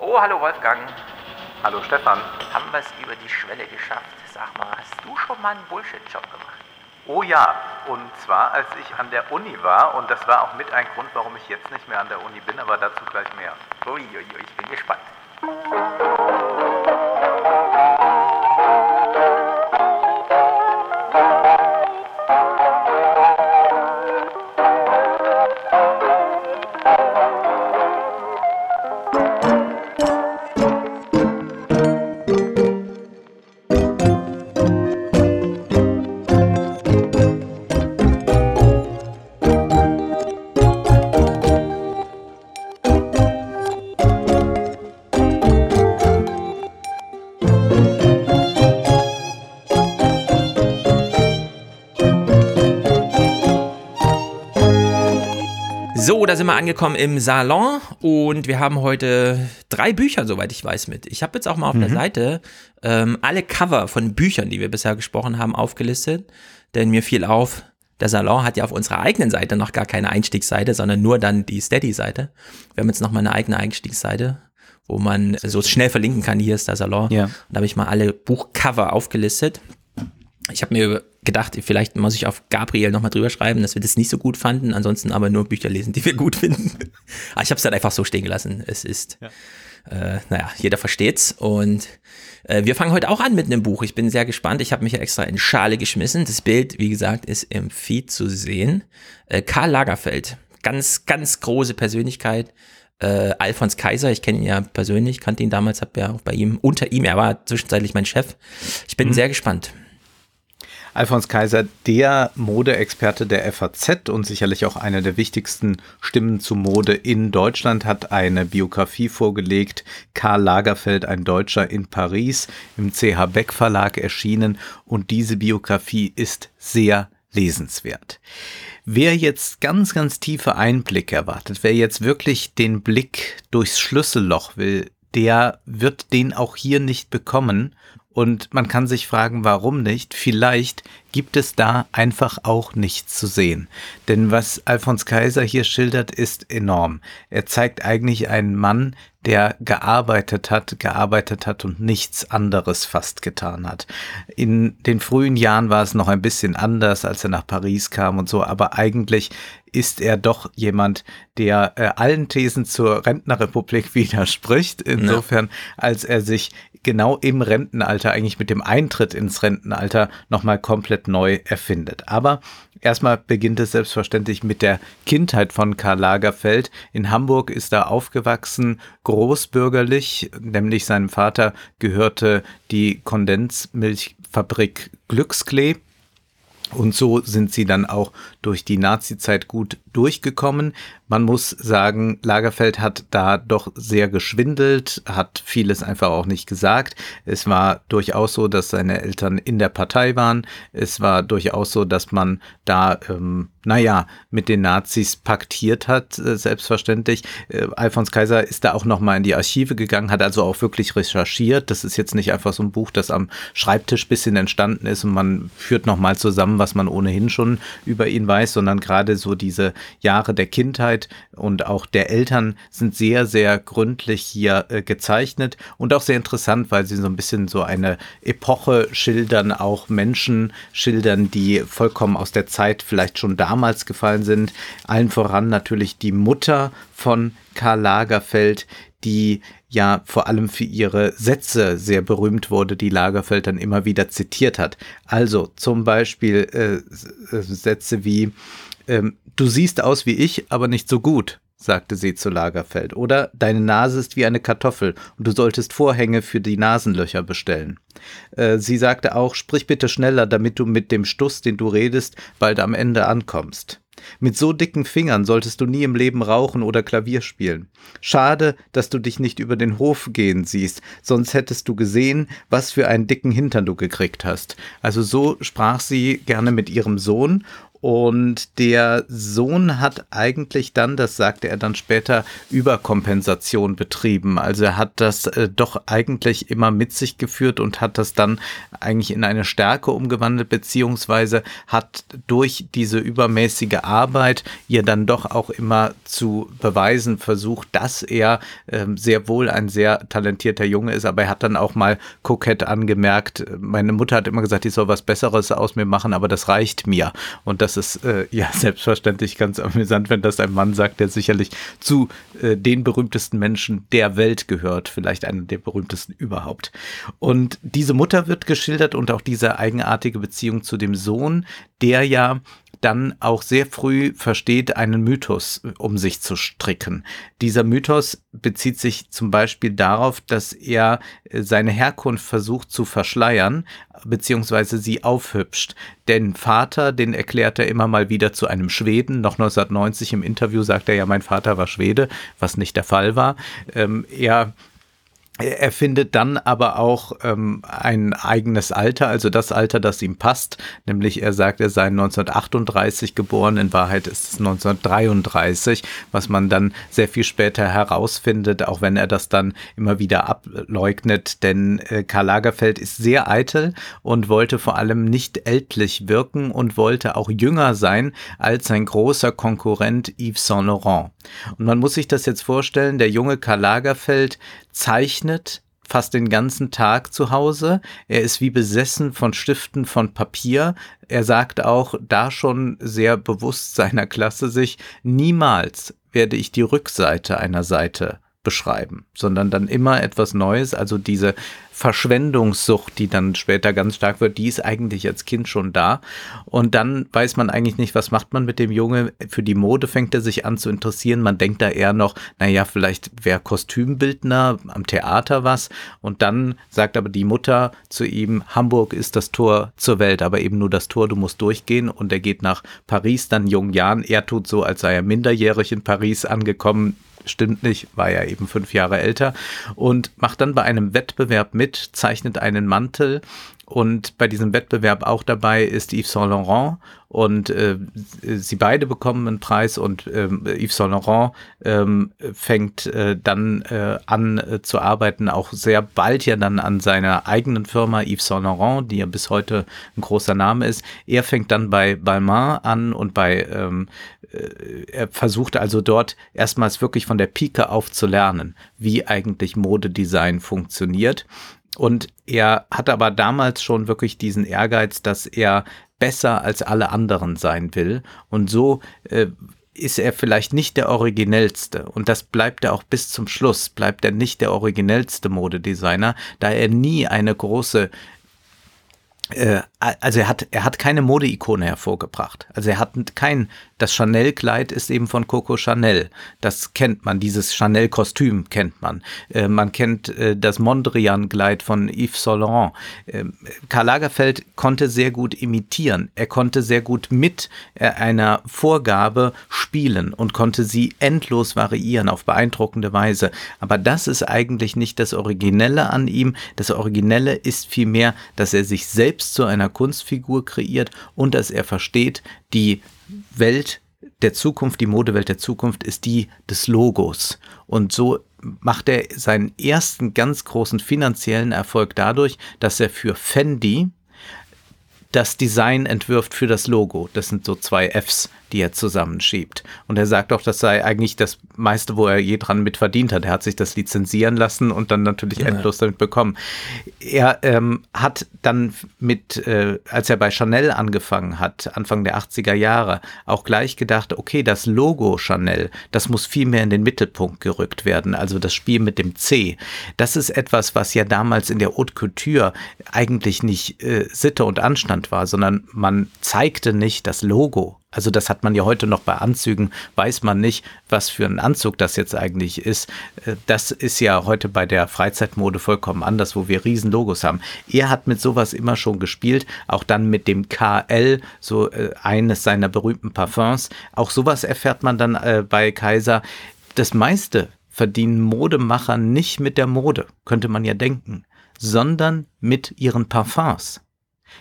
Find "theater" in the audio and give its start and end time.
404.86-405.44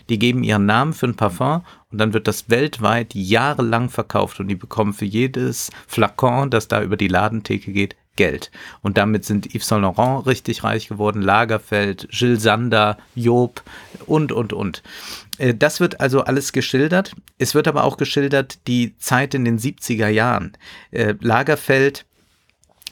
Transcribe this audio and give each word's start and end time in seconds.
Die 0.10 0.20
geben 0.20 0.44
ihren 0.44 0.66
Namen 0.66 0.94
für 0.94 1.08
ein 1.08 1.16
Parfum 1.16 1.64
und 1.92 1.98
dann 2.00 2.14
wird 2.14 2.28
das 2.28 2.50
weltweit 2.50 3.16
jahrelang 3.16 3.90
verkauft 3.90 4.40
und 4.40 4.48
die 4.48 4.56
bekommen 4.56 4.94
für 4.94 5.06
jedes 5.06 5.70
Flakon, 5.88 6.50
das 6.50 6.68
da 6.68 6.82
über 6.82 6.98
die 6.98 7.08
Ladentheke 7.08 7.72
geht, 7.72 7.96
Geld. 8.18 8.52
Und 8.82 8.98
damit 8.98 9.24
sind 9.24 9.56
Yves 9.56 9.68
Saint 9.70 9.84
Laurent 9.84 10.28
richtig 10.28 10.66
reich 10.66 10.90
geworden, 10.90 11.22
Lagerfeld, 11.22 12.10
Gilles 12.12 12.44
Sander, 12.44 12.98
Job 13.16 13.64
und, 14.06 14.34
und, 14.34 14.52
und. 14.52 14.84
Äh, 15.38 15.54
das 15.54 15.80
wird 15.80 16.02
also 16.02 16.22
alles 16.26 16.52
geschildert. 16.52 17.14
Es 17.38 17.56
wird 17.56 17.70
aber 17.70 17.86
auch 17.86 17.96
geschildert 17.96 18.60
die 18.68 18.98
Zeit 18.98 19.34
in 19.34 19.46
den 19.46 19.58
70er 19.58 20.10
Jahren. 20.10 20.58
Äh, 20.92 21.14
Lagerfeld 21.22 22.06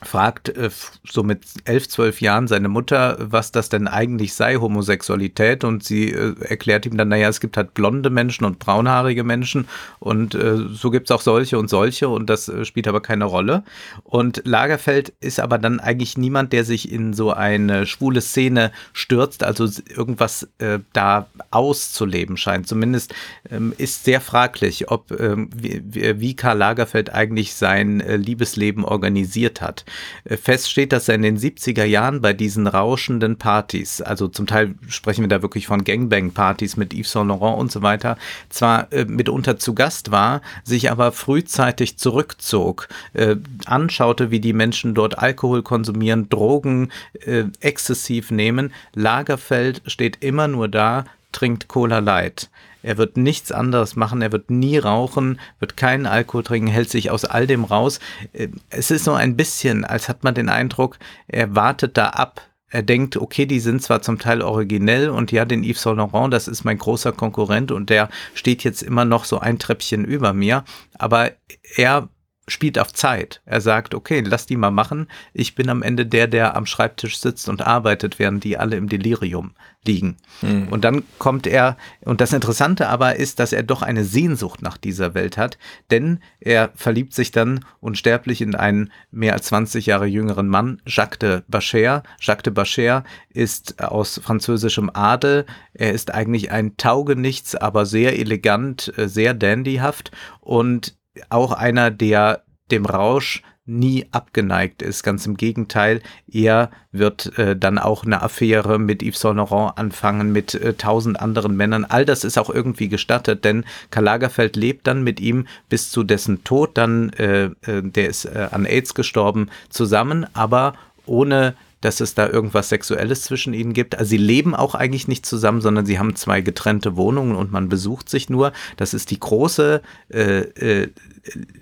fragt 0.07 0.49
äh, 0.49 0.69
so 1.03 1.23
mit 1.23 1.43
elf, 1.65 1.87
zwölf 1.89 2.21
Jahren 2.21 2.47
seine 2.47 2.69
Mutter, 2.69 3.17
was 3.19 3.51
das 3.51 3.69
denn 3.69 3.87
eigentlich 3.87 4.33
sei, 4.33 4.55
Homosexualität. 4.55 5.63
Und 5.63 5.83
sie 5.83 6.11
äh, 6.11 6.35
erklärt 6.41 6.85
ihm 6.85 6.97
dann, 6.97 7.09
naja, 7.09 7.29
es 7.29 7.39
gibt 7.39 7.57
halt 7.57 7.73
blonde 7.73 8.09
Menschen 8.09 8.45
und 8.45 8.59
braunhaarige 8.59 9.23
Menschen 9.23 9.67
und 9.99 10.35
äh, 10.35 10.57
so 10.73 10.91
gibt 10.91 11.09
es 11.09 11.15
auch 11.15 11.21
solche 11.21 11.57
und 11.57 11.69
solche 11.69 12.09
und 12.09 12.29
das 12.29 12.47
äh, 12.49 12.65
spielt 12.65 12.87
aber 12.87 13.01
keine 13.01 13.25
Rolle. 13.25 13.63
Und 14.03 14.41
Lagerfeld 14.45 15.13
ist 15.19 15.39
aber 15.39 15.57
dann 15.57 15.79
eigentlich 15.79 16.17
niemand, 16.17 16.53
der 16.53 16.63
sich 16.63 16.91
in 16.91 17.13
so 17.13 17.31
eine 17.31 17.85
schwule 17.85 18.21
Szene 18.21 18.71
stürzt, 18.93 19.43
also 19.43 19.67
irgendwas 19.89 20.47
äh, 20.59 20.79
da 20.93 21.27
auszuleben 21.51 22.37
scheint. 22.37 22.67
Zumindest 22.67 23.13
ähm, 23.49 23.73
ist 23.77 24.03
sehr 24.03 24.21
fraglich, 24.21 24.89
ob 24.89 25.11
ähm, 25.19 25.49
wie, 25.55 25.81
wie 26.19 26.35
Karl 26.35 26.57
Lagerfeld 26.57 27.13
eigentlich 27.13 27.53
sein 27.53 28.01
äh, 28.01 28.15
Liebesleben 28.17 28.83
organisiert 28.83 29.61
hat. 29.61 29.85
Äh, 30.23 30.37
fest 30.37 30.69
steht, 30.69 30.91
dass 30.91 31.07
er 31.07 31.15
in 31.15 31.21
den 31.21 31.37
70er 31.37 31.83
Jahren 31.83 32.21
bei 32.21 32.33
diesen 32.33 32.67
rauschenden 32.67 33.37
Partys, 33.37 34.01
also 34.01 34.27
zum 34.27 34.47
Teil 34.47 34.75
sprechen 34.87 35.21
wir 35.21 35.29
da 35.29 35.41
wirklich 35.41 35.67
von 35.67 35.83
Gangbang-Partys 35.83 36.77
mit 36.77 36.93
Yves 36.93 37.11
Saint 37.11 37.29
Laurent 37.29 37.57
und 37.57 37.71
so 37.71 37.81
weiter, 37.81 38.17
zwar 38.49 38.91
äh, 38.91 39.05
mitunter 39.05 39.57
zu 39.57 39.73
Gast 39.73 40.11
war, 40.11 40.41
sich 40.63 40.91
aber 40.91 41.11
frühzeitig 41.11 41.97
zurückzog, 41.97 42.87
äh, 43.13 43.35
anschaute, 43.65 44.31
wie 44.31 44.39
die 44.39 44.53
Menschen 44.53 44.93
dort 44.95 45.19
Alkohol 45.19 45.63
konsumieren, 45.63 46.29
Drogen 46.29 46.91
äh, 47.25 47.45
exzessiv 47.59 48.31
nehmen. 48.31 48.73
Lagerfeld 48.93 49.81
steht 49.85 50.17
immer 50.21 50.47
nur 50.47 50.67
da, 50.67 51.05
trinkt 51.31 51.67
Cola 51.67 51.99
Light. 51.99 52.49
Er 52.85 52.99
wird 52.99 53.17
nichts 53.17 53.51
anderes 53.51 53.95
machen, 53.95 54.21
er 54.21 54.31
wird 54.31 54.51
nie 54.51 54.77
rauchen, 54.77 55.39
wird 55.59 55.75
keinen 55.75 56.05
Alkohol 56.05 56.43
trinken, 56.43 56.67
hält 56.67 56.91
sich 56.91 57.09
aus 57.09 57.25
all 57.25 57.47
dem 57.47 57.63
raus. 57.63 57.99
Äh, 58.31 58.49
es 58.69 58.91
ist 58.91 59.05
so 59.05 59.13
ein 59.13 59.35
bisschen, 59.35 59.83
als 59.83 60.07
hat 60.07 60.23
man 60.23 60.35
den 60.35 60.49
Eindruck, 60.49 60.99
er 61.27 61.55
wartet 61.55 61.97
da 61.97 62.09
ab. 62.09 62.41
Er 62.69 62.83
denkt, 62.83 63.17
okay, 63.17 63.47
die 63.47 63.59
sind 63.59 63.81
zwar 63.81 64.03
zum 64.03 64.19
Teil 64.19 64.43
originell 64.43 65.09
und 65.09 65.31
ja, 65.31 65.45
den 65.45 65.63
Yves 65.63 65.81
Saint 65.81 65.97
Laurent, 65.97 66.31
das 66.31 66.47
ist 66.47 66.63
mein 66.63 66.77
großer 66.77 67.11
Konkurrent 67.11 67.71
und 67.71 67.89
der 67.89 68.09
steht 68.35 68.63
jetzt 68.63 68.83
immer 68.83 69.05
noch 69.05 69.25
so 69.25 69.39
ein 69.39 69.57
Treppchen 69.57 70.05
über 70.05 70.33
mir, 70.33 70.63
aber 70.93 71.31
er 71.77 72.09
spielt 72.47 72.77
auf 72.77 72.93
Zeit. 72.93 73.41
Er 73.45 73.61
sagt, 73.61 73.95
okay, 73.95 74.23
lass 74.25 74.45
die 74.45 74.57
mal 74.57 74.71
machen. 74.71 75.07
Ich 75.33 75.55
bin 75.55 75.69
am 75.69 75.81
Ende 75.81 76.05
der, 76.05 76.27
der 76.27 76.55
am 76.55 76.65
Schreibtisch 76.65 77.19
sitzt 77.19 77.49
und 77.49 77.65
arbeitet, 77.65 78.19
während 78.19 78.43
die 78.43 78.57
alle 78.57 78.75
im 78.75 78.87
Delirium 78.87 79.55
liegen. 79.85 80.17
Mhm. 80.41 80.67
Und 80.69 80.83
dann 80.83 81.03
kommt 81.19 81.47
er, 81.47 81.77
und 82.01 82.21
das 82.21 82.33
Interessante 82.33 82.87
aber 82.89 83.15
ist, 83.15 83.39
dass 83.39 83.53
er 83.53 83.63
doch 83.63 83.81
eine 83.81 84.03
Sehnsucht 84.03 84.61
nach 84.61 84.77
dieser 84.77 85.13
Welt 85.13 85.37
hat, 85.37 85.57
denn 85.91 86.19
er 86.39 86.71
verliebt 86.75 87.13
sich 87.13 87.31
dann 87.31 87.63
unsterblich 87.79 88.41
in 88.41 88.55
einen 88.55 88.91
mehr 89.11 89.33
als 89.33 89.47
20 89.47 89.85
Jahre 89.85 90.05
jüngeren 90.05 90.47
Mann, 90.47 90.81
Jacques 90.85 91.19
de 91.19 91.41
Bacher. 91.47 92.03
Jacques 92.19 92.43
de 92.43 92.53
Bacher 92.53 93.03
ist 93.29 93.81
aus 93.83 94.19
französischem 94.23 94.91
Adel. 94.93 95.45
Er 95.73 95.93
ist 95.93 96.13
eigentlich 96.13 96.51
ein 96.51 96.77
Taugenichts, 96.77 97.55
aber 97.55 97.85
sehr 97.85 98.17
elegant, 98.19 98.93
äh, 98.97 99.07
sehr 99.07 99.33
dandyhaft 99.33 100.11
und 100.41 100.95
auch 101.29 101.51
einer, 101.51 101.91
der 101.91 102.43
dem 102.71 102.85
Rausch 102.85 103.43
nie 103.65 104.05
abgeneigt 104.11 104.81
ist. 104.81 105.03
Ganz 105.03 105.25
im 105.25 105.37
Gegenteil, 105.37 106.01
er 106.31 106.69
wird 106.91 107.37
äh, 107.37 107.55
dann 107.55 107.79
auch 107.79 108.05
eine 108.05 108.21
Affäre 108.21 108.77
mit 108.77 109.01
Yves 109.01 109.19
Saint 109.19 109.37
Laurent 109.37 109.77
anfangen, 109.77 110.31
mit 110.31 110.53
äh, 110.53 110.73
tausend 110.73 111.19
anderen 111.19 111.55
Männern. 111.55 111.85
All 111.85 112.05
das 112.05 112.23
ist 112.23 112.37
auch 112.37 112.49
irgendwie 112.49 112.89
gestattet, 112.89 113.43
denn 113.43 113.65
Karl 113.89 114.05
Lagerfeld 114.05 114.55
lebt 114.55 114.85
dann 114.87 115.03
mit 115.03 115.19
ihm 115.19 115.47
bis 115.67 115.89
zu 115.89 116.03
dessen 116.03 116.43
Tod, 116.43 116.77
dann, 116.77 117.09
äh, 117.13 117.45
äh 117.65 117.81
der 117.81 118.07
ist 118.07 118.25
äh, 118.25 118.49
an 118.51 118.65
AIDS 118.65 118.93
gestorben, 118.93 119.49
zusammen, 119.69 120.27
aber 120.33 120.73
ohne 121.07 121.55
dass 121.85 121.99
es 121.99 122.15
da 122.15 122.27
irgendwas 122.27 122.69
Sexuelles 122.69 123.21
zwischen 123.21 123.53
ihnen 123.53 123.73
gibt. 123.73 123.95
Also 123.95 124.09
sie 124.09 124.17
leben 124.17 124.55
auch 124.55 124.73
eigentlich 124.73 125.07
nicht 125.07 125.23
zusammen, 125.23 125.61
sondern 125.61 125.85
sie 125.85 125.99
haben 125.99 126.15
zwei 126.15 126.41
getrennte 126.41 126.97
Wohnungen 126.97 127.35
und 127.35 127.51
man 127.51 127.69
besucht 127.69 128.09
sich 128.09 128.27
nur. 128.27 128.53
Das 128.75 128.95
ist 128.95 129.11
die 129.11 129.19
große 129.19 129.83
äh, 130.09 130.39
äh, 130.39 130.89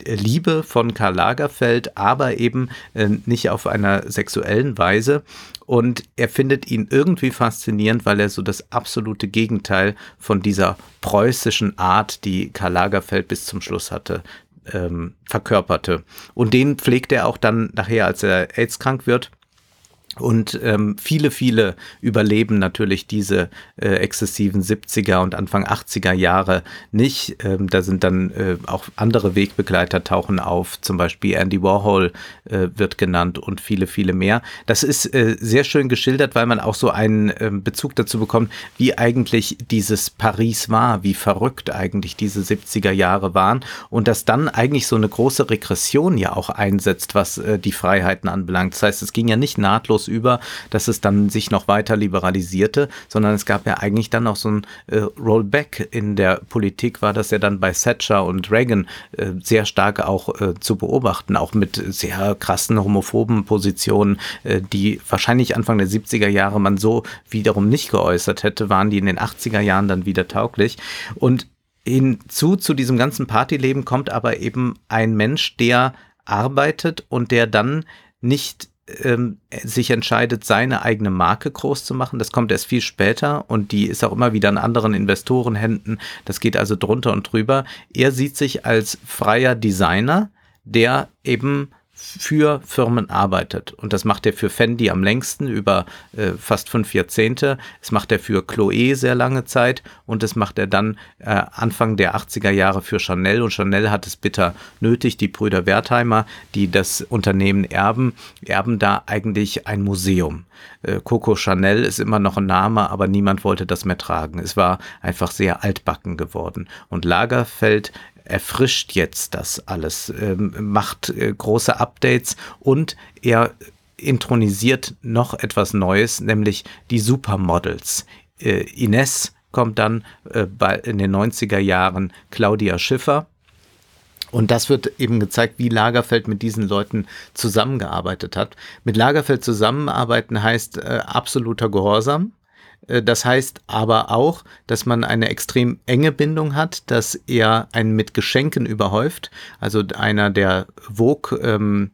Liebe 0.06 0.63
von 0.63 0.94
Karl 0.94 1.13
Lagerfeld, 1.15 1.98
aber 1.98 2.38
eben 2.38 2.70
äh, 2.94 3.10
nicht 3.25 3.50
auf 3.50 3.68
einer 3.68 4.10
sexuellen 4.10 4.77
Weise. 4.77 5.24
Und 5.65 6.03
er 6.15 6.30
findet 6.30 6.72
ihn 6.72 6.88
irgendwie 6.89 7.32
faszinierend, 7.32 8.06
weil 8.06 8.22
er 8.22 8.30
so 8.30 8.42
das 8.42 8.72
absolute 8.72 9.27
Gegenteil 9.27 9.94
von 10.18 10.42
dieser 10.42 10.77
preußischen 11.01 11.77
Art, 11.77 12.24
die 12.24 12.50
Karl 12.50 12.72
Lagerfeld 12.72 13.27
bis 13.27 13.46
zum 13.46 13.60
Schluss 13.60 13.92
hatte, 13.92 14.24
ähm, 14.72 15.15
verkörperte. 15.25 16.06
Und 16.34 16.53
den 16.53 16.77
pflegt 16.77 17.12
er 17.12 17.27
auch 17.27 17.36
dann 17.36 17.72
nachher, 17.74 18.06
als 18.06 18.24
er 18.24 18.58
AIDS-krank 18.58 19.06
wird 19.06 19.30
und 20.20 20.60
ähm, 20.63 20.96
viele, 21.00 21.32
viele 21.32 21.75
überleben 22.00 22.60
natürlich 22.60 23.08
diese 23.08 23.50
äh, 23.77 23.88
exzessiven 23.96 24.62
70er 24.62 25.24
und 25.24 25.34
Anfang 25.34 25.65
80er 25.65 26.13
Jahre 26.13 26.62
nicht. 26.91 27.43
Ähm, 27.43 27.67
da 27.67 27.82
sind 27.82 28.03
dann 28.03 28.29
äh, 28.32 28.58
auch 28.67 28.86
andere 28.96 29.36
Wegbegleiter 29.36 30.03
tauchen 30.03 30.39
auf, 30.39 30.79
zum 30.82 30.98
Beispiel 30.98 31.34
Andy 31.34 31.63
Warhol 31.63 32.12
äh, 32.46 32.67
wird 32.75 33.00
genannt 33.00 33.39
und 33.39 33.60
viele, 33.60 33.88
viele 33.88 34.13
mehr. 34.13 34.43
Das 34.67 34.84
ist 34.84 35.13
äh, 35.15 35.36
sehr 35.39 35.63
schön 35.63 35.89
geschildert, 35.89 36.36
weil 36.36 36.46
man 36.46 36.60
auch 36.60 36.75
so 36.75 36.91
einen 36.91 37.29
äh, 37.29 37.50
Bezug 37.51 37.96
dazu 37.96 38.20
bekommt, 38.20 38.51
wie 38.77 38.96
eigentlich 38.98 39.58
dieses 39.72 40.12
Paris 40.12 40.70
war, 40.70 41.03
wie 41.03 41.15
verrückt 41.15 41.74
eigentlich 41.74 42.15
diese 42.15 42.41
70er 42.41 42.91
Jahre 42.91 43.34
waren 43.34 43.65
und 43.89 44.08
dass 44.08 44.25
dann 44.25 44.48
eigentlich 44.48 44.86
so 44.86 44.96
eine 44.96 45.10
große 45.10 45.50
Regression 45.50 46.20
ja 46.20 46.36
auch 46.36 46.50
einsetzt, 46.50 47.15
was 47.15 47.39
äh, 47.39 47.58
die 47.58 47.72
Freiheiten 47.72 48.29
anbelangt. 48.29 48.74
Das 48.74 48.84
heißt, 48.84 49.01
es 49.01 49.12
ging 49.12 49.27
ja 49.27 49.38
nicht 49.38 49.58
nahtlos 49.58 50.02
nahtlos 50.03 50.07
über, 50.07 50.39
dass 50.69 50.88
es 50.88 51.01
dann 51.01 51.29
sich 51.29 51.51
noch 51.51 51.67
weiter 51.67 51.95
liberalisierte, 51.95 52.89
sondern 53.07 53.33
es 53.33 53.45
gab 53.45 53.65
ja 53.65 53.75
eigentlich 53.75 54.10
dann 54.10 54.27
auch 54.27 54.36
so 54.36 54.50
ein 54.50 54.67
äh, 54.88 55.00
Rollback 55.19 55.89
in 55.91 56.15
der 56.15 56.41
Politik, 56.50 57.01
war 57.01 57.13
das 57.13 57.31
ja 57.31 57.39
dann 57.39 57.60
bei 57.60 57.72
Thatcher 57.72 58.25
und 58.25 58.51
Reagan 58.51 58.88
äh, 59.17 59.31
sehr 59.41 59.65
stark 59.65 60.01
auch 60.01 60.39
äh, 60.39 60.53
zu 60.60 60.75
beobachten, 60.75 61.36
auch 61.36 61.53
mit 61.53 61.81
sehr 61.88 62.36
krassen 62.36 62.81
homophoben 62.83 63.45
Positionen, 63.45 64.19
äh, 64.43 64.62
die 64.62 65.01
wahrscheinlich 65.10 65.55
Anfang 65.55 65.77
der 65.77 65.88
70er 65.88 66.27
Jahre 66.27 66.60
man 66.60 66.77
so 66.77 67.03
wiederum 67.29 67.69
nicht 67.69 67.91
geäußert 67.91 68.43
hätte, 68.43 68.69
waren 68.69 68.89
die 68.89 68.98
in 68.98 69.05
den 69.05 69.19
80er 69.19 69.60
Jahren 69.60 69.88
dann 69.88 70.05
wieder 70.05 70.27
tauglich. 70.27 70.77
Und 71.15 71.48
hinzu 71.86 72.55
zu 72.55 72.74
diesem 72.74 72.98
ganzen 72.98 73.27
Partyleben 73.27 73.83
kommt 73.83 74.10
aber 74.10 74.38
eben 74.38 74.75
ein 74.88 75.15
Mensch, 75.15 75.57
der 75.57 75.93
arbeitet 76.25 77.05
und 77.10 77.31
der 77.31 77.48
dann 77.48 77.86
nicht 78.22 78.69
ähm, 78.88 79.38
sich 79.63 79.92
entscheidet, 79.92 80.44
seine 80.44 80.84
eigene 80.84 81.10
Marke 81.10 81.50
groß 81.50 81.86
zu 81.86 81.94
machen. 81.94 82.20
Das 82.20 82.32
kommt 82.32 82.52
erst 82.52 82.66
viel 82.66 82.82
später 82.82 83.50
und 83.50 83.72
die 83.72 83.88
ist 83.88 84.04
auch 84.04 84.12
immer 84.12 84.34
wieder 84.34 84.50
in 84.50 84.58
anderen 84.58 84.94
Investorenhänden. 84.94 86.00
Das 86.25 86.40
geht 86.40 86.58
also 86.58 86.75
drunter 86.75 87.13
und 87.13 87.32
drüber. 87.32 87.63
Er 87.94 88.12
sieht 88.12 88.36
sich 88.36 88.66
als 88.66 88.98
freier 89.06 89.56
Designer, 89.56 90.32
der 90.66 91.10
eben 91.24 91.70
für 91.95 92.59
Firmen 92.65 93.09
arbeitet. 93.09 93.71
Und 93.71 93.93
das 93.93 94.03
macht 94.03 94.25
er 94.25 94.33
für 94.33 94.50
Fendi 94.50 94.89
am 94.89 95.03
längsten, 95.03 95.47
über 95.47 95.85
äh, 96.17 96.31
fast 96.31 96.69
fünf 96.69 96.93
Jahrzehnte. 96.93 97.57
Das 97.81 97.91
macht 97.91 98.12
er 98.12 98.19
für 98.19 98.41
Chloé 98.41 98.95
sehr 98.95 99.13
lange 99.13 99.45
Zeit 99.45 99.83
und 100.07 100.23
das 100.23 100.35
macht 100.35 100.57
er 100.57 100.65
dann 100.67 100.97
äh, 101.19 101.43
Anfang 101.51 101.95
der 101.95 102.15
80er 102.15 102.50
Jahre 102.50 102.81
für 102.81 103.00
Chanel. 103.00 103.43
Und 103.43 103.53
Chanel 103.53 103.91
hat 103.91 104.07
es 104.07 104.15
bitter 104.15 104.55
nötig. 104.79 105.17
Die 105.17 105.27
Brüder 105.27 105.65
Wertheimer, 105.67 106.25
die 106.55 106.69
das 106.69 107.01
Unternehmen 107.01 107.63
erben, 107.63 108.13
erben 108.43 108.79
da 108.79 109.03
eigentlich 109.05 109.67
ein 109.67 109.83
Museum. 109.83 110.45
Äh, 110.81 111.00
Coco 111.03 111.35
Chanel 111.35 111.83
ist 111.83 112.00
immer 112.00 112.19
noch 112.19 112.38
ein 112.38 112.45
Name, 112.45 112.89
aber 112.89 113.07
niemand 113.07 113.43
wollte 113.43 113.65
das 113.65 113.85
mehr 113.85 113.97
tragen. 113.97 114.39
Es 114.39 114.57
war 114.57 114.79
einfach 115.01 115.31
sehr 115.31 115.63
altbacken 115.63 116.17
geworden. 116.17 116.67
Und 116.89 117.05
Lagerfeld 117.05 117.91
erfrischt 118.25 118.94
jetzt 118.94 119.34
das 119.34 119.68
alles, 119.68 120.12
ähm, 120.20 120.53
macht 120.60 121.10
äh, 121.10 121.34
große 121.36 121.80
Updates 121.80 122.36
und 122.60 122.96
er 123.22 123.51
intronisiert 123.98 124.96
noch 125.01 125.34
etwas 125.34 125.74
Neues, 125.74 126.22
nämlich 126.22 126.63
die 126.89 127.00
Supermodels. 127.00 128.06
Äh, 128.39 128.63
Ines 128.75 129.34
kommt 129.51 129.80
dann 129.80 130.03
äh, 130.30 130.48
in 130.84 130.98
den 130.98 131.15
90er 131.15 131.60
Jahren 131.60 132.12
Claudia 132.32 132.77
Schiffer. 132.80 133.27
Und 134.32 134.50
das 134.50 134.68
wird 134.68 134.92
eben 135.00 135.20
gezeigt, 135.20 135.56
wie 135.60 135.70
Lagerfeld 135.70 136.27
mit 136.27 136.42
diesen 136.42 136.68
Leuten 136.68 137.06
zusammengearbeitet 137.36 138.36
hat. 138.36 138.56
Mit 138.84 138.98
Lagerfeld 138.98 139.44
zusammenarbeiten 139.44 140.42
heißt 140.42 140.80
äh, 140.80 141.01
absoluter 141.06 141.70
Gehorsam 141.70 142.32
das 142.88 143.25
heißt 143.25 143.62
aber 143.68 144.12
auch, 144.12 144.44
dass 144.68 144.86
man 144.86 145.04
eine 145.04 145.30
extrem 145.30 145.80
enge 145.86 146.12
Bindung 146.12 146.56
hat, 146.56 146.90
dass 146.92 147.16
er 147.28 147.68
einen 147.72 147.96
mit 147.96 148.13
Geschenken 148.13 148.66
überhäuft. 148.66 149.32
Also 149.60 149.84
einer 149.96 150.30
der 150.30 150.68
Vogue 150.78 151.40
ähm, 151.40 151.92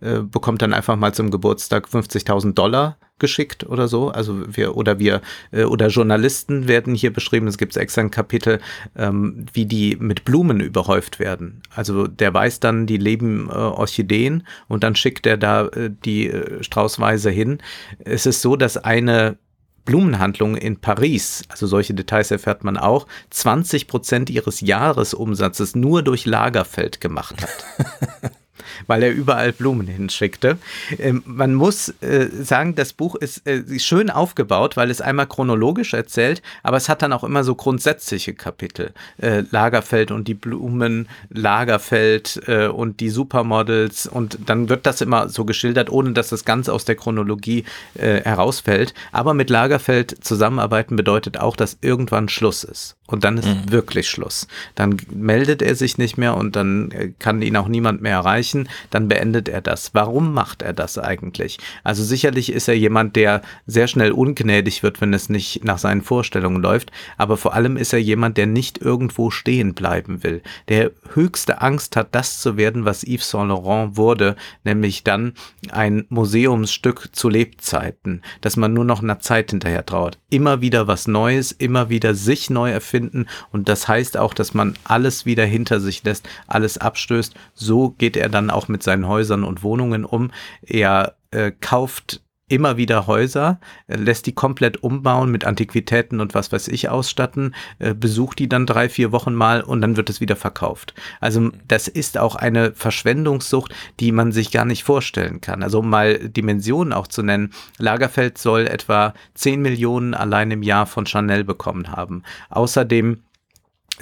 äh, 0.00 0.18
bekommt 0.20 0.62
dann 0.62 0.72
einfach 0.72 0.96
mal 0.96 1.14
zum 1.14 1.30
Geburtstag 1.30 1.86
50.000 1.88 2.54
Dollar 2.54 2.96
geschickt 3.22 3.64
oder 3.64 3.88
so. 3.88 4.10
Also 4.10 4.42
wir 4.54 4.76
oder 4.76 4.98
wir 4.98 5.22
äh, 5.52 5.64
oder 5.64 5.86
Journalisten 5.88 6.68
werden 6.68 6.94
hier 6.94 7.12
beschrieben. 7.12 7.46
Es 7.46 7.56
gibt 7.56 7.74
extra 7.74 8.02
ein 8.02 8.10
Kapitel, 8.10 8.60
ähm, 8.94 9.46
wie 9.54 9.64
die 9.64 9.96
mit 9.96 10.26
Blumen 10.26 10.60
überhäuft 10.60 11.18
werden. 11.18 11.62
Also 11.74 12.06
der 12.06 12.34
weiß 12.34 12.60
dann, 12.60 12.86
die 12.86 12.98
leben 12.98 13.48
äh, 13.48 13.54
Orchideen 13.54 14.46
und 14.68 14.84
dann 14.84 14.94
schickt 14.94 15.24
er 15.24 15.38
da 15.38 15.68
äh, 15.68 15.90
die 16.04 16.28
äh, 16.28 16.62
Straußweise 16.62 17.30
hin. 17.30 17.58
Es 18.04 18.26
ist 18.26 18.42
so, 18.42 18.56
dass 18.56 18.76
eine 18.76 19.38
Blumenhandlung 19.84 20.56
in 20.56 20.80
Paris, 20.80 21.42
also 21.48 21.66
solche 21.66 21.94
Details 21.94 22.30
erfährt 22.30 22.64
man 22.64 22.76
auch, 22.76 23.06
20 23.30 23.86
Prozent 23.86 24.30
ihres 24.30 24.60
Jahresumsatzes 24.60 25.74
nur 25.74 26.02
durch 26.02 26.26
Lagerfeld 26.26 27.00
gemacht 27.00 27.36
hat. 27.40 28.32
weil 28.86 29.02
er 29.02 29.12
überall 29.12 29.52
Blumen 29.52 29.86
hinschickte. 29.86 30.58
Ähm, 30.98 31.22
man 31.26 31.54
muss 31.54 31.88
äh, 32.00 32.28
sagen, 32.42 32.74
das 32.74 32.92
Buch 32.92 33.14
ist 33.14 33.46
äh, 33.46 33.78
schön 33.78 34.10
aufgebaut, 34.10 34.76
weil 34.76 34.90
es 34.90 35.00
einmal 35.00 35.26
chronologisch 35.26 35.94
erzählt, 35.94 36.42
aber 36.62 36.76
es 36.76 36.88
hat 36.88 37.02
dann 37.02 37.12
auch 37.12 37.24
immer 37.24 37.44
so 37.44 37.54
grundsätzliche 37.54 38.34
Kapitel. 38.34 38.92
Äh, 39.18 39.44
Lagerfeld 39.50 40.10
und 40.10 40.28
die 40.28 40.34
Blumen, 40.34 41.08
Lagerfeld 41.30 42.40
und 42.74 43.00
die 43.00 43.10
Supermodels 43.10 44.06
und 44.06 44.38
dann 44.46 44.68
wird 44.68 44.86
das 44.86 45.00
immer 45.00 45.28
so 45.28 45.44
geschildert, 45.44 45.90
ohne 45.90 46.12
dass 46.12 46.28
das 46.28 46.44
ganz 46.44 46.68
aus 46.68 46.84
der 46.84 46.96
Chronologie 46.96 47.64
herausfällt. 47.94 48.94
Aber 49.12 49.34
mit 49.34 49.50
Lagerfeld 49.50 50.24
zusammenarbeiten 50.24 50.96
bedeutet 50.96 51.38
auch, 51.38 51.56
dass 51.56 51.78
irgendwann 51.80 52.28
Schluss 52.28 52.64
ist. 52.64 52.96
Und 53.12 53.24
dann 53.24 53.36
ist 53.36 53.46
mhm. 53.46 53.70
wirklich 53.70 54.08
Schluss. 54.08 54.48
Dann 54.74 54.96
meldet 55.10 55.60
er 55.60 55.74
sich 55.74 55.98
nicht 55.98 56.16
mehr 56.16 56.34
und 56.34 56.56
dann 56.56 56.90
äh, 56.92 57.10
kann 57.18 57.42
ihn 57.42 57.56
auch 57.58 57.68
niemand 57.68 58.00
mehr 58.00 58.14
erreichen. 58.14 58.70
Dann 58.88 59.06
beendet 59.06 59.50
er 59.50 59.60
das. 59.60 59.90
Warum 59.92 60.32
macht 60.32 60.62
er 60.62 60.72
das 60.72 60.96
eigentlich? 60.96 61.58
Also 61.84 62.02
sicherlich 62.04 62.50
ist 62.50 62.68
er 62.68 62.74
jemand, 62.74 63.14
der 63.14 63.42
sehr 63.66 63.86
schnell 63.86 64.12
ungnädig 64.12 64.82
wird, 64.82 65.02
wenn 65.02 65.12
es 65.12 65.28
nicht 65.28 65.62
nach 65.62 65.76
seinen 65.76 66.00
Vorstellungen 66.00 66.62
läuft. 66.62 66.90
Aber 67.18 67.36
vor 67.36 67.52
allem 67.52 67.76
ist 67.76 67.92
er 67.92 68.00
jemand, 68.00 68.38
der 68.38 68.46
nicht 68.46 68.78
irgendwo 68.78 69.30
stehen 69.30 69.74
bleiben 69.74 70.22
will. 70.24 70.40
Der 70.68 70.90
höchste 71.12 71.60
Angst 71.60 71.96
hat, 71.96 72.14
das 72.14 72.40
zu 72.40 72.56
werden, 72.56 72.86
was 72.86 73.04
Yves 73.04 73.28
Saint 73.28 73.48
Laurent 73.48 73.98
wurde, 73.98 74.36
nämlich 74.64 75.04
dann 75.04 75.34
ein 75.70 76.06
Museumsstück 76.08 77.10
zu 77.12 77.28
Lebzeiten, 77.28 78.22
dass 78.40 78.56
man 78.56 78.72
nur 78.72 78.86
noch 78.86 79.02
einer 79.02 79.20
Zeit 79.20 79.50
hinterher 79.50 79.84
trauert. 79.84 80.18
Immer 80.30 80.62
wieder 80.62 80.86
was 80.86 81.06
Neues, 81.06 81.52
immer 81.52 81.90
wieder 81.90 82.14
sich 82.14 82.48
neu 82.48 82.70
erfinden 82.70 83.01
finden. 83.02 83.26
Und 83.50 83.68
das 83.68 83.88
heißt 83.88 84.16
auch, 84.16 84.34
dass 84.34 84.54
man 84.54 84.74
alles 84.84 85.26
wieder 85.26 85.44
hinter 85.44 85.80
sich 85.80 86.04
lässt, 86.04 86.28
alles 86.46 86.78
abstößt. 86.78 87.34
So 87.54 87.90
geht 87.90 88.16
er 88.16 88.28
dann 88.28 88.50
auch 88.50 88.68
mit 88.68 88.82
seinen 88.82 89.08
Häusern 89.08 89.44
und 89.44 89.62
Wohnungen 89.62 90.04
um. 90.04 90.30
Er 90.62 91.16
äh, 91.30 91.50
kauft 91.60 92.22
immer 92.52 92.76
wieder 92.76 93.06
Häuser, 93.06 93.58
lässt 93.88 94.26
die 94.26 94.34
komplett 94.34 94.82
umbauen 94.82 95.30
mit 95.30 95.46
Antiquitäten 95.46 96.20
und 96.20 96.34
was 96.34 96.52
weiß 96.52 96.68
ich 96.68 96.90
ausstatten, 96.90 97.54
äh, 97.78 97.94
besucht 97.94 98.38
die 98.38 98.48
dann 98.48 98.66
drei, 98.66 98.90
vier 98.90 99.10
Wochen 99.10 99.32
mal 99.32 99.62
und 99.62 99.80
dann 99.80 99.96
wird 99.96 100.10
es 100.10 100.20
wieder 100.20 100.36
verkauft. 100.36 100.92
Also 101.18 101.50
das 101.66 101.88
ist 101.88 102.18
auch 102.18 102.36
eine 102.36 102.72
Verschwendungssucht, 102.74 103.74
die 104.00 104.12
man 104.12 104.32
sich 104.32 104.50
gar 104.50 104.66
nicht 104.66 104.84
vorstellen 104.84 105.40
kann. 105.40 105.62
Also 105.62 105.78
um 105.78 105.88
mal 105.88 106.28
Dimensionen 106.28 106.92
auch 106.92 107.06
zu 107.06 107.22
nennen, 107.22 107.54
Lagerfeld 107.78 108.36
soll 108.36 108.66
etwa 108.66 109.14
10 109.32 109.62
Millionen 109.62 110.12
allein 110.12 110.50
im 110.50 110.62
Jahr 110.62 110.84
von 110.84 111.06
Chanel 111.06 111.44
bekommen 111.44 111.90
haben. 111.90 112.22
Außerdem 112.50 113.18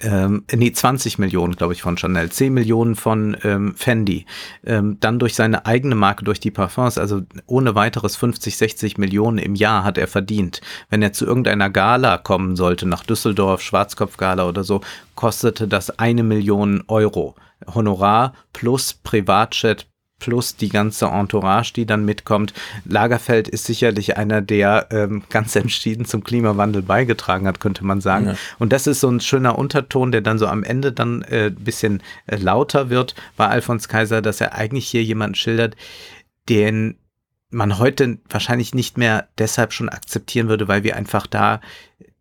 ähm, 0.03 0.45
nee, 0.55 0.73
20 0.73 1.19
Millionen, 1.19 1.57
glaube 1.57 1.73
ich, 1.73 1.83
von 1.83 1.97
Chanel, 1.97 2.31
10 2.31 2.55
Millionen 2.55 2.97
von 2.97 3.37
ähm, 3.43 3.75
Fendi, 3.77 4.25
ähm, 4.65 4.99
dann 5.01 5.19
durch 5.19 5.35
seine 5.35 5.67
eigene 5.67 5.95
Marke, 5.95 6.25
durch 6.25 6.41
die 6.41 6.51
Parfums, 6.51 6.97
also 6.97 7.23
ohne 7.47 7.75
weiteres 7.75 8.17
50, 8.17 8.57
60 8.57 8.99
Millionen 8.99 9.39
im 9.39 9.55
Jahr 9.55 9.85
hat 9.85 9.99
er 9.99 10.07
verdient. 10.07 10.61
Wenn 10.89 11.03
er 11.03 11.13
zu 11.13 11.27
irgendeiner 11.27 11.71
Gala 11.71 12.19
kommen 12.19 12.57
sollte, 12.57 12.87
nach 12.87 13.05
Düsseldorf, 13.05 13.63
Schwarzkopfgala 13.63 14.49
oder 14.49 14.65
so, 14.65 14.81
kostete 15.17 15.69
das 15.69 15.99
eine 15.99 16.23
Million 16.23 16.85
Euro. 16.87 17.35
Honorar 17.75 18.35
plus 18.53 18.95
Privatjet 18.95 19.87
plus 20.21 20.55
die 20.55 20.69
ganze 20.69 21.07
Entourage, 21.07 21.73
die 21.73 21.87
dann 21.87 22.05
mitkommt. 22.05 22.55
Lagerfeld 22.85 23.49
ist 23.49 23.65
sicherlich 23.65 24.17
einer, 24.17 24.41
der 24.41 24.87
ähm, 24.91 25.23
ganz 25.31 25.57
entschieden 25.61 26.05
zum 26.05 26.23
Klimawandel 26.23 26.83
beigetragen 26.83 27.49
hat, 27.49 27.59
könnte 27.59 27.85
man 27.85 28.01
sagen. 28.01 28.27
Ja. 28.27 28.35
Und 28.61 28.73
das 28.73 28.87
ist 28.87 29.01
so 29.01 29.11
ein 29.11 29.21
schöner 29.21 29.59
Unterton, 29.59 30.13
der 30.13 30.21
dann 30.21 30.39
so 30.39 30.47
am 30.47 30.63
Ende 30.63 30.93
dann 30.93 31.25
ein 31.25 31.33
äh, 31.33 31.51
bisschen 31.51 32.03
äh, 32.27 32.37
lauter 32.37 32.91
wird 32.91 33.17
bei 33.37 33.49
Alfons 33.49 33.89
Kaiser, 33.89 34.23
dass 34.23 34.41
er 34.41 34.55
eigentlich 34.55 34.87
hier 34.87 35.03
jemanden 35.03 35.35
schildert, 35.35 35.77
den 36.49 36.97
man 37.51 37.79
heute 37.79 38.19
wahrscheinlich 38.29 38.75
nicht 38.75 38.97
mehr 38.97 39.29
deshalb 39.39 39.73
schon 39.73 39.89
akzeptieren 39.89 40.49
würde, 40.49 40.69
weil 40.69 40.85
wir 40.85 40.97
einfach 40.97 41.27
da 41.27 41.61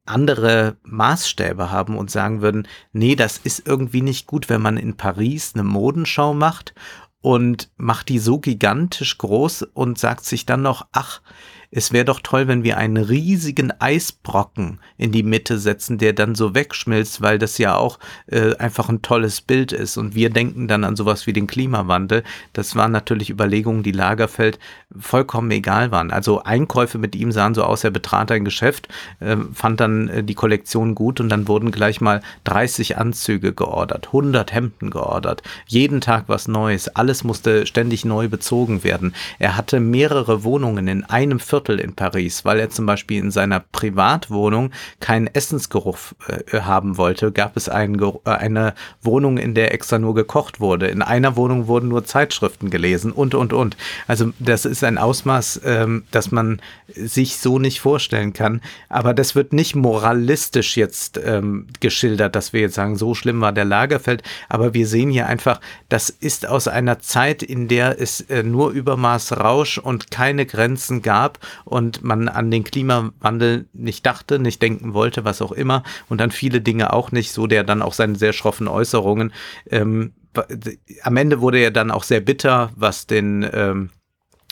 andere 0.10 0.78
Maßstäbe 0.84 1.72
haben 1.72 1.96
und 1.96 2.10
sagen 2.10 2.42
würden, 2.42 2.68
nee, 2.92 3.16
das 3.16 3.38
ist 3.38 3.68
irgendwie 3.68 4.02
nicht 4.02 4.26
gut, 4.26 4.50
wenn 4.50 4.62
man 4.62 4.78
in 4.78 4.98
Paris 4.98 5.52
eine 5.54 5.64
Modenschau 5.64 6.34
macht 6.34 6.74
und 7.22 7.70
macht 7.78 8.10
die 8.10 8.20
so 8.20 8.40
gigantisch 8.40 9.18
groß 9.18 9.64
und 9.74 9.98
sagt 9.98 10.26
sich 10.26 10.46
dann 10.46 10.62
noch, 10.62 10.88
ach, 10.92 11.22
es 11.72 11.92
wäre 11.92 12.06
doch 12.06 12.20
toll, 12.22 12.48
wenn 12.48 12.64
wir 12.64 12.78
einen 12.78 12.98
riesigen 12.98 13.72
Eisbrocken 13.80 14.80
in 14.98 15.12
die 15.12 15.22
Mitte 15.22 15.60
setzen, 15.60 16.00
der 16.00 16.14
dann 16.14 16.34
so 16.34 16.56
wegschmilzt, 16.56 17.22
weil 17.22 17.38
das 17.38 17.60
ja 17.60 17.76
auch 17.76 18.00
äh, 18.26 18.56
einfach 18.56 18.90
ein 18.90 19.04
tolles 19.04 19.42
Bild 19.42 19.72
ist. 19.72 19.96
Und 19.98 20.16
wir 20.16 20.32
denken 20.32 20.68
dann 20.68 20.84
an 20.84 20.96
sowas 20.96 21.28
wie 21.28 21.34
den 21.34 21.46
Klimawandel. 21.46 22.24
Das 22.54 22.76
waren 22.76 22.92
natürlich 22.92 23.30
Überlegungen, 23.30 23.84
die 23.84 23.92
Lagerfeld 23.92 24.58
vollkommen 24.98 25.52
egal 25.52 25.92
waren. 25.92 26.10
Also 26.10 26.42
Einkäufe 26.42 26.98
mit 26.98 27.16
ihm 27.16 27.32
sahen 27.32 27.54
so 27.54 27.64
aus, 27.64 27.84
er 27.84 27.92
betrat 27.92 28.32
ein 28.32 28.46
Geschäft, 28.46 28.88
äh, 29.20 29.38
fand 29.54 29.80
dann 29.80 30.08
äh, 30.10 30.24
die 30.24 30.36
Kollektion 30.36 30.96
gut 30.96 31.20
und 31.20 31.30
dann 31.30 31.48
wurden 31.48 31.70
gleich 31.70 32.02
mal 32.02 32.22
30 32.46 32.98
Anzüge 32.98 33.54
geordert, 33.54 34.08
100 34.08 34.52
Hemden 34.52 34.90
geordert, 34.90 35.44
jeden 35.68 36.02
Tag 36.02 36.24
was 36.28 36.48
Neues, 36.48 36.88
alles 36.90 37.24
musste 37.24 37.68
ständig 37.68 38.06
neu 38.06 38.28
bezogen 38.28 38.84
werden. 38.84 39.14
Er 39.38 39.56
hatte 39.56 39.80
mehrere 39.80 40.44
Wohnungen 40.44 40.88
in 40.88 41.04
einem 41.04 41.40
Viertel 41.40 41.59
Viertel 41.60 41.80
in 41.82 41.94
Paris, 41.94 42.46
weil 42.46 42.58
er 42.58 42.70
zum 42.70 42.86
Beispiel 42.86 43.20
in 43.20 43.32
seiner 43.32 43.60
Privatwohnung 43.60 44.72
keinen 45.02 45.28
Essensgeruch 45.28 45.98
äh, 46.28 46.62
haben 46.62 46.96
wollte, 46.96 47.34
gab 47.34 47.58
es 47.58 47.68
ein, 47.68 48.02
äh, 48.02 48.30
eine 48.30 48.74
Wohnung, 49.02 49.38
in 49.38 49.56
der 49.56 49.74
extra 49.74 50.00
nur 50.00 50.16
gekocht 50.16 50.62
wurde. 50.62 50.88
In 50.88 51.02
einer 51.02 51.36
Wohnung 51.36 51.68
wurden 51.68 51.90
nur 51.90 52.06
Zeitschriften 52.06 52.70
gelesen 52.70 53.12
und, 53.12 53.36
und, 53.36 53.52
und. 53.52 53.76
Also 54.08 54.32
das 54.40 54.64
ist 54.64 54.86
ein 54.86 54.98
Ausmaß, 54.98 55.62
ähm, 55.66 56.06
das 56.12 56.32
man 56.32 56.62
sich 56.96 57.38
so 57.38 57.60
nicht 57.60 57.82
vorstellen 57.82 58.32
kann. 58.32 58.62
Aber 58.88 59.14
das 59.14 59.36
wird 59.36 59.52
nicht 59.52 59.76
moralistisch 59.76 60.78
jetzt 60.78 61.20
ähm, 61.22 61.68
geschildert, 61.82 62.38
dass 62.38 62.54
wir 62.54 62.62
jetzt 62.62 62.76
sagen, 62.76 62.96
so 62.96 63.16
schlimm 63.16 63.42
war 63.42 63.52
der 63.52 63.66
Lagerfeld. 63.66 64.24
Aber 64.48 64.74
wir 64.74 64.88
sehen 64.88 65.10
hier 65.10 65.28
einfach, 65.28 65.60
das 65.90 66.10
ist 66.10 66.48
aus 66.48 66.70
einer 66.70 67.00
Zeit, 67.00 67.44
in 67.44 67.68
der 67.68 68.00
es 68.00 68.22
äh, 68.22 68.44
nur 68.44 68.72
Übermaß 68.72 69.38
Rausch 69.42 69.78
und 69.78 70.10
keine 70.10 70.46
Grenzen 70.46 71.02
gab 71.02 71.38
und 71.66 72.04
man 72.04 72.28
an 72.28 72.52
den 72.52 72.64
Klimawandel 72.64 73.68
nicht 73.74 74.06
dachte, 74.06 74.40
nicht 74.40 74.62
denken 74.62 74.94
wollte, 74.94 75.26
was 75.26 75.42
auch 75.42 75.52
immer 75.52 75.84
und 76.08 76.20
dann 76.20 76.32
viele 76.32 76.62
Dinge 76.62 76.94
auch 76.94 77.12
nicht, 77.12 77.32
so 77.32 77.48
der 77.48 77.64
dann 77.64 77.82
auch 77.82 77.94
seine 77.94 78.16
sehr 78.16 78.34
schroffen 78.34 78.68
Äußerungen. 78.68 79.34
Ähm, 79.70 80.14
am 81.04 81.18
Ende 81.18 81.42
wurde 81.42 81.60
er 81.60 81.72
dann 81.72 81.92
auch 81.92 82.04
sehr 82.04 82.22
bitter, 82.22 82.72
was 82.76 83.08
den 83.08 83.48
ähm, 83.52 83.90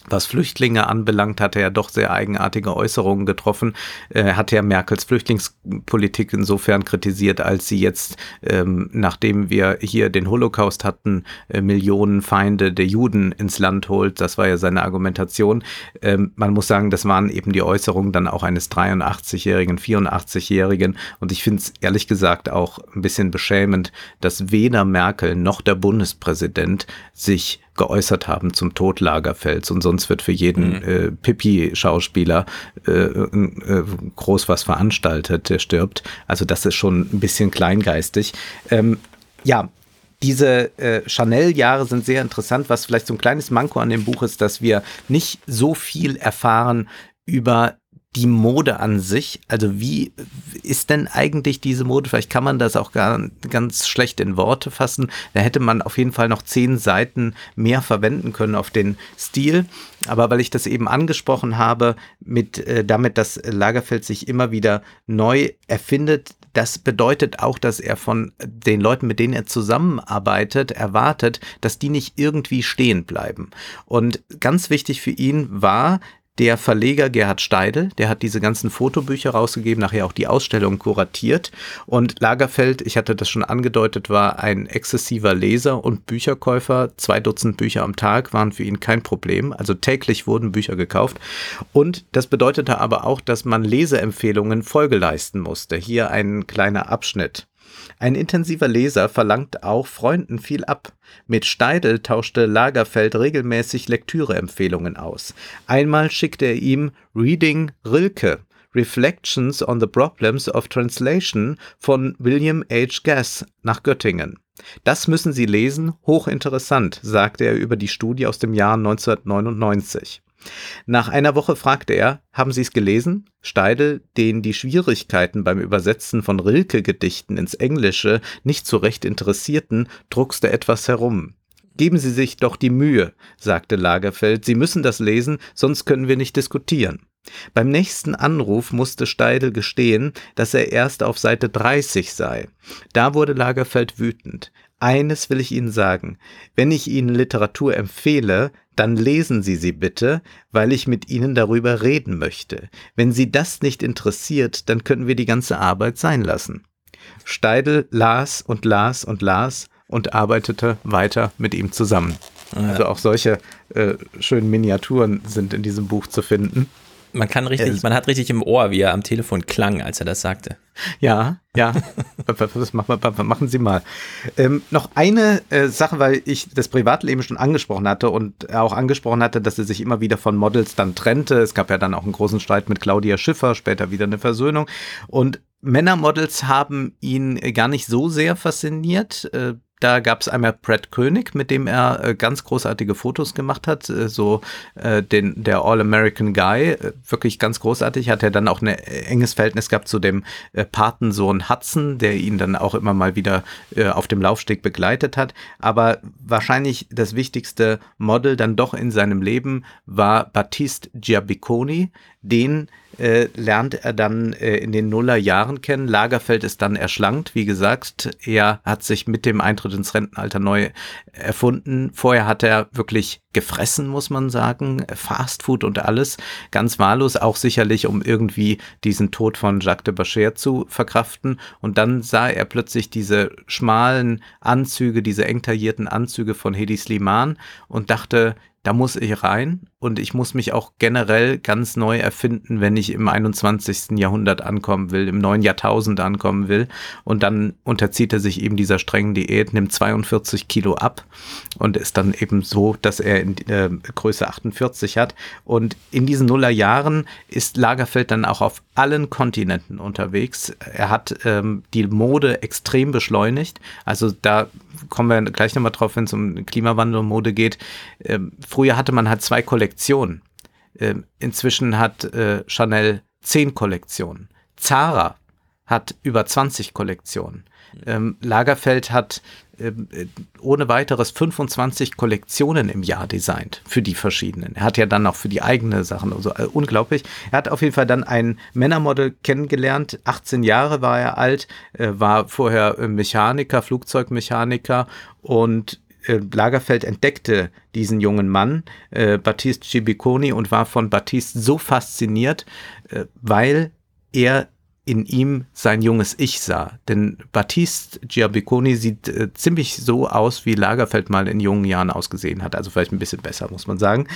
was 0.09 0.25
Flüchtlinge 0.25 0.87
anbelangt, 0.87 1.41
hat 1.41 1.55
er 1.55 1.63
ja 1.63 1.69
doch 1.69 1.89
sehr 1.89 2.11
eigenartige 2.11 2.75
Äußerungen 2.75 3.25
getroffen. 3.25 3.73
Er 4.09 4.37
hat 4.37 4.51
ja 4.51 4.61
Merkels 4.61 5.03
Flüchtlingspolitik 5.03 6.33
insofern 6.33 6.85
kritisiert, 6.85 7.41
als 7.41 7.67
sie 7.67 7.79
jetzt, 7.79 8.17
ähm, 8.41 8.89
nachdem 8.93 9.49
wir 9.49 9.77
hier 9.81 10.09
den 10.09 10.29
Holocaust 10.29 10.83
hatten, 10.83 11.25
äh, 11.49 11.61
Millionen 11.61 12.21
Feinde 12.21 12.71
der 12.71 12.85
Juden 12.85 13.31
ins 13.33 13.59
Land 13.59 13.89
holt. 13.89 14.21
Das 14.21 14.37
war 14.37 14.47
ja 14.47 14.57
seine 14.57 14.83
Argumentation. 14.83 15.63
Ähm, 16.01 16.31
man 16.35 16.53
muss 16.53 16.67
sagen, 16.67 16.89
das 16.89 17.05
waren 17.05 17.29
eben 17.29 17.51
die 17.51 17.61
Äußerungen 17.61 18.11
dann 18.11 18.27
auch 18.27 18.43
eines 18.43 18.71
83-jährigen, 18.71 19.77
84-jährigen. 19.77 20.97
Und 21.19 21.31
ich 21.31 21.43
finde 21.43 21.61
es 21.61 21.73
ehrlich 21.81 22.07
gesagt 22.07 22.49
auch 22.49 22.79
ein 22.95 23.01
bisschen 23.01 23.31
beschämend, 23.31 23.91
dass 24.21 24.51
weder 24.51 24.85
Merkel 24.85 25.35
noch 25.35 25.61
der 25.61 25.75
Bundespräsident 25.75 26.87
sich 27.13 27.61
geäußert 27.77 28.27
haben 28.27 28.53
zum 28.53 28.73
Tod 28.73 28.99
Lagerfelds 28.99 29.71
und 29.71 29.81
sonst 29.81 30.09
wird 30.09 30.21
für 30.21 30.31
jeden 30.31 30.69
mhm. 30.69 30.83
äh, 30.83 31.11
Pippi-Schauspieler 31.11 32.45
äh, 32.85 32.91
äh, 32.91 33.83
groß 34.15 34.49
was 34.49 34.63
veranstaltet, 34.63 35.49
der 35.49 35.59
stirbt. 35.59 36.03
Also 36.27 36.45
das 36.45 36.65
ist 36.65 36.75
schon 36.75 37.01
ein 37.01 37.19
bisschen 37.19 37.51
kleingeistig. 37.51 38.33
Ähm, 38.69 38.97
ja, 39.43 39.69
diese 40.23 40.77
äh, 40.77 41.07
Chanel-Jahre 41.07 41.85
sind 41.85 42.05
sehr 42.05 42.21
interessant. 42.21 42.69
Was 42.69 42.85
vielleicht 42.85 43.07
so 43.07 43.13
ein 43.13 43.19
kleines 43.19 43.51
Manko 43.51 43.79
an 43.79 43.89
dem 43.89 44.03
Buch 44.03 44.23
ist, 44.23 44.41
dass 44.41 44.61
wir 44.61 44.83
nicht 45.07 45.39
so 45.45 45.73
viel 45.73 46.15
erfahren 46.17 46.89
über 47.25 47.75
die 48.15 48.25
Mode 48.25 48.79
an 48.79 48.99
sich, 48.99 49.41
also 49.47 49.79
wie 49.79 50.11
ist 50.63 50.89
denn 50.89 51.07
eigentlich 51.07 51.61
diese 51.61 51.83
Mode? 51.83 52.09
Vielleicht 52.09 52.31
kann 52.31 52.43
man 52.43 52.57
das 52.57 52.75
auch 52.75 52.91
gar, 52.91 53.19
ganz 53.49 53.87
schlecht 53.87 54.19
in 54.19 54.37
Worte 54.37 54.71
fassen. 54.71 55.11
Da 55.33 55.41
hätte 55.41 55.59
man 55.59 55.81
auf 55.81 55.97
jeden 55.97 56.13
Fall 56.13 56.27
noch 56.27 56.41
zehn 56.41 56.77
Seiten 56.77 57.35
mehr 57.55 57.81
verwenden 57.81 58.33
können 58.33 58.55
auf 58.55 58.71
den 58.71 58.97
Stil. 59.19 59.65
Aber 60.07 60.29
weil 60.29 60.39
ich 60.39 60.49
das 60.49 60.65
eben 60.65 60.87
angesprochen 60.87 61.57
habe, 61.57 61.95
mit 62.19 62.57
äh, 62.59 62.83
damit, 62.83 63.17
dass 63.17 63.39
Lagerfeld 63.43 64.03
sich 64.03 64.27
immer 64.27 64.51
wieder 64.51 64.81
neu 65.05 65.51
erfindet, 65.67 66.33
das 66.53 66.79
bedeutet 66.79 67.37
auch, 67.37 67.59
dass 67.59 67.79
er 67.79 67.97
von 67.97 68.31
den 68.43 68.81
Leuten, 68.81 69.05
mit 69.05 69.19
denen 69.19 69.33
er 69.33 69.45
zusammenarbeitet, 69.45 70.71
erwartet, 70.71 71.39
dass 71.61 71.77
die 71.77 71.89
nicht 71.89 72.13
irgendwie 72.17 72.63
stehen 72.63 73.05
bleiben. 73.05 73.51
Und 73.85 74.23
ganz 74.39 74.71
wichtig 74.71 75.01
für 75.01 75.11
ihn 75.11 75.47
war, 75.51 75.99
der 76.39 76.57
Verleger 76.57 77.09
Gerhard 77.09 77.41
Steidel, 77.41 77.89
der 77.97 78.09
hat 78.09 78.21
diese 78.21 78.39
ganzen 78.39 78.69
Fotobücher 78.69 79.31
rausgegeben, 79.31 79.81
nachher 79.81 80.05
auch 80.05 80.11
die 80.11 80.27
Ausstellung 80.27 80.79
kuratiert. 80.79 81.51
Und 81.85 82.19
Lagerfeld, 82.19 82.81
ich 82.81 82.97
hatte 82.97 83.15
das 83.15 83.29
schon 83.29 83.43
angedeutet, 83.43 84.09
war 84.09 84.39
ein 84.39 84.67
exzessiver 84.67 85.33
Leser 85.33 85.83
und 85.83 86.05
Bücherkäufer. 86.05 86.89
Zwei 86.97 87.19
Dutzend 87.19 87.57
Bücher 87.57 87.83
am 87.83 87.95
Tag 87.95 88.33
waren 88.33 88.51
für 88.51 88.63
ihn 88.63 88.79
kein 88.79 89.01
Problem. 89.01 89.53
Also 89.53 89.73
täglich 89.73 90.27
wurden 90.27 90.51
Bücher 90.51 90.75
gekauft. 90.75 91.17
Und 91.73 92.05
das 92.11 92.27
bedeutete 92.27 92.79
aber 92.79 93.05
auch, 93.05 93.21
dass 93.21 93.45
man 93.45 93.63
Leseempfehlungen 93.63 94.63
Folge 94.63 94.97
leisten 94.97 95.39
musste. 95.39 95.75
Hier 95.75 96.11
ein 96.11 96.47
kleiner 96.47 96.89
Abschnitt. 96.89 97.47
Ein 97.99 98.15
intensiver 98.15 98.67
Leser 98.67 99.09
verlangt 99.09 99.63
auch 99.63 99.87
Freunden 99.87 100.39
viel 100.39 100.65
ab. 100.65 100.93
Mit 101.27 101.45
Steidel 101.45 101.99
tauschte 101.99 102.45
Lagerfeld 102.45 103.15
regelmäßig 103.15 103.87
Lektüreempfehlungen 103.87 104.97
aus. 104.97 105.33
Einmal 105.67 106.11
schickte 106.11 106.45
er 106.45 106.55
ihm 106.55 106.91
Reading 107.15 107.71
Rilke, 107.85 108.39
Reflections 108.75 109.67
on 109.67 109.79
the 109.79 109.87
Problems 109.87 110.47
of 110.49 110.67
Translation 110.67 111.57
von 111.79 112.15
William 112.19 112.63
H. 112.71 112.99
Gass 113.03 113.45
nach 113.63 113.83
Göttingen. 113.83 114.37
Das 114.83 115.07
müssen 115.07 115.33
Sie 115.33 115.45
lesen, 115.45 115.93
hochinteressant, 116.05 116.99
sagte 117.03 117.45
er 117.45 117.55
über 117.55 117.75
die 117.75 117.87
Studie 117.87 118.27
aus 118.27 118.39
dem 118.39 118.53
Jahr 118.53 118.73
1999. 118.73 120.21
Nach 120.85 121.07
einer 121.07 121.35
Woche 121.35 121.55
fragte 121.55 121.93
er, 121.93 122.21
haben 122.33 122.51
Sie 122.51 122.61
es 122.61 122.71
gelesen? 122.71 123.29
Steidel, 123.41 124.03
den 124.17 124.41
die 124.41 124.53
Schwierigkeiten 124.53 125.43
beim 125.43 125.59
Übersetzen 125.59 126.23
von 126.23 126.39
Rilke-Gedichten 126.39 127.37
ins 127.37 127.53
Englische 127.53 128.21
nicht 128.43 128.67
so 128.67 128.77
recht 128.77 129.05
interessierten, 129.05 129.89
druckste 130.09 130.51
etwas 130.51 130.87
herum. 130.87 131.35
Geben 131.75 131.99
Sie 131.99 132.11
sich 132.11 132.37
doch 132.37 132.55
die 132.55 132.71
Mühe, 132.71 133.13
sagte 133.37 133.75
Lagerfeld, 133.75 134.45
Sie 134.45 134.55
müssen 134.55 134.81
das 134.81 134.99
lesen, 134.99 135.37
sonst 135.53 135.85
können 135.85 136.07
wir 136.07 136.17
nicht 136.17 136.35
diskutieren. 136.35 137.01
Beim 137.53 137.69
nächsten 137.69 138.15
Anruf 138.15 138.71
musste 138.71 139.05
Steidel 139.05 139.51
gestehen, 139.51 140.13
dass 140.35 140.53
er 140.53 140.71
erst 140.71 141.03
auf 141.03 141.19
Seite 141.19 141.49
30 141.49 142.13
sei. 142.13 142.47
Da 142.93 143.13
wurde 143.13 143.33
Lagerfeld 143.33 143.99
wütend. 143.99 144.51
Eines 144.79 145.29
will 145.29 145.39
ich 145.39 145.51
Ihnen 145.51 145.71
sagen. 145.71 146.17
Wenn 146.55 146.71
ich 146.71 146.87
Ihnen 146.87 147.09
Literatur 147.09 147.75
empfehle, 147.75 148.51
dann 148.75 148.95
lesen 148.95 149.41
Sie 149.41 149.55
sie 149.55 149.71
bitte, 149.71 150.21
weil 150.51 150.71
ich 150.71 150.87
mit 150.87 151.09
Ihnen 151.09 151.33
darüber 151.33 151.81
reden 151.81 152.17
möchte. 152.17 152.69
Wenn 152.95 153.11
Sie 153.11 153.31
das 153.31 153.61
nicht 153.61 153.81
interessiert, 153.81 154.69
dann 154.69 154.83
können 154.83 155.07
wir 155.07 155.15
die 155.15 155.25
ganze 155.25 155.57
Arbeit 155.57 155.97
sein 155.97 156.23
lassen. 156.23 156.63
Steidel 157.23 157.87
las 157.89 158.41
und 158.41 158.65
las 158.65 159.03
und 159.03 159.21
las 159.21 159.67
und 159.87 160.13
arbeitete 160.13 160.77
weiter 160.83 161.31
mit 161.37 161.53
ihm 161.53 161.71
zusammen. 161.71 162.17
Also 162.55 162.85
auch 162.85 162.97
solche 162.97 163.39
äh, 163.69 163.95
schönen 164.19 164.49
Miniaturen 164.49 165.21
sind 165.25 165.53
in 165.53 165.63
diesem 165.63 165.87
Buch 165.87 166.07
zu 166.07 166.21
finden. 166.21 166.69
Man 167.13 167.27
kann 167.27 167.47
richtig, 167.47 167.81
man 167.83 167.93
hat 167.93 168.07
richtig 168.07 168.29
im 168.29 168.43
Ohr, 168.43 168.71
wie 168.71 168.81
er 168.81 168.93
am 168.93 169.03
Telefon 169.03 169.45
klang, 169.45 169.81
als 169.81 169.99
er 169.99 170.05
das 170.05 170.21
sagte. 170.21 170.57
Ja, 170.99 171.39
ja. 171.55 171.73
das 172.25 172.73
machen, 172.73 173.47
Sie 173.47 173.59
mal. 173.59 173.81
Ähm, 174.37 174.61
noch 174.69 174.89
eine 174.95 175.41
äh, 175.49 175.67
Sache, 175.67 175.99
weil 175.99 176.21
ich 176.25 176.49
das 176.53 176.67
Privatleben 176.67 177.23
schon 177.23 177.37
angesprochen 177.37 177.87
hatte 177.87 178.09
und 178.09 178.53
auch 178.53 178.73
angesprochen 178.73 179.23
hatte, 179.23 179.41
dass 179.41 179.57
er 179.57 179.65
sich 179.65 179.81
immer 179.81 180.01
wieder 180.01 180.17
von 180.17 180.35
Models 180.35 180.75
dann 180.75 180.95
trennte. 180.95 181.39
Es 181.39 181.53
gab 181.53 181.69
ja 181.69 181.77
dann 181.77 181.93
auch 181.93 182.03
einen 182.03 182.11
großen 182.11 182.39
Streit 182.39 182.69
mit 182.69 182.79
Claudia 182.79 183.17
Schiffer, 183.17 183.55
später 183.55 183.91
wieder 183.91 184.05
eine 184.05 184.19
Versöhnung. 184.19 184.67
Und 185.07 185.39
Männermodels 185.61 186.43
haben 186.43 186.95
ihn 186.99 187.39
gar 187.53 187.67
nicht 187.67 187.87
so 187.87 188.09
sehr 188.09 188.35
fasziniert. 188.35 189.29
Äh, 189.33 189.55
da 189.79 189.99
gab 189.99 190.21
es 190.21 190.27
einmal 190.27 190.53
Brad 190.53 190.91
König, 190.91 191.35
mit 191.35 191.51
dem 191.51 191.67
er 191.67 192.03
äh, 192.03 192.15
ganz 192.15 192.43
großartige 192.43 192.95
Fotos 192.95 193.35
gemacht 193.35 193.67
hat, 193.67 193.89
äh, 193.89 194.09
so 194.09 194.41
äh, 194.75 195.03
den 195.03 195.43
der 195.43 195.61
All-American 195.61 196.33
Guy, 196.33 196.71
äh, 196.71 196.93
wirklich 197.07 197.37
ganz 197.37 197.59
großartig. 197.59 198.09
Hat 198.09 198.23
er 198.23 198.31
dann 198.31 198.47
auch 198.47 198.61
ein 198.61 198.67
äh, 198.67 198.75
enges 199.03 199.35
Verhältnis 199.35 199.69
gehabt 199.69 199.87
zu 199.87 199.99
dem 199.99 200.23
äh, 200.53 200.65
Patensohn 200.65 201.47
Hudson, 201.47 201.99
der 201.99 202.15
ihn 202.15 202.37
dann 202.37 202.55
auch 202.55 202.73
immer 202.73 202.93
mal 202.93 203.15
wieder 203.15 203.43
auf 203.93 204.07
dem 204.07 204.21
Laufsteg 204.21 204.61
begleitet 204.61 205.17
hat. 205.17 205.33
Aber 205.59 205.99
wahrscheinlich 206.25 206.87
das 206.89 207.15
wichtigste 207.15 207.79
Model 207.97 208.35
dann 208.35 208.55
doch 208.55 208.73
in 208.73 208.91
seinem 208.91 209.21
Leben 209.21 209.65
war 209.85 210.25
Battiste 210.25 210.89
Giabiconi, 210.93 211.91
den 212.21 212.69
äh, 212.97 213.27
lernt 213.35 213.73
er 213.85 213.93
dann 213.93 214.33
äh, 214.33 214.57
in 214.57 214.71
den 214.71 214.89
Nullerjahren 214.89 215.61
kennen. 215.61 215.87
Lagerfeld 215.87 216.43
ist 216.43 216.61
dann 216.61 216.75
erschlankt. 216.75 217.35
Wie 217.35 217.45
gesagt, 217.45 218.17
er 218.25 218.61
hat 218.63 218.83
sich 218.83 219.07
mit 219.07 219.25
dem 219.25 219.41
Eintritt 219.41 219.73
ins 219.73 219.93
Rentenalter 219.93 220.39
neu 220.39 220.69
erfunden. 221.11 221.91
Vorher 221.93 222.25
hat 222.25 222.43
er 222.43 222.67
wirklich 222.71 223.21
gefressen, 223.33 223.87
muss 223.87 224.09
man 224.09 224.29
sagen. 224.29 224.85
Fastfood 224.93 225.63
und 225.63 225.79
alles. 225.79 226.17
Ganz 226.51 226.79
wahllos, 226.79 227.17
auch 227.17 227.35
sicherlich, 227.35 227.85
um 227.85 228.01
irgendwie 228.01 228.57
diesen 228.83 229.11
Tod 229.11 229.37
von 229.37 229.59
Jacques 229.59 229.83
de 229.83 229.93
Bacher 229.93 230.35
zu 230.35 230.65
verkraften. 230.69 231.39
Und 231.59 231.77
dann 231.77 232.01
sah 232.01 232.29
er 232.29 232.45
plötzlich 232.45 232.89
diese 232.89 233.31
schmalen 233.45 234.23
Anzüge, 234.41 235.03
diese 235.03 235.25
eng 235.25 235.41
taillierten 235.41 235.87
Anzüge 235.87 236.33
von 236.33 236.53
Hedi 236.53 236.77
Sliman 236.77 237.37
und 237.67 237.89
dachte, 237.89 238.35
da 238.67 238.73
muss 238.73 238.97
ich 238.97 239.23
rein 239.23 239.61
und 239.79 239.97
ich 239.97 240.13
muss 240.13 240.33
mich 240.33 240.51
auch 240.51 240.73
generell 240.77 241.37
ganz 241.37 241.77
neu 241.77 241.99
erfinden, 241.99 242.59
wenn 242.59 242.75
ich 242.75 242.91
im 242.91 243.07
21. 243.07 243.97
Jahrhundert 243.97 244.41
ankommen 244.41 244.91
will, 244.91 245.07
im 245.07 245.19
neuen 245.19 245.41
Jahrtausend 245.41 246.01
ankommen 246.01 246.49
will. 246.49 246.67
Und 247.05 247.23
dann 247.23 247.53
unterzieht 247.63 248.11
er 248.11 248.19
sich 248.19 248.41
eben 248.41 248.57
dieser 248.57 248.77
strengen 248.77 249.13
Diät, 249.13 249.53
nimmt 249.53 249.71
42 249.71 250.49
Kilo 250.49 250.75
ab 250.75 251.05
und 251.57 251.77
ist 251.77 251.95
dann 251.95 252.13
eben 252.13 252.41
so, 252.41 252.75
dass 252.81 252.99
er 252.99 253.21
in 253.21 253.37
äh, 253.47 253.69
Größe 253.95 254.27
48 254.27 254.97
hat. 254.97 255.15
Und 255.45 255.77
in 255.91 256.05
diesen 256.05 256.27
Nullerjahren 256.27 257.07
ist 257.29 257.55
Lagerfeld 257.55 258.11
dann 258.11 258.25
auch 258.25 258.41
auf 258.41 258.61
allen 258.75 259.09
Kontinenten 259.09 259.79
unterwegs. 259.79 260.49
Er 260.59 260.89
hat 260.89 261.19
ähm, 261.23 261.63
die 261.73 261.87
Mode 261.87 262.43
extrem 262.43 262.91
beschleunigt. 262.91 263.61
Also 263.85 264.11
da 264.11 264.47
kommen 264.89 265.09
wir 265.09 265.31
gleich 265.31 265.55
nochmal 265.55 265.71
drauf, 265.71 265.95
wenn 265.95 266.05
es 266.05 266.13
um 266.13 266.45
Klimawandel 266.45 266.99
und 266.99 267.07
Mode 267.07 267.33
geht. 267.33 267.57
Ähm, 268.03 268.33
früher 268.47 268.77
hatte 268.77 268.91
man 268.91 269.09
halt 269.09 269.21
zwei 269.21 269.41
Kollektionen. 269.41 270.21
Ähm, 270.79 271.05
inzwischen 271.19 271.77
hat 271.77 272.03
äh, 272.05 272.43
Chanel 272.47 273.01
zehn 273.21 273.55
Kollektionen. 273.55 274.29
Zara 274.55 275.15
hat 275.65 275.95
über 276.01 276.25
20 276.25 276.73
Kollektionen. 276.73 277.45
Ähm, 277.85 278.17
Lagerfeld 278.21 278.91
hat 278.91 279.21
ähm, 279.59 279.87
äh, 279.91 280.05
ohne 280.39 280.69
weiteres 280.69 281.09
25 281.11 281.97
Kollektionen 281.97 282.69
im 282.69 282.83
Jahr 282.83 283.07
designt 283.07 283.61
für 283.67 283.81
die 283.81 283.95
verschiedenen. 283.95 284.55
Er 284.55 284.63
hat 284.63 284.77
ja 284.77 284.85
dann 284.85 285.07
auch 285.07 285.15
für 285.15 285.29
die 285.29 285.41
eigene 285.41 285.83
Sachen, 285.83 286.13
also 286.13 286.31
unglaublich. 286.53 287.03
Er 287.31 287.39
hat 287.39 287.49
auf 287.49 287.61
jeden 287.61 287.73
Fall 287.73 287.87
dann 287.87 288.03
ein 288.03 288.37
Männermodel 288.53 289.15
kennengelernt. 289.23 289.99
18 290.03 290.43
Jahre 290.43 290.81
war 290.81 290.99
er 290.99 291.17
alt, 291.17 291.47
äh, 291.73 291.89
war 291.93 292.27
vorher 292.27 292.87
Mechaniker, 292.87 293.61
Flugzeugmechaniker 293.61 294.87
und 295.21 295.81
Lagerfeld 296.07 296.85
entdeckte 296.85 297.49
diesen 297.75 297.99
jungen 297.99 298.29
Mann, 298.29 298.63
Battiste 298.91 299.67
Cibiconi, 299.67 300.31
und 300.31 300.51
war 300.51 300.65
von 300.65 300.89
Battiste 300.89 301.37
so 301.37 301.57
fasziniert, 301.57 302.45
weil 303.21 303.71
er 304.13 304.47
in 304.87 305.05
ihm 305.05 305.45
sein 305.53 305.81
junges 305.81 306.15
Ich 306.17 306.39
sah. 306.39 306.79
Denn 306.87 307.17
Battiste 307.33 307.99
Giabiconi 307.99 308.75
sieht 308.75 309.09
äh, 309.09 309.33
ziemlich 309.33 309.75
so 309.75 310.07
aus, 310.07 310.45
wie 310.45 310.55
Lagerfeld 310.55 311.09
mal 311.09 311.27
in 311.27 311.41
jungen 311.41 311.65
Jahren 311.65 311.91
ausgesehen 311.91 312.41
hat. 312.41 312.55
Also 312.55 312.69
vielleicht 312.69 312.93
ein 312.93 312.99
bisschen 312.99 313.21
besser, 313.21 313.51
muss 313.51 313.67
man 313.67 313.77
sagen. 313.77 314.07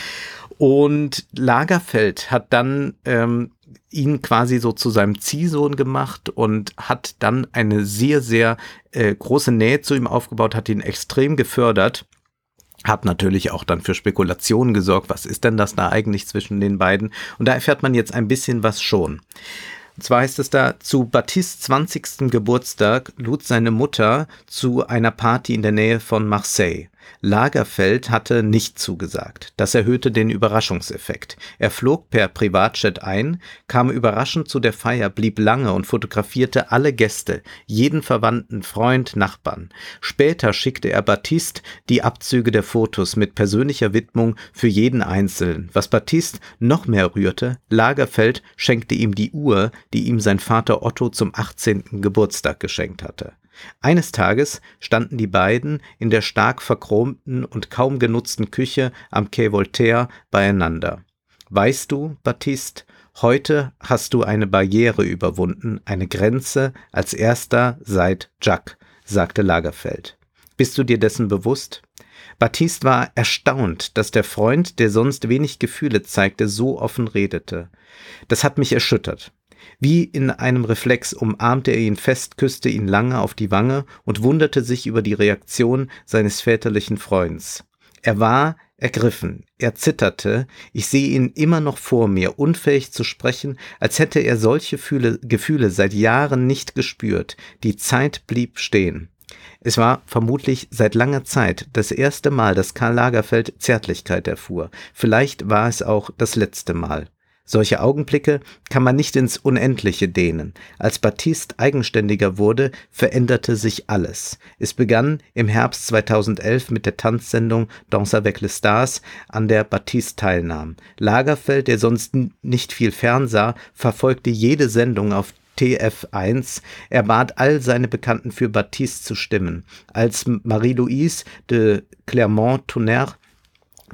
Und 0.57 1.25
Lagerfeld 1.33 2.31
hat 2.31 2.53
dann 2.53 2.93
ähm, 3.03 3.51
ihn 3.89 4.21
quasi 4.21 4.59
so 4.59 4.71
zu 4.71 4.89
seinem 4.89 5.19
Ziehsohn 5.19 5.75
gemacht 5.75 6.29
und 6.29 6.73
hat 6.77 7.15
dann 7.19 7.47
eine 7.51 7.83
sehr, 7.83 8.21
sehr 8.21 8.55
äh, 8.91 9.13
große 9.13 9.51
Nähe 9.51 9.81
zu 9.81 9.93
ihm 9.93 10.07
aufgebaut, 10.07 10.55
hat 10.55 10.69
ihn 10.69 10.81
extrem 10.81 11.35
gefördert 11.35 12.05
hat 12.83 13.05
natürlich 13.05 13.51
auch 13.51 13.63
dann 13.63 13.81
für 13.81 13.93
Spekulationen 13.93 14.73
gesorgt. 14.73 15.11
Was 15.11 15.27
ist 15.27 15.43
denn 15.43 15.55
das 15.55 15.75
da 15.75 15.89
eigentlich 15.89 16.25
zwischen 16.25 16.59
den 16.59 16.79
beiden? 16.79 17.13
Und 17.37 17.47
da 17.47 17.53
erfährt 17.53 17.83
man 17.83 17.93
jetzt 17.93 18.11
ein 18.11 18.27
bisschen 18.27 18.63
was 18.63 18.81
schon. 18.81 19.21
Und 20.01 20.05
zwar 20.05 20.21
heißt 20.21 20.39
es 20.39 20.49
da, 20.49 20.79
zu 20.79 21.05
Batistes 21.05 21.59
20. 21.59 22.31
Geburtstag 22.31 23.13
lud 23.17 23.43
seine 23.43 23.69
Mutter 23.69 24.27
zu 24.47 24.87
einer 24.87 25.11
Party 25.11 25.53
in 25.53 25.61
der 25.61 25.73
Nähe 25.73 25.99
von 25.99 26.27
Marseille. 26.27 26.87
Lagerfeld 27.19 28.09
hatte 28.09 28.43
nicht 28.43 28.79
zugesagt. 28.79 29.53
Das 29.57 29.75
erhöhte 29.75 30.11
den 30.11 30.29
Überraschungseffekt. 30.29 31.37
Er 31.59 31.69
flog 31.69 32.09
per 32.09 32.27
Privatjet 32.27 33.03
ein, 33.03 33.41
kam 33.67 33.89
überraschend 33.89 34.47
zu 34.47 34.59
der 34.59 34.73
Feier, 34.73 35.09
blieb 35.09 35.39
lange 35.39 35.73
und 35.73 35.85
fotografierte 35.85 36.71
alle 36.71 36.93
Gäste, 36.93 37.43
jeden 37.65 38.01
Verwandten, 38.01 38.63
Freund, 38.63 39.15
Nachbarn. 39.15 39.69
Später 39.99 40.53
schickte 40.53 40.89
er 40.89 41.01
Baptiste 41.01 41.61
die 41.89 42.01
Abzüge 42.01 42.51
der 42.51 42.63
Fotos 42.63 43.15
mit 43.15 43.35
persönlicher 43.35 43.93
Widmung 43.93 44.35
für 44.53 44.67
jeden 44.67 45.01
Einzelnen. 45.01 45.69
Was 45.73 45.87
Baptiste 45.87 46.39
noch 46.59 46.87
mehr 46.87 47.15
rührte, 47.15 47.57
Lagerfeld 47.69 48.41
schenkte 48.55 48.95
ihm 48.95 49.15
die 49.15 49.31
Uhr, 49.31 49.71
die 49.93 50.07
ihm 50.07 50.19
sein 50.19 50.39
Vater 50.39 50.83
Otto 50.83 51.09
zum 51.09 51.31
18. 51.33 52.01
Geburtstag 52.01 52.59
geschenkt 52.59 53.03
hatte. 53.03 53.33
Eines 53.81 54.11
Tages 54.11 54.61
standen 54.79 55.17
die 55.17 55.27
beiden 55.27 55.81
in 55.99 56.09
der 56.09 56.21
stark 56.21 56.61
verchromten 56.61 57.45
und 57.45 57.69
kaum 57.69 57.99
genutzten 57.99 58.51
Küche 58.51 58.91
am 59.09 59.31
Quai 59.31 59.51
Voltaire 59.51 60.07
beieinander. 60.29 61.03
Weißt 61.49 61.91
du, 61.91 62.17
Baptiste, 62.23 62.83
heute 63.21 63.73
hast 63.79 64.13
du 64.13 64.23
eine 64.23 64.47
Barriere 64.47 65.03
überwunden, 65.03 65.81
eine 65.85 66.07
Grenze, 66.07 66.73
als 66.91 67.13
erster 67.13 67.77
seit 67.81 68.31
Jacques, 68.41 68.77
sagte 69.03 69.41
Lagerfeld. 69.41 70.17
Bist 70.55 70.77
du 70.77 70.83
dir 70.83 70.97
dessen 70.97 71.27
bewusst? 71.27 71.81
Baptiste 72.39 72.85
war 72.85 73.11
erstaunt, 73.15 73.97
dass 73.97 74.11
der 74.11 74.23
Freund, 74.23 74.79
der 74.79 74.89
sonst 74.89 75.27
wenig 75.27 75.59
Gefühle 75.59 76.03
zeigte, 76.03 76.47
so 76.47 76.79
offen 76.79 77.07
redete. 77.07 77.69
Das 78.27 78.43
hat 78.43 78.57
mich 78.57 78.73
erschüttert. 78.73 79.33
Wie 79.79 80.03
in 80.03 80.29
einem 80.29 80.65
Reflex 80.65 81.13
umarmte 81.13 81.71
er 81.71 81.79
ihn 81.79 81.95
fest, 81.95 82.37
küsste 82.37 82.69
ihn 82.69 82.87
lange 82.87 83.19
auf 83.19 83.33
die 83.33 83.51
Wange 83.51 83.85
und 84.03 84.23
wunderte 84.23 84.63
sich 84.63 84.87
über 84.87 85.01
die 85.01 85.13
Reaktion 85.13 85.89
seines 86.05 86.41
väterlichen 86.41 86.97
Freunds. 86.97 87.63
Er 88.01 88.19
war 88.19 88.57
ergriffen, 88.77 89.45
er 89.59 89.75
zitterte, 89.75 90.47
ich 90.73 90.87
sehe 90.87 91.09
ihn 91.09 91.29
immer 91.35 91.59
noch 91.61 91.77
vor 91.77 92.07
mir, 92.07 92.39
unfähig 92.39 92.91
zu 92.91 93.03
sprechen, 93.03 93.59
als 93.79 93.99
hätte 93.99 94.19
er 94.19 94.37
solche 94.37 94.77
Fühle, 94.79 95.19
Gefühle 95.19 95.69
seit 95.69 95.93
Jahren 95.93 96.47
nicht 96.47 96.73
gespürt. 96.73 97.37
Die 97.63 97.75
Zeit 97.75 98.25
blieb 98.25 98.57
stehen. 98.59 99.09
Es 99.59 99.77
war 99.77 100.01
vermutlich 100.07 100.67
seit 100.71 100.95
langer 100.95 101.23
Zeit 101.23 101.67
das 101.73 101.91
erste 101.91 102.31
Mal, 102.31 102.55
dass 102.55 102.73
Karl 102.73 102.95
Lagerfeld 102.95 103.53
Zärtlichkeit 103.59 104.27
erfuhr. 104.27 104.71
Vielleicht 104.93 105.47
war 105.47 105.69
es 105.69 105.83
auch 105.83 106.09
das 106.17 106.35
letzte 106.35 106.73
Mal. 106.73 107.07
Solche 107.43 107.81
Augenblicke 107.81 108.39
kann 108.69 108.83
man 108.83 108.95
nicht 108.95 109.15
ins 109.15 109.37
Unendliche 109.37 110.07
dehnen. 110.07 110.53
Als 110.79 110.99
Baptiste 110.99 111.57
eigenständiger 111.57 112.37
wurde, 112.37 112.71
veränderte 112.91 113.55
sich 113.55 113.89
alles. 113.89 114.37
Es 114.59 114.73
begann 114.73 115.21
im 115.33 115.47
Herbst 115.47 115.87
2011 115.87 116.71
mit 116.71 116.85
der 116.85 116.97
Tanzsendung 116.97 117.67
Danse 117.89 118.15
avec 118.15 118.41
les 118.41 118.57
Stars, 118.57 119.01
an 119.27 119.47
der 119.47 119.63
Baptiste 119.63 120.15
teilnahm. 120.15 120.75
Lagerfeld, 120.97 121.67
der 121.67 121.77
sonst 121.77 122.15
nicht 122.41 122.73
viel 122.73 122.91
fernsah, 122.91 123.55
verfolgte 123.73 124.29
jede 124.29 124.69
Sendung 124.69 125.11
auf 125.11 125.33
TF1. 125.59 126.61
Er 126.89 127.03
bat 127.03 127.37
all 127.37 127.61
seine 127.61 127.87
Bekannten 127.87 128.31
für 128.31 128.49
Baptiste 128.49 129.03
zu 129.03 129.15
stimmen. 129.15 129.65
Als 129.93 130.25
Marie-Louise 130.25 131.25
de 131.49 131.83
Clermont-Tonnerre 132.05 133.15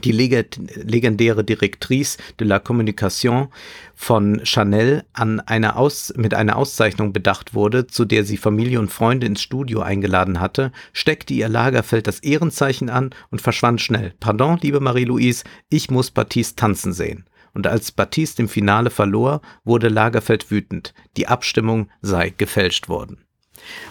die 0.03 0.11
legendäre 0.11 1.43
Directrice 1.43 2.17
de 2.39 2.47
la 2.47 2.59
Communication 2.59 3.47
von 3.95 4.41
Chanel 4.45 5.03
an 5.13 5.39
eine 5.39 5.75
Aus 5.75 6.13
mit 6.15 6.33
einer 6.33 6.55
Auszeichnung 6.55 7.13
bedacht 7.13 7.53
wurde, 7.53 7.87
zu 7.87 8.05
der 8.05 8.23
sie 8.23 8.37
Familie 8.37 8.79
und 8.79 8.91
Freunde 8.91 9.27
ins 9.27 9.41
Studio 9.41 9.81
eingeladen 9.81 10.39
hatte, 10.39 10.71
steckte 10.93 11.33
ihr 11.33 11.49
Lagerfeld 11.49 12.07
das 12.07 12.19
Ehrenzeichen 12.19 12.89
an 12.89 13.09
und 13.31 13.41
verschwand 13.41 13.81
schnell. 13.81 14.13
Pardon, 14.19 14.59
liebe 14.61 14.79
Marie-Louise, 14.79 15.43
ich 15.69 15.89
muss 15.89 16.11
Baptiste 16.11 16.55
tanzen 16.55 16.93
sehen. 16.93 17.25
Und 17.53 17.65
als 17.65 17.91
Baptiste 17.91 18.43
im 18.43 18.49
Finale 18.49 18.91
verlor, 18.91 19.41
wurde 19.63 19.89
Lagerfeld 19.89 20.51
wütend. 20.51 20.93
Die 21.17 21.27
Abstimmung 21.27 21.89
sei 22.01 22.29
gefälscht 22.29 22.87
worden. 22.87 23.26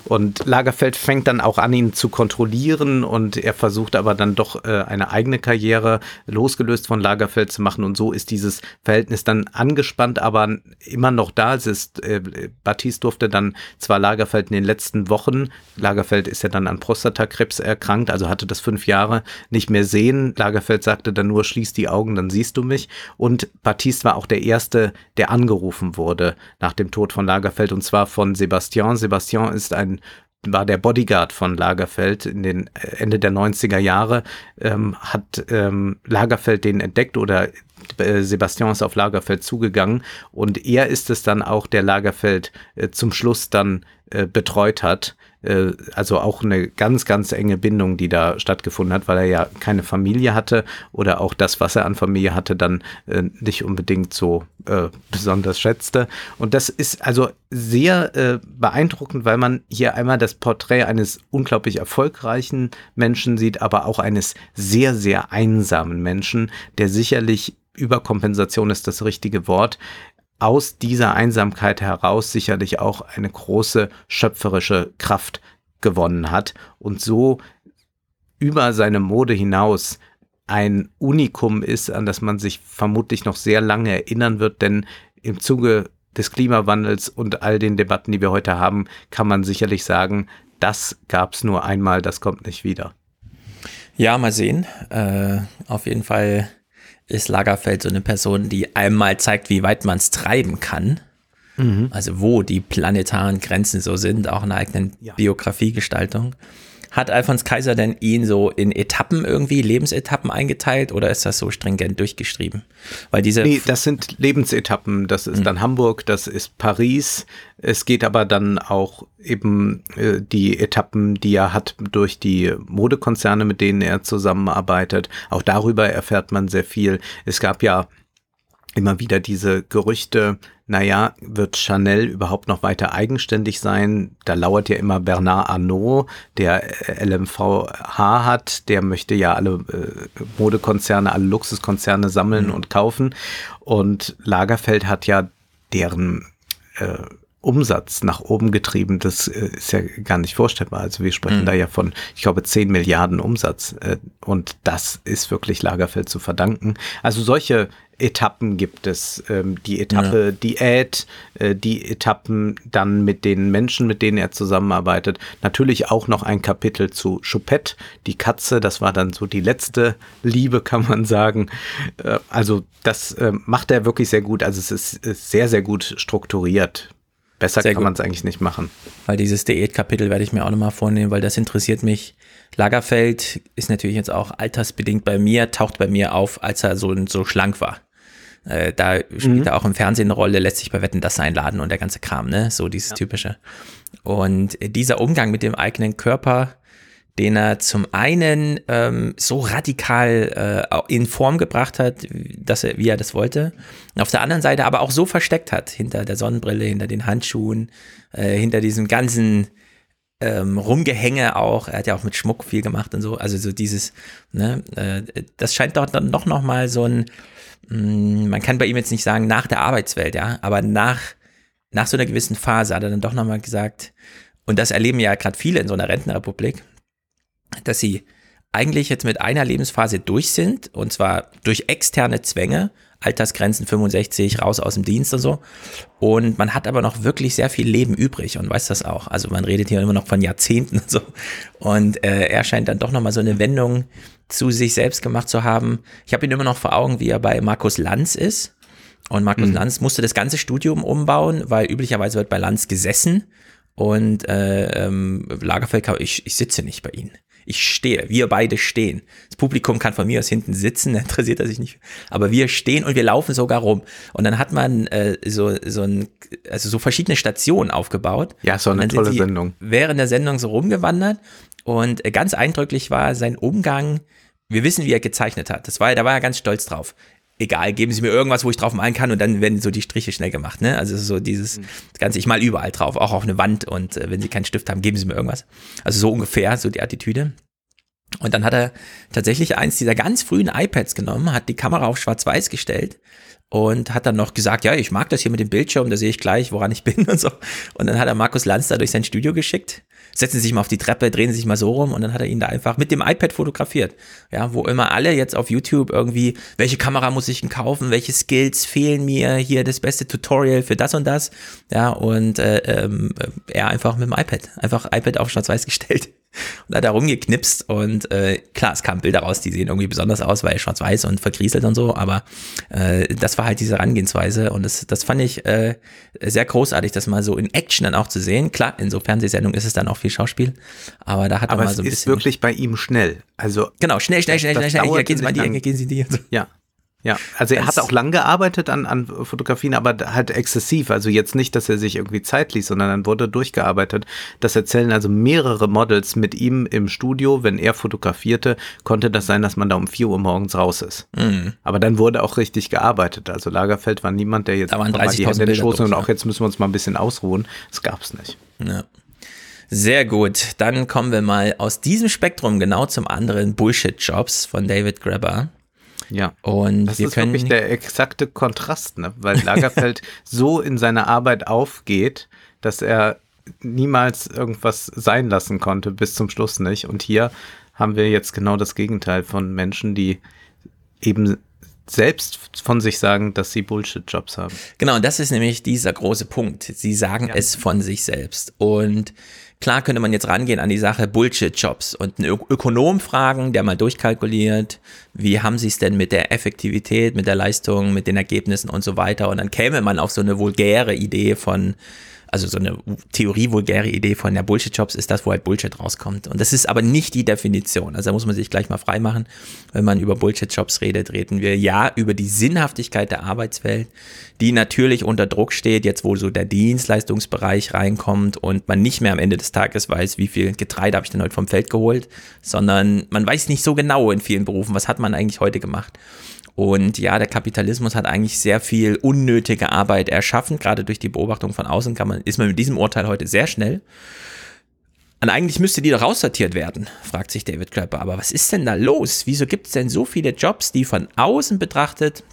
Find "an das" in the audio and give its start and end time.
81.91-82.21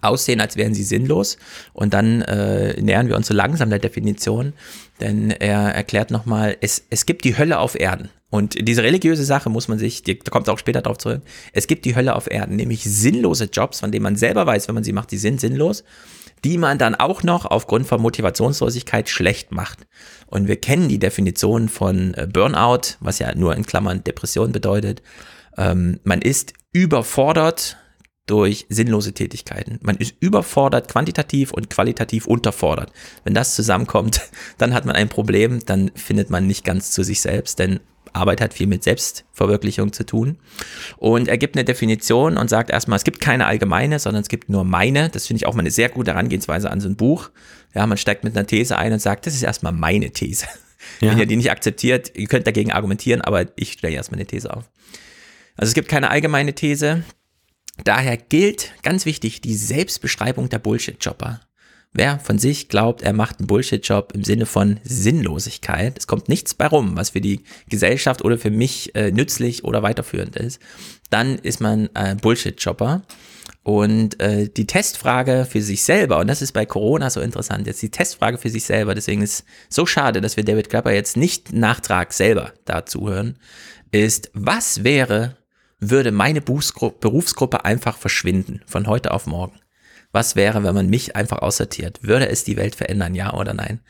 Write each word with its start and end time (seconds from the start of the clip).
aussehen, 0.00 0.40
als 0.40 0.56
wären 0.56 0.74
sie 0.74 0.84
sinnlos. 0.84 1.38
Und 1.72 1.94
dann 1.94 2.22
äh, 2.22 2.80
nähern 2.80 3.08
wir 3.08 3.16
uns 3.16 3.26
so 3.26 3.34
langsam 3.34 3.70
der 3.70 3.78
Definition, 3.78 4.52
denn 5.00 5.30
er 5.30 5.74
erklärt 5.74 6.10
nochmal, 6.10 6.56
es, 6.60 6.84
es 6.90 7.06
gibt 7.06 7.24
die 7.24 7.36
Hölle 7.36 7.58
auf 7.58 7.78
Erden. 7.78 8.10
Und 8.28 8.56
diese 8.68 8.82
religiöse 8.82 9.24
Sache 9.24 9.50
muss 9.50 9.68
man 9.68 9.78
sich, 9.78 10.02
die, 10.02 10.18
da 10.18 10.30
kommt 10.30 10.48
es 10.48 10.52
auch 10.52 10.58
später 10.58 10.82
drauf 10.82 10.98
zurück, 10.98 11.22
es 11.52 11.66
gibt 11.68 11.84
die 11.84 11.94
Hölle 11.94 12.16
auf 12.16 12.30
Erden, 12.30 12.56
nämlich 12.56 12.82
sinnlose 12.84 13.44
Jobs, 13.52 13.80
von 13.80 13.92
denen 13.92 14.02
man 14.02 14.16
selber 14.16 14.46
weiß, 14.46 14.66
wenn 14.68 14.74
man 14.74 14.84
sie 14.84 14.92
macht, 14.92 15.12
die 15.12 15.18
sind 15.18 15.40
sinnlos, 15.40 15.84
die 16.44 16.58
man 16.58 16.78
dann 16.78 16.94
auch 16.94 17.22
noch 17.22 17.46
aufgrund 17.46 17.86
von 17.86 18.00
Motivationslosigkeit 18.00 19.08
schlecht 19.08 19.52
macht. 19.52 19.86
Und 20.26 20.48
wir 20.48 20.56
kennen 20.56 20.88
die 20.88 20.98
Definition 20.98 21.68
von 21.68 22.14
äh, 22.14 22.26
Burnout, 22.30 22.96
was 23.00 23.20
ja 23.20 23.34
nur 23.34 23.54
in 23.54 23.64
Klammern 23.64 24.02
Depression 24.02 24.52
bedeutet. 24.52 25.02
Ähm, 25.56 26.00
man 26.02 26.20
ist 26.20 26.52
überfordert 26.72 27.78
durch 28.26 28.66
sinnlose 28.68 29.12
Tätigkeiten. 29.12 29.78
Man 29.82 29.96
ist 29.96 30.14
überfordert 30.20 30.88
quantitativ 30.88 31.52
und 31.52 31.70
qualitativ 31.70 32.26
unterfordert. 32.26 32.92
Wenn 33.24 33.34
das 33.34 33.54
zusammenkommt, 33.54 34.20
dann 34.58 34.74
hat 34.74 34.84
man 34.84 34.96
ein 34.96 35.08
Problem, 35.08 35.64
dann 35.64 35.90
findet 35.94 36.30
man 36.30 36.46
nicht 36.46 36.64
ganz 36.64 36.90
zu 36.90 37.02
sich 37.02 37.20
selbst, 37.20 37.58
denn 37.58 37.80
Arbeit 38.12 38.40
hat 38.40 38.54
viel 38.54 38.66
mit 38.66 38.82
Selbstverwirklichung 38.82 39.92
zu 39.92 40.04
tun. 40.04 40.38
Und 40.96 41.28
er 41.28 41.38
gibt 41.38 41.54
eine 41.54 41.64
Definition 41.64 42.38
und 42.38 42.48
sagt 42.48 42.70
erstmal, 42.70 42.96
es 42.96 43.04
gibt 43.04 43.20
keine 43.20 43.46
allgemeine, 43.46 43.98
sondern 43.98 44.22
es 44.22 44.28
gibt 44.28 44.48
nur 44.48 44.64
meine. 44.64 45.10
Das 45.10 45.26
finde 45.26 45.38
ich 45.38 45.46
auch 45.46 45.54
mal 45.54 45.60
eine 45.60 45.70
sehr 45.70 45.90
gute 45.90 46.12
Herangehensweise 46.12 46.70
an 46.70 46.80
so 46.80 46.88
ein 46.88 46.96
Buch. 46.96 47.30
Ja, 47.74 47.86
man 47.86 47.98
steigt 47.98 48.24
mit 48.24 48.36
einer 48.36 48.46
These 48.46 48.78
ein 48.78 48.92
und 48.92 49.00
sagt, 49.00 49.26
das 49.26 49.34
ist 49.34 49.42
erstmal 49.42 49.72
meine 49.72 50.10
These. 50.10 50.46
Ja. 51.00 51.10
Wenn 51.10 51.18
ihr 51.18 51.26
die 51.26 51.36
nicht 51.36 51.50
akzeptiert, 51.50 52.12
ihr 52.14 52.26
könnt 52.26 52.46
dagegen 52.46 52.72
argumentieren, 52.72 53.20
aber 53.20 53.46
ich 53.56 53.72
stelle 53.72 53.94
erstmal 53.94 54.18
eine 54.18 54.26
These 54.26 54.54
auf. 54.54 54.70
Also 55.56 55.70
es 55.70 55.74
gibt 55.74 55.88
keine 55.88 56.10
allgemeine 56.10 56.54
These. 56.54 57.02
Daher 57.84 58.16
gilt, 58.16 58.72
ganz 58.82 59.06
wichtig, 59.06 59.40
die 59.40 59.54
Selbstbeschreibung 59.54 60.48
der 60.48 60.58
Bullshit-Jobber. 60.58 61.40
Wer 61.92 62.18
von 62.18 62.38
sich 62.38 62.68
glaubt, 62.68 63.00
er 63.02 63.14
macht 63.14 63.38
einen 63.38 63.46
Bullshit-Job 63.46 64.12
im 64.14 64.22
Sinne 64.22 64.44
von 64.44 64.80
Sinnlosigkeit, 64.84 65.98
es 65.98 66.06
kommt 66.06 66.28
nichts 66.28 66.52
bei 66.52 66.66
rum, 66.66 66.94
was 66.94 67.10
für 67.10 67.22
die 67.22 67.42
Gesellschaft 67.70 68.22
oder 68.22 68.36
für 68.36 68.50
mich 68.50 68.94
äh, 68.94 69.10
nützlich 69.10 69.64
oder 69.64 69.82
weiterführend 69.82 70.36
ist, 70.36 70.60
dann 71.08 71.38
ist 71.38 71.60
man 71.60 71.88
äh, 71.94 72.14
Bullshit-Jobber. 72.14 73.02
Und 73.62 74.20
äh, 74.20 74.48
die 74.48 74.66
Testfrage 74.66 75.44
für 75.50 75.60
sich 75.60 75.82
selber, 75.82 76.18
und 76.18 76.28
das 76.28 76.42
ist 76.42 76.52
bei 76.52 76.66
Corona 76.66 77.10
so 77.10 77.20
interessant, 77.20 77.66
jetzt 77.66 77.82
die 77.82 77.90
Testfrage 77.90 78.38
für 78.38 78.50
sich 78.50 78.64
selber, 78.64 78.94
deswegen 78.94 79.22
ist 79.22 79.44
so 79.68 79.86
schade, 79.86 80.20
dass 80.20 80.36
wir 80.36 80.44
David 80.44 80.68
Clapper 80.68 80.92
jetzt 80.92 81.16
nicht 81.16 81.52
Nachtrag 81.52 82.12
selber 82.12 82.52
dazu 82.64 83.08
hören, 83.08 83.38
ist, 83.90 84.30
was 84.34 84.84
wäre, 84.84 85.35
würde 85.78 86.12
meine 86.12 86.40
Berufsgruppe 86.40 87.64
einfach 87.64 87.96
verschwinden 87.96 88.62
von 88.66 88.86
heute 88.86 89.12
auf 89.12 89.26
morgen? 89.26 89.60
Was 90.12 90.36
wäre, 90.36 90.62
wenn 90.64 90.74
man 90.74 90.88
mich 90.88 91.14
einfach 91.14 91.38
aussortiert? 91.38 92.02
Würde 92.02 92.28
es 92.28 92.44
die 92.44 92.56
Welt 92.56 92.74
verändern, 92.74 93.14
ja 93.14 93.34
oder 93.34 93.52
nein? 93.52 93.80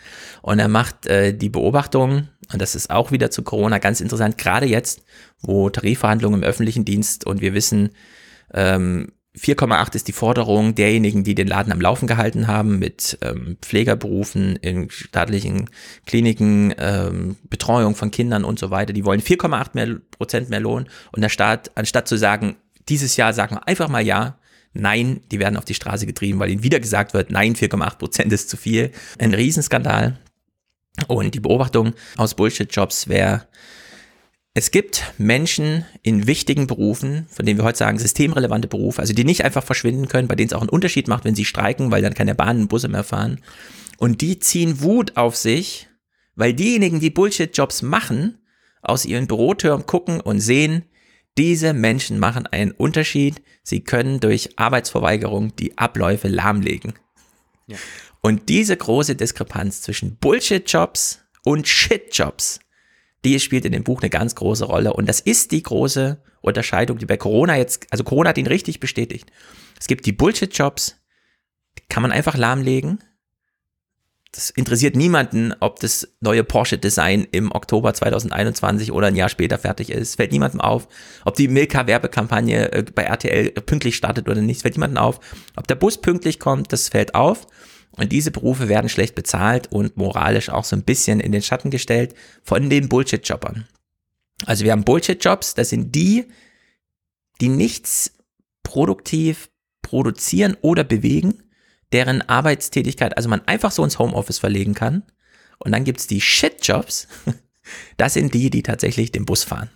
Und 0.42 0.58
er 0.58 0.68
macht 0.68 1.06
äh, 1.06 1.32
die 1.32 1.48
Beobachtung, 1.48 2.28
und 2.52 2.60
das 2.60 2.74
ist 2.74 2.90
auch 2.90 3.12
wieder 3.12 3.30
zu 3.30 3.42
Corona 3.42 3.78
ganz 3.78 4.00
interessant, 4.00 4.36
gerade 4.38 4.66
jetzt, 4.66 5.04
wo 5.40 5.70
Tarifverhandlungen 5.70 6.42
im 6.42 6.48
öffentlichen 6.48 6.84
Dienst 6.84 7.26
und 7.26 7.40
wir 7.40 7.54
wissen, 7.54 7.90
ähm, 8.52 9.12
4,8 9.38 9.94
ist 9.94 10.08
die 10.08 10.12
Forderung 10.12 10.74
derjenigen, 10.74 11.22
die 11.22 11.34
den 11.34 11.46
Laden 11.46 11.72
am 11.72 11.80
Laufen 11.80 12.06
gehalten 12.06 12.46
haben 12.46 12.78
mit 12.78 13.18
ähm, 13.20 13.58
Pflegerberufen 13.60 14.56
in 14.56 14.90
staatlichen 14.90 15.68
Kliniken, 16.06 16.74
ähm, 16.78 17.36
Betreuung 17.48 17.94
von 17.94 18.10
Kindern 18.10 18.44
und 18.44 18.58
so 18.58 18.70
weiter. 18.70 18.92
Die 18.92 19.04
wollen 19.04 19.20
4,8 19.20 19.70
mehr, 19.74 19.96
Prozent 20.10 20.48
mehr 20.48 20.60
Lohn 20.60 20.88
und 21.12 21.20
der 21.20 21.28
Staat, 21.28 21.70
anstatt 21.74 22.08
zu 22.08 22.16
sagen, 22.16 22.56
dieses 22.88 23.16
Jahr 23.16 23.34
sagen 23.34 23.56
wir 23.56 23.68
einfach 23.68 23.88
mal 23.88 24.04
ja, 24.04 24.38
nein, 24.72 25.20
die 25.30 25.38
werden 25.38 25.56
auf 25.56 25.64
die 25.64 25.74
Straße 25.74 26.06
getrieben, 26.06 26.38
weil 26.38 26.50
ihnen 26.50 26.62
wieder 26.62 26.80
gesagt 26.80 27.12
wird, 27.12 27.30
nein, 27.30 27.54
4,8 27.54 27.98
Prozent 27.98 28.32
ist 28.32 28.48
zu 28.48 28.56
viel. 28.56 28.90
Ein 29.18 29.34
Riesenskandal. 29.34 30.18
Und 31.08 31.34
die 31.34 31.40
Beobachtung 31.40 31.92
aus 32.16 32.34
Bullshit-Jobs 32.34 33.08
wäre, 33.08 33.46
es 34.58 34.70
gibt 34.70 35.12
Menschen 35.18 35.84
in 36.02 36.26
wichtigen 36.26 36.66
Berufen, 36.66 37.26
von 37.28 37.44
denen 37.44 37.58
wir 37.58 37.64
heute 37.64 37.76
sagen, 37.76 37.98
systemrelevante 37.98 38.68
Berufe, 38.68 39.02
also 39.02 39.12
die 39.12 39.22
nicht 39.22 39.44
einfach 39.44 39.62
verschwinden 39.62 40.08
können, 40.08 40.28
bei 40.28 40.34
denen 40.34 40.46
es 40.46 40.54
auch 40.54 40.62
einen 40.62 40.70
Unterschied 40.70 41.08
macht, 41.08 41.26
wenn 41.26 41.34
sie 41.34 41.44
streiken, 41.44 41.90
weil 41.90 42.00
dann 42.00 42.14
keine 42.14 42.34
Bahnen 42.34 42.62
und 42.62 42.68
Busse 42.68 42.88
mehr 42.88 43.04
fahren. 43.04 43.42
Und 43.98 44.22
die 44.22 44.38
ziehen 44.38 44.80
Wut 44.80 45.18
auf 45.18 45.36
sich, 45.36 45.88
weil 46.36 46.54
diejenigen, 46.54 47.00
die 47.00 47.10
Bullshit-Jobs 47.10 47.82
machen, 47.82 48.38
aus 48.80 49.04
ihren 49.04 49.26
Bürotürmen 49.26 49.84
gucken 49.84 50.22
und 50.22 50.40
sehen, 50.40 50.86
diese 51.36 51.74
Menschen 51.74 52.18
machen 52.18 52.46
einen 52.46 52.70
Unterschied. 52.70 53.42
Sie 53.62 53.80
können 53.80 54.20
durch 54.20 54.58
Arbeitsverweigerung 54.58 55.54
die 55.56 55.76
Abläufe 55.76 56.28
lahmlegen. 56.28 56.94
Ja. 57.66 57.76
Und 58.22 58.48
diese 58.48 58.78
große 58.78 59.16
Diskrepanz 59.16 59.82
zwischen 59.82 60.16
Bullshit-Jobs 60.16 61.20
und 61.44 61.68
Shit-Jobs, 61.68 62.60
die 63.26 63.40
spielt 63.40 63.64
in 63.64 63.72
dem 63.72 63.84
Buch 63.84 64.00
eine 64.00 64.10
ganz 64.10 64.34
große 64.34 64.64
Rolle. 64.64 64.92
Und 64.92 65.08
das 65.08 65.20
ist 65.20 65.50
die 65.50 65.62
große 65.62 66.22
Unterscheidung, 66.40 66.98
die 66.98 67.06
bei 67.06 67.16
Corona 67.16 67.56
jetzt, 67.56 67.86
also 67.90 68.04
Corona 68.04 68.30
hat 68.30 68.38
ihn 68.38 68.46
richtig 68.46 68.78
bestätigt. 68.80 69.30
Es 69.78 69.88
gibt 69.88 70.06
die 70.06 70.12
Bullshit-Jobs, 70.12 70.96
die 71.78 71.82
kann 71.88 72.02
man 72.02 72.12
einfach 72.12 72.36
lahmlegen. 72.36 73.02
Das 74.30 74.50
interessiert 74.50 74.96
niemanden, 74.96 75.54
ob 75.60 75.80
das 75.80 76.08
neue 76.20 76.44
Porsche-Design 76.44 77.26
im 77.32 77.50
Oktober 77.52 77.94
2021 77.94 78.92
oder 78.92 79.08
ein 79.08 79.16
Jahr 79.16 79.28
später 79.28 79.58
fertig 79.58 79.90
ist. 79.90 80.16
Fällt 80.16 80.30
niemandem 80.30 80.60
auf. 80.60 80.88
Ob 81.24 81.34
die 81.34 81.48
Milka-Werbekampagne 81.48 82.72
äh, 82.72 82.84
bei 82.94 83.04
RTL 83.04 83.50
pünktlich 83.50 83.96
startet 83.96 84.28
oder 84.28 84.40
nicht, 84.40 84.62
fällt 84.62 84.76
niemandem 84.76 84.98
auf. 84.98 85.20
Ob 85.56 85.66
der 85.66 85.74
Bus 85.74 86.00
pünktlich 86.00 86.38
kommt, 86.38 86.72
das 86.72 86.90
fällt 86.90 87.14
auf. 87.14 87.46
Und 87.96 88.12
diese 88.12 88.30
Berufe 88.30 88.68
werden 88.68 88.88
schlecht 88.88 89.14
bezahlt 89.14 89.72
und 89.72 89.96
moralisch 89.96 90.50
auch 90.50 90.64
so 90.64 90.76
ein 90.76 90.84
bisschen 90.84 91.20
in 91.20 91.32
den 91.32 91.42
Schatten 91.42 91.70
gestellt 91.70 92.14
von 92.42 92.68
den 92.68 92.88
Bullshit-Jobbern. 92.88 93.66
Also 94.44 94.64
wir 94.64 94.72
haben 94.72 94.84
Bullshit-Jobs, 94.84 95.54
das 95.54 95.70
sind 95.70 95.94
die, 95.94 96.26
die 97.40 97.48
nichts 97.48 98.12
produktiv 98.62 99.50
produzieren 99.80 100.56
oder 100.60 100.84
bewegen, 100.84 101.42
deren 101.92 102.20
Arbeitstätigkeit, 102.22 103.16
also 103.16 103.28
man 103.28 103.46
einfach 103.46 103.70
so 103.70 103.82
ins 103.82 103.98
Homeoffice 103.98 104.38
verlegen 104.38 104.74
kann. 104.74 105.04
Und 105.58 105.72
dann 105.72 105.84
gibt's 105.84 106.06
die 106.06 106.20
Shit-Jobs, 106.20 107.08
das 107.96 108.14
sind 108.14 108.34
die, 108.34 108.50
die 108.50 108.62
tatsächlich 108.62 109.12
den 109.12 109.24
Bus 109.24 109.44
fahren 109.44 109.70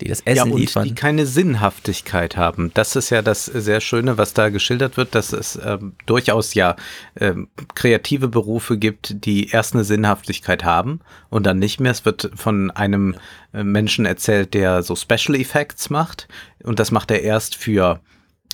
die 0.00 0.08
das 0.08 0.20
Essen 0.20 0.36
ja, 0.36 0.44
und 0.44 0.58
liefern. 0.58 0.84
Die 0.84 0.94
keine 0.94 1.26
Sinnhaftigkeit 1.26 2.36
haben. 2.36 2.70
Das 2.74 2.96
ist 2.96 3.10
ja 3.10 3.22
das 3.22 3.46
sehr 3.46 3.80
Schöne, 3.80 4.18
was 4.18 4.34
da 4.34 4.50
geschildert 4.50 4.96
wird, 4.96 5.14
dass 5.14 5.32
es 5.32 5.58
ähm, 5.64 5.94
durchaus 6.04 6.54
ja 6.54 6.76
ähm, 7.18 7.48
kreative 7.74 8.28
Berufe 8.28 8.76
gibt, 8.76 9.24
die 9.24 9.48
erst 9.48 9.74
eine 9.74 9.84
Sinnhaftigkeit 9.84 10.64
haben 10.64 11.00
und 11.30 11.46
dann 11.46 11.58
nicht 11.58 11.80
mehr. 11.80 11.92
Es 11.92 12.04
wird 12.04 12.30
von 12.34 12.70
einem 12.70 13.14
äh, 13.54 13.64
Menschen 13.64 14.04
erzählt, 14.04 14.52
der 14.52 14.82
so 14.82 14.96
Special 14.96 15.34
Effects 15.34 15.88
macht 15.88 16.28
und 16.62 16.78
das 16.78 16.90
macht 16.90 17.10
er 17.10 17.22
erst 17.22 17.56
für 17.56 18.00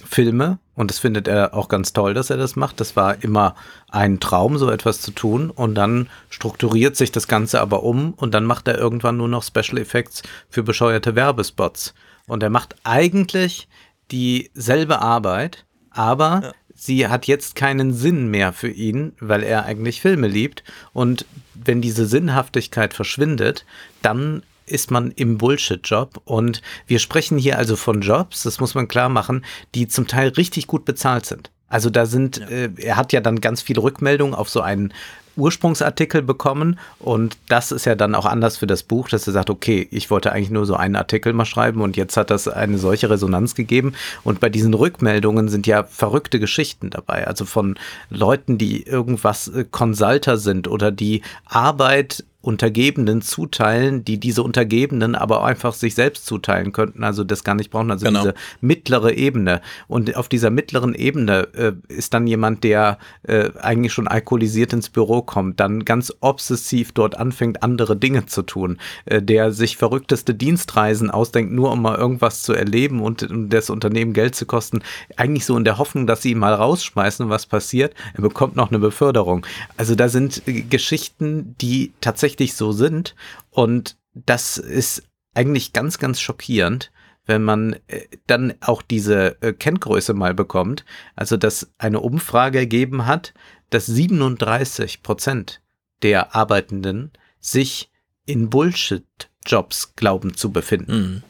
Filme 0.05 0.59
und 0.75 0.91
das 0.91 0.99
findet 0.99 1.29
er 1.29 1.55
auch 1.55 1.69
ganz 1.69 1.93
toll, 1.93 2.15
dass 2.15 2.31
er 2.31 2.37
das 2.37 2.57
macht. 2.57 2.81
Das 2.81 2.97
war 2.97 3.23
immer 3.23 3.55
ein 3.91 4.21
Traum, 4.21 4.59
so 4.59 4.71
etwas 4.71 5.01
zu 5.01 5.11
tun 5.11 5.51
und 5.51 5.75
dann 5.75 6.09
strukturiert 6.31 6.97
sich 6.97 7.13
das 7.13 7.29
Ganze 7.29 7.61
aber 7.61 7.83
um 7.83 8.15
und 8.15 8.33
dann 8.33 8.45
macht 8.45 8.69
er 8.69 8.79
irgendwann 8.79 9.17
nur 9.17 9.29
noch 9.29 9.43
Special 9.43 9.79
Effects 9.79 10.23
für 10.49 10.63
bescheuerte 10.63 11.15
Werbespots. 11.15 11.95
Und 12.27 12.43
er 12.43 12.51
macht 12.51 12.77
eigentlich 12.85 13.69
dieselbe 14.11 15.01
Arbeit, 15.01 15.67
aber 15.91 16.41
ja. 16.43 16.53
sie 16.75 17.09
hat 17.09 17.27
jetzt 17.27 17.55
keinen 17.55 17.93
Sinn 17.93 18.29
mehr 18.29 18.53
für 18.53 18.71
ihn, 18.71 19.15
weil 19.21 19.43
er 19.43 19.65
eigentlich 19.65 20.01
Filme 20.01 20.29
liebt. 20.29 20.65
Und 20.93 21.27
wenn 21.55 21.83
diese 21.83 22.07
Sinnhaftigkeit 22.07 22.95
verschwindet, 22.95 23.67
dann 24.01 24.43
ist 24.67 24.91
man 24.91 25.11
im 25.13 25.39
Bullshit-Job. 25.39 26.21
Und 26.25 26.63
wir 26.87 26.99
sprechen 26.99 27.39
hier 27.39 27.59
also 27.59 27.77
von 27.77 28.01
Jobs, 28.01 28.43
das 28.43 28.61
muss 28.61 28.75
man 28.75 28.89
klar 28.89 29.09
machen, 29.09 29.45
die 29.75 29.89
zum 29.89 30.07
Teil 30.07 30.29
richtig 30.29 30.67
gut 30.67 30.85
bezahlt 30.85 31.27
sind. 31.27 31.51
Also 31.69 31.89
da 31.89 32.05
sind, 32.05 32.37
ja. 32.39 32.47
äh, 32.49 32.71
er 32.77 32.97
hat 32.97 33.13
ja 33.13 33.21
dann 33.21 33.41
ganz 33.41 33.63
viele 33.63 33.83
Rückmeldungen 33.83 34.35
auf 34.35 34.51
so 34.51 34.61
einen 34.61 34.93
Ursprungsartikel 35.37 36.23
bekommen 36.23 36.79
und 36.99 37.39
das 37.49 37.73
ist 37.73 37.87
ja 37.87 37.95
dann 37.95 38.15
auch 38.15 38.27
anders 38.27 38.59
für 38.59 38.67
das 38.67 38.83
Buch, 38.83 39.09
dass 39.09 39.27
er 39.27 39.33
sagt, 39.33 39.51
okay, 39.51 39.89
ich 39.91 40.11
wollte 40.11 40.33
eigentlich 40.33 40.51
nur 40.51 40.67
so 40.67 40.75
einen 40.75 40.97
Artikel 40.97 41.33
mal 41.33 41.47
schreiben 41.47 41.81
und 41.81 41.97
jetzt 41.97 42.17
hat 42.17 42.31
das 42.31 42.49
eine 42.49 42.79
solche 42.79 43.09
Resonanz 43.09 43.55
gegeben 43.55 43.95
und 44.25 44.41
bei 44.41 44.51
diesen 44.51 44.75
Rückmeldungen 44.75 45.49
sind 45.49 45.67
ja 45.67 45.85
verrückte 45.85 46.39
Geschichten 46.39 46.91
dabei, 46.91 47.27
also 47.27 47.45
von 47.45 47.79
Leuten, 48.11 48.59
die 48.59 48.83
irgendwas 48.83 49.49
äh, 49.49 49.65
Consulter 49.71 50.37
sind 50.37 50.69
oder 50.69 50.91
die 50.91 51.23
Arbeit 51.47 52.25
Untergebenen 52.43 53.23
zuteilen, 53.23 54.05
die 54.05 54.19
diese 54.19 54.43
Untergebenen 54.43 55.15
aber 55.15 55.45
einfach 55.45 55.73
sich 55.73 55.95
selbst 55.95 56.27
zuteilen 56.27 56.73
könnten, 56.73 57.05
also 57.05 57.23
das 57.23 57.45
gar 57.45 57.55
nicht 57.55 57.71
brauchen, 57.71 57.93
also 57.93 58.05
genau. 58.05 58.21
diese 58.21 58.35
mittlere 58.61 59.15
Ebene. 59.15 59.61
Und 59.87 60.17
auf 60.17 60.29
dieser 60.29 60.51
mittleren 60.51 60.95
Ebene 60.95 61.49
äh, 61.55 61.73
ist 61.89 62.13
dann 62.15 62.27
jemand, 62.27 62.65
der 62.65 62.99
äh, 63.23 63.51
eigentlich 63.61 63.93
schon 63.93 64.09
alkoholisiert 64.09 64.73
ins 64.73 64.89
Büro 64.89 65.23
kommt, 65.23 65.61
dann 65.61 65.85
ganz 65.85 66.13
obsessiv 66.19 66.91
dort 66.91 67.17
anfängt, 67.17 67.63
andere 67.63 67.97
Dinge 67.97 68.27
zu 68.27 68.43
tun, 68.43 68.79
äh, 69.05 69.23
der 69.23 69.53
sich 69.53 69.77
verrückteste 69.77 70.35
Dienstreisen 70.35 71.11
ausdenkt, 71.11 71.53
nur 71.53 71.71
um 71.71 71.81
mal 71.81 71.97
irgendwas 71.97 72.43
zu 72.43 72.55
erleben 72.55 73.01
und 73.03 73.23
um 73.31 73.51
das 73.51 73.71
Unternehmen 73.71 74.15
Geld 74.15 74.35
zu 74.35 74.47
kosten, 74.47 74.83
eigentlich 75.17 75.47
so 75.47 75.57
in 75.57 75.65
der 75.65 75.79
Hoffnung, 75.79 76.09
dass 76.09 76.23
sie 76.23 76.33
ihn 76.33 76.39
mal 76.39 76.55
rausschmeißen, 76.55 77.29
was 77.29 77.47
passiert, 77.47 77.95
er 78.15 78.23
bekommt 78.23 78.57
noch 78.57 78.71
eine 78.71 78.81
Beförderung. 78.81 79.47
Also 79.77 79.95
da 79.95 80.09
sind 80.09 80.43
äh, 80.49 80.63
Geschichten, 80.63 81.55
die 81.61 81.93
tatsächlich 82.01 82.32
tatsächlich 82.33 82.55
so 82.55 82.73
sind. 82.73 83.15
Und 83.51 83.97
das 84.15 84.57
ist 84.59 85.03
eigentlich 85.35 85.73
ganz, 85.73 85.99
ganz 85.99 86.21
schockierend, 86.21 86.91
wenn 87.27 87.43
man 87.43 87.77
äh, 87.87 88.07
dann 88.27 88.55
auch 88.61 88.83
diese 88.83 89.41
äh, 89.43 89.53
Kenngröße 89.53 90.15
mal 90.15 90.35
bekommt. 90.35 90.85
Also, 91.15 91.37
dass 91.37 91.73
eine 91.79 92.01
Umfrage 92.01 92.59
ergeben 92.59 93.07
hat, 93.07 93.33
dass 93.71 93.87
37 93.87 95.03
Prozent 95.03 95.63
der 96.03 96.35
Arbeitenden 96.35 97.13
sich 97.39 97.91
in 98.27 98.51
Bullshit-Jobs 98.51 99.95
glauben 99.95 100.35
zu 100.35 100.51
befinden. 100.51 100.93
Mhm. 100.93 101.23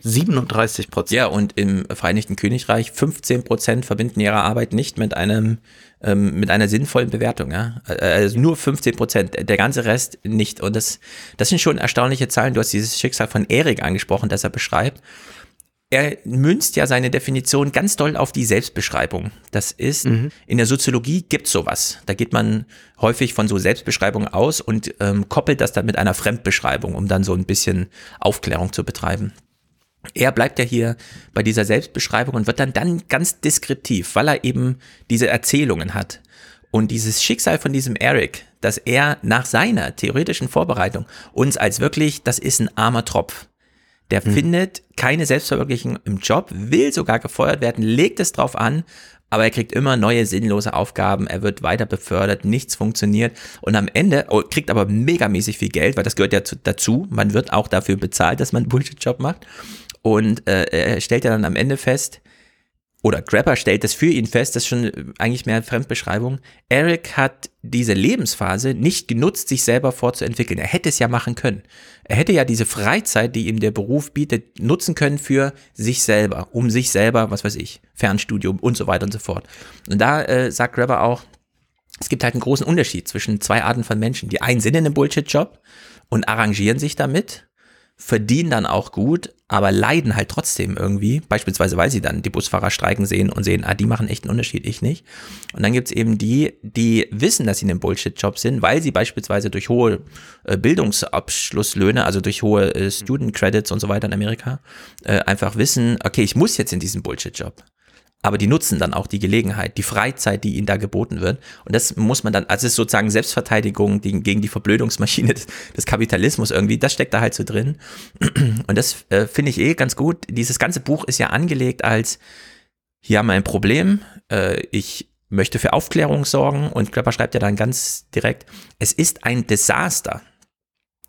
37 0.00 0.90
Prozent. 0.90 1.16
Ja, 1.16 1.26
und 1.26 1.52
im 1.56 1.86
Vereinigten 1.86 2.36
Königreich 2.36 2.92
15 2.92 3.44
Prozent 3.44 3.86
verbinden 3.86 4.20
ihre 4.20 4.36
Arbeit 4.36 4.72
nicht 4.72 4.98
mit 4.98 5.14
einem 5.16 5.58
ähm, 6.02 6.38
mit 6.38 6.50
einer 6.50 6.68
sinnvollen 6.68 7.10
Bewertung. 7.10 7.50
Ja? 7.50 7.80
Also 7.86 8.38
nur 8.38 8.56
15 8.56 8.96
Prozent, 8.96 9.48
der 9.48 9.56
ganze 9.56 9.84
Rest 9.84 10.18
nicht. 10.24 10.60
Und 10.60 10.76
das, 10.76 11.00
das 11.36 11.48
sind 11.48 11.60
schon 11.60 11.78
erstaunliche 11.78 12.28
Zahlen. 12.28 12.54
Du 12.54 12.60
hast 12.60 12.72
dieses 12.72 12.98
Schicksal 12.98 13.26
von 13.26 13.46
Erik 13.48 13.82
angesprochen, 13.82 14.28
das 14.28 14.44
er 14.44 14.50
beschreibt. 14.50 15.02
Er 15.90 16.18
münzt 16.24 16.76
ja 16.76 16.86
seine 16.86 17.10
Definition 17.10 17.72
ganz 17.72 17.96
doll 17.96 18.14
auf 18.14 18.30
die 18.30 18.44
Selbstbeschreibung. 18.44 19.30
Das 19.52 19.72
ist, 19.72 20.04
mhm. 20.04 20.30
in 20.46 20.58
der 20.58 20.66
Soziologie 20.66 21.22
gibt 21.22 21.46
sowas. 21.46 21.98
Da 22.04 22.12
geht 22.12 22.34
man 22.34 22.66
häufig 23.00 23.32
von 23.32 23.48
so 23.48 23.56
Selbstbeschreibungen 23.56 24.28
aus 24.28 24.60
und 24.60 24.94
ähm, 25.00 25.30
koppelt 25.30 25.62
das 25.62 25.72
dann 25.72 25.86
mit 25.86 25.96
einer 25.96 26.12
Fremdbeschreibung, 26.12 26.94
um 26.94 27.08
dann 27.08 27.24
so 27.24 27.32
ein 27.32 27.46
bisschen 27.46 27.86
Aufklärung 28.20 28.74
zu 28.74 28.84
betreiben. 28.84 29.32
Er 30.14 30.32
bleibt 30.32 30.58
ja 30.58 30.64
hier 30.64 30.96
bei 31.34 31.42
dieser 31.42 31.64
Selbstbeschreibung 31.64 32.34
und 32.34 32.46
wird 32.46 32.60
dann, 32.60 32.72
dann 32.72 33.02
ganz 33.08 33.40
deskriptiv, 33.40 34.14
weil 34.14 34.28
er 34.28 34.44
eben 34.44 34.78
diese 35.10 35.28
Erzählungen 35.28 35.94
hat. 35.94 36.20
Und 36.70 36.90
dieses 36.90 37.22
Schicksal 37.22 37.58
von 37.58 37.72
diesem 37.72 37.96
Eric, 37.96 38.44
dass 38.60 38.78
er 38.78 39.18
nach 39.22 39.46
seiner 39.46 39.96
theoretischen 39.96 40.48
Vorbereitung 40.48 41.06
uns 41.32 41.56
als 41.56 41.80
wirklich, 41.80 42.22
das 42.22 42.38
ist 42.38 42.60
ein 42.60 42.76
armer 42.76 43.04
Tropf. 43.04 43.46
Der 44.10 44.22
hm. 44.24 44.32
findet 44.32 44.82
keine 44.96 45.26
Selbstverwirklichung 45.26 45.98
im 46.04 46.18
Job, 46.18 46.50
will 46.52 46.92
sogar 46.92 47.18
gefeuert 47.18 47.60
werden, 47.60 47.84
legt 47.84 48.20
es 48.20 48.32
drauf 48.32 48.56
an, 48.56 48.84
aber 49.30 49.44
er 49.44 49.50
kriegt 49.50 49.72
immer 49.72 49.96
neue 49.96 50.24
sinnlose 50.24 50.72
Aufgaben, 50.72 51.26
er 51.26 51.42
wird 51.42 51.62
weiter 51.62 51.84
befördert, 51.84 52.44
nichts 52.46 52.74
funktioniert 52.76 53.36
und 53.60 53.76
am 53.76 53.88
Ende 53.92 54.26
oh, 54.30 54.42
kriegt 54.42 54.70
aber 54.70 54.86
megamäßig 54.86 55.58
viel 55.58 55.68
Geld, 55.68 55.96
weil 55.96 56.04
das 56.04 56.16
gehört 56.16 56.32
ja 56.32 56.44
zu, 56.44 56.56
dazu, 56.56 57.06
man 57.10 57.34
wird 57.34 57.52
auch 57.52 57.68
dafür 57.68 57.96
bezahlt, 57.96 58.40
dass 58.40 58.52
man 58.52 58.62
einen 58.62 58.70
Bullshit-Job 58.70 59.20
macht 59.20 59.46
und 60.14 60.48
äh, 60.48 60.64
er 60.64 61.00
stellt 61.00 61.24
ja 61.24 61.30
dann 61.30 61.44
am 61.44 61.56
Ende 61.56 61.76
fest, 61.76 62.20
oder 63.02 63.22
Grabber 63.22 63.54
stellt 63.54 63.84
das 63.84 63.94
für 63.94 64.06
ihn 64.06 64.26
fest, 64.26 64.56
das 64.56 64.64
ist 64.64 64.68
schon 64.68 65.14
eigentlich 65.18 65.46
mehr 65.46 65.62
Fremdbeschreibung. 65.62 66.40
Eric 66.68 67.16
hat 67.16 67.48
diese 67.62 67.92
Lebensphase 67.92 68.74
nicht 68.74 69.06
genutzt, 69.06 69.48
sich 69.48 69.62
selber 69.62 69.92
fortzuentwickeln. 69.92 70.58
Er 70.58 70.66
hätte 70.66 70.88
es 70.88 70.98
ja 70.98 71.06
machen 71.06 71.36
können. 71.36 71.62
Er 72.02 72.16
hätte 72.16 72.32
ja 72.32 72.44
diese 72.44 72.66
Freizeit, 72.66 73.36
die 73.36 73.46
ihm 73.46 73.60
der 73.60 73.70
Beruf 73.70 74.12
bietet, 74.12 74.58
nutzen 74.58 74.96
können 74.96 75.18
für 75.18 75.52
sich 75.74 76.02
selber, 76.02 76.48
um 76.50 76.70
sich 76.70 76.90
selber, 76.90 77.30
was 77.30 77.44
weiß 77.44 77.54
ich, 77.54 77.80
Fernstudium 77.94 78.58
und 78.58 78.76
so 78.76 78.88
weiter 78.88 79.04
und 79.04 79.12
so 79.12 79.20
fort. 79.20 79.46
Und 79.88 80.00
da 80.00 80.22
äh, 80.24 80.50
sagt 80.50 80.74
Grabber 80.74 81.02
auch, 81.02 81.22
es 82.00 82.08
gibt 82.08 82.24
halt 82.24 82.34
einen 82.34 82.40
großen 82.40 82.66
Unterschied 82.66 83.06
zwischen 83.06 83.40
zwei 83.40 83.62
Arten 83.62 83.84
von 83.84 83.98
Menschen. 83.98 84.28
Die 84.28 84.42
einen 84.42 84.60
sind 84.60 84.74
in 84.74 84.84
einem 84.84 84.94
Bullshit-Job 84.94 85.60
und 86.08 86.28
arrangieren 86.28 86.80
sich 86.80 86.96
damit 86.96 87.47
verdienen 87.98 88.48
dann 88.48 88.64
auch 88.64 88.92
gut, 88.92 89.34
aber 89.48 89.72
leiden 89.72 90.14
halt 90.14 90.28
trotzdem 90.28 90.76
irgendwie. 90.76 91.20
Beispielsweise, 91.28 91.76
weil 91.76 91.90
sie 91.90 92.00
dann 92.00 92.22
die 92.22 92.30
Busfahrer 92.30 92.70
streiken 92.70 93.06
sehen 93.06 93.30
und 93.30 93.42
sehen, 93.42 93.64
ah, 93.64 93.74
die 93.74 93.86
machen 93.86 94.08
echt 94.08 94.24
einen 94.24 94.30
Unterschied, 94.30 94.66
ich 94.66 94.82
nicht. 94.82 95.04
Und 95.52 95.62
dann 95.62 95.72
gibt's 95.72 95.90
eben 95.90 96.16
die, 96.16 96.54
die 96.62 97.08
wissen, 97.10 97.44
dass 97.44 97.58
sie 97.58 97.64
in 97.64 97.72
einem 97.72 97.80
Bullshit-Job 97.80 98.38
sind, 98.38 98.62
weil 98.62 98.80
sie 98.82 98.92
beispielsweise 98.92 99.50
durch 99.50 99.68
hohe 99.68 100.00
äh, 100.44 100.56
Bildungsabschlusslöhne, 100.56 102.04
also 102.04 102.20
durch 102.20 102.42
hohe 102.42 102.74
äh, 102.74 102.90
Student 102.90 103.34
Credits 103.34 103.72
und 103.72 103.80
so 103.80 103.88
weiter 103.88 104.06
in 104.06 104.14
Amerika, 104.14 104.60
äh, 105.04 105.18
einfach 105.20 105.56
wissen, 105.56 105.98
okay, 106.04 106.22
ich 106.22 106.36
muss 106.36 106.56
jetzt 106.56 106.72
in 106.72 106.80
diesen 106.80 107.02
Bullshit-Job 107.02 107.64
aber 108.28 108.36
die 108.36 108.46
nutzen 108.46 108.78
dann 108.78 108.92
auch 108.92 109.06
die 109.06 109.18
Gelegenheit, 109.18 109.78
die 109.78 109.82
Freizeit, 109.82 110.44
die 110.44 110.56
ihnen 110.56 110.66
da 110.66 110.76
geboten 110.76 111.22
wird. 111.22 111.42
Und 111.64 111.74
das 111.74 111.96
muss 111.96 112.24
man 112.24 112.32
dann, 112.34 112.44
also 112.44 112.66
es 112.66 112.72
ist 112.72 112.76
sozusagen 112.76 113.10
Selbstverteidigung 113.10 114.02
gegen 114.02 114.42
die 114.42 114.48
Verblödungsmaschine 114.48 115.32
des, 115.32 115.86
Kapitalismus 115.86 116.50
irgendwie, 116.50 116.76
das 116.76 116.92
steckt 116.92 117.14
da 117.14 117.20
halt 117.22 117.32
so 117.32 117.42
drin. 117.42 117.78
Und 118.66 118.76
das 118.76 119.06
äh, 119.08 119.26
finde 119.26 119.50
ich 119.50 119.58
eh 119.58 119.74
ganz 119.74 119.96
gut. 119.96 120.26
Dieses 120.28 120.58
ganze 120.58 120.80
Buch 120.80 121.04
ist 121.04 121.16
ja 121.16 121.28
angelegt 121.28 121.84
als, 121.84 122.18
hier 123.00 123.18
haben 123.18 123.28
wir 123.28 123.32
ein 123.32 123.44
Problem, 123.44 124.00
äh, 124.30 124.60
ich 124.70 125.08
möchte 125.30 125.58
für 125.58 125.72
Aufklärung 125.72 126.26
sorgen 126.26 126.68
und 126.70 126.92
Klöpper 126.92 127.12
schreibt 127.12 127.32
ja 127.32 127.40
dann 127.40 127.56
ganz 127.56 128.10
direkt, 128.10 128.44
es 128.78 128.92
ist 128.92 129.24
ein 129.24 129.46
Desaster, 129.46 130.20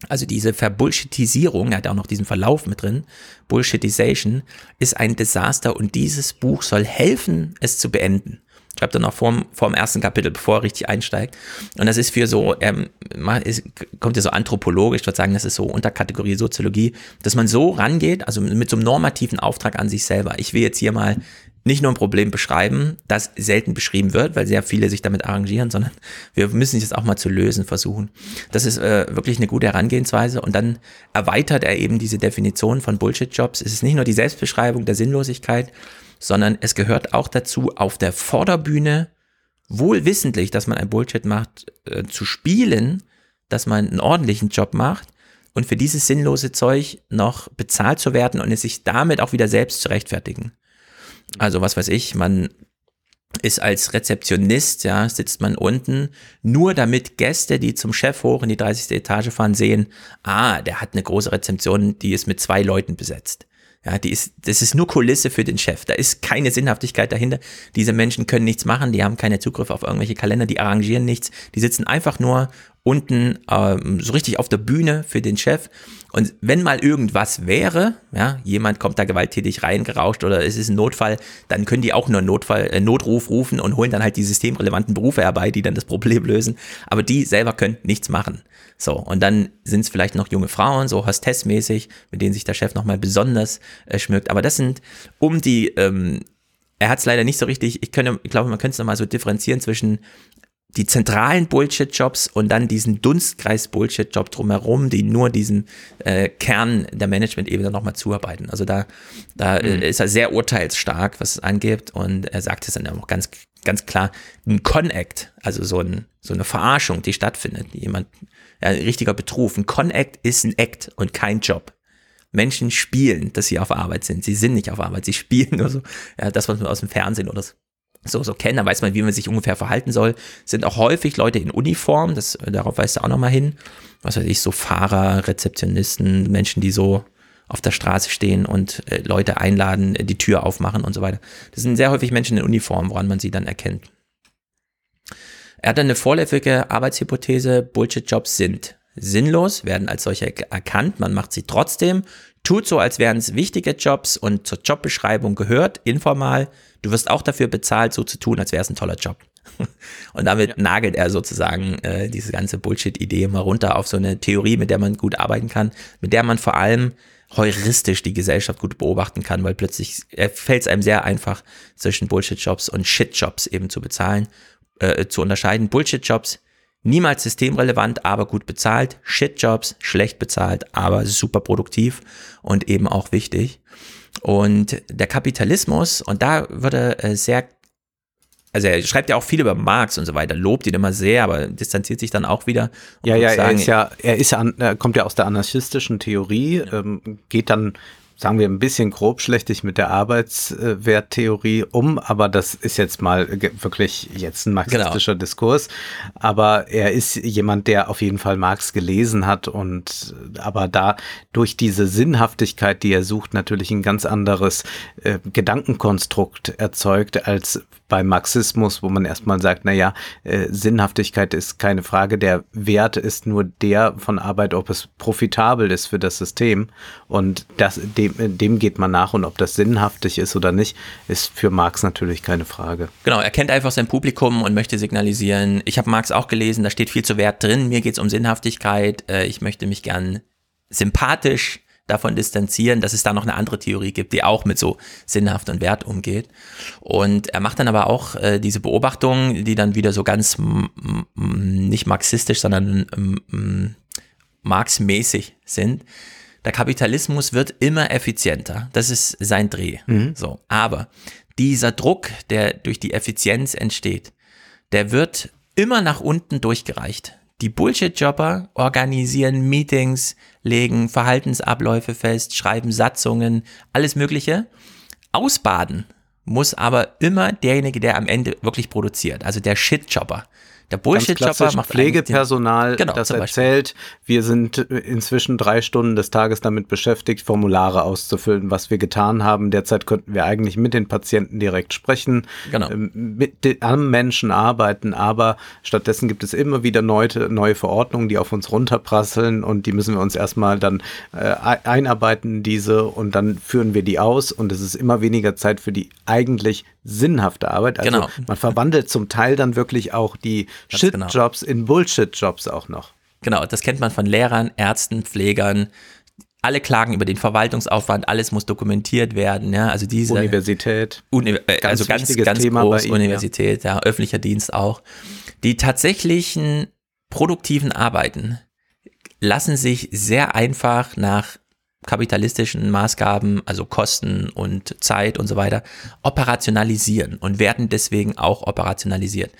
also 0.07 0.25
diese 0.25 0.53
Verbullshitisierung, 0.53 1.71
er 1.71 1.79
hat 1.79 1.87
auch 1.87 1.93
noch 1.93 2.07
diesen 2.07 2.25
Verlauf 2.25 2.65
mit 2.67 2.81
drin, 2.81 3.03
Bullshitization, 3.47 4.43
ist 4.79 4.97
ein 4.97 5.15
Desaster 5.15 5.75
und 5.75 5.95
dieses 5.95 6.33
Buch 6.33 6.61
soll 6.61 6.85
helfen, 6.85 7.55
es 7.59 7.77
zu 7.77 7.91
beenden. 7.91 8.39
Schreibt 8.77 8.93
er 8.93 9.01
noch 9.01 9.13
vor, 9.13 9.45
vor 9.51 9.67
dem 9.67 9.73
ersten 9.73 9.99
Kapitel, 9.99 10.31
bevor 10.31 10.57
er 10.57 10.63
richtig 10.63 10.87
einsteigt. 10.87 11.37
Und 11.77 11.85
das 11.85 11.97
ist 11.97 12.11
für 12.11 12.27
so, 12.27 12.55
ähm, 12.61 12.87
ist, 13.43 13.63
kommt 13.99 14.15
ja 14.15 14.21
so 14.21 14.29
anthropologisch, 14.29 15.01
ich 15.01 15.07
würde 15.07 15.17
sagen, 15.17 15.33
das 15.33 15.43
ist 15.43 15.55
so 15.55 15.65
Unterkategorie 15.65 16.35
Soziologie, 16.35 16.93
dass 17.21 17.35
man 17.35 17.49
so 17.49 17.71
rangeht, 17.71 18.25
also 18.25 18.39
mit 18.39 18.69
so 18.69 18.77
einem 18.77 18.85
normativen 18.85 19.37
Auftrag 19.37 19.77
an 19.77 19.89
sich 19.89 20.05
selber. 20.05 20.35
Ich 20.37 20.53
will 20.53 20.61
jetzt 20.61 20.77
hier 20.77 20.93
mal 20.93 21.17
nicht 21.63 21.81
nur 21.81 21.91
ein 21.91 21.95
Problem 21.95 22.31
beschreiben, 22.31 22.97
das 23.07 23.31
selten 23.37 23.73
beschrieben 23.73 24.13
wird, 24.13 24.35
weil 24.35 24.47
sehr 24.47 24.63
viele 24.63 24.89
sich 24.89 25.01
damit 25.01 25.25
arrangieren, 25.25 25.69
sondern 25.69 25.91
wir 26.33 26.47
müssen 26.49 26.77
es 26.77 26.93
auch 26.93 27.03
mal 27.03 27.17
zu 27.17 27.29
lösen 27.29 27.65
versuchen. 27.65 28.11
Das 28.51 28.65
ist 28.65 28.77
äh, 28.77 29.05
wirklich 29.09 29.37
eine 29.37 29.47
gute 29.47 29.67
Herangehensweise 29.67 30.41
und 30.41 30.55
dann 30.55 30.79
erweitert 31.13 31.63
er 31.63 31.77
eben 31.77 31.99
diese 31.99 32.17
Definition 32.17 32.81
von 32.81 32.97
Bullshit-Jobs. 32.97 33.61
Es 33.61 33.73
ist 33.73 33.83
nicht 33.83 33.95
nur 33.95 34.05
die 34.05 34.13
Selbstbeschreibung 34.13 34.85
der 34.85 34.95
Sinnlosigkeit, 34.95 35.71
sondern 36.19 36.57
es 36.61 36.75
gehört 36.75 37.13
auch 37.13 37.27
dazu, 37.27 37.71
auf 37.75 37.97
der 37.97 38.13
Vorderbühne 38.13 39.09
wohl 39.67 40.05
wissentlich, 40.05 40.51
dass 40.51 40.67
man 40.67 40.77
ein 40.77 40.89
Bullshit 40.89 41.25
macht, 41.25 41.67
äh, 41.85 42.03
zu 42.03 42.25
spielen, 42.25 43.03
dass 43.49 43.65
man 43.65 43.87
einen 43.87 43.99
ordentlichen 43.99 44.49
Job 44.49 44.73
macht 44.73 45.07
und 45.53 45.65
für 45.65 45.75
dieses 45.75 46.07
sinnlose 46.07 46.51
Zeug 46.51 46.99
noch 47.09 47.49
bezahlt 47.49 47.99
zu 47.99 48.13
werden 48.13 48.41
und 48.41 48.51
es 48.51 48.61
sich 48.61 48.83
damit 48.83 49.21
auch 49.21 49.31
wieder 49.31 49.47
selbst 49.47 49.81
zu 49.81 49.89
rechtfertigen. 49.89 50.53
Also 51.37 51.61
was 51.61 51.77
weiß 51.77 51.87
ich, 51.89 52.15
man 52.15 52.49
ist 53.41 53.61
als 53.61 53.93
Rezeptionist, 53.93 54.83
ja, 54.83 55.07
sitzt 55.07 55.39
man 55.39 55.55
unten, 55.55 56.09
nur 56.41 56.73
damit 56.73 57.17
Gäste, 57.17 57.59
die 57.59 57.75
zum 57.75 57.93
Chef 57.93 58.23
hoch 58.23 58.43
in 58.43 58.49
die 58.49 58.57
30. 58.57 58.97
Etage 58.97 59.29
fahren, 59.29 59.53
sehen, 59.53 59.87
ah, 60.23 60.61
der 60.61 60.81
hat 60.81 60.93
eine 60.93 61.03
große 61.03 61.31
Rezeption, 61.31 61.97
die 61.99 62.13
ist 62.13 62.27
mit 62.27 62.39
zwei 62.39 62.63
Leuten 62.63 62.95
besetzt. 62.95 63.45
Ja, 63.85 63.97
die 63.97 64.11
ist, 64.11 64.33
das 64.41 64.61
ist 64.61 64.75
nur 64.75 64.87
Kulisse 64.87 65.29
für 65.29 65.45
den 65.45 65.57
Chef. 65.57 65.85
Da 65.85 65.93
ist 65.93 66.21
keine 66.21 66.51
Sinnhaftigkeit 66.51 67.13
dahinter. 67.13 67.39
Diese 67.77 67.93
Menschen 67.93 68.27
können 68.27 68.43
nichts 68.43 68.65
machen, 68.65 68.91
die 68.91 69.05
haben 69.05 69.15
keine 69.15 69.39
Zugriff 69.39 69.69
auf 69.69 69.83
irgendwelche 69.83 70.15
Kalender, 70.15 70.45
die 70.45 70.59
arrangieren 70.59 71.05
nichts. 71.05 71.31
Die 71.55 71.61
sitzen 71.61 71.87
einfach 71.87 72.19
nur 72.19 72.49
unten 72.83 73.39
ähm, 73.49 74.01
so 74.01 74.11
richtig 74.11 74.37
auf 74.37 74.49
der 74.49 74.57
Bühne 74.57 75.05
für 75.07 75.21
den 75.21 75.37
Chef. 75.37 75.69
Und 76.11 76.33
wenn 76.41 76.63
mal 76.63 76.79
irgendwas 76.79 77.45
wäre, 77.45 77.95
ja, 78.11 78.39
jemand 78.43 78.79
kommt 78.79 78.97
da 78.97 79.05
gewalttätig 79.05 79.63
reingerauscht 79.63 80.23
oder 80.23 80.43
es 80.43 80.57
ist 80.57 80.69
ein 80.69 80.75
Notfall, 80.75 81.17
dann 81.47 81.65
können 81.65 81.81
die 81.81 81.93
auch 81.93 82.09
nur 82.09 82.21
Notfall, 82.21 82.67
äh, 82.71 82.79
Notruf 82.79 83.29
rufen 83.29 83.59
und 83.59 83.77
holen 83.77 83.91
dann 83.91 84.01
halt 84.01 84.17
die 84.17 84.23
systemrelevanten 84.23 84.93
Berufe 84.93 85.21
herbei, 85.21 85.51
die 85.51 85.61
dann 85.61 85.75
das 85.75 85.85
Problem 85.85 86.25
lösen. 86.25 86.57
Aber 86.87 87.03
die 87.03 87.25
selber 87.25 87.53
können 87.53 87.77
nichts 87.83 88.09
machen. 88.09 88.41
So, 88.77 88.93
und 88.93 89.21
dann 89.21 89.49
sind 89.63 89.81
es 89.81 89.89
vielleicht 89.89 90.15
noch 90.15 90.31
junge 90.31 90.47
Frauen, 90.47 90.87
so 90.87 91.05
hostessmäßig, 91.05 91.89
mit 92.11 92.21
denen 92.21 92.33
sich 92.33 92.43
der 92.43 92.53
Chef 92.53 92.73
nochmal 92.73 92.97
besonders 92.97 93.59
äh, 93.85 93.99
schmückt. 93.99 94.31
Aber 94.31 94.41
das 94.41 94.55
sind 94.55 94.81
um 95.19 95.41
die 95.41 95.67
ähm, 95.75 96.21
er 96.79 96.87
hat 96.87 96.99
es 96.99 97.05
leider 97.05 97.25
nicht 97.25 97.37
so 97.37 97.45
richtig, 97.45 97.83
ich, 97.83 97.91
könnte, 97.91 98.19
ich 98.23 98.31
glaube, 98.31 98.49
man 98.49 98.57
könnte 98.57 98.71
es 98.71 98.77
nochmal 98.79 98.95
so 98.95 99.05
differenzieren 99.05 99.59
zwischen 99.59 99.99
die 100.77 100.85
zentralen 100.85 101.47
Bullshit-Jobs 101.47 102.27
und 102.27 102.49
dann 102.49 102.67
diesen 102.67 103.01
Dunstkreis-Bullshit-Job 103.01 104.29
drumherum, 104.29 104.89
die 104.89 105.03
nur 105.03 105.29
diesen 105.29 105.67
äh, 105.99 106.29
Kern 106.29 106.85
der 106.93 107.07
Management-Ebene 107.07 107.71
nochmal 107.71 107.95
zuarbeiten. 107.95 108.49
Also 108.49 108.65
da, 108.65 108.85
da 109.35 109.57
äh, 109.57 109.77
mhm. 109.77 109.81
ist 109.81 109.99
er 109.99 110.07
sehr 110.07 110.31
urteilsstark, 110.31 111.19
was 111.19 111.31
es 111.31 111.39
angeht 111.39 111.91
und 111.91 112.27
er 112.27 112.41
sagt 112.41 112.67
es 112.67 112.75
dann 112.75 112.87
auch 112.87 113.07
ganz 113.07 113.29
ganz 113.65 113.85
klar 113.85 114.11
ein 114.47 114.63
Con-Act, 114.63 115.33
also 115.43 115.63
so, 115.63 115.79
ein, 115.79 116.05
so 116.21 116.33
eine 116.33 116.43
Verarschung, 116.43 117.01
die 117.01 117.13
stattfindet. 117.13 117.67
Jemand, 117.73 118.07
ja, 118.61 118.69
ein 118.69 118.81
richtiger 118.81 119.13
Betrug. 119.13 119.57
Ein 119.57 119.65
Con-Act 119.65 120.19
ist 120.23 120.43
ein 120.43 120.57
Act 120.57 120.91
und 120.95 121.13
kein 121.13 121.39
Job. 121.39 121.73
Menschen 122.31 122.71
spielen, 122.71 123.33
dass 123.33 123.47
sie 123.47 123.59
auf 123.59 123.71
Arbeit 123.71 124.03
sind. 124.03 124.23
Sie 124.23 124.35
sind 124.35 124.53
nicht 124.53 124.69
auf 124.69 124.79
Arbeit, 124.79 125.05
sie 125.05 125.13
spielen 125.13 125.57
nur 125.57 125.69
so, 125.69 125.81
ja, 126.19 126.31
das, 126.31 126.47
was 126.47 126.59
man 126.59 126.67
aus 126.67 126.81
dem 126.81 126.89
Fernsehen 126.89 127.27
oder 127.27 127.41
so, 127.41 127.53
so 128.03 128.33
kennen, 128.33 128.57
da 128.57 128.65
weiß 128.65 128.81
man, 128.81 128.93
wie 128.93 129.01
man 129.01 129.11
sich 129.11 129.27
ungefähr 129.27 129.55
verhalten 129.55 129.91
soll. 129.91 130.15
Sind 130.45 130.65
auch 130.65 130.77
häufig 130.77 131.17
Leute 131.17 131.39
in 131.39 131.51
Uniform, 131.51 132.15
das, 132.15 132.37
darauf 132.45 132.77
weist 132.77 132.97
du 132.97 133.03
auch 133.03 133.07
nochmal 133.07 133.29
hin. 133.29 133.55
Was 134.01 134.17
weiß 134.17 134.25
ich, 134.25 134.39
so 134.39 134.51
Fahrer, 134.51 135.27
Rezeptionisten, 135.27 136.31
Menschen, 136.31 136.61
die 136.61 136.71
so 136.71 137.03
auf 137.49 137.61
der 137.61 137.71
Straße 137.71 138.09
stehen 138.09 138.45
und 138.45 138.83
äh, 138.89 139.01
Leute 139.01 139.37
einladen, 139.37 139.95
die 139.99 140.17
Tür 140.17 140.45
aufmachen 140.45 140.83
und 140.83 140.93
so 140.93 141.01
weiter. 141.01 141.19
Das 141.51 141.63
sind 141.63 141.75
sehr 141.75 141.91
häufig 141.91 142.11
Menschen 142.11 142.37
in 142.37 142.43
Uniform, 142.43 142.89
woran 142.89 143.07
man 143.07 143.19
sie 143.19 143.31
dann 143.31 143.47
erkennt. 143.47 143.91
Er 145.61 145.71
hat 145.71 145.79
eine 145.79 145.95
vorläufige 145.95 146.71
Arbeitshypothese, 146.71 147.63
Bullshit-Jobs 147.63 148.37
sind 148.37 148.77
sinnlos, 148.95 149.65
werden 149.65 149.89
als 149.89 150.03
solche 150.03 150.33
erkannt, 150.51 150.99
man 150.99 151.13
macht 151.13 151.33
sie 151.33 151.43
trotzdem, 151.43 152.03
tut 152.43 152.67
so, 152.67 152.79
als 152.79 152.99
wären 152.99 153.17
es 153.17 153.35
wichtige 153.35 153.71
Jobs 153.71 154.17
und 154.17 154.47
zur 154.47 154.59
Jobbeschreibung 154.63 155.35
gehört, 155.35 155.81
informal, 155.83 156.49
du 156.81 156.91
wirst 156.91 157.09
auch 157.09 157.21
dafür 157.21 157.47
bezahlt, 157.47 157.93
so 157.93 158.03
zu 158.03 158.17
tun, 158.17 158.39
als 158.39 158.51
wäre 158.51 158.61
es 158.61 158.69
ein 158.69 158.75
toller 158.75 158.95
Job. 158.95 159.17
Und 160.13 160.25
damit 160.25 160.49
ja. 160.49 160.55
nagelt 160.57 160.95
er 160.95 161.09
sozusagen 161.09 161.79
äh, 161.79 162.09
diese 162.09 162.31
ganze 162.31 162.57
Bullshit-Idee 162.57 163.27
mal 163.27 163.39
runter 163.39 163.75
auf 163.77 163.87
so 163.87 163.97
eine 163.97 164.19
Theorie, 164.19 164.57
mit 164.57 164.69
der 164.69 164.77
man 164.77 164.95
gut 164.95 165.19
arbeiten 165.19 165.49
kann, 165.49 165.71
mit 166.01 166.13
der 166.13 166.23
man 166.23 166.37
vor 166.37 166.55
allem 166.55 166.93
heuristisch 167.35 168.01
die 168.01 168.13
Gesellschaft 168.13 168.59
gut 168.59 168.77
beobachten 168.77 169.21
kann, 169.21 169.43
weil 169.43 169.55
plötzlich 169.55 170.01
äh, 170.11 170.29
fällt 170.29 170.63
es 170.63 170.67
einem 170.67 170.81
sehr 170.81 171.03
einfach, 171.03 171.43
zwischen 171.75 172.07
Bullshit-Jobs 172.07 172.69
und 172.69 172.87
Shit-Jobs 172.87 173.47
eben 173.47 173.69
zu 173.69 173.81
bezahlen, 173.81 174.27
äh, 174.79 175.07
zu 175.07 175.21
unterscheiden. 175.21 175.69
Bullshit-Jobs 175.69 176.39
niemals 176.83 177.23
systemrelevant, 177.23 178.05
aber 178.05 178.25
gut 178.25 178.45
bezahlt. 178.45 178.99
Shit-Jobs 179.03 179.75
schlecht 179.79 180.19
bezahlt, 180.19 180.75
aber 180.75 181.05
super 181.05 181.41
produktiv 181.41 182.01
und 182.41 182.69
eben 182.69 182.87
auch 182.87 183.11
wichtig. 183.11 183.59
Und 184.21 184.81
der 184.89 185.07
Kapitalismus, 185.07 186.01
und 186.01 186.21
da 186.21 186.47
würde 186.49 186.99
äh, 187.03 187.15
sehr 187.15 187.47
also 188.51 188.67
er 188.67 188.81
schreibt 188.81 189.09
ja 189.09 189.15
auch 189.15 189.23
viel 189.23 189.39
über 189.39 189.53
Marx 189.53 189.97
und 189.97 190.05
so 190.05 190.15
weiter, 190.15 190.35
lobt 190.35 190.65
ihn 190.65 190.73
immer 190.73 190.91
sehr, 190.91 191.23
aber 191.23 191.47
distanziert 191.47 191.99
sich 191.99 192.09
dann 192.09 192.25
auch 192.25 192.47
wieder. 192.47 192.71
Ja, 193.05 193.15
ja, 193.15 193.35
sagen, 193.35 193.57
er 193.57 193.61
ist 193.61 193.65
ja, 193.67 193.91
er 194.01 194.17
ist 194.17 194.31
ja, 194.31 194.43
er 194.57 194.75
kommt 194.75 194.95
ja 194.95 195.03
aus 195.03 195.13
der 195.13 195.27
anarchistischen 195.27 195.99
Theorie, 195.99 196.63
ja. 196.65 196.79
ähm, 196.79 197.19
geht 197.29 197.51
dann 197.51 197.73
sagen 198.19 198.37
wir, 198.37 198.49
ein 198.49 198.59
bisschen 198.59 198.91
grobschlächtig 198.91 199.63
mit 199.63 199.77
der 199.77 199.89
Arbeitswerttheorie 199.91 201.63
um, 201.71 201.97
aber 201.97 202.27
das 202.27 202.53
ist 202.53 202.75
jetzt 202.75 203.01
mal 203.01 203.29
wirklich 203.29 204.09
jetzt 204.13 204.45
ein 204.45 204.53
marxistischer 204.53 205.13
genau. 205.13 205.21
Diskurs. 205.21 205.69
Aber 206.15 206.67
er 206.67 206.91
ist 206.91 207.15
jemand, 207.15 207.67
der 207.67 207.89
auf 207.89 208.01
jeden 208.01 208.17
Fall 208.17 208.35
Marx 208.35 208.73
gelesen 208.73 209.25
hat 209.25 209.47
und 209.47 210.13
aber 210.37 210.67
da 210.67 210.97
durch 211.31 211.55
diese 211.55 211.87
Sinnhaftigkeit, 211.87 212.83
die 212.83 212.91
er 212.91 213.03
sucht, 213.03 213.33
natürlich 213.33 213.71
ein 213.71 213.83
ganz 213.83 214.05
anderes 214.05 214.63
äh, 215.01 215.19
Gedankenkonstrukt 215.31 216.49
erzeugt 216.49 217.25
als 217.25 217.63
beim 217.87 218.07
Marxismus, 218.07 218.83
wo 218.83 218.89
man 218.89 219.05
erstmal 219.05 219.41
sagt, 219.41 219.61
na 219.63 219.71
ja, 219.71 219.93
äh, 220.23 220.47
Sinnhaftigkeit 220.49 221.33
ist 221.33 221.57
keine 221.57 221.83
Frage, 221.83 222.17
der 222.17 222.43
Wert 222.51 222.97
ist 222.97 223.25
nur 223.25 223.45
der 223.45 223.95
von 223.97 224.19
Arbeit, 224.19 224.53
ob 224.53 224.69
es 224.69 224.87
profitabel 224.97 225.71
ist 225.71 225.87
für 225.87 225.99
das 225.99 226.17
System 226.17 226.67
und 227.07 227.45
das, 227.57 227.79
dem 227.97 228.08
dem, 228.17 228.37
dem 228.37 228.59
geht 228.59 228.77
man 228.77 228.91
nach 228.91 229.13
und 229.13 229.25
ob 229.25 229.37
das 229.37 229.55
sinnhaftig 229.55 230.17
ist 230.17 230.35
oder 230.35 230.51
nicht, 230.51 230.75
ist 231.07 231.31
für 231.33 231.49
Marx 231.49 231.83
natürlich 231.83 232.23
keine 232.23 232.45
Frage. 232.45 232.89
Genau, 233.03 233.19
er 233.19 233.31
kennt 233.31 233.51
einfach 233.51 233.71
sein 233.71 233.87
Publikum 233.87 234.43
und 234.43 234.53
möchte 234.53 234.77
signalisieren, 234.77 235.61
ich 235.65 235.77
habe 235.77 235.89
Marx 235.89 236.11
auch 236.11 236.27
gelesen, 236.27 236.63
da 236.63 236.69
steht 236.69 236.89
viel 236.89 237.03
zu 237.03 237.17
Wert 237.17 237.43
drin, 237.43 237.69
mir 237.69 237.81
geht 237.81 237.93
es 237.93 237.99
um 237.99 238.09
Sinnhaftigkeit, 238.09 239.09
äh, 239.09 239.25
ich 239.25 239.41
möchte 239.41 239.67
mich 239.67 239.83
gern 239.83 240.21
sympathisch 240.69 241.61
davon 241.87 242.15
distanzieren, 242.15 242.81
dass 242.81 242.93
es 242.93 243.03
da 243.03 243.13
noch 243.13 243.23
eine 243.23 243.33
andere 243.33 243.57
Theorie 243.57 243.91
gibt, 243.91 244.13
die 244.13 244.23
auch 244.23 244.45
mit 244.45 244.59
so 244.59 244.77
sinnhaft 245.05 245.49
und 245.49 245.59
Wert 245.59 245.85
umgeht. 245.85 246.27
Und 246.79 247.29
er 247.29 247.39
macht 247.39 247.59
dann 247.59 247.67
aber 247.67 247.87
auch 247.87 248.15
äh, 248.15 248.39
diese 248.39 248.59
Beobachtungen, 248.59 249.43
die 249.43 249.55
dann 249.55 249.75
wieder 249.75 249.91
so 249.91 250.03
ganz 250.03 250.37
nicht 251.15 251.87
marxistisch, 251.87 252.41
sondern 252.41 252.85
marxmäßig 254.43 255.35
sind 255.45 255.83
der 256.45 256.51
Kapitalismus 256.51 257.33
wird 257.33 257.55
immer 257.59 257.91
effizienter. 257.91 258.69
Das 258.73 258.89
ist 258.89 259.17
sein 259.19 259.49
Dreh. 259.49 259.79
Mhm. 259.87 260.13
So. 260.15 260.39
Aber 260.47 260.89
dieser 261.37 261.71
Druck, 261.71 262.09
der 262.29 262.53
durch 262.53 262.79
die 262.79 262.93
Effizienz 262.93 263.53
entsteht, 263.53 264.13
der 264.71 264.91
wird 264.91 265.29
immer 265.55 265.81
nach 265.81 265.99
unten 265.99 266.41
durchgereicht. 266.41 267.17
Die 267.41 267.49
Bullshit-Jobber 267.49 268.49
organisieren 268.53 269.47
Meetings, 269.47 270.17
legen 270.43 270.89
Verhaltensabläufe 270.89 271.95
fest, 271.95 272.35
schreiben 272.35 272.71
Satzungen, 272.71 273.43
alles 273.71 273.95
Mögliche. 273.95 274.47
Ausbaden 275.13 275.85
muss 276.25 276.53
aber 276.53 276.97
immer 276.99 277.31
derjenige, 277.31 277.79
der 277.79 277.95
am 277.95 278.07
Ende 278.07 278.37
wirklich 278.41 278.69
produziert, 278.69 279.23
also 279.23 279.39
der 279.39 279.55
Shit-Jobber. 279.55 280.25
Der 280.71 280.77
Bullshit-Jobber 280.77 281.51
macht 281.55 281.69
Pflegepersonal, 281.69 282.75
genau, 282.75 282.93
das 282.93 283.09
erzählt, 283.09 283.73
wir 284.05 284.21
sind 284.21 284.57
inzwischen 284.57 285.37
drei 285.37 285.61
Stunden 285.61 285.95
des 285.95 286.11
Tages 286.11 286.41
damit 286.41 286.67
beschäftigt, 286.67 287.25
Formulare 287.25 287.83
auszufüllen, 287.83 288.51
was 288.51 288.69
wir 288.69 288.77
getan 288.77 289.23
haben. 289.23 289.49
Derzeit 289.49 289.87
könnten 289.87 290.13
wir 290.13 290.25
eigentlich 290.25 290.57
mit 290.57 290.73
den 290.73 290.87
Patienten 290.87 291.39
direkt 291.39 291.73
sprechen, 291.73 292.27
genau. 292.51 292.69
Ähm, 292.69 292.91
mit 292.93 293.43
den, 293.43 293.61
am 293.61 293.89
Menschen 293.89 294.31
arbeiten, 294.31 294.93
aber 294.93 295.37
stattdessen 295.63 296.07
gibt 296.07 296.23
es 296.23 296.33
immer 296.33 296.61
wieder 296.61 296.81
neue, 296.81 297.07
neue 297.29 297.55
Verordnungen, 297.55 298.09
die 298.09 298.17
auf 298.17 298.31
uns 298.31 298.51
runterprasseln 298.51 299.43
und 299.43 299.65
die 299.65 299.71
müssen 299.71 299.95
wir 299.95 300.01
uns 300.01 300.15
erstmal 300.15 300.59
dann 300.59 300.83
äh, 301.13 301.35
einarbeiten, 301.63 302.43
diese, 302.43 302.83
und 302.83 303.15
dann 303.15 303.37
führen 303.37 303.73
wir 303.73 303.83
die 303.83 303.99
aus 303.99 304.31
und 304.31 304.51
es 304.51 304.61
ist 304.61 304.75
immer 304.75 305.01
weniger 305.01 305.35
Zeit 305.35 305.59
für 305.59 305.71
die 305.71 305.89
eigentlich 306.05 306.65
sinnhafte 306.83 307.51
Arbeit. 307.51 307.79
Also 307.79 307.91
genau. 307.91 308.09
man 308.27 308.37
verwandelt 308.37 308.89
zum 308.89 309.09
Teil 309.09 309.35
dann 309.35 309.55
wirklich 309.55 309.93
auch 309.93 310.15
die 310.15 310.47
Shit-Jobs 310.69 311.41
genau. 311.41 311.51
in 311.51 311.65
Bullshit-Jobs 311.65 312.47
auch 312.47 312.69
noch. 312.69 312.93
Genau, 313.21 313.45
das 313.45 313.61
kennt 313.61 313.79
man 313.79 313.91
von 313.91 314.05
Lehrern, 314.05 314.51
Ärzten, 314.55 315.03
Pflegern. 315.03 315.67
Alle 316.41 316.61
klagen 316.61 316.93
über 316.93 317.03
den 317.03 317.17
Verwaltungsaufwand, 317.17 318.07
alles 318.07 318.31
muss 318.31 318.45
dokumentiert 318.45 319.13
werden. 319.13 319.51
Ja, 319.53 319.67
also 319.69 319.85
diese 319.85 320.13
Universität, 320.13 321.03
Uni 321.09 321.33
ganz 321.33 321.63
also 321.63 321.85
ganz 321.85 322.15
ganz 322.15 322.39
Thema 322.39 322.61
groß 322.61 322.85
Ihnen, 322.85 322.93
Universität, 322.93 323.65
ja. 323.65 323.75
ja, 323.75 323.81
öffentlicher 323.81 324.19
Dienst 324.19 324.53
auch. 324.53 324.81
Die 325.43 325.57
tatsächlichen 325.57 326.67
produktiven 327.09 327.73
Arbeiten 327.73 328.39
lassen 329.19 329.57
sich 329.57 329.89
sehr 329.91 330.33
einfach 330.33 330.95
nach 330.95 331.38
kapitalistischen 331.85 332.69
Maßgaben, 332.71 333.41
also 333.45 333.65
Kosten 333.65 334.29
und 334.29 334.75
Zeit 334.83 335.17
und 335.17 335.27
so 335.27 335.35
weiter, 335.35 335.63
operationalisieren 336.03 337.15
und 337.15 337.39
werden 337.39 337.69
deswegen 337.69 338.17
auch 338.17 338.43
operationalisiert. 338.43 339.31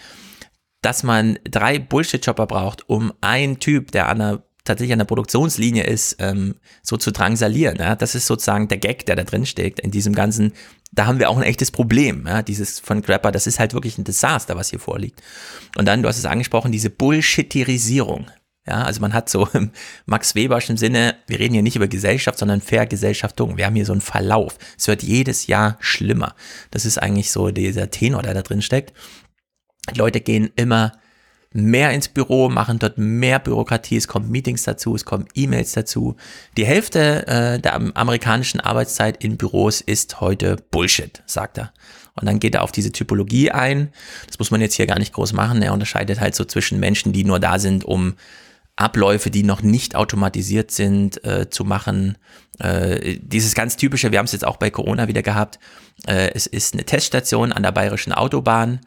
Dass 0.82 1.04
man 1.04 1.38
drei 1.44 1.80
Bullshit-Chopper 1.80 2.48
braucht, 2.48 2.88
um 2.90 3.12
einen 3.20 3.60
Typ, 3.60 3.92
der 3.92 4.08
an 4.08 4.22
einer, 4.22 4.44
tatsächlich 4.64 4.94
an 4.94 5.00
der 5.00 5.06
Produktionslinie 5.06 5.84
ist, 5.84 6.16
ähm, 6.20 6.56
so 6.82 6.96
zu 6.96 7.12
drangsalieren. 7.12 7.78
Ja? 7.78 7.96
Das 7.96 8.16
ist 8.16 8.28
sozusagen 8.28 8.70
der 8.70 8.78
Gag, 8.78 9.06
der 9.06 9.18
da 9.18 9.24
drin 9.26 9.46
steckt 9.46 9.82
in 9.82 9.92
diesem 9.92 10.14
ganzen, 10.14 10.54
da 10.92 11.08
haben 11.08 11.20
wir 11.20 11.30
auch 11.30 11.38
ein 11.38 11.44
echtes 11.44 11.72
Problem. 11.72 12.26
Ja? 12.26 12.42
Dieses 12.42 12.80
von 12.80 13.02
Grapper, 13.02 13.32
das 13.34 13.48
ist 13.48 13.60
halt 13.60 13.74
wirklich 13.74 13.98
ein 13.98 14.06
Desaster, 14.06 14.56
was 14.56 14.70
hier 14.70 14.80
vorliegt. 14.80 15.22
Und 15.78 15.86
dann, 15.86 16.02
du 16.02 16.08
hast 16.08 16.18
es 16.18 16.26
angesprochen, 16.26 16.72
diese 16.72 16.90
Bullshitterisierung. 16.90 18.32
Ja, 18.68 18.84
also 18.84 19.02
man 19.02 19.14
hat 19.14 19.30
so 19.30 19.48
im 19.54 19.72
Max 20.06 20.36
Weberschen 20.36 20.78
Sinne, 20.78 21.16
wir 21.28 21.40
reden 21.40 21.54
hier 21.54 21.64
nicht 21.64 21.76
über 21.76 21.88
Gesellschaft, 21.88 22.38
sondern 22.38 22.62
Vergesellschaftung. 22.62 23.58
Wir 23.58 23.66
haben 23.66 23.76
hier 23.76 23.86
so 23.86 23.94
einen 23.94 24.02
Verlauf. 24.02 24.58
Es 24.78 24.88
wird 24.88 25.02
jedes 25.02 25.48
Jahr 25.48 25.78
schlimmer. 25.80 26.36
Das 26.72 26.86
ist 26.86 26.98
eigentlich 26.98 27.32
so 27.32 27.50
dieser 27.50 27.90
Tenor, 27.90 28.22
der 28.22 28.34
da 28.34 28.42
drin 28.42 28.62
steckt. 28.62 28.94
Die 29.94 29.98
Leute 29.98 30.22
gehen 30.22 30.52
immer 30.56 30.92
mehr 31.52 31.92
ins 31.92 32.10
Büro, 32.10 32.48
machen 32.50 32.78
dort 32.78 32.98
mehr 32.98 33.40
Bürokratie, 33.40 33.98
es 33.98 34.08
kommen 34.08 34.30
Meetings 34.30 34.64
dazu, 34.64 34.94
es 34.94 35.06
kommen 35.06 35.26
E-Mails 35.34 35.72
dazu. 35.72 36.16
Die 36.58 36.66
Hälfte 36.66 37.28
äh, 37.28 37.60
der 37.60 37.74
amerikanischen 37.96 38.60
Arbeitszeit 38.60 39.24
in 39.24 39.38
Büros 39.38 39.82
ist 39.82 40.22
heute 40.22 40.58
Bullshit, 40.70 41.24
sagt 41.26 41.58
er. 41.58 41.74
Und 42.16 42.28
dann 42.28 42.40
geht 42.40 42.54
er 42.54 42.64
auf 42.64 42.72
diese 42.72 42.92
Typologie 42.92 43.50
ein. 43.50 43.92
Das 44.28 44.38
muss 44.38 44.52
man 44.52 44.62
jetzt 44.62 44.76
hier 44.76 44.86
gar 44.86 45.00
nicht 45.00 45.14
groß 45.14 45.34
machen. 45.34 45.62
Er 45.62 45.74
unterscheidet 45.74 46.20
halt 46.20 46.36
so 46.36 46.46
zwischen 46.46 46.80
Menschen, 46.80 47.14
die 47.14 47.24
nur 47.24 47.40
da 47.40 47.58
sind, 47.58 47.84
um 47.84 48.16
Abläufe, 48.80 49.30
die 49.30 49.44
noch 49.44 49.62
nicht 49.62 49.96
automatisiert 49.96 50.72
sind, 50.72 51.24
äh, 51.26 51.50
zu 51.50 51.66
machen. 51.66 52.18
Äh, 52.60 53.18
dieses 53.22 53.54
ganz 53.54 53.78
typische, 53.78 54.12
wir 54.12 54.20
haben 54.20 54.26
es 54.26 54.32
jetzt 54.32 54.46
auch 54.46 54.58
bei 54.58 54.70
Corona 54.70 55.08
wieder 55.08 55.22
gehabt, 55.22 55.60
äh, 56.08 56.32
es 56.34 56.48
ist 56.48 56.74
eine 56.74 56.86
Teststation 56.86 57.52
an 57.52 57.64
der 57.64 57.72
bayerischen 57.72 58.14
Autobahn 58.14 58.80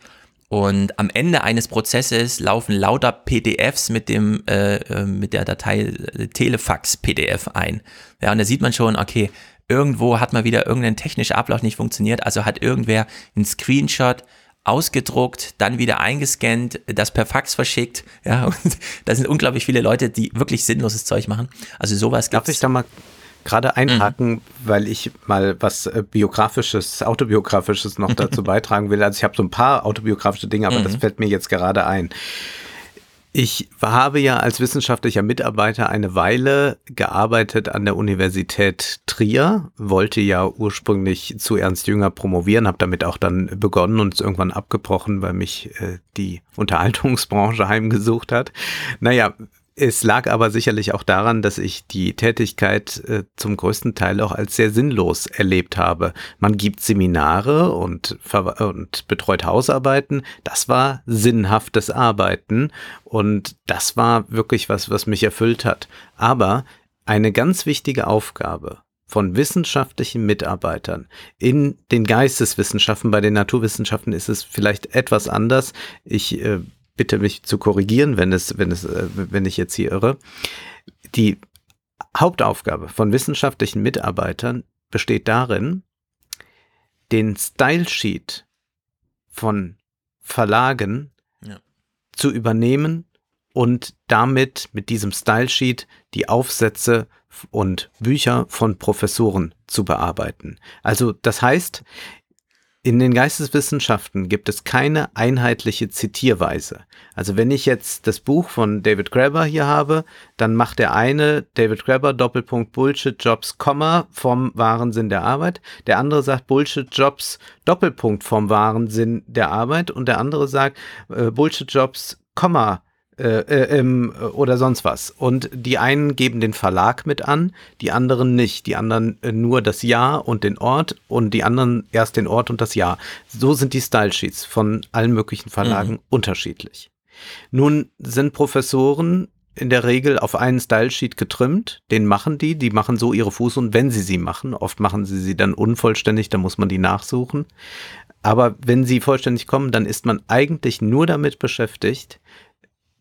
und 0.49 0.99
am 0.99 1.09
Ende 1.09 1.45
eines 1.45 1.69
Prozesses 1.69 2.41
laufen 2.41 2.75
lauter 2.75 3.13
PDFs 3.13 3.89
mit 3.89 4.09
dem 4.09 4.43
äh, 4.49 4.77
äh 4.77 5.07
mit 5.07 5.33
der 5.33 5.45
Datei 5.45 5.81
äh, 5.81 6.27
Telefax 6.29 6.97
PDF 6.97 7.49
ein. 7.49 7.81
Ja, 8.21 8.33
und 8.33 8.39
da 8.39 8.45
sieht 8.45 8.61
man 8.61 8.73
schon, 8.73 8.97
okay, 8.97 9.31
irgendwo 9.69 10.21
hat 10.21 10.33
mal 10.33 10.45
wieder 10.45 10.67
irgendein 10.67 10.97
technischer 10.97 11.39
Ablauf 11.39 11.63
nicht 11.63 11.77
funktioniert, 11.77 12.25
also 12.25 12.45
hat 12.45 12.63
irgendwer 12.63 13.07
einen 13.35 13.45
Screenshot 13.45 14.25
ausgedruckt, 14.65 15.55
dann 15.59 15.79
wieder 15.79 16.01
eingescannt, 16.01 16.81
das 16.87 17.11
per 17.11 17.27
Fax 17.27 17.55
verschickt. 17.55 18.05
Ja, 18.25 18.45
und 18.65 18.79
da 19.05 19.15
sind 19.15 19.27
unglaublich 19.27 19.65
viele 19.65 19.81
Leute, 19.81 20.11
die 20.11 20.31
wirklich 20.35 20.65
sinnloses 20.65 21.05
Zeug 21.05 21.29
machen. 21.29 21.49
Also 21.79 21.97
sowas 21.97 22.31
gibt 22.31 22.43
es. 22.43 22.47
Darf 22.47 22.55
ich 22.55 22.61
da 22.61 22.69
mal 22.69 22.85
gerade 23.45 23.77
einhaken, 23.77 24.31
mhm. 24.31 24.41
weil 24.65 24.87
ich 24.87 25.11
mal 25.27 25.57
was 25.61 25.87
äh, 25.87 26.05
biografisches, 26.09 27.03
autobiografisches 27.03 27.99
noch 27.99 28.13
dazu 28.15 28.45
beitragen 28.45 28.91
will. 28.91 29.03
Also 29.03 29.19
ich 29.19 29.25
habe 29.25 29.35
so 29.37 29.43
ein 29.43 29.51
paar 29.51 29.85
autobiografische 29.85 30.47
Dinge, 30.47 30.69
aber 30.69 30.79
mhm. 30.79 30.85
das 30.85 30.97
fällt 30.97 31.19
mir 31.19 31.27
jetzt 31.27 31.49
gerade 31.49 31.87
ein. 31.87 32.11
Ich 33.35 33.71
habe 33.81 34.21
ja 34.21 34.37
als 34.37 34.61
wissenschaftlicher 34.61 35.23
Mitarbeiter 35.23 35.89
eine 35.89 36.15
Weile 36.15 36.79
gearbeitet 36.85 37.71
an 37.71 37.87
der 37.87 37.97
Universität 37.97 39.01
Trier, 39.07 39.73
wollte 39.79 40.21
ja 40.21 40.47
ursprünglich 40.47 41.37
zu 41.39 41.57
Ernst 41.57 41.87
Jünger 41.87 42.11
promovieren, 42.11 42.67
habe 42.67 42.77
damit 42.77 43.05
auch 43.05 43.17
dann 43.17 43.51
begonnen 43.57 44.01
und 44.01 44.13
es 44.13 44.21
irgendwann 44.21 44.51
abgebrochen, 44.51 45.23
weil 45.23 45.33
mich 45.33 45.71
äh, 45.81 46.01
die 46.19 46.43
Unterhaltungsbranche 46.57 47.69
heimgesucht 47.69 48.33
hat. 48.33 48.53
Naja, 49.01 49.33
es 49.75 50.03
lag 50.03 50.29
aber 50.29 50.51
sicherlich 50.51 50.93
auch 50.93 51.03
daran, 51.03 51.41
dass 51.41 51.59
ich 51.59 51.87
die 51.87 52.15
Tätigkeit 52.15 53.03
äh, 53.09 53.25
zum 53.37 53.57
größten 53.57 53.95
Teil 53.95 54.21
auch 54.21 54.33
als 54.33 54.57
sehr 54.57 54.71
sinnlos 54.71 55.27
erlebt 55.27 55.77
habe. 55.77 56.13
Man 56.39 56.57
gibt 56.57 56.81
Seminare 56.81 57.73
und, 57.73 58.19
und 58.59 59.09
betreut 59.09 59.45
Hausarbeiten. 59.45 60.23
Das 60.45 60.69
war 60.69 61.03
sinnhaftes 61.07 61.91
Arbeiten 61.91 62.71
und 63.05 63.57
das 63.67 63.97
war 63.97 64.31
wirklich 64.31 64.69
was, 64.69 64.91
was 64.91 65.07
mich 65.07 65.23
erfüllt 65.23 65.65
hat. 65.65 65.89
Aber 66.17 66.65
eine 67.07 67.33
ganz 67.33 67.65
wichtige 67.65 68.07
Aufgabe 68.07 68.79
von 69.07 69.37
wissenschaftlichen 69.37 70.25
Mitarbeitern 70.25 71.09
in 71.39 71.79
den 71.91 72.05
Geisteswissenschaften, 72.05 73.11
bei 73.11 73.21
den 73.21 73.35
Naturwissenschaften 73.35 74.13
ist 74.13 74.29
es 74.29 74.43
vielleicht 74.43 74.95
etwas 74.95 75.29
anders. 75.29 75.73
Ich 76.05 76.43
äh, 76.43 76.61
bitte 76.97 77.19
mich 77.19 77.43
zu 77.43 77.59
korrigieren, 77.59 78.17
wenn 78.17 78.33
es, 78.33 78.59
wenn 78.59 78.71
es, 78.71 78.85
äh, 78.85 79.09
wenn 79.15 79.47
ich 79.47 79.57
jetzt 79.57 79.75
hier 79.75 79.93
irre. 79.93 80.19
Die 81.15 81.41
Hauptaufgabe 82.17 82.89
von 82.89 83.13
wissenschaftlichen 83.13 83.83
Mitarbeitern 83.83 84.65
besteht 84.91 85.29
darin, 85.29 85.83
den 87.11 87.37
Style 87.37 87.89
Sheet 87.89 88.47
von 89.29 89.77
Verlagen 90.21 91.11
ja. 91.45 91.59
zu 92.13 92.31
übernehmen 92.31 93.07
und 93.55 93.95
damit 94.09 94.69
mit 94.73 94.89
diesem 94.89 95.13
Style 95.13 95.49
Sheet 95.49 95.87
die 96.15 96.29
Aufsätze 96.29 97.09
und 97.51 97.91
Bücher 97.99 98.47
von 98.49 98.79
Professoren 98.79 99.55
zu 99.67 99.85
bearbeiten. 99.85 100.59
Also 100.83 101.13
das 101.13 101.43
heißt, 101.43 101.83
in 102.85 102.99
den 102.99 103.15
Geisteswissenschaften 103.15 104.29
gibt 104.29 104.49
es 104.49 104.65
keine 104.65 105.15
einheitliche 105.15 105.89
Zitierweise. 105.89 106.81
Also 107.15 107.37
wenn 107.37 107.53
ich 107.53 107.65
jetzt 107.65 108.09
das 108.09 108.19
Buch 108.19 108.49
von 108.49 108.83
David 108.83 109.13
Graeber 109.13 109.45
hier 109.45 109.67
habe, 109.67 110.05
dann 110.37 110.57
macht 110.57 110.81
der 110.81 110.93
eine 110.93 111.47
David 111.55 111.85
Graeber 111.85 112.13
Doppelpunkt 112.13 112.73
Bullshit 112.73 113.23
Jobs 113.23 113.57
Komma 113.57 114.09
vom 114.11 114.51
wahren 114.55 114.93
Sinn 114.93 115.11
der 115.11 115.23
Arbeit, 115.23 115.61
der 115.87 115.99
andere 115.99 116.25
sagt 116.25 116.49
Bullshit 116.49 116.89
Jobs 116.91 117.39
Doppelpunkt 117.65 118.25
vom 118.25 118.51
wahren 118.51 118.89
Sinn 118.89 119.23
der 119.29 119.53
Arbeit 119.53 119.93
und 119.93 120.09
der 120.09 120.19
andere 120.19 120.49
sagt 120.49 120.77
äh, 121.09 121.31
Bullshit 121.31 121.73
Jobs 121.73 122.19
Komma 122.35 122.83
äh, 123.19 123.41
äh, 123.41 123.79
ähm, 123.79 124.15
oder 124.33 124.57
sonst 124.57 124.85
was. 124.85 125.11
Und 125.11 125.51
die 125.53 125.77
einen 125.77 126.17
geben 126.17 126.41
den 126.41 126.55
Verlag 126.55 127.05
mit 127.07 127.29
an, 127.29 127.53
die 127.83 127.93
anderen 127.93 128.35
nicht. 128.35 128.67
Die 128.67 128.75
anderen 128.75 129.19
äh, 129.23 129.33
nur 129.33 129.61
das 129.61 129.83
Jahr 129.83 130.27
und 130.27 130.45
den 130.45 130.57
Ort 130.57 130.97
und 131.09 131.35
die 131.35 131.45
anderen 131.45 131.87
erst 131.93 132.17
den 132.17 132.27
Ort 132.27 132.49
und 132.49 132.63
das 132.63 132.75
Jahr. 132.75 132.97
So 133.29 133.53
sind 133.53 133.75
die 133.75 133.83
Style 133.83 134.13
Sheets 134.13 134.47
von 134.47 134.81
allen 134.93 135.13
möglichen 135.13 135.51
Verlagen 135.51 135.93
mhm. 135.93 136.01
unterschiedlich. 136.09 136.91
Nun 137.51 137.91
sind 137.99 138.33
Professoren 138.33 139.29
in 139.55 139.69
der 139.69 139.85
Regel 139.85 140.19
auf 140.19 140.35
einen 140.35 140.61
Style 140.61 140.91
Sheet 140.91 141.19
getrimmt. 141.19 141.83
Den 141.91 142.07
machen 142.07 142.39
die, 142.39 142.57
die 142.57 142.71
machen 142.71 142.97
so 142.97 143.13
ihre 143.13 143.31
Fuß 143.31 143.59
und 143.59 143.75
wenn 143.75 143.91
sie 143.91 144.01
sie 144.01 144.17
machen, 144.17 144.55
oft 144.55 144.81
machen 144.81 145.05
sie 145.05 145.21
sie 145.21 145.37
dann 145.37 145.53
unvollständig, 145.53 146.31
da 146.31 146.39
muss 146.39 146.57
man 146.57 146.71
die 146.71 146.79
nachsuchen. 146.79 147.45
Aber 148.23 148.55
wenn 148.65 148.85
sie 148.85 149.01
vollständig 149.01 149.47
kommen, 149.47 149.71
dann 149.71 149.85
ist 149.85 150.07
man 150.07 150.23
eigentlich 150.29 150.81
nur 150.81 151.07
damit 151.07 151.39
beschäftigt, 151.39 152.21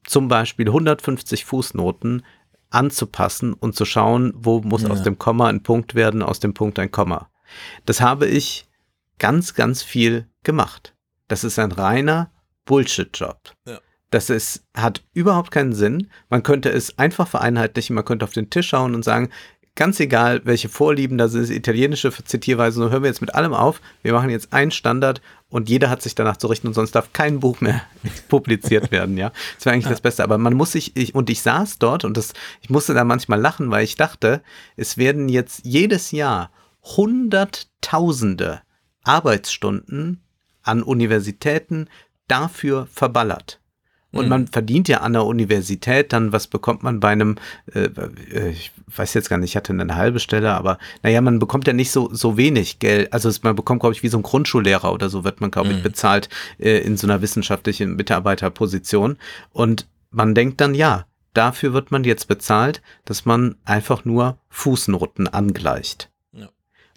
zum 0.06 0.28
Beispiel 0.28 0.68
150 0.68 1.46
Fußnoten 1.46 2.24
anzupassen 2.70 3.54
und 3.54 3.76
zu 3.76 3.86
schauen, 3.86 4.34
wo 4.36 4.62
muss 4.62 4.84
ja. 4.84 4.90
aus 4.90 5.04
dem 5.04 5.18
Komma 5.18 5.48
ein 5.48 5.64
Punkt 5.64 5.96
werden, 5.96 6.22
aus 6.24 6.40
dem 6.40 6.54
Punkt 6.54 6.80
ein 6.80 6.92
Komma. 6.92 7.30
Das 7.86 8.02
habe 8.02 8.28
ich 8.28 8.66
ganz, 9.20 9.54
ganz 9.54 9.84
viel 9.84 10.28
gemacht. 10.44 10.96
Das 11.28 11.44
ist 11.44 11.60
ein 11.60 11.72
reiner 11.72 12.32
Bullshit-Job. 12.66 13.40
Ja. 13.68 13.80
Das 14.10 14.30
ist, 14.30 14.66
hat 14.76 15.04
überhaupt 15.14 15.52
keinen 15.52 15.74
Sinn. 15.74 16.10
Man 16.30 16.44
könnte 16.44 16.70
es 16.70 16.98
einfach 16.98 17.28
vereinheitlichen, 17.28 17.96
man 17.96 18.06
könnte 18.06 18.26
auf 18.26 18.34
den 18.34 18.50
Tisch 18.50 18.70
schauen 18.70 18.96
und 18.96 19.04
sagen, 19.04 19.30
ganz 19.76 20.00
egal, 20.00 20.42
welche 20.44 20.70
Vorlieben 20.70 21.18
da 21.18 21.28
sind, 21.28 21.50
italienische 21.50 22.12
Zitierweise, 22.12 22.78
so 22.78 22.90
hören 22.90 23.04
wir 23.04 23.10
jetzt 23.10 23.22
mit 23.22 23.36
allem 23.36 23.54
auf. 23.54 23.82
Wir 24.04 24.14
machen 24.14 24.30
jetzt 24.30 24.54
einen 24.54 24.72
Standard 24.72 25.22
und 25.50 25.70
jeder 25.70 25.90
hat 25.90 26.02
sich 26.02 26.16
danach 26.16 26.38
zu 26.38 26.48
richten 26.48 26.68
und 26.68 26.74
sonst 26.74 26.92
darf 26.92 27.14
kein 27.14 27.40
Buch 27.40 27.62
mehr 27.62 27.82
publiziert 28.28 28.92
werden, 28.92 29.18
ja. 29.18 29.32
Das 29.56 29.66
wäre 29.66 29.74
eigentlich 29.74 29.86
ja. 29.86 29.92
das 29.92 30.02
Beste. 30.02 30.24
Aber 30.24 30.38
man 30.38 30.54
muss 30.54 30.74
sich, 30.74 30.96
ich, 30.96 31.16
und 31.16 31.30
ich 31.30 31.42
saß 31.42 31.80
dort 31.80 32.04
und 32.04 32.18
das, 32.18 32.34
ich 32.62 32.70
musste 32.70 32.94
da 32.94 33.04
manchmal 33.04 33.40
lachen, 33.40 33.72
weil 33.72 33.84
ich 33.84 33.96
dachte, 33.96 34.42
es 34.76 34.98
werden 34.98 35.30
jetzt 35.30 35.62
jedes 35.64 36.12
Jahr 36.12 36.52
Hunderttausende 36.84 38.62
Arbeitsstunden 39.04 40.22
an 40.64 40.84
Universitäten 40.84 41.88
dafür 42.28 42.88
verballert. 42.92 43.61
Und 44.12 44.26
mhm. 44.26 44.30
man 44.30 44.48
verdient 44.48 44.88
ja 44.88 45.00
an 45.00 45.14
der 45.14 45.26
Universität 45.26 46.12
dann, 46.12 46.32
was 46.34 46.48
bekommt 46.48 46.84
man 46.84 47.00
bei 47.00 47.10
einem, 47.10 47.38
äh, 47.74 47.90
äh, 48.32 48.50
ich 48.50 48.72
weiß 48.96 49.14
jetzt 49.14 49.30
gar 49.30 49.38
nicht, 49.38 49.52
ich 49.52 49.56
hatte 49.56 49.74
eine 49.74 49.96
halbe 49.96 50.20
Stelle, 50.20 50.54
aber 50.54 50.78
naja, 51.02 51.22
man 51.22 51.40
bekommt 51.40 51.68
ja 51.68 51.74
nicht 51.74 51.92
so, 51.92 52.10
so 52.14 52.38
wenig 52.38 52.80
Geld. 52.80 53.14
Also 53.14 53.32
man 53.44 53.56
bekommt, 53.56 53.80
glaube 53.80 53.96
ich, 53.96 54.04
wie 54.04 54.10
so 54.10 54.18
ein 54.18 54.24
Grundschullehrer 54.24 54.92
oder 54.92 55.10
so 55.10 55.24
wird 55.24 55.40
man, 55.40 55.52
glaube 55.52 55.70
mhm. 55.70 55.78
ich, 55.78 55.84
bezahlt 55.84 56.30
äh, 56.60 56.80
in 56.80 56.98
so 56.98 57.08
einer 57.08 57.22
wissenschaftlichen 57.22 57.96
Mitarbeiterposition. 57.96 59.18
Und 59.54 59.88
man 60.10 60.36
denkt 60.36 60.60
dann, 60.60 60.76
ja, 60.76 61.06
dafür 61.34 61.74
wird 61.74 61.92
man 61.92 62.04
jetzt 62.04 62.28
bezahlt, 62.28 62.82
dass 63.06 63.26
man 63.26 63.56
einfach 63.64 64.04
nur 64.04 64.38
Fußnoten 64.50 65.28
angleicht. 65.28 66.12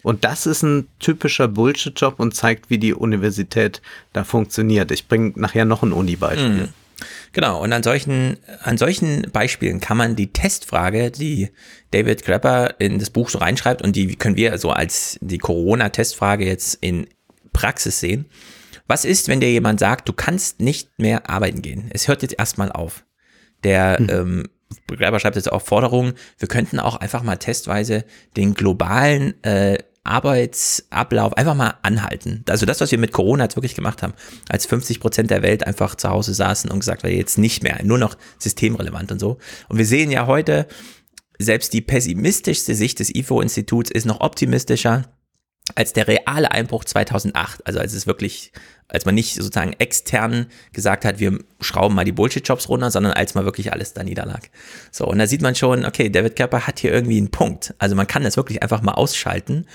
Und 0.05 0.23
das 0.23 0.45
ist 0.45 0.61
ein 0.61 0.87
typischer 0.99 1.47
Bullshit-Job 1.47 2.19
und 2.19 2.35
zeigt, 2.35 2.69
wie 2.69 2.77
die 2.77 2.93
Universität 2.93 3.81
da 4.13 4.23
funktioniert. 4.23 4.91
Ich 4.91 5.07
bringe 5.07 5.33
nachher 5.35 5.65
noch 5.65 5.81
ein 5.81 5.91
Uni-Beispiel. 5.91 6.47
Mhm. 6.49 6.69
Genau, 7.33 7.61
und 7.61 7.73
an 7.73 7.83
solchen, 7.83 8.37
an 8.61 8.77
solchen 8.77 9.29
Beispielen 9.31 9.79
kann 9.79 9.97
man 9.97 10.15
die 10.15 10.31
Testfrage, 10.31 11.11
die 11.11 11.49
David 11.91 12.23
Grapper 12.23 12.75
in 12.79 12.99
das 12.99 13.09
Buch 13.09 13.29
so 13.29 13.39
reinschreibt, 13.39 13.81
und 13.81 13.95
die 13.95 14.15
können 14.15 14.35
wir 14.35 14.57
so 14.57 14.71
als 14.71 15.17
die 15.21 15.37
Corona-Testfrage 15.37 16.45
jetzt 16.45 16.77
in 16.81 17.07
Praxis 17.53 17.99
sehen. 17.99 18.25
Was 18.87 19.03
ist, 19.03 19.27
wenn 19.27 19.39
dir 19.39 19.51
jemand 19.51 19.79
sagt, 19.79 20.07
du 20.07 20.13
kannst 20.13 20.59
nicht 20.59 20.99
mehr 20.99 21.29
arbeiten 21.29 21.61
gehen? 21.61 21.89
Es 21.91 22.07
hört 22.07 22.21
jetzt 22.21 22.37
erstmal 22.37 22.71
auf. 22.71 23.03
Der 23.63 23.97
hm. 23.97 24.09
ähm, 24.09 24.43
Grapper 24.87 25.19
schreibt 25.19 25.35
jetzt 25.35 25.51
auch 25.51 25.61
Forderungen, 25.61 26.13
wir 26.37 26.47
könnten 26.47 26.79
auch 26.79 26.95
einfach 26.95 27.23
mal 27.23 27.37
testweise 27.37 28.05
den 28.35 28.53
globalen 28.53 29.43
äh, 29.43 29.77
Arbeitsablauf 30.05 31.33
einfach 31.33 31.55
mal 31.55 31.75
anhalten. 31.81 32.43
Also 32.47 32.65
das, 32.65 32.79
was 32.81 32.91
wir 32.91 32.99
mit 32.99 33.11
Corona 33.11 33.43
jetzt 33.45 33.55
wirklich 33.55 33.75
gemacht 33.75 34.03
haben, 34.03 34.13
als 34.49 34.65
50 34.65 34.99
Prozent 34.99 35.31
der 35.31 35.41
Welt 35.41 35.65
einfach 35.65 35.95
zu 35.95 36.09
Hause 36.09 36.33
saßen 36.33 36.69
und 36.69 36.79
gesagt, 36.79 37.03
wir 37.03 37.11
jetzt 37.11 37.37
nicht 37.37 37.63
mehr, 37.63 37.81
nur 37.83 37.97
noch 37.97 38.15
systemrelevant 38.39 39.11
und 39.11 39.19
so. 39.19 39.37
Und 39.67 39.77
wir 39.77 39.85
sehen 39.85 40.11
ja 40.11 40.27
heute, 40.27 40.67
selbst 41.37 41.73
die 41.73 41.81
pessimistischste 41.81 42.75
Sicht 42.75 42.99
des 42.99 43.13
IFO-Instituts 43.13 43.91
ist 43.91 44.05
noch 44.05 44.21
optimistischer 44.21 45.03
als 45.73 45.93
der 45.93 46.07
reale 46.07 46.51
Einbruch 46.51 46.85
2008, 46.85 47.65
also 47.65 47.79
als 47.79 47.93
es 47.93 48.05
wirklich, 48.05 48.51
als 48.87 49.05
man 49.05 49.15
nicht 49.15 49.33
sozusagen 49.33 49.73
extern 49.73 50.45
gesagt 50.73 51.05
hat, 51.05 51.19
wir 51.19 51.39
schrauben 51.59 51.95
mal 51.95 52.05
die 52.05 52.11
Bullshit-Jobs 52.11 52.69
runter, 52.69 52.91
sondern 52.91 53.13
als 53.13 53.33
mal 53.33 53.45
wirklich 53.45 53.73
alles 53.73 53.93
da 53.93 54.03
niederlag. 54.03 54.49
So, 54.91 55.05
und 55.07 55.17
da 55.17 55.25
sieht 55.25 55.41
man 55.41 55.55
schon, 55.55 55.85
okay, 55.85 56.09
David 56.09 56.35
Kepper 56.35 56.67
hat 56.67 56.79
hier 56.79 56.93
irgendwie 56.93 57.17
einen 57.17 57.31
Punkt. 57.31 57.73
Also 57.79 57.95
man 57.95 58.05
kann 58.05 58.23
das 58.23 58.37
wirklich 58.37 58.61
einfach 58.61 58.83
mal 58.83 58.93
ausschalten. 58.93 59.65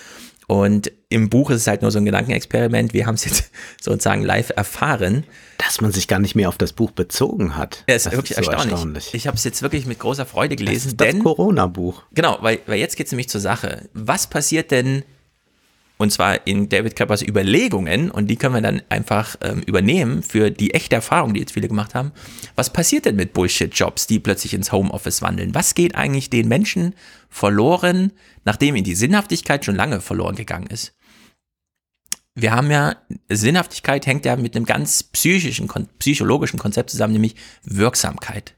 Und 0.46 0.90
im 1.10 1.30
Buch 1.30 1.50
ist 1.50 1.60
es 1.60 1.66
halt 1.68 1.82
nur 1.82 1.92
so 1.92 1.98
ein 1.98 2.04
Gedankenexperiment. 2.04 2.92
Wir 2.92 3.06
haben 3.06 3.14
es 3.14 3.24
jetzt 3.24 3.52
sozusagen 3.80 4.22
live 4.22 4.50
erfahren. 4.56 5.24
Dass 5.58 5.80
man 5.80 5.92
sich 5.92 6.08
gar 6.08 6.18
nicht 6.18 6.34
mehr 6.34 6.48
auf 6.48 6.58
das 6.58 6.72
Buch 6.72 6.90
bezogen 6.90 7.56
hat. 7.56 7.84
Ja, 7.88 7.94
ist 7.94 8.06
das 8.06 8.14
wirklich 8.14 8.32
ist 8.32 8.44
so 8.44 8.50
erstaunlich. 8.50 8.72
erstaunlich. 8.72 9.14
Ich 9.14 9.26
habe 9.28 9.36
es 9.36 9.44
jetzt 9.44 9.62
wirklich 9.62 9.86
mit 9.86 10.00
großer 10.00 10.26
Freude 10.26 10.56
gelesen. 10.56 10.96
Das 10.96 11.08
ist 11.08 11.16
das 11.16 11.22
Corona-Buch. 11.22 12.02
Genau, 12.12 12.38
weil, 12.40 12.58
weil 12.66 12.80
jetzt 12.80 12.96
geht 12.96 13.06
es 13.06 13.12
nämlich 13.12 13.28
zur 13.28 13.40
Sache. 13.40 13.88
Was 13.92 14.26
passiert 14.26 14.72
denn, 14.72 15.04
und 16.00 16.10
zwar 16.10 16.46
in 16.46 16.70
David 16.70 16.96
Kappers 16.96 17.20
Überlegungen, 17.20 18.10
und 18.10 18.28
die 18.28 18.36
können 18.36 18.54
wir 18.54 18.62
dann 18.62 18.80
einfach 18.88 19.36
ähm, 19.42 19.60
übernehmen 19.66 20.22
für 20.22 20.50
die 20.50 20.72
echte 20.72 20.94
Erfahrung, 20.94 21.34
die 21.34 21.40
jetzt 21.40 21.52
viele 21.52 21.68
gemacht 21.68 21.94
haben. 21.94 22.12
Was 22.56 22.72
passiert 22.72 23.04
denn 23.04 23.16
mit 23.16 23.34
Bullshit-Jobs, 23.34 24.06
die 24.06 24.18
plötzlich 24.18 24.54
ins 24.54 24.72
Homeoffice 24.72 25.20
wandeln? 25.20 25.54
Was 25.54 25.74
geht 25.74 25.96
eigentlich 25.96 26.30
den 26.30 26.48
Menschen 26.48 26.94
verloren, 27.28 28.12
nachdem 28.46 28.76
ihnen 28.76 28.84
die 28.84 28.94
Sinnhaftigkeit 28.94 29.62
schon 29.62 29.76
lange 29.76 30.00
verloren 30.00 30.36
gegangen 30.36 30.68
ist? 30.68 30.94
wir 32.34 32.52
haben 32.52 32.70
ja, 32.70 32.96
Sinnhaftigkeit 33.28 34.06
hängt 34.06 34.24
ja 34.24 34.36
mit 34.36 34.56
einem 34.56 34.64
ganz 34.64 35.02
psychischen, 35.02 35.68
psychologischen 35.98 36.58
Konzept 36.58 36.90
zusammen, 36.90 37.12
nämlich 37.12 37.34
Wirksamkeit. 37.64 38.54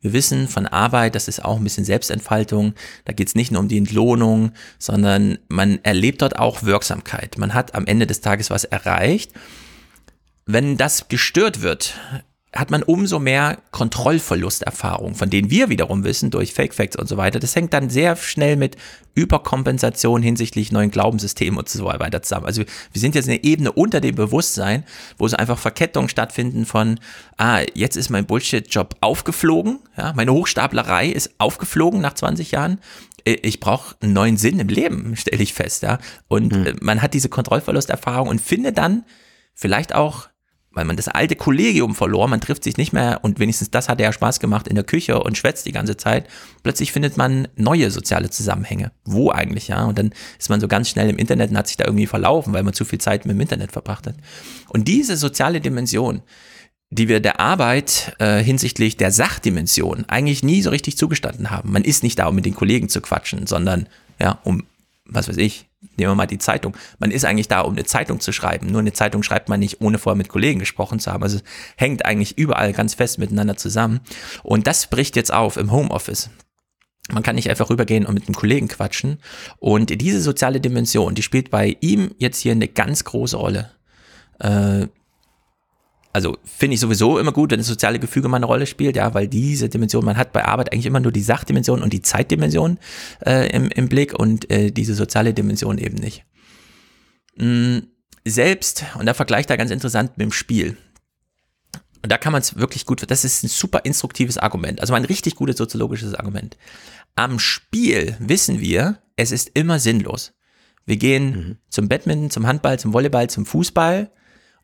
Wir 0.00 0.12
wissen 0.12 0.46
von 0.46 0.66
Arbeit, 0.66 1.16
das 1.16 1.26
ist 1.26 1.44
auch 1.44 1.56
ein 1.56 1.64
bisschen 1.64 1.84
Selbstentfaltung. 1.84 2.74
Da 3.04 3.12
geht 3.12 3.28
es 3.28 3.34
nicht 3.34 3.50
nur 3.50 3.60
um 3.60 3.68
die 3.68 3.78
Entlohnung, 3.78 4.52
sondern 4.78 5.38
man 5.48 5.80
erlebt 5.82 6.22
dort 6.22 6.38
auch 6.38 6.62
Wirksamkeit. 6.62 7.36
Man 7.36 7.52
hat 7.52 7.74
am 7.74 7.86
Ende 7.86 8.06
des 8.06 8.20
Tages 8.20 8.48
was 8.50 8.64
erreicht. 8.64 9.32
Wenn 10.46 10.76
das 10.76 11.08
gestört 11.08 11.62
wird, 11.62 11.94
hat 12.54 12.70
man 12.70 12.82
umso 12.82 13.18
mehr 13.18 13.58
Kontrollverlusterfahrung, 13.72 15.14
von 15.14 15.28
denen 15.28 15.50
wir 15.50 15.68
wiederum 15.68 16.04
wissen 16.04 16.30
durch 16.30 16.54
Fake 16.54 16.72
Facts 16.72 16.96
und 16.96 17.06
so 17.06 17.18
weiter. 17.18 17.40
Das 17.40 17.54
hängt 17.54 17.74
dann 17.74 17.90
sehr 17.90 18.16
schnell 18.16 18.56
mit 18.56 18.76
Überkompensation 19.14 20.22
hinsichtlich 20.22 20.72
neuen 20.72 20.90
Glaubenssystemen 20.90 21.58
und 21.58 21.68
so 21.68 21.84
weiter 21.84 22.22
zusammen. 22.22 22.46
Also 22.46 22.62
wir 22.62 23.00
sind 23.00 23.14
jetzt 23.14 23.28
eine 23.28 23.44
Ebene 23.44 23.72
unter 23.72 24.00
dem 24.00 24.14
Bewusstsein, 24.14 24.84
wo 25.18 25.28
so 25.28 25.36
einfach 25.36 25.58
Verkettungen 25.58 26.08
stattfinden 26.08 26.64
von, 26.64 26.98
ah, 27.36 27.60
jetzt 27.74 27.96
ist 27.96 28.08
mein 28.08 28.24
Bullshit-Job 28.24 28.96
aufgeflogen, 29.02 29.80
ja, 29.98 30.14
meine 30.14 30.32
Hochstaplerei 30.32 31.08
ist 31.08 31.32
aufgeflogen 31.38 32.00
nach 32.00 32.14
20 32.14 32.52
Jahren 32.52 32.80
äh, 33.26 33.32
ich 33.42 33.60
brauche 33.60 33.94
einen 34.00 34.14
neuen 34.14 34.38
Sinn 34.38 34.58
im 34.58 34.68
Leben, 34.68 35.16
stelle 35.16 35.42
ich 35.42 35.52
fest, 35.52 35.82
ja. 35.82 35.98
Und 36.28 36.52
mhm. 36.52 36.76
man 36.80 37.02
hat 37.02 37.12
diese 37.12 37.28
Kontrollverlusterfahrung 37.28 38.28
und 38.28 38.40
findet 38.40 38.78
dann 38.78 39.04
vielleicht 39.54 39.94
auch 39.94 40.28
weil 40.78 40.84
man 40.84 40.96
das 40.96 41.08
alte 41.08 41.34
Kollegium 41.34 41.96
verlor, 41.96 42.28
man 42.28 42.40
trifft 42.40 42.62
sich 42.62 42.76
nicht 42.76 42.92
mehr 42.92 43.18
und 43.22 43.40
wenigstens 43.40 43.72
das 43.72 43.88
hat 43.88 44.00
ja 44.00 44.12
Spaß 44.12 44.38
gemacht 44.38 44.68
in 44.68 44.76
der 44.76 44.84
Küche 44.84 45.20
und 45.20 45.36
schwätzt 45.36 45.66
die 45.66 45.72
ganze 45.72 45.96
Zeit. 45.96 46.28
Plötzlich 46.62 46.92
findet 46.92 47.16
man 47.16 47.48
neue 47.56 47.90
soziale 47.90 48.30
Zusammenhänge. 48.30 48.92
Wo 49.04 49.32
eigentlich, 49.32 49.66
ja? 49.66 49.84
Und 49.86 49.98
dann 49.98 50.12
ist 50.38 50.50
man 50.50 50.60
so 50.60 50.68
ganz 50.68 50.88
schnell 50.88 51.10
im 51.10 51.18
Internet 51.18 51.50
und 51.50 51.58
hat 51.58 51.66
sich 51.66 51.76
da 51.76 51.84
irgendwie 51.84 52.06
verlaufen, 52.06 52.52
weil 52.52 52.62
man 52.62 52.74
zu 52.74 52.84
viel 52.84 53.00
Zeit 53.00 53.26
mit 53.26 53.34
dem 53.34 53.40
Internet 53.40 53.72
verbracht 53.72 54.06
hat. 54.06 54.14
Und 54.68 54.86
diese 54.86 55.16
soziale 55.16 55.60
Dimension, 55.60 56.22
die 56.90 57.08
wir 57.08 57.18
der 57.18 57.40
Arbeit 57.40 58.14
äh, 58.20 58.40
hinsichtlich 58.40 58.96
der 58.96 59.10
Sachdimension 59.10 60.04
eigentlich 60.06 60.44
nie 60.44 60.62
so 60.62 60.70
richtig 60.70 60.96
zugestanden 60.96 61.50
haben. 61.50 61.72
Man 61.72 61.82
ist 61.82 62.04
nicht 62.04 62.20
da, 62.20 62.28
um 62.28 62.36
mit 62.36 62.46
den 62.46 62.54
Kollegen 62.54 62.88
zu 62.88 63.00
quatschen, 63.00 63.48
sondern 63.48 63.88
ja, 64.20 64.38
um 64.44 64.64
was 65.04 65.28
weiß 65.28 65.38
ich, 65.38 65.67
nehmen 65.80 66.12
wir 66.12 66.14
mal 66.14 66.26
die 66.26 66.38
Zeitung. 66.38 66.76
Man 66.98 67.10
ist 67.10 67.24
eigentlich 67.24 67.48
da, 67.48 67.60
um 67.60 67.72
eine 67.72 67.84
Zeitung 67.84 68.20
zu 68.20 68.32
schreiben. 68.32 68.66
Nur 68.66 68.80
eine 68.80 68.92
Zeitung 68.92 69.22
schreibt 69.22 69.48
man 69.48 69.60
nicht, 69.60 69.80
ohne 69.80 69.98
vorher 69.98 70.16
mit 70.16 70.28
Kollegen 70.28 70.58
gesprochen 70.58 70.98
zu 70.98 71.12
haben. 71.12 71.22
Also 71.22 71.38
hängt 71.76 72.04
eigentlich 72.04 72.36
überall 72.36 72.72
ganz 72.72 72.94
fest 72.94 73.18
miteinander 73.18 73.56
zusammen. 73.56 74.00
Und 74.42 74.66
das 74.66 74.88
bricht 74.88 75.16
jetzt 75.16 75.32
auf 75.32 75.56
im 75.56 75.70
Homeoffice. 75.70 76.30
Man 77.10 77.22
kann 77.22 77.36
nicht 77.36 77.48
einfach 77.48 77.70
rübergehen 77.70 78.04
und 78.04 78.14
mit 78.14 78.26
einem 78.26 78.34
Kollegen 78.34 78.68
quatschen. 78.68 79.18
Und 79.58 80.00
diese 80.00 80.20
soziale 80.20 80.60
Dimension, 80.60 81.14
die 81.14 81.22
spielt 81.22 81.50
bei 81.50 81.76
ihm 81.80 82.14
jetzt 82.18 82.40
hier 82.40 82.52
eine 82.52 82.68
ganz 82.68 83.04
große 83.04 83.36
Rolle. 83.36 83.70
Äh, 84.40 84.88
also 86.18 86.36
finde 86.42 86.74
ich 86.74 86.80
sowieso 86.80 87.20
immer 87.20 87.30
gut, 87.30 87.52
wenn 87.52 87.60
das 87.60 87.68
soziale 87.68 88.00
Gefüge 88.00 88.26
mal 88.26 88.38
eine 88.38 88.46
Rolle 88.46 88.66
spielt, 88.66 88.96
ja, 88.96 89.14
weil 89.14 89.28
diese 89.28 89.68
Dimension, 89.68 90.04
man 90.04 90.16
hat 90.16 90.32
bei 90.32 90.44
Arbeit 90.44 90.72
eigentlich 90.72 90.86
immer 90.86 90.98
nur 90.98 91.12
die 91.12 91.22
Sachdimension 91.22 91.80
und 91.80 91.92
die 91.92 92.02
Zeitdimension 92.02 92.80
äh, 93.24 93.48
im, 93.54 93.70
im 93.70 93.88
Blick 93.88 94.18
und 94.18 94.50
äh, 94.50 94.72
diese 94.72 94.96
soziale 94.96 95.32
Dimension 95.32 95.78
eben 95.78 95.94
nicht. 95.94 96.24
Mhm, 97.36 97.86
selbst, 98.24 98.84
und 98.98 99.06
da 99.06 99.14
vergleicht 99.14 99.48
er 99.50 99.56
ganz 99.56 99.70
interessant 99.70 100.18
mit 100.18 100.24
dem 100.24 100.32
Spiel. 100.32 100.76
Und 102.02 102.10
da 102.10 102.18
kann 102.18 102.32
man 102.32 102.42
es 102.42 102.56
wirklich 102.56 102.84
gut, 102.84 103.08
das 103.08 103.24
ist 103.24 103.44
ein 103.44 103.48
super 103.48 103.84
instruktives 103.84 104.38
Argument, 104.38 104.80
also 104.80 104.94
ein 104.94 105.04
richtig 105.04 105.36
gutes 105.36 105.56
soziologisches 105.56 106.14
Argument. 106.14 106.56
Am 107.14 107.38
Spiel 107.38 108.16
wissen 108.18 108.58
wir, 108.58 108.98
es 109.14 109.30
ist 109.30 109.52
immer 109.54 109.78
sinnlos. 109.78 110.32
Wir 110.84 110.96
gehen 110.96 111.30
mhm. 111.30 111.56
zum 111.68 111.88
Badminton, 111.88 112.30
zum 112.30 112.44
Handball, 112.48 112.76
zum 112.80 112.92
Volleyball, 112.92 113.30
zum 113.30 113.46
Fußball 113.46 114.10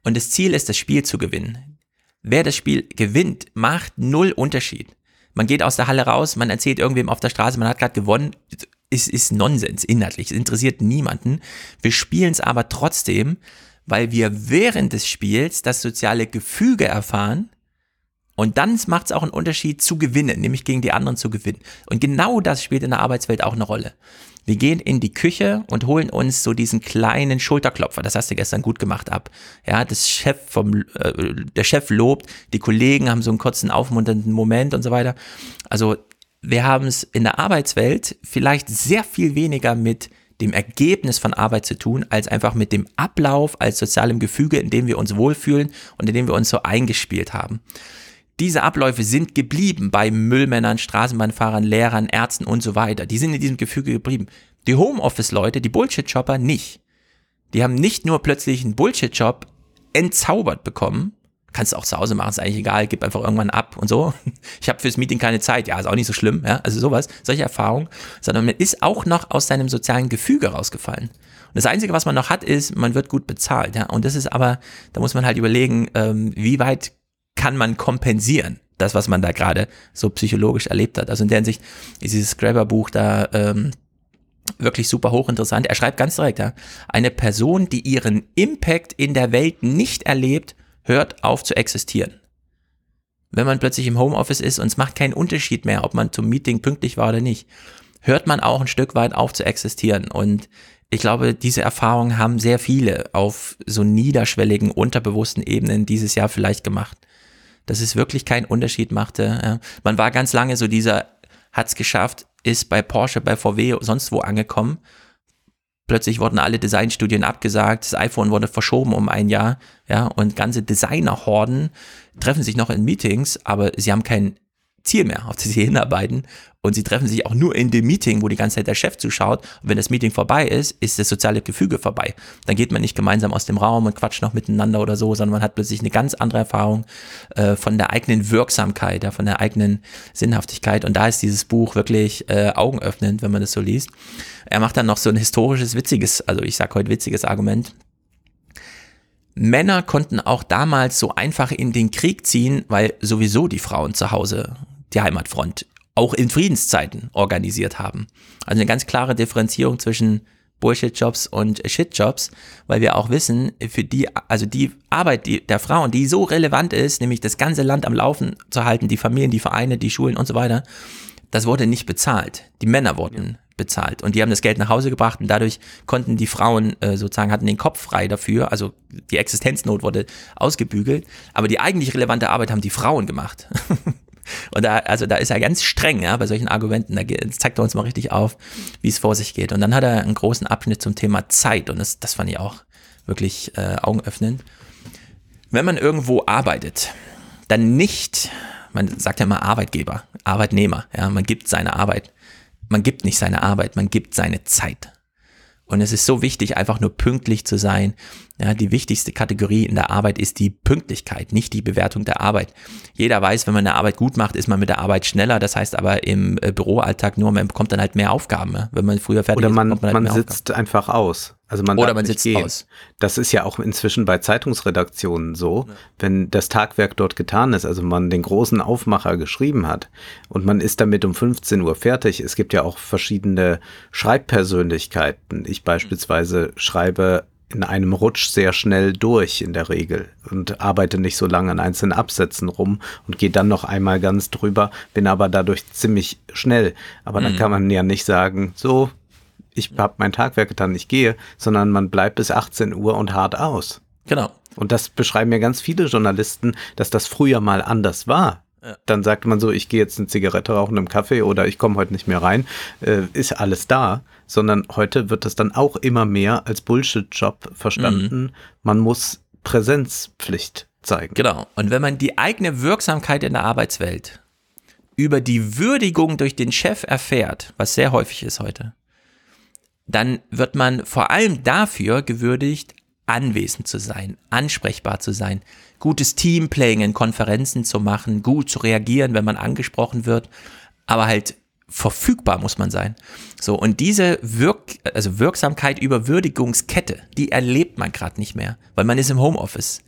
und 0.04 0.16
das 0.16 0.30
Ziel 0.30 0.54
ist, 0.54 0.68
das 0.68 0.76
Spiel 0.76 1.02
zu 1.02 1.18
gewinnen. 1.18 1.78
Wer 2.22 2.42
das 2.42 2.56
Spiel 2.56 2.88
gewinnt, 2.94 3.46
macht 3.54 3.98
null 3.98 4.32
Unterschied. 4.32 4.96
Man 5.34 5.46
geht 5.46 5.62
aus 5.62 5.76
der 5.76 5.88
Halle 5.88 6.02
raus, 6.02 6.36
man 6.36 6.50
erzählt 6.50 6.78
irgendwem 6.78 7.08
auf 7.08 7.20
der 7.20 7.30
Straße, 7.30 7.58
man 7.58 7.68
hat 7.68 7.78
gerade 7.78 7.92
gewonnen. 7.92 8.36
Es 8.88 9.08
ist 9.08 9.32
Nonsens 9.32 9.82
inhaltlich, 9.82 10.30
es 10.30 10.36
interessiert 10.36 10.80
niemanden. 10.80 11.40
Wir 11.82 11.90
spielen 11.90 12.30
es 12.30 12.40
aber 12.40 12.68
trotzdem, 12.68 13.38
weil 13.86 14.12
wir 14.12 14.48
während 14.48 14.92
des 14.92 15.06
Spiels 15.08 15.62
das 15.62 15.82
soziale 15.82 16.26
Gefüge 16.26 16.86
erfahren 16.86 17.50
und 18.36 18.58
dann 18.58 18.78
macht 18.86 19.06
es 19.06 19.12
auch 19.12 19.22
einen 19.22 19.30
Unterschied 19.30 19.80
zu 19.82 19.96
gewinnen, 19.96 20.40
nämlich 20.40 20.64
gegen 20.64 20.82
die 20.82 20.92
anderen 20.92 21.16
zu 21.16 21.30
gewinnen. 21.30 21.60
Und 21.86 22.00
genau 22.00 22.40
das 22.40 22.62
spielt 22.62 22.82
in 22.82 22.90
der 22.90 23.00
Arbeitswelt 23.00 23.44
auch 23.44 23.52
eine 23.52 23.64
Rolle. 23.64 23.94
Wir 24.44 24.56
gehen 24.56 24.80
in 24.80 25.00
die 25.00 25.12
Küche 25.12 25.64
und 25.68 25.86
holen 25.86 26.10
uns 26.10 26.42
so 26.42 26.52
diesen 26.52 26.80
kleinen 26.80 27.40
Schulterklopfer. 27.40 28.02
Das 28.02 28.14
hast 28.14 28.30
du 28.30 28.34
gestern 28.34 28.62
gut 28.62 28.78
gemacht 28.78 29.10
ab. 29.10 29.30
Ja, 29.66 29.84
das 29.84 30.08
Chef 30.08 30.36
vom, 30.46 30.84
äh, 30.94 31.34
der 31.56 31.64
Chef 31.64 31.90
lobt, 31.90 32.26
die 32.52 32.58
Kollegen 32.58 33.08
haben 33.08 33.22
so 33.22 33.30
einen 33.30 33.38
kurzen 33.38 33.70
aufmunternden 33.70 34.32
Moment 34.32 34.74
und 34.74 34.82
so 34.82 34.90
weiter. 34.90 35.14
Also 35.70 35.96
wir 36.42 36.64
haben 36.64 36.86
es 36.86 37.02
in 37.02 37.24
der 37.24 37.38
Arbeitswelt 37.38 38.16
vielleicht 38.22 38.68
sehr 38.68 39.02
viel 39.02 39.34
weniger 39.34 39.74
mit 39.74 40.10
dem 40.40 40.52
Ergebnis 40.52 41.18
von 41.18 41.32
Arbeit 41.32 41.64
zu 41.64 41.78
tun, 41.78 42.04
als 42.10 42.28
einfach 42.28 42.54
mit 42.54 42.72
dem 42.72 42.86
Ablauf 42.96 43.60
als 43.60 43.78
sozialem 43.78 44.18
Gefüge, 44.18 44.58
in 44.58 44.68
dem 44.68 44.86
wir 44.86 44.98
uns 44.98 45.16
wohlfühlen 45.16 45.72
und 45.96 46.08
in 46.08 46.14
dem 46.14 46.26
wir 46.26 46.34
uns 46.34 46.50
so 46.50 46.62
eingespielt 46.62 47.32
haben. 47.32 47.60
Diese 48.40 48.62
Abläufe 48.62 49.04
sind 49.04 49.34
geblieben 49.34 49.90
bei 49.90 50.10
Müllmännern, 50.10 50.78
Straßenbahnfahrern, 50.78 51.62
Lehrern, 51.62 52.06
Ärzten 52.06 52.44
und 52.44 52.62
so 52.62 52.74
weiter. 52.74 53.06
Die 53.06 53.18
sind 53.18 53.32
in 53.32 53.40
diesem 53.40 53.56
Gefüge 53.56 53.92
geblieben. 53.92 54.26
Die 54.66 54.74
Homeoffice-Leute, 54.74 55.60
die 55.60 55.68
Bullshit-Shopper 55.68 56.38
nicht. 56.38 56.80
Die 57.52 57.62
haben 57.62 57.74
nicht 57.74 58.06
nur 58.06 58.22
plötzlich 58.22 58.64
einen 58.64 58.74
Bullshit-Job 58.74 59.46
entzaubert 59.92 60.64
bekommen, 60.64 61.12
kannst 61.54 61.72
du 61.72 61.76
auch 61.76 61.84
zu 61.84 61.96
Hause 61.96 62.14
machen, 62.14 62.30
ist 62.30 62.40
eigentlich 62.40 62.56
egal, 62.56 62.86
gib 62.88 63.02
einfach 63.04 63.22
irgendwann 63.22 63.48
ab 63.48 63.76
und 63.78 63.88
so. 63.88 64.12
Ich 64.60 64.68
habe 64.68 64.80
fürs 64.80 64.96
Meeting 64.96 65.18
keine 65.18 65.40
Zeit, 65.40 65.68
ja, 65.68 65.78
ist 65.78 65.86
auch 65.86 65.94
nicht 65.94 66.06
so 66.06 66.12
schlimm, 66.12 66.42
ja, 66.44 66.56
also 66.64 66.80
sowas, 66.80 67.08
solche 67.22 67.42
Erfahrungen, 67.42 67.88
sondern 68.20 68.44
man 68.44 68.56
ist 68.56 68.82
auch 68.82 69.06
noch 69.06 69.30
aus 69.30 69.46
seinem 69.46 69.68
sozialen 69.68 70.08
Gefüge 70.08 70.48
rausgefallen. 70.48 71.10
Und 71.10 71.54
das 71.54 71.66
Einzige, 71.66 71.92
was 71.92 72.06
man 72.06 72.14
noch 72.14 72.30
hat, 72.30 72.42
ist, 72.42 72.76
man 72.76 72.94
wird 72.94 73.08
gut 73.08 73.26
bezahlt, 73.26 73.76
ja, 73.76 73.86
und 73.86 74.04
das 74.04 74.16
ist 74.16 74.32
aber, 74.32 74.58
da 74.92 75.00
muss 75.00 75.14
man 75.14 75.24
halt 75.24 75.38
überlegen, 75.38 75.88
ähm, 75.94 76.32
wie 76.34 76.58
weit 76.58 76.92
kann 77.44 77.58
man 77.58 77.76
kompensieren. 77.76 78.58
Das, 78.78 78.94
was 78.94 79.06
man 79.06 79.20
da 79.20 79.32
gerade 79.32 79.68
so 79.92 80.08
psychologisch 80.08 80.66
erlebt 80.66 80.96
hat. 80.96 81.10
Also 81.10 81.24
in 81.24 81.28
der 81.28 81.36
Hinsicht 81.36 81.60
ist 82.00 82.14
dieses 82.14 82.30
Scrabber-Buch 82.30 82.88
da 82.88 83.28
ähm, 83.34 83.70
wirklich 84.56 84.88
super 84.88 85.10
hochinteressant. 85.10 85.66
Er 85.66 85.74
schreibt 85.74 85.98
ganz 85.98 86.16
direkt, 86.16 86.38
ja, 86.38 86.54
eine 86.88 87.10
Person, 87.10 87.68
die 87.68 87.86
ihren 87.86 88.22
Impact 88.34 88.94
in 88.94 89.12
der 89.12 89.30
Welt 89.30 89.62
nicht 89.62 90.04
erlebt, 90.04 90.56
hört 90.84 91.22
auf 91.22 91.44
zu 91.44 91.54
existieren. 91.54 92.18
Wenn 93.30 93.44
man 93.44 93.58
plötzlich 93.58 93.88
im 93.88 93.98
Homeoffice 93.98 94.40
ist 94.40 94.58
und 94.58 94.68
es 94.68 94.78
macht 94.78 94.96
keinen 94.96 95.12
Unterschied 95.12 95.66
mehr, 95.66 95.84
ob 95.84 95.92
man 95.92 96.12
zum 96.12 96.30
Meeting 96.30 96.62
pünktlich 96.62 96.96
war 96.96 97.10
oder 97.10 97.20
nicht, 97.20 97.46
hört 98.00 98.26
man 98.26 98.40
auch 98.40 98.62
ein 98.62 98.68
Stück 98.68 98.94
weit 98.94 99.14
auf 99.14 99.34
zu 99.34 99.44
existieren. 99.44 100.10
Und 100.10 100.48
ich 100.88 101.00
glaube, 101.02 101.34
diese 101.34 101.60
Erfahrungen 101.60 102.16
haben 102.16 102.38
sehr 102.38 102.58
viele 102.58 103.10
auf 103.12 103.58
so 103.66 103.84
niederschwelligen, 103.84 104.70
unterbewussten 104.70 105.42
Ebenen 105.42 105.84
dieses 105.84 106.14
Jahr 106.14 106.30
vielleicht 106.30 106.64
gemacht 106.64 106.96
dass 107.66 107.80
es 107.80 107.96
wirklich 107.96 108.24
keinen 108.24 108.44
Unterschied 108.44 108.92
machte. 108.92 109.60
Man 109.82 109.98
war 109.98 110.10
ganz 110.10 110.32
lange 110.32 110.56
so 110.56 110.66
dieser, 110.66 111.08
hat's 111.52 111.74
geschafft, 111.74 112.26
ist 112.42 112.68
bei 112.68 112.82
Porsche, 112.82 113.20
bei 113.20 113.36
VW, 113.36 113.76
sonst 113.80 114.12
wo 114.12 114.20
angekommen. 114.20 114.78
Plötzlich 115.86 116.18
wurden 116.18 116.38
alle 116.38 116.58
Designstudien 116.58 117.24
abgesagt, 117.24 117.84
das 117.84 117.94
iPhone 117.94 118.30
wurde 118.30 118.48
verschoben 118.48 118.94
um 118.94 119.10
ein 119.10 119.28
Jahr, 119.28 119.58
ja, 119.86 120.06
und 120.06 120.34
ganze 120.34 120.62
Designerhorden 120.62 121.70
treffen 122.20 122.42
sich 122.42 122.56
noch 122.56 122.70
in 122.70 122.84
Meetings, 122.84 123.38
aber 123.44 123.72
sie 123.76 123.92
haben 123.92 124.02
kein 124.02 124.38
Ziel 124.84 125.04
mehr, 125.04 125.26
auf 125.28 125.36
das 125.36 125.44
sie 125.44 125.64
hinarbeiten. 125.64 126.24
Und 126.64 126.74
sie 126.74 126.82
treffen 126.82 127.06
sich 127.06 127.26
auch 127.26 127.34
nur 127.34 127.54
in 127.54 127.70
dem 127.70 127.86
Meeting, 127.86 128.22
wo 128.22 128.28
die 128.28 128.36
ganze 128.36 128.56
Zeit 128.56 128.66
der 128.66 128.74
Chef 128.74 128.96
zuschaut. 128.96 129.40
Und 129.62 129.68
wenn 129.68 129.76
das 129.76 129.90
Meeting 129.90 130.10
vorbei 130.10 130.46
ist, 130.46 130.74
ist 130.80 130.98
das 130.98 131.10
soziale 131.10 131.42
Gefüge 131.42 131.78
vorbei. 131.78 132.14
Dann 132.46 132.56
geht 132.56 132.72
man 132.72 132.80
nicht 132.80 132.96
gemeinsam 132.96 133.34
aus 133.34 133.44
dem 133.44 133.58
Raum 133.58 133.84
und 133.84 133.94
quatscht 133.94 134.22
noch 134.22 134.32
miteinander 134.32 134.80
oder 134.80 134.96
so, 134.96 135.14
sondern 135.14 135.32
man 135.32 135.42
hat 135.42 135.56
plötzlich 135.56 135.80
eine 135.80 135.90
ganz 135.90 136.14
andere 136.14 136.38
Erfahrung 136.38 136.86
äh, 137.36 137.56
von 137.56 137.76
der 137.76 137.92
eigenen 137.92 138.30
Wirksamkeit, 138.30 139.04
ja, 139.04 139.10
von 139.10 139.26
der 139.26 139.40
eigenen 139.40 139.82
Sinnhaftigkeit. 140.14 140.86
Und 140.86 140.94
da 140.94 141.06
ist 141.06 141.20
dieses 141.20 141.44
Buch 141.44 141.74
wirklich 141.74 142.30
äh, 142.30 142.52
augenöffnend, 142.54 143.20
wenn 143.20 143.30
man 143.30 143.42
das 143.42 143.52
so 143.52 143.60
liest. 143.60 143.90
Er 144.46 144.60
macht 144.60 144.78
dann 144.78 144.86
noch 144.86 144.96
so 144.96 145.10
ein 145.10 145.16
historisches, 145.16 145.74
witziges, 145.74 146.22
also 146.22 146.40
ich 146.40 146.56
sag 146.56 146.74
heute 146.74 146.90
witziges 146.90 147.26
Argument. 147.26 147.74
Männer 149.34 149.82
konnten 149.82 150.18
auch 150.18 150.42
damals 150.42 150.98
so 150.98 151.14
einfach 151.14 151.50
in 151.50 151.72
den 151.72 151.90
Krieg 151.90 152.26
ziehen, 152.26 152.64
weil 152.68 152.94
sowieso 153.02 153.48
die 153.48 153.58
Frauen 153.58 153.92
zu 153.92 154.12
Hause 154.12 154.54
die 154.94 155.00
Heimatfront 155.00 155.66
auch 155.94 156.14
in 156.14 156.28
Friedenszeiten 156.28 157.10
organisiert 157.12 157.78
haben. 157.78 158.06
Also 158.46 158.60
eine 158.60 158.66
ganz 158.66 158.86
klare 158.86 159.14
Differenzierung 159.14 159.78
zwischen 159.78 160.22
Bullshit-Jobs 160.60 161.26
und 161.26 161.62
Shit-Jobs, 161.66 162.30
weil 162.66 162.80
wir 162.80 162.96
auch 162.96 163.10
wissen, 163.10 163.52
für 163.68 163.84
die, 163.84 164.08
also 164.28 164.46
die 164.46 164.72
Arbeit 164.90 165.26
die, 165.26 165.46
der 165.46 165.58
Frauen, 165.58 165.90
die 165.90 166.06
so 166.06 166.24
relevant 166.24 166.72
ist, 166.72 167.00
nämlich 167.00 167.20
das 167.20 167.36
ganze 167.36 167.62
Land 167.62 167.86
am 167.86 167.94
Laufen 167.94 168.36
zu 168.50 168.64
halten, 168.64 168.88
die 168.88 168.96
Familien, 168.96 169.30
die 169.30 169.40
Vereine, 169.40 169.78
die 169.78 169.90
Schulen 169.90 170.16
und 170.16 170.26
so 170.26 170.34
weiter, 170.34 170.62
das 171.30 171.46
wurde 171.46 171.66
nicht 171.66 171.86
bezahlt. 171.86 172.44
Die 172.62 172.66
Männer 172.66 172.96
wurden 172.96 173.38
bezahlt 173.56 174.02
und 174.02 174.14
die 174.14 174.22
haben 174.22 174.30
das 174.30 174.40
Geld 174.40 174.58
nach 174.58 174.68
Hause 174.68 174.90
gebracht 174.90 175.20
und 175.20 175.28
dadurch 175.28 175.60
konnten 175.86 176.16
die 176.16 176.26
Frauen 176.26 176.80
äh, 176.80 176.96
sozusagen 176.96 177.30
hatten 177.30 177.46
den 177.46 177.56
Kopf 177.56 177.80
frei 177.80 178.08
dafür. 178.08 178.50
Also 178.50 178.72
die 179.10 179.18
Existenznot 179.18 179.82
wurde 179.82 180.06
ausgebügelt, 180.34 181.06
aber 181.34 181.46
die 181.46 181.60
eigentlich 181.60 181.94
relevante 181.94 182.30
Arbeit 182.30 182.50
haben 182.50 182.60
die 182.62 182.70
Frauen 182.70 183.06
gemacht. 183.06 183.48
Und 184.54 184.64
da, 184.64 184.78
also 184.78 185.06
da 185.06 185.16
ist 185.16 185.30
er 185.30 185.40
ganz 185.40 185.62
streng, 185.62 186.02
ja, 186.02 186.16
bei 186.16 186.26
solchen 186.26 186.48
Argumenten. 186.48 186.96
Da 186.96 187.02
zeigt 187.30 187.58
er 187.58 187.64
uns 187.64 187.74
mal 187.74 187.82
richtig 187.82 188.12
auf, 188.12 188.36
wie 188.80 188.88
es 188.88 188.98
vor 188.98 189.14
sich 189.14 189.34
geht. 189.34 189.52
Und 189.52 189.60
dann 189.60 189.74
hat 189.74 189.84
er 189.84 190.02
einen 190.02 190.14
großen 190.14 190.46
Abschnitt 190.46 190.82
zum 190.82 190.94
Thema 190.94 191.28
Zeit. 191.28 191.70
Und 191.70 191.78
das, 191.78 191.98
das 191.98 192.14
fand 192.14 192.30
ich 192.30 192.38
auch 192.38 192.64
wirklich 193.06 193.56
äh, 193.56 193.76
augenöffnend. 193.76 194.42
Wenn 195.50 195.64
man 195.64 195.76
irgendwo 195.76 196.24
arbeitet, 196.26 196.92
dann 197.48 197.76
nicht, 197.76 198.30
man 198.72 198.98
sagt 198.98 199.20
ja 199.20 199.26
immer 199.26 199.42
Arbeitgeber, 199.42 200.04
Arbeitnehmer, 200.24 200.86
ja, 200.96 201.10
man 201.10 201.24
gibt 201.24 201.48
seine 201.48 201.76
Arbeit. 201.76 202.12
Man 202.68 202.82
gibt 202.82 203.04
nicht 203.04 203.18
seine 203.18 203.42
Arbeit, 203.42 203.76
man 203.76 203.90
gibt 203.90 204.14
seine 204.14 204.44
Zeit. 204.44 204.90
Und 205.66 205.80
es 205.80 205.92
ist 205.92 206.06
so 206.06 206.22
wichtig, 206.22 206.56
einfach 206.56 206.80
nur 206.80 206.96
pünktlich 206.96 207.44
zu 207.44 207.58
sein. 207.58 207.94
Ja, 208.40 208.52
die 208.52 208.72
wichtigste 208.72 209.12
Kategorie 209.12 209.64
in 209.64 209.76
der 209.76 209.90
Arbeit 209.90 210.18
ist 210.18 210.40
die 210.40 210.50
Pünktlichkeit, 210.50 211.32
nicht 211.32 211.52
die 211.52 211.62
Bewertung 211.62 212.04
der 212.04 212.20
Arbeit. 212.20 212.52
Jeder 212.94 213.22
weiß, 213.22 213.46
wenn 213.46 213.54
man 213.54 213.64
eine 213.64 213.76
Arbeit 213.76 213.96
gut 213.96 214.16
macht, 214.16 214.34
ist 214.34 214.48
man 214.48 214.58
mit 214.58 214.68
der 214.68 214.80
Arbeit 214.80 215.06
schneller. 215.06 215.38
Das 215.38 215.54
heißt 215.54 215.78
aber 215.78 216.04
im 216.04 216.38
äh, 216.42 216.50
Büroalltag 216.50 217.16
nur, 217.16 217.30
man 217.30 217.46
bekommt 217.46 217.70
dann 217.70 217.80
halt 217.80 217.94
mehr 217.94 218.10
Aufgaben. 218.10 218.50
Ne? 218.50 218.68
Wenn 218.72 218.86
man 218.86 218.98
früher 218.98 219.22
fertig 219.22 219.38
Oder 219.38 219.50
ist, 219.50 219.54
man, 219.54 219.68
bekommt 219.68 219.82
man, 219.82 219.92
man, 219.92 220.12
halt 220.12 220.26
mehr 220.26 220.34
sitzt 220.34 220.50
einfach 220.50 220.88
aus. 220.88 221.36
Also 221.46 221.62
man 221.62 221.78
Oder 221.78 221.94
man 221.94 222.04
sitzt 222.04 222.24
gehen. 222.24 222.42
aus. 222.42 222.66
Das 222.98 223.18
ist 223.18 223.30
ja 223.30 223.44
auch 223.44 223.60
inzwischen 223.60 224.04
bei 224.04 224.18
Zeitungsredaktionen 224.18 225.36
so, 225.36 225.66
wenn 226.00 226.28
das 226.28 226.48
Tagwerk 226.48 226.96
dort 226.96 227.14
getan 227.14 227.52
ist, 227.52 227.64
also 227.64 227.82
man 227.82 228.10
den 228.10 228.22
großen 228.22 228.60
Aufmacher 228.60 229.16
geschrieben 229.16 229.68
hat 229.68 229.90
und 230.28 230.44
man 230.44 230.60
ist 230.60 230.80
damit 230.80 231.04
um 231.04 231.14
15 231.14 231.60
Uhr 231.60 231.76
fertig. 231.76 232.18
Es 232.18 232.34
gibt 232.34 232.52
ja 232.52 232.62
auch 232.62 232.78
verschiedene 232.78 233.60
Schreibpersönlichkeiten. 233.92 235.44
Ich 235.46 235.62
beispielsweise 235.62 236.50
schreibe 236.56 237.26
in 237.52 237.62
einem 237.62 237.92
Rutsch 237.92 238.28
sehr 238.28 238.52
schnell 238.52 238.92
durch 238.92 239.40
in 239.42 239.52
der 239.52 239.68
Regel 239.68 240.08
und 240.30 240.60
arbeite 240.60 240.98
nicht 240.98 241.16
so 241.16 241.26
lange 241.26 241.50
an 241.50 241.60
einzelnen 241.60 241.92
Absätzen 241.92 242.48
rum 242.48 242.80
und 243.06 243.18
gehe 243.18 243.30
dann 243.30 243.48
noch 243.48 243.64
einmal 243.64 244.00
ganz 244.00 244.30
drüber, 244.30 244.70
bin 244.92 245.06
aber 245.06 245.28
dadurch 245.28 245.70
ziemlich 245.70 246.18
schnell. 246.32 246.74
Aber 247.04 247.20
dann 247.20 247.32
Mhm. 247.34 247.36
kann 247.36 247.50
man 247.50 247.70
ja 247.70 247.82
nicht 247.82 248.04
sagen, 248.04 248.52
so, 248.56 248.90
ich 249.52 249.72
habe 249.76 249.94
mein 249.98 250.12
Tagwerk 250.12 250.48
getan, 250.48 250.74
ich 250.74 250.88
gehe, 250.88 251.16
sondern 251.36 251.70
man 251.70 251.90
bleibt 251.90 252.16
bis 252.16 252.30
18 252.30 252.74
Uhr 252.74 252.96
und 252.96 253.12
hart 253.12 253.38
aus. 253.38 253.80
Genau. 254.06 254.30
Und 254.56 254.70
das 254.72 254.88
beschreiben 254.88 255.32
ja 255.32 255.38
ganz 255.38 255.60
viele 255.60 255.86
Journalisten, 255.86 256.54
dass 256.76 256.90
das 256.90 257.06
früher 257.06 257.40
mal 257.40 257.62
anders 257.62 258.06
war. 258.06 258.43
Dann 258.86 259.02
sagt 259.02 259.26
man 259.26 259.40
so, 259.40 259.50
ich 259.50 259.68
gehe 259.68 259.80
jetzt 259.80 259.98
eine 259.98 260.06
Zigarette 260.06 260.52
rauchen 260.52 260.76
im 260.76 260.88
Kaffee 260.88 261.22
oder 261.22 261.46
ich 261.46 261.58
komme 261.58 261.76
heute 261.76 261.92
nicht 261.92 262.08
mehr 262.08 262.22
rein, 262.22 262.46
äh, 262.80 263.02
ist 263.12 263.32
alles 263.32 263.66
da, 263.66 264.02
sondern 264.26 264.66
heute 264.74 265.10
wird 265.10 265.24
das 265.24 265.34
dann 265.34 265.52
auch 265.52 265.76
immer 265.76 266.04
mehr 266.04 266.46
als 266.46 266.60
Bullshit-Job 266.60 267.50
verstanden. 267.54 268.32
Man 268.62 268.78
muss 268.78 269.22
Präsenzpflicht 269.42 270.68
zeigen. 270.82 271.14
Genau. 271.14 271.46
Und 271.54 271.70
wenn 271.70 271.82
man 271.82 271.98
die 271.98 272.18
eigene 272.18 272.62
Wirksamkeit 272.62 273.22
in 273.22 273.34
der 273.34 273.44
Arbeitswelt 273.44 274.22
über 274.96 275.20
die 275.20 275.58
Würdigung 275.58 276.16
durch 276.16 276.36
den 276.36 276.52
Chef 276.52 276.84
erfährt, 276.84 277.52
was 277.56 277.74
sehr 277.74 277.92
häufig 277.92 278.22
ist 278.22 278.40
heute, 278.40 278.74
dann 279.86 280.20
wird 280.30 280.54
man 280.54 280.86
vor 280.86 281.10
allem 281.10 281.42
dafür 281.42 282.02
gewürdigt, 282.02 282.74
anwesend 283.06 283.68
zu 283.68 283.78
sein, 283.78 284.16
ansprechbar 284.30 285.00
zu 285.00 285.12
sein, 285.12 285.42
gutes 285.84 286.14
Teamplaying 286.14 286.80
in 286.80 286.94
Konferenzen 286.94 287.62
zu 287.62 287.78
machen, 287.78 288.22
gut 288.22 288.48
zu 288.48 288.60
reagieren, 288.60 289.12
wenn 289.12 289.26
man 289.26 289.36
angesprochen 289.36 290.06
wird, 290.06 290.30
aber 290.86 291.04
halt 291.04 291.34
verfügbar 291.68 292.38
muss 292.38 292.56
man 292.56 292.70
sein. 292.70 292.96
So, 293.38 293.54
und 293.54 293.80
diese 293.80 294.18
Wirk 294.22 294.78
also 294.94 295.18
Wirksamkeit 295.18 295.78
über 295.78 296.08
Würdigungskette, 296.08 297.02
die 297.18 297.32
erlebt 297.32 297.76
man 297.76 297.92
gerade 297.92 298.18
nicht 298.18 298.34
mehr, 298.34 298.56
weil 298.74 298.86
man 298.86 298.96
ist 298.96 299.10
im 299.10 299.20
Homeoffice. 299.20 299.82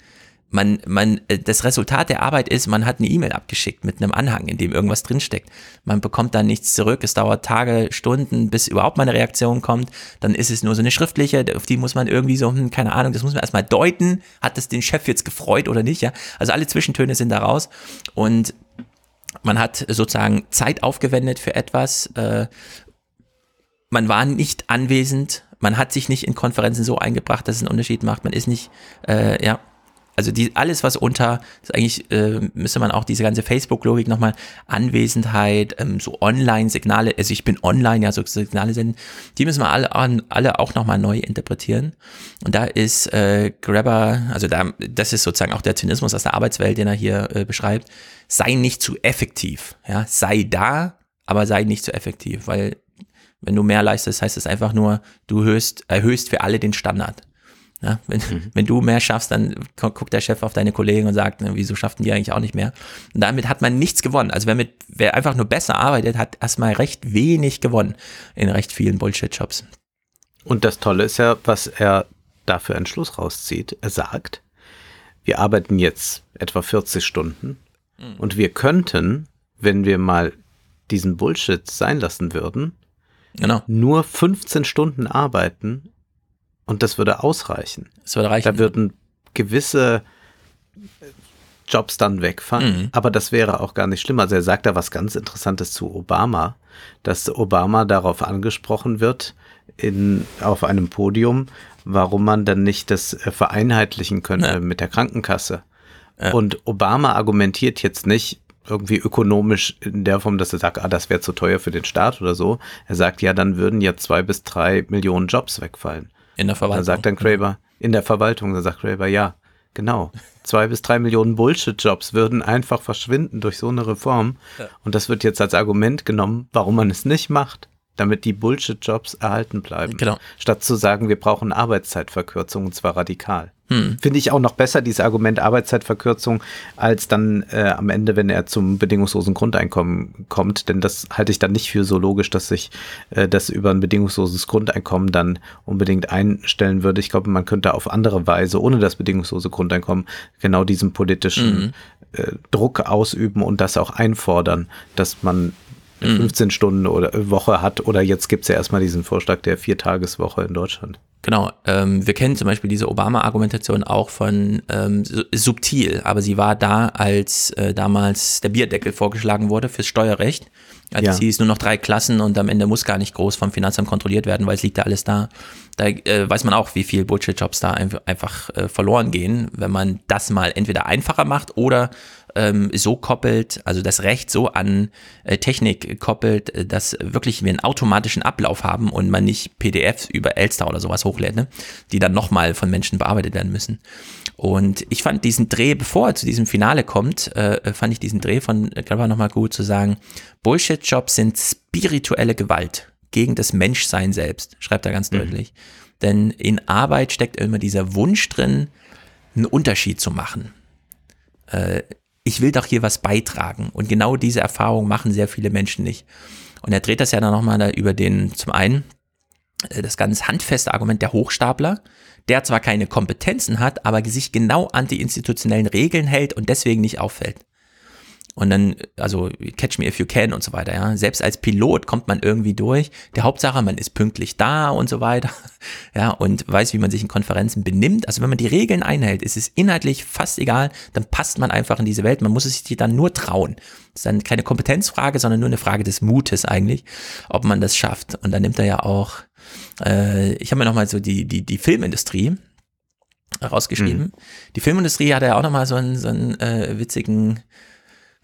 Man, 0.49 0.79
man, 0.87 1.21
äh, 1.29 1.39
das 1.39 1.65
Resultat 1.65 2.09
der 2.09 2.23
Arbeit 2.23 2.49
ist, 2.49 2.67
man 2.67 2.87
hat 2.87 3.01
eine 3.01 3.09
E-Mail 3.09 3.33
abgeschickt 3.33 3.85
mit 3.85 4.01
einem 4.01 4.13
Anhang, 4.13 4.47
in 4.47 4.57
dem 4.57 4.73
irgendwas 4.73 5.03
drinsteckt. 5.03 5.51
Man 5.85 6.01
bekommt 6.01 6.35
dann 6.35 6.47
nichts 6.47 6.75
zurück. 6.75 7.01
Es 7.03 7.15
dauert 7.15 7.45
Tage, 7.45 7.89
Stunden, 7.91 8.49
bis 8.49 8.69
überhaupt 8.69 8.97
mal 8.97 9.03
eine 9.03 9.15
Reaktion 9.15 9.61
kommt. 9.61 9.91
Dann 10.21 10.35
ist 10.35 10.51
es 10.51 10.63
nur 10.63 10.75
so 10.75 10.81
eine 10.81 10.91
schriftliche, 10.93 11.45
auf 11.57 11.67
die 11.67 11.77
muss 11.77 11.95
man 11.95 12.07
irgendwie 12.07 12.37
so, 12.37 12.49
hm, 12.49 12.71
keine 12.71 12.93
Ahnung, 12.93 13.13
das 13.13 13.23
muss 13.23 13.35
man 13.35 13.41
erstmal 13.41 13.65
deuten. 13.65 14.23
Hat 14.41 14.57
das 14.57 14.69
den 14.69 14.83
Chef 14.83 15.09
jetzt 15.09 15.25
gefreut 15.25 15.69
oder 15.69 15.83
nicht? 15.83 16.01
Ja, 16.01 16.13
also 16.39 16.53
alle 16.53 16.67
Zwischentöne 16.67 17.15
sind 17.15 17.31
da 17.31 17.39
raus. 17.39 17.69
Und 18.15 18.55
man 19.43 19.59
hat 19.59 19.85
sozusagen 19.89 20.47
Zeit 20.51 20.83
aufgewendet 20.83 21.39
für 21.39 21.55
etwas. 21.55 22.07
Äh, 22.15 22.47
man 23.91 24.09
war 24.09 24.25
nicht 24.25 24.71
anwesend. 24.71 25.45
Man 25.59 25.77
hat 25.77 25.93
sich 25.93 26.09
nicht 26.09 26.25
in 26.25 26.35
Konferenzen 26.35 26.85
so 26.85 26.99
eingebracht, 26.99 27.49
dass 27.49 27.57
es 27.57 27.63
einen 27.63 27.71
Unterschied 27.71 28.03
macht. 28.03 28.25
Man 28.25 28.33
ist 28.33 28.47
nicht, 28.47 28.71
äh, 29.09 29.45
ja, 29.45 29.61
also 30.17 30.33
die, 30.33 30.57
alles, 30.57 30.83
was 30.83 30.97
unter, 30.97 31.41
ist 31.63 31.75
eigentlich 31.75 32.11
äh, 32.11 32.41
müsste 32.55 32.79
man 32.81 32.91
auch 32.91 33.05
diese 33.05 33.23
ganze 33.23 33.43
Facebook-Logik 33.43 34.09
nochmal, 34.09 34.33
Anwesenheit, 34.67 35.77
ähm, 35.79 36.01
so 36.01 36.21
Online-Signale, 36.21 37.15
also 37.17 37.33
ich 37.33 37.45
bin 37.45 37.59
online, 37.63 38.05
ja, 38.05 38.13
so 38.13 38.25
Signale 38.25 38.73
senden, 38.73 38.97
die 39.37 39.45
müssen 39.45 39.61
wir 39.61 39.69
alle, 39.69 39.95
alle 39.95 40.59
auch 40.59 40.75
nochmal 40.75 40.99
neu 40.99 41.19
interpretieren. 41.19 41.93
Und 42.45 42.55
da 42.55 42.65
ist 42.65 43.13
äh, 43.13 43.53
Grabber, 43.61 44.23
also 44.33 44.49
da, 44.49 44.73
das 44.79 45.13
ist 45.13 45.23
sozusagen 45.23 45.53
auch 45.53 45.63
der 45.63 45.77
Zynismus 45.77 46.15
aus 46.15 46.23
der 46.23 46.35
Arbeitswelt, 46.35 46.79
den 46.79 46.89
er 46.89 46.95
hier 46.95 47.29
äh, 47.35 47.45
beschreibt, 47.45 47.89
sei 48.27 48.55
nicht 48.55 48.83
zu 48.83 48.97
effektiv, 49.03 49.77
ja, 49.87 50.07
sei 50.09 50.45
da, 50.45 50.99
aber 51.27 51.47
sei 51.47 51.65
nicht 51.65 51.85
zu 51.85 51.93
effektiv, 51.93 52.47
weil 52.47 52.77
wenn 53.43 53.55
du 53.55 53.63
mehr 53.63 53.83
leistest, 53.83 54.23
heißt 54.23 54.37
es 54.37 54.47
einfach 54.47 54.73
nur, 54.73 55.03
du 55.27 55.41
erhöhst, 55.41 55.85
erhöhst 55.89 56.31
für 56.31 56.41
alle 56.41 56.59
den 56.59 56.73
Standard. 56.73 57.23
Ja, 57.83 58.01
wenn, 58.07 58.23
wenn 58.55 58.65
du 58.65 58.81
mehr 58.81 59.01
schaffst, 59.01 59.31
dann 59.31 59.55
gu- 59.79 59.91
guckt 59.91 60.13
der 60.13 60.23
Chef 60.23 60.43
auf 60.43 60.55
deine 60.55 60.73
Kollegen 60.73 61.07
und 61.07 61.15
sagt, 61.15 61.43
ne, 61.43 61.51
wieso 61.55 61.75
schafften 61.77 62.05
die 62.05 62.13
eigentlich 62.13 62.33
auch 62.33 62.41
nicht 62.41 62.55
mehr? 62.55 62.73
Und 63.15 63.21
damit 63.21 63.49
hat 63.49 63.61
man 63.61 63.79
nichts 63.79 64.01
gewonnen. 64.01 64.31
Also 64.31 64.47
wer, 64.47 64.55
mit, 64.55 64.73
wer 64.89 65.15
einfach 65.15 65.35
nur 65.35 65.45
besser 65.45 65.77
arbeitet, 65.77 66.17
hat 66.17 66.39
erstmal 66.41 66.73
recht 66.73 67.13
wenig 67.13 67.61
gewonnen 67.61 67.95
in 68.35 68.49
recht 68.49 68.73
vielen 68.73 68.97
Bullshit-Jobs. 68.99 69.65
Und 70.45 70.65
das 70.65 70.79
Tolle 70.79 71.05
ist 71.05 71.19
ja, 71.19 71.37
was 71.45 71.67
er 71.67 72.07
dafür 72.47 72.77
einen 72.77 72.87
Schluss 72.87 73.19
rauszieht. 73.19 73.77
Er 73.83 73.91
sagt, 73.91 74.43
wir 75.25 75.39
arbeiten 75.39 75.79
jetzt 75.79 76.23
etwa 76.35 76.63
40 76.63 77.05
Stunden 77.05 77.59
und 78.19 78.37
wir 78.39 78.49
könnten, 78.51 79.27
wenn 79.59 79.85
wir 79.85 79.99
mal 79.99 80.33
diesen 80.91 81.17
Bullshit 81.19 81.71
sein 81.71 82.01
lassen 82.01 82.33
würden, 82.33 82.73
Genau, 83.39 83.63
nur 83.67 84.03
15 84.03 84.65
Stunden 84.65 85.07
arbeiten 85.07 85.93
und 86.67 86.83
das 86.83 86.99
würde 86.99 87.23
ausreichen. 87.23 87.89
das 88.03 88.17
würde 88.17 88.31
reichen. 88.31 88.45
Da 88.53 88.59
würden 88.59 88.93
gewisse 89.35 90.03
Jobs 91.69 91.97
dann 91.97 92.23
wegfallen, 92.23 92.77
Mhm. 92.83 92.89
aber 92.93 93.11
das 93.11 93.33
wäre 93.33 93.61
auch 93.61 93.75
gar 93.75 93.87
nicht 93.87 94.01
schlimm. 94.01 94.21
Also 94.21 94.35
er 94.37 94.43
sagt 94.43 94.67
da 94.67 94.75
was 94.75 94.91
ganz 94.91 95.15
Interessantes 95.17 95.73
zu 95.73 95.93
Obama, 95.95 96.55
dass 97.03 97.29
Obama 97.35 97.85
darauf 97.85 98.23
angesprochen 98.23 99.01
wird 99.01 99.35
in, 99.77 100.27
auf 100.41 100.63
einem 100.63 100.89
Podium, 100.89 101.47
warum 101.85 102.25
man 102.25 102.45
dann 102.45 102.63
nicht 102.63 102.91
das 102.91 103.15
äh, 103.15 103.31
vereinheitlichen 103.33 104.23
könnte 104.23 104.47
Ja. 104.47 104.61
mit 104.61 104.81
der 104.81 104.89
Krankenkasse. 104.89 105.63
Ja. 106.21 106.33
Und 106.33 106.59
Obama 106.67 107.13
argumentiert 107.13 107.83
jetzt 107.83 108.07
nicht 108.07 108.41
irgendwie 108.69 108.97
ökonomisch 108.99 109.77
in 109.81 110.05
der 110.05 110.19
Form, 110.21 110.39
dass 110.39 110.53
er 110.53 110.59
sagt, 110.59 110.79
ah, 110.85 110.89
das 110.89 111.09
wäre 111.11 111.21
zu 111.21 111.33
teuer 111.33 111.59
für 111.61 111.71
den 111.71 111.85
Staat 111.85 112.21
oder 112.21 112.35
so. 112.35 112.59
Er 112.87 112.95
sagt, 112.97 113.23
ja, 113.23 113.33
dann 113.33 113.57
würden 113.57 113.81
ja 113.81 113.97
zwei 113.97 114.23
bis 114.23 114.43
drei 114.45 114.85
Millionen 114.89 115.27
Jobs 115.29 115.61
wegfallen. 115.61 116.11
In 116.37 116.47
der 116.47 116.55
Da 116.55 116.59
Verwaltung. 116.59 116.85
sagt 116.85 117.07
dann 117.07 117.17
Kraber, 117.17 117.59
in 117.79 117.93
der 117.93 118.03
Verwaltung, 118.03 118.55
da 118.55 118.63
sagt 118.63 118.81
Kraber, 118.81 119.07
ja, 119.07 119.35
genau. 119.75 120.13
Zwei 120.43 120.69
bis 120.69 120.83
drei 120.83 120.99
Millionen 120.99 121.35
Bullshit-Jobs 121.35 122.15
würden 122.15 122.41
einfach 122.43 122.81
verschwinden 122.81 123.41
durch 123.41 123.59
so 123.59 123.69
eine 123.69 123.87
Reform. 123.87 124.37
Ja. 124.59 124.69
Und 124.85 124.95
das 124.95 125.09
wird 125.09 125.25
jetzt 125.25 125.41
als 125.41 125.55
Argument 125.55 126.05
genommen, 126.05 126.49
warum 126.53 126.77
man 126.77 126.91
es 126.91 127.05
nicht 127.05 127.31
macht, 127.31 127.69
damit 127.97 128.25
die 128.25 128.33
Bullshit-Jobs 128.33 129.15
erhalten 129.15 129.63
bleiben. 129.63 129.97
Genau. 129.97 130.19
Statt 130.39 130.63
zu 130.63 130.77
sagen, 130.77 131.09
wir 131.09 131.19
brauchen 131.19 131.53
Arbeitszeitverkürzung 131.53 132.67
und 132.67 132.75
zwar 132.75 132.97
radikal. 132.97 133.53
Hm. 133.69 133.97
Finde 134.01 134.19
ich 134.19 134.31
auch 134.31 134.39
noch 134.39 134.53
besser, 134.53 134.81
dieses 134.81 135.01
Argument 135.01 135.41
Arbeitszeitverkürzung, 135.41 136.41
als 136.77 137.09
dann 137.09 137.45
äh, 137.51 137.71
am 137.77 137.91
Ende, 137.91 138.15
wenn 138.15 138.31
er 138.31 138.47
zum 138.47 138.79
bedingungslosen 138.79 139.35
Grundeinkommen 139.35 140.27
kommt. 140.29 140.69
Denn 140.69 140.81
das 140.81 141.09
halte 141.11 141.33
ich 141.33 141.41
dann 141.41 141.51
nicht 141.51 141.71
für 141.73 141.83
so 141.83 141.99
logisch, 141.99 142.31
dass 142.31 142.47
sich 142.47 142.71
äh, 143.11 143.27
das 143.27 143.49
über 143.49 143.71
ein 143.71 143.81
bedingungsloses 143.81 144.47
Grundeinkommen 144.47 145.11
dann 145.11 145.41
unbedingt 145.65 146.11
einstellen 146.11 146.85
würde. 146.85 147.01
Ich 147.01 147.11
glaube, 147.11 147.29
man 147.29 147.45
könnte 147.45 147.75
auf 147.75 147.91
andere 147.91 148.27
Weise, 148.29 148.63
ohne 148.63 148.79
das 148.79 148.95
bedingungslose 148.95 149.51
Grundeinkommen, 149.51 150.07
genau 150.41 150.63
diesen 150.63 150.93
politischen 150.93 151.75
äh, 152.13 152.33
Druck 152.53 152.81
ausüben 152.81 153.43
und 153.43 153.61
das 153.61 153.77
auch 153.77 153.91
einfordern, 153.91 154.69
dass 154.95 155.23
man 155.23 155.55
15 156.01 156.51
Stunden 156.51 156.87
oder 156.87 157.15
äh, 157.15 157.31
Woche 157.31 157.63
hat 157.63 157.87
oder 157.87 158.01
jetzt 158.01 158.29
gibt 158.29 158.45
es 158.45 158.49
ja 158.49 158.55
erstmal 158.55 158.81
diesen 158.81 159.05
Vorschlag 159.05 159.41
der 159.41 159.57
Viertageswoche 159.57 160.43
in 160.43 160.55
Deutschland. 160.55 160.99
Genau, 161.23 161.51
ähm, 161.65 162.07
wir 162.07 162.15
kennen 162.15 162.37
zum 162.37 162.47
Beispiel 162.47 162.71
diese 162.71 162.89
Obama-Argumentation 162.89 163.83
auch 163.83 164.11
von 164.11 164.63
ähm, 164.69 165.03
subtil, 165.35 166.01
aber 166.05 166.23
sie 166.23 166.37
war 166.37 166.55
da, 166.55 166.87
als 166.87 167.51
äh, 167.51 167.75
damals 167.75 168.41
der 168.43 168.51
Bierdeckel 168.51 168.93
vorgeschlagen 168.93 169.49
wurde 169.51 169.69
fürs 169.69 169.89
Steuerrecht. 169.89 170.47
Also 170.95 171.07
ja. 171.11 171.19
hieß 171.19 171.41
nur 171.41 171.49
noch 171.49 171.59
drei 171.59 171.79
Klassen 171.79 172.21
und 172.21 172.39
am 172.39 172.49
Ende 172.49 172.69
muss 172.69 172.85
gar 172.85 172.99
nicht 172.99 173.13
groß 173.13 173.35
vom 173.35 173.51
Finanzamt 173.51 173.89
kontrolliert 173.89 174.25
werden, 174.27 174.47
weil 174.47 174.55
es 174.55 174.63
liegt 174.63 174.79
da 174.79 174.83
alles 174.83 175.03
da. 175.03 175.29
Da 175.77 175.87
äh, 175.87 176.31
weiß 176.31 176.45
man 176.45 176.55
auch, 176.55 176.77
wie 176.77 176.85
viel 176.85 177.05
Bullshit-Jobs 177.05 177.59
da 177.59 177.73
einfach, 177.73 178.03
einfach 178.07 178.51
äh, 178.51 178.69
verloren 178.69 179.11
gehen, 179.11 179.51
wenn 179.53 179.73
man 179.73 179.99
das 180.07 180.31
mal 180.31 180.53
entweder 180.55 180.87
einfacher 180.87 181.25
macht 181.25 181.57
oder 181.57 181.91
ähm, 182.37 182.71
so 182.75 182.97
koppelt, 182.97 183.61
also 183.65 183.83
das 183.83 184.03
Recht 184.03 184.31
so 184.31 184.49
an 184.49 184.91
äh, 185.25 185.39
Technik 185.39 185.99
koppelt, 185.99 186.55
äh, 186.55 186.67
dass 186.67 186.97
wirklich 187.01 187.43
wir 187.43 187.51
einen 187.51 187.61
automatischen 187.61 188.23
Ablauf 188.23 188.63
haben 188.63 188.91
und 188.91 189.11
man 189.11 189.25
nicht 189.25 189.59
PDFs 189.59 190.09
über 190.09 190.37
Elster 190.37 190.69
oder 190.69 190.79
sowas 190.79 191.05
hochlädt, 191.05 191.35
ne? 191.35 191.49
die 191.93 191.99
dann 191.99 192.13
nochmal 192.13 192.55
von 192.55 192.71
Menschen 192.71 192.99
bearbeitet 192.99 193.35
werden 193.35 193.51
müssen. 193.51 193.81
Und 194.37 194.87
ich 194.91 195.03
fand 195.03 195.25
diesen 195.25 195.49
Dreh, 195.49 195.75
bevor 195.75 196.09
er 196.09 196.15
zu 196.15 196.27
diesem 196.27 196.47
Finale 196.47 196.85
kommt, 196.85 197.35
äh, 197.35 197.73
fand 197.73 197.93
ich 197.93 198.01
diesen 198.01 198.21
Dreh 198.21 198.41
von 198.41 198.71
Grabber 198.71 199.09
nochmal 199.09 199.31
gut 199.31 199.55
zu 199.55 199.63
sagen, 199.63 199.97
Bullshit-Jobs 200.43 201.15
sind 201.15 201.39
spirituelle 201.39 202.35
Gewalt 202.35 202.93
gegen 203.11 203.35
das 203.35 203.55
Menschsein 203.55 204.13
selbst, 204.13 204.57
schreibt 204.59 204.85
er 204.85 204.93
ganz 204.93 205.11
mhm. 205.11 205.19
deutlich. 205.19 205.55
Denn 206.03 206.31
in 206.31 206.69
Arbeit 206.69 207.13
steckt 207.13 207.37
immer 207.37 207.59
dieser 207.59 207.95
Wunsch 207.95 208.29
drin, 208.29 208.69
einen 209.35 209.47
Unterschied 209.47 210.01
zu 210.01 210.11
machen. 210.11 210.53
Äh, 211.47 211.83
ich 212.27 212.41
will 212.41 212.51
doch 212.51 212.67
hier 212.67 212.83
was 212.83 212.99
beitragen. 212.99 213.71
Und 213.73 213.89
genau 213.89 214.17
diese 214.17 214.41
Erfahrung 214.41 214.89
machen 214.89 215.13
sehr 215.13 215.29
viele 215.29 215.49
Menschen 215.49 215.85
nicht. 215.85 216.05
Und 216.61 216.73
er 216.73 216.81
dreht 216.81 216.99
das 216.99 217.13
ja 217.13 217.21
dann 217.21 217.33
nochmal 217.33 217.59
da 217.59 217.71
über 217.71 217.95
den, 217.95 218.35
zum 218.35 218.53
einen, 218.53 218.83
äh, 219.71 219.81
das 219.81 219.97
ganz 219.97 220.25
handfeste 220.25 220.75
Argument 220.75 221.01
der 221.01 221.13
Hochstapler, 221.13 221.81
der 222.29 222.43
zwar 222.43 222.59
keine 222.59 222.89
Kompetenzen 222.89 223.61
hat, 223.61 223.87
aber 223.87 224.05
sich 224.05 224.33
genau 224.33 224.67
an 224.67 224.89
die 224.89 225.01
institutionellen 225.01 225.69
Regeln 225.69 226.09
hält 226.09 226.33
und 226.33 226.49
deswegen 226.49 226.81
nicht 226.81 226.99
auffällt. 226.99 227.47
Und 228.39 228.51
dann, 228.51 228.77
also 228.99 229.31
Catch 229.57 229.79
Me 229.79 229.87
If 229.87 229.99
You 229.99 230.05
Can 230.05 230.35
und 230.35 230.43
so 230.43 230.53
weiter, 230.53 230.75
ja. 230.75 230.95
Selbst 230.99 231.23
als 231.23 231.39
Pilot 231.39 231.87
kommt 231.87 232.07
man 232.07 232.21
irgendwie 232.21 232.53
durch. 232.53 232.91
Der 233.15 233.23
Hauptsache, 233.23 233.63
man 233.63 233.79
ist 233.79 233.95
pünktlich 233.95 234.37
da 234.37 234.69
und 234.69 234.91
so 234.91 235.01
weiter, 235.01 235.31
ja, 235.95 236.11
und 236.11 236.45
weiß, 236.47 236.75
wie 236.75 236.79
man 236.79 236.91
sich 236.91 237.01
in 237.01 237.09
Konferenzen 237.09 237.65
benimmt. 237.65 238.07
Also 238.07 238.21
wenn 238.21 238.29
man 238.29 238.37
die 238.37 238.47
Regeln 238.47 238.83
einhält, 238.83 239.23
ist 239.23 239.39
es 239.39 239.49
inhaltlich 239.49 240.05
fast 240.05 240.39
egal, 240.39 240.71
dann 240.93 241.07
passt 241.07 241.39
man 241.39 241.51
einfach 241.51 241.79
in 241.79 241.87
diese 241.87 242.05
Welt. 242.05 242.21
Man 242.21 242.31
muss 242.31 242.45
es 242.45 242.63
sich 242.63 242.77
dann 242.77 242.95
nur 242.95 243.15
trauen. 243.15 243.57
Das 243.95 244.01
ist 244.01 244.07
dann 244.07 244.23
keine 244.23 244.43
Kompetenzfrage, 244.43 245.19
sondern 245.19 245.41
nur 245.41 245.49
eine 245.49 245.57
Frage 245.57 245.83
des 245.83 246.03
Mutes 246.03 246.45
eigentlich, 246.45 246.85
ob 247.31 247.45
man 247.45 247.63
das 247.63 247.75
schafft. 247.75 248.17
Und 248.17 248.33
dann 248.33 248.43
nimmt 248.43 248.59
er 248.59 248.67
ja 248.67 248.81
auch, 248.81 249.15
äh, 249.83 250.35
ich 250.35 250.51
habe 250.51 250.59
mir 250.59 250.67
nochmal 250.67 250.89
so 250.89 251.01
die, 251.01 251.25
die, 251.25 251.41
die 251.41 251.57
Filmindustrie 251.57 252.37
rausgeschrieben. 253.43 254.03
Mhm. 254.03 254.13
Die 254.57 254.61
Filmindustrie 254.61 255.15
hat 255.15 255.23
ja 255.23 255.39
auch 255.39 255.43
nochmal 255.43 255.65
so 255.65 255.77
einen, 255.77 255.97
so 255.97 256.09
einen 256.09 256.39
äh, 256.39 256.79
witzigen 256.79 257.41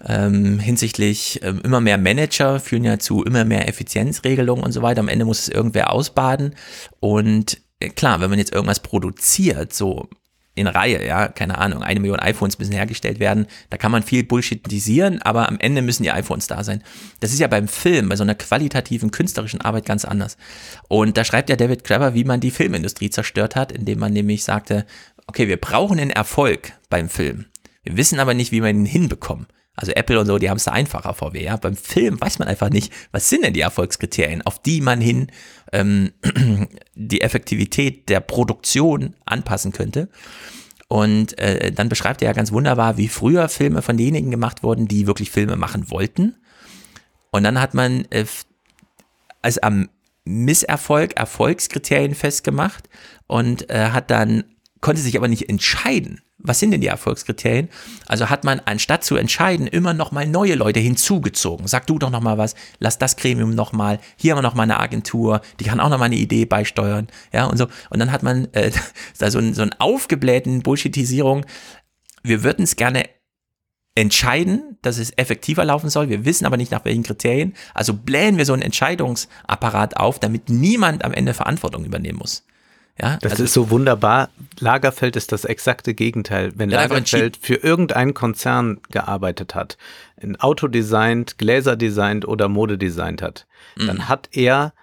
ähm, 0.07 0.59
hinsichtlich 0.59 1.40
ähm, 1.42 1.61
immer 1.62 1.80
mehr 1.80 1.98
Manager 1.98 2.61
führen 2.61 2.84
ja 2.84 2.98
zu 2.98 3.24
immer 3.24 3.44
mehr 3.44 3.68
Effizienzregelungen 3.68 4.64
und 4.64 4.72
so 4.72 4.82
weiter. 4.82 5.00
Am 5.00 5.09
Ende 5.09 5.24
muss 5.24 5.40
es 5.40 5.48
irgendwer 5.48 5.92
ausbaden. 5.92 6.55
Und 7.00 7.61
äh, 7.80 7.90
klar, 7.90 8.20
wenn 8.20 8.30
man 8.30 8.38
jetzt 8.38 8.53
irgendwas 8.53 8.80
produziert, 8.80 9.72
so 9.72 10.09
in 10.55 10.66
Reihe, 10.66 11.07
ja, 11.07 11.28
keine 11.28 11.59
Ahnung, 11.59 11.82
eine 11.82 12.00
Million 12.00 12.20
iPhones 12.20 12.59
müssen 12.59 12.72
hergestellt 12.72 13.20
werden, 13.20 13.46
da 13.70 13.78
kann 13.78 13.90
man 13.90 14.03
viel 14.03 14.22
bullshitisieren, 14.22 15.22
aber 15.22 15.48
am 15.48 15.59
Ende 15.59 15.80
müssen 15.80 16.03
die 16.03 16.11
iPhones 16.11 16.46
da 16.46 16.62
sein. 16.62 16.82
Das 17.20 17.32
ist 17.32 17.38
ja 17.38 17.46
beim 17.46 17.68
Film, 17.68 18.11
bei 18.11 18.16
so 18.16 18.22
einer 18.22 18.34
qualitativen, 18.34 19.11
künstlerischen 19.11 19.62
Arbeit 19.62 19.86
ganz 19.86 20.05
anders. 20.05 20.36
Und 20.88 21.16
da 21.16 21.24
schreibt 21.24 21.48
ja 21.48 21.57
David 21.57 21.84
Clever, 21.84 22.12
wie 22.14 22.24
man 22.24 22.40
die 22.40 22.50
Filmindustrie 22.50 23.09
zerstört 23.09 23.57
hat, 23.57 23.72
indem 23.72 23.98
man 23.98 24.12
nämlich 24.12 24.44
sagte, 24.44 24.84
okay, 25.26 25.48
wir 25.48 25.57
brauchen 25.57 25.98
einen 25.98 26.11
Erfolg 26.11 26.72
beim 26.90 27.09
Film. 27.09 27.46
Wir 27.82 27.96
wissen 27.96 28.20
aber 28.20 28.34
nicht, 28.34 28.53
wie 28.53 28.62
wir 28.62 28.68
ihn 28.68 28.84
hinbekommen. 28.84 29.46
Also 29.74 29.92
Apple 29.92 30.20
und 30.20 30.26
so, 30.26 30.38
die 30.38 30.50
haben 30.50 30.58
es 30.58 30.64
da 30.64 30.72
einfacher 30.72 31.14
VW. 31.14 31.42
Ja? 31.42 31.56
Beim 31.56 31.76
Film 31.76 32.20
weiß 32.20 32.38
man 32.38 32.48
einfach 32.48 32.70
nicht, 32.70 32.92
was 33.10 33.28
sind 33.28 33.44
denn 33.44 33.54
die 33.54 33.60
Erfolgskriterien, 33.60 34.42
auf 34.42 34.60
die 34.60 34.80
man 34.80 35.00
hin 35.00 35.28
ähm, 35.72 36.12
die 36.94 37.22
Effektivität 37.22 38.08
der 38.08 38.20
Produktion 38.20 39.14
anpassen 39.24 39.72
könnte. 39.72 40.08
Und 40.88 41.38
äh, 41.38 41.72
dann 41.72 41.88
beschreibt 41.88 42.20
er 42.20 42.26
ja 42.26 42.32
ganz 42.34 42.52
wunderbar, 42.52 42.98
wie 42.98 43.08
früher 43.08 43.48
Filme 43.48 43.80
von 43.80 43.96
denjenigen 43.96 44.30
gemacht 44.30 44.62
wurden, 44.62 44.88
die 44.88 45.06
wirklich 45.06 45.30
Filme 45.30 45.56
machen 45.56 45.90
wollten. 45.90 46.34
Und 47.30 47.44
dann 47.44 47.58
hat 47.58 47.72
man 47.72 48.04
äh, 48.10 48.26
als 49.40 49.56
am 49.58 49.88
Misserfolg 50.24 51.16
Erfolgskriterien 51.16 52.14
festgemacht 52.14 52.90
und 53.26 53.70
äh, 53.70 53.88
hat 53.90 54.10
dann 54.10 54.44
konnte 54.82 55.00
sich 55.00 55.16
aber 55.16 55.28
nicht 55.28 55.48
entscheiden, 55.48 56.20
was 56.43 56.59
sind 56.59 56.72
denn 56.72 56.80
die 56.80 56.88
Erfolgskriterien? 56.88 57.68
Also 58.07 58.30
hat 58.30 58.45
man, 58.45 58.61
anstatt 58.64 59.05
zu 59.05 59.16
entscheiden, 59.16 59.66
immer 59.66 59.95
noch 59.95 60.12
mal 60.12 60.26
neue 60.26 60.55
Leute 60.55 60.80
hinzugezogen. 60.80 61.66
Sag 61.66 61.86
du 61.86 61.99
doch 61.99 62.11
noch 62.11 62.20
mal 62.20 62.38
was, 62.38 62.55
lass 62.78 62.99
das 62.99 63.16
Gremium 63.16 63.55
noch 63.55 63.72
mal, 63.72 63.99
hier 64.16 64.32
haben 64.32 64.38
wir 64.38 64.43
noch 64.43 64.55
mal 64.55 64.64
eine 64.64 64.80
Agentur, 64.80 65.40
die 65.61 65.64
kann 65.64 65.80
auch 65.80 65.88
noch 65.88 65.99
mal 65.99 66.07
eine 66.07 66.16
Idee 66.16 66.45
beisteuern, 66.45 67.09
ja, 67.32 67.47
und 67.47 67.57
so. 67.57 67.66
Und 67.90 67.99
dann 67.99 68.12
hat 68.12 68.22
man 68.22 68.49
äh, 68.53 68.70
so, 69.14 69.38
ein, 69.38 69.55
so 69.55 69.62
einen 69.62 69.74
aufgeblähten 69.78 70.62
Bullshitisierung. 70.62 71.47
Wir 72.22 72.43
würden 72.43 72.64
es 72.64 72.76
gerne 72.76 73.05
entscheiden, 73.95 74.78
dass 74.82 74.99
es 74.99 75.16
effektiver 75.18 75.64
laufen 75.64 75.90
soll. 75.90 76.09
Wir 76.09 76.24
wissen 76.24 76.47
aber 76.47 76.57
nicht 76.57 76.72
nach 76.72 76.84
welchen 76.84 77.03
Kriterien. 77.03 77.55
Also 77.74 77.95
blähen 77.95 78.38
wir 78.38 78.47
so 78.47 78.55
einen 78.55 78.62
Entscheidungsapparat 78.62 79.97
auf, 79.99 80.18
damit 80.18 80.49
niemand 80.49 81.05
am 81.05 81.12
Ende 81.12 81.34
Verantwortung 81.34 81.84
übernehmen 81.84 82.18
muss. 82.18 82.45
Ja, 83.01 83.16
das 83.20 83.32
also, 83.32 83.45
ist 83.45 83.55
so 83.55 83.70
wunderbar. 83.70 84.28
Lagerfeld 84.61 85.16
ist 85.16 85.32
das 85.32 85.45
exakte 85.45 85.95
Gegenteil. 85.95 86.53
Wenn 86.55 86.70
Lagerfeld 86.70 87.38
für 87.38 87.55
irgendeinen 87.55 88.14
Konzern 88.14 88.80
gearbeitet 88.90 89.55
hat, 89.55 89.78
ein 90.22 90.38
Auto 90.38 90.68
designt, 90.68 91.38
Gläser 91.38 91.76
designt 91.76 92.28
oder 92.28 92.49
Mode 92.49 92.76
designt 92.76 93.22
hat, 93.22 93.47
mhm. 93.76 93.86
dann 93.86 94.09
hat 94.09 94.28
er 94.32 94.74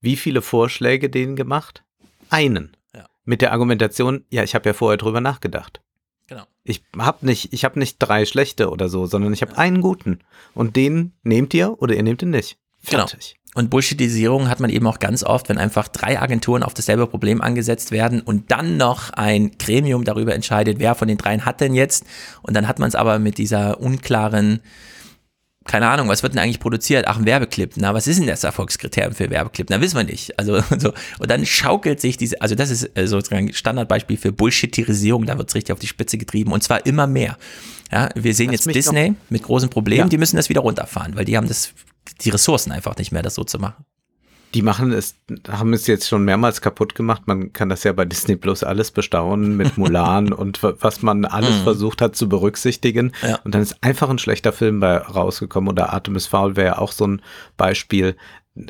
wie 0.00 0.16
viele 0.16 0.42
Vorschläge 0.42 1.10
denen 1.10 1.34
gemacht? 1.34 1.82
Einen. 2.30 2.76
Ja. 2.94 3.06
Mit 3.24 3.42
der 3.42 3.52
Argumentation, 3.52 4.24
ja, 4.30 4.44
ich 4.44 4.54
habe 4.54 4.68
ja 4.68 4.72
vorher 4.72 4.96
drüber 4.96 5.20
nachgedacht. 5.20 5.80
Genau. 6.28 6.44
Ich 6.62 6.82
habe 6.96 7.26
nicht, 7.26 7.52
ich 7.52 7.64
habe 7.64 7.78
nicht 7.78 7.96
drei 7.98 8.24
schlechte 8.24 8.70
oder 8.70 8.88
so, 8.88 9.06
sondern 9.06 9.32
ich 9.32 9.42
habe 9.42 9.52
ja. 9.52 9.58
einen 9.58 9.80
guten. 9.80 10.20
Und 10.54 10.76
den 10.76 11.12
nehmt 11.22 11.52
ihr 11.54 11.80
oder 11.82 11.94
ihr 11.94 12.02
nehmt 12.02 12.22
ihn 12.22 12.30
nicht. 12.30 12.58
Genau. 12.86 13.06
Fertig. 13.06 13.34
Genau. 13.34 13.47
Und 13.54 13.70
Bullshitisierung 13.70 14.48
hat 14.48 14.60
man 14.60 14.70
eben 14.70 14.86
auch 14.86 14.98
ganz 14.98 15.24
oft, 15.24 15.48
wenn 15.48 15.58
einfach 15.58 15.88
drei 15.88 16.20
Agenturen 16.20 16.62
auf 16.62 16.74
dasselbe 16.74 17.06
Problem 17.06 17.40
angesetzt 17.40 17.90
werden 17.90 18.20
und 18.20 18.50
dann 18.50 18.76
noch 18.76 19.10
ein 19.10 19.52
Gremium 19.58 20.04
darüber 20.04 20.34
entscheidet, 20.34 20.78
wer 20.78 20.94
von 20.94 21.08
den 21.08 21.16
dreien 21.16 21.44
hat 21.44 21.60
denn 21.60 21.74
jetzt. 21.74 22.04
Und 22.42 22.54
dann 22.54 22.68
hat 22.68 22.78
man 22.78 22.88
es 22.88 22.94
aber 22.94 23.18
mit 23.18 23.38
dieser 23.38 23.80
unklaren, 23.80 24.60
keine 25.64 25.88
Ahnung, 25.88 26.08
was 26.08 26.22
wird 26.22 26.34
denn 26.34 26.40
eigentlich 26.40 26.60
produziert? 26.60 27.06
Ach, 27.08 27.18
ein 27.18 27.24
Werbeclip. 27.24 27.72
Na, 27.76 27.94
was 27.94 28.06
ist 28.06 28.20
denn 28.20 28.26
das 28.26 28.44
Erfolgskriterium 28.44 29.14
für 29.14 29.30
Werbeclip? 29.30 29.68
Na, 29.70 29.80
wissen 29.80 29.96
wir 29.96 30.04
nicht. 30.04 30.38
Also, 30.38 30.60
so. 30.78 30.92
Und 31.18 31.30
dann 31.30 31.46
schaukelt 31.46 32.00
sich 32.00 32.16
diese, 32.16 32.40
also 32.42 32.54
das 32.54 32.70
ist 32.70 32.96
äh, 32.96 33.06
sozusagen 33.06 33.52
Standardbeispiel 33.52 34.18
für 34.18 34.32
Bullshitterisierung, 34.32 35.26
da 35.26 35.38
wird 35.38 35.48
es 35.48 35.54
richtig 35.54 35.72
auf 35.72 35.78
die 35.78 35.86
Spitze 35.86 36.18
getrieben 36.18 36.52
und 36.52 36.62
zwar 36.62 36.84
immer 36.86 37.06
mehr. 37.06 37.38
Ja, 37.90 38.08
wir 38.14 38.34
sehen 38.34 38.50
Lass 38.50 38.64
jetzt 38.64 38.74
Disney 38.74 39.14
mit 39.30 39.42
großen 39.42 39.70
Problemen, 39.70 40.02
ja. 40.02 40.08
die 40.08 40.18
müssen 40.18 40.36
das 40.36 40.48
wieder 40.48 40.60
runterfahren, 40.60 41.16
weil 41.16 41.24
die 41.24 41.36
haben 41.36 41.48
das 41.48 41.72
die 42.20 42.30
Ressourcen 42.30 42.72
einfach 42.72 42.96
nicht 42.96 43.12
mehr, 43.12 43.22
das 43.22 43.34
so 43.34 43.44
zu 43.44 43.58
machen. 43.58 43.84
Die 44.54 44.62
machen 44.62 44.92
es, 44.92 45.14
haben 45.46 45.74
es 45.74 45.86
jetzt 45.86 46.08
schon 46.08 46.24
mehrmals 46.24 46.62
kaputt 46.62 46.94
gemacht. 46.94 47.22
Man 47.26 47.52
kann 47.52 47.68
das 47.68 47.84
ja 47.84 47.92
bei 47.92 48.06
Disney 48.06 48.34
Plus 48.34 48.64
alles 48.64 48.90
bestaunen 48.90 49.58
mit 49.58 49.76
Mulan 49.76 50.32
und 50.32 50.62
was 50.62 51.02
man 51.02 51.26
alles 51.26 51.58
mhm. 51.58 51.64
versucht 51.64 52.00
hat 52.00 52.16
zu 52.16 52.30
berücksichtigen. 52.30 53.12
Ja. 53.22 53.40
Und 53.44 53.54
dann 53.54 53.60
ist 53.60 53.76
einfach 53.82 54.08
ein 54.08 54.18
schlechter 54.18 54.52
Film 54.52 54.80
bei 54.80 54.96
rausgekommen. 54.96 55.68
Oder 55.68 55.92
Artemis 55.92 56.26
Fowl 56.26 56.56
wäre 56.56 56.66
ja 56.66 56.78
auch 56.78 56.92
so 56.92 57.06
ein 57.06 57.20
Beispiel 57.58 58.16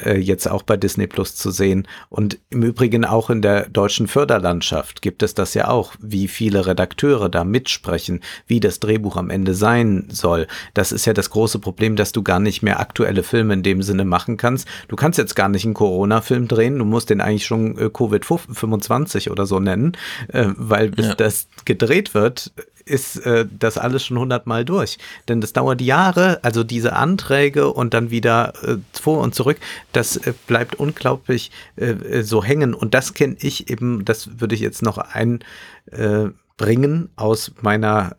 äh, 0.04 0.18
jetzt 0.18 0.50
auch 0.50 0.62
bei 0.62 0.76
Disney 0.76 1.06
Plus 1.06 1.36
zu 1.36 1.50
sehen. 1.50 1.86
Und 2.08 2.38
im 2.50 2.62
Übrigen 2.62 3.04
auch 3.04 3.30
in 3.30 3.42
der 3.42 3.68
deutschen 3.68 4.06
Förderlandschaft 4.06 5.02
gibt 5.02 5.22
es 5.22 5.34
das 5.34 5.54
ja 5.54 5.68
auch, 5.68 5.94
wie 6.00 6.28
viele 6.28 6.66
Redakteure 6.66 7.28
da 7.28 7.44
mitsprechen, 7.44 8.20
wie 8.46 8.60
das 8.60 8.80
Drehbuch 8.80 9.16
am 9.16 9.30
Ende 9.30 9.54
sein 9.54 10.08
soll. 10.10 10.46
Das 10.74 10.92
ist 10.92 11.06
ja 11.06 11.12
das 11.12 11.30
große 11.30 11.58
Problem, 11.58 11.96
dass 11.96 12.12
du 12.12 12.22
gar 12.22 12.40
nicht 12.40 12.62
mehr 12.62 12.80
aktuelle 12.80 13.22
Filme 13.22 13.54
in 13.54 13.62
dem 13.62 13.82
Sinne 13.82 14.04
machen 14.04 14.36
kannst. 14.36 14.68
Du 14.88 14.96
kannst 14.96 15.18
jetzt 15.18 15.34
gar 15.34 15.48
nicht 15.48 15.64
einen 15.64 15.74
Corona-Film 15.74 16.48
drehen, 16.48 16.78
du 16.78 16.84
musst 16.84 17.10
den 17.10 17.20
eigentlich 17.20 17.46
schon 17.46 17.78
äh, 17.78 17.84
Covid-25 17.84 19.30
oder 19.30 19.46
so 19.46 19.60
nennen, 19.60 19.96
äh, 20.28 20.46
weil 20.56 20.90
bis 20.90 21.06
ja. 21.06 21.14
das 21.14 21.48
gedreht 21.64 22.14
wird, 22.14 22.52
ist 22.88 23.18
äh, 23.24 23.46
das 23.58 23.78
alles 23.78 24.04
schon 24.04 24.18
hundertmal 24.18 24.64
durch. 24.64 24.98
Denn 25.28 25.40
das 25.40 25.52
dauert 25.52 25.80
Jahre, 25.80 26.40
also 26.42 26.64
diese 26.64 26.94
Anträge 26.94 27.72
und 27.72 27.94
dann 27.94 28.10
wieder 28.10 28.54
äh, 28.62 28.76
vor 28.92 29.20
und 29.20 29.34
zurück, 29.34 29.58
das 29.92 30.16
äh, 30.16 30.32
bleibt 30.46 30.76
unglaublich 30.76 31.50
äh, 31.76 31.90
äh, 31.90 32.22
so 32.22 32.42
hängen. 32.42 32.74
Und 32.74 32.94
das 32.94 33.14
kenne 33.14 33.36
ich 33.40 33.70
eben, 33.70 34.04
das 34.04 34.40
würde 34.40 34.54
ich 34.54 34.60
jetzt 34.60 34.82
noch 34.82 34.98
ein 34.98 35.40
äh, 35.92 36.26
aus 37.14 37.52
meiner 37.60 38.16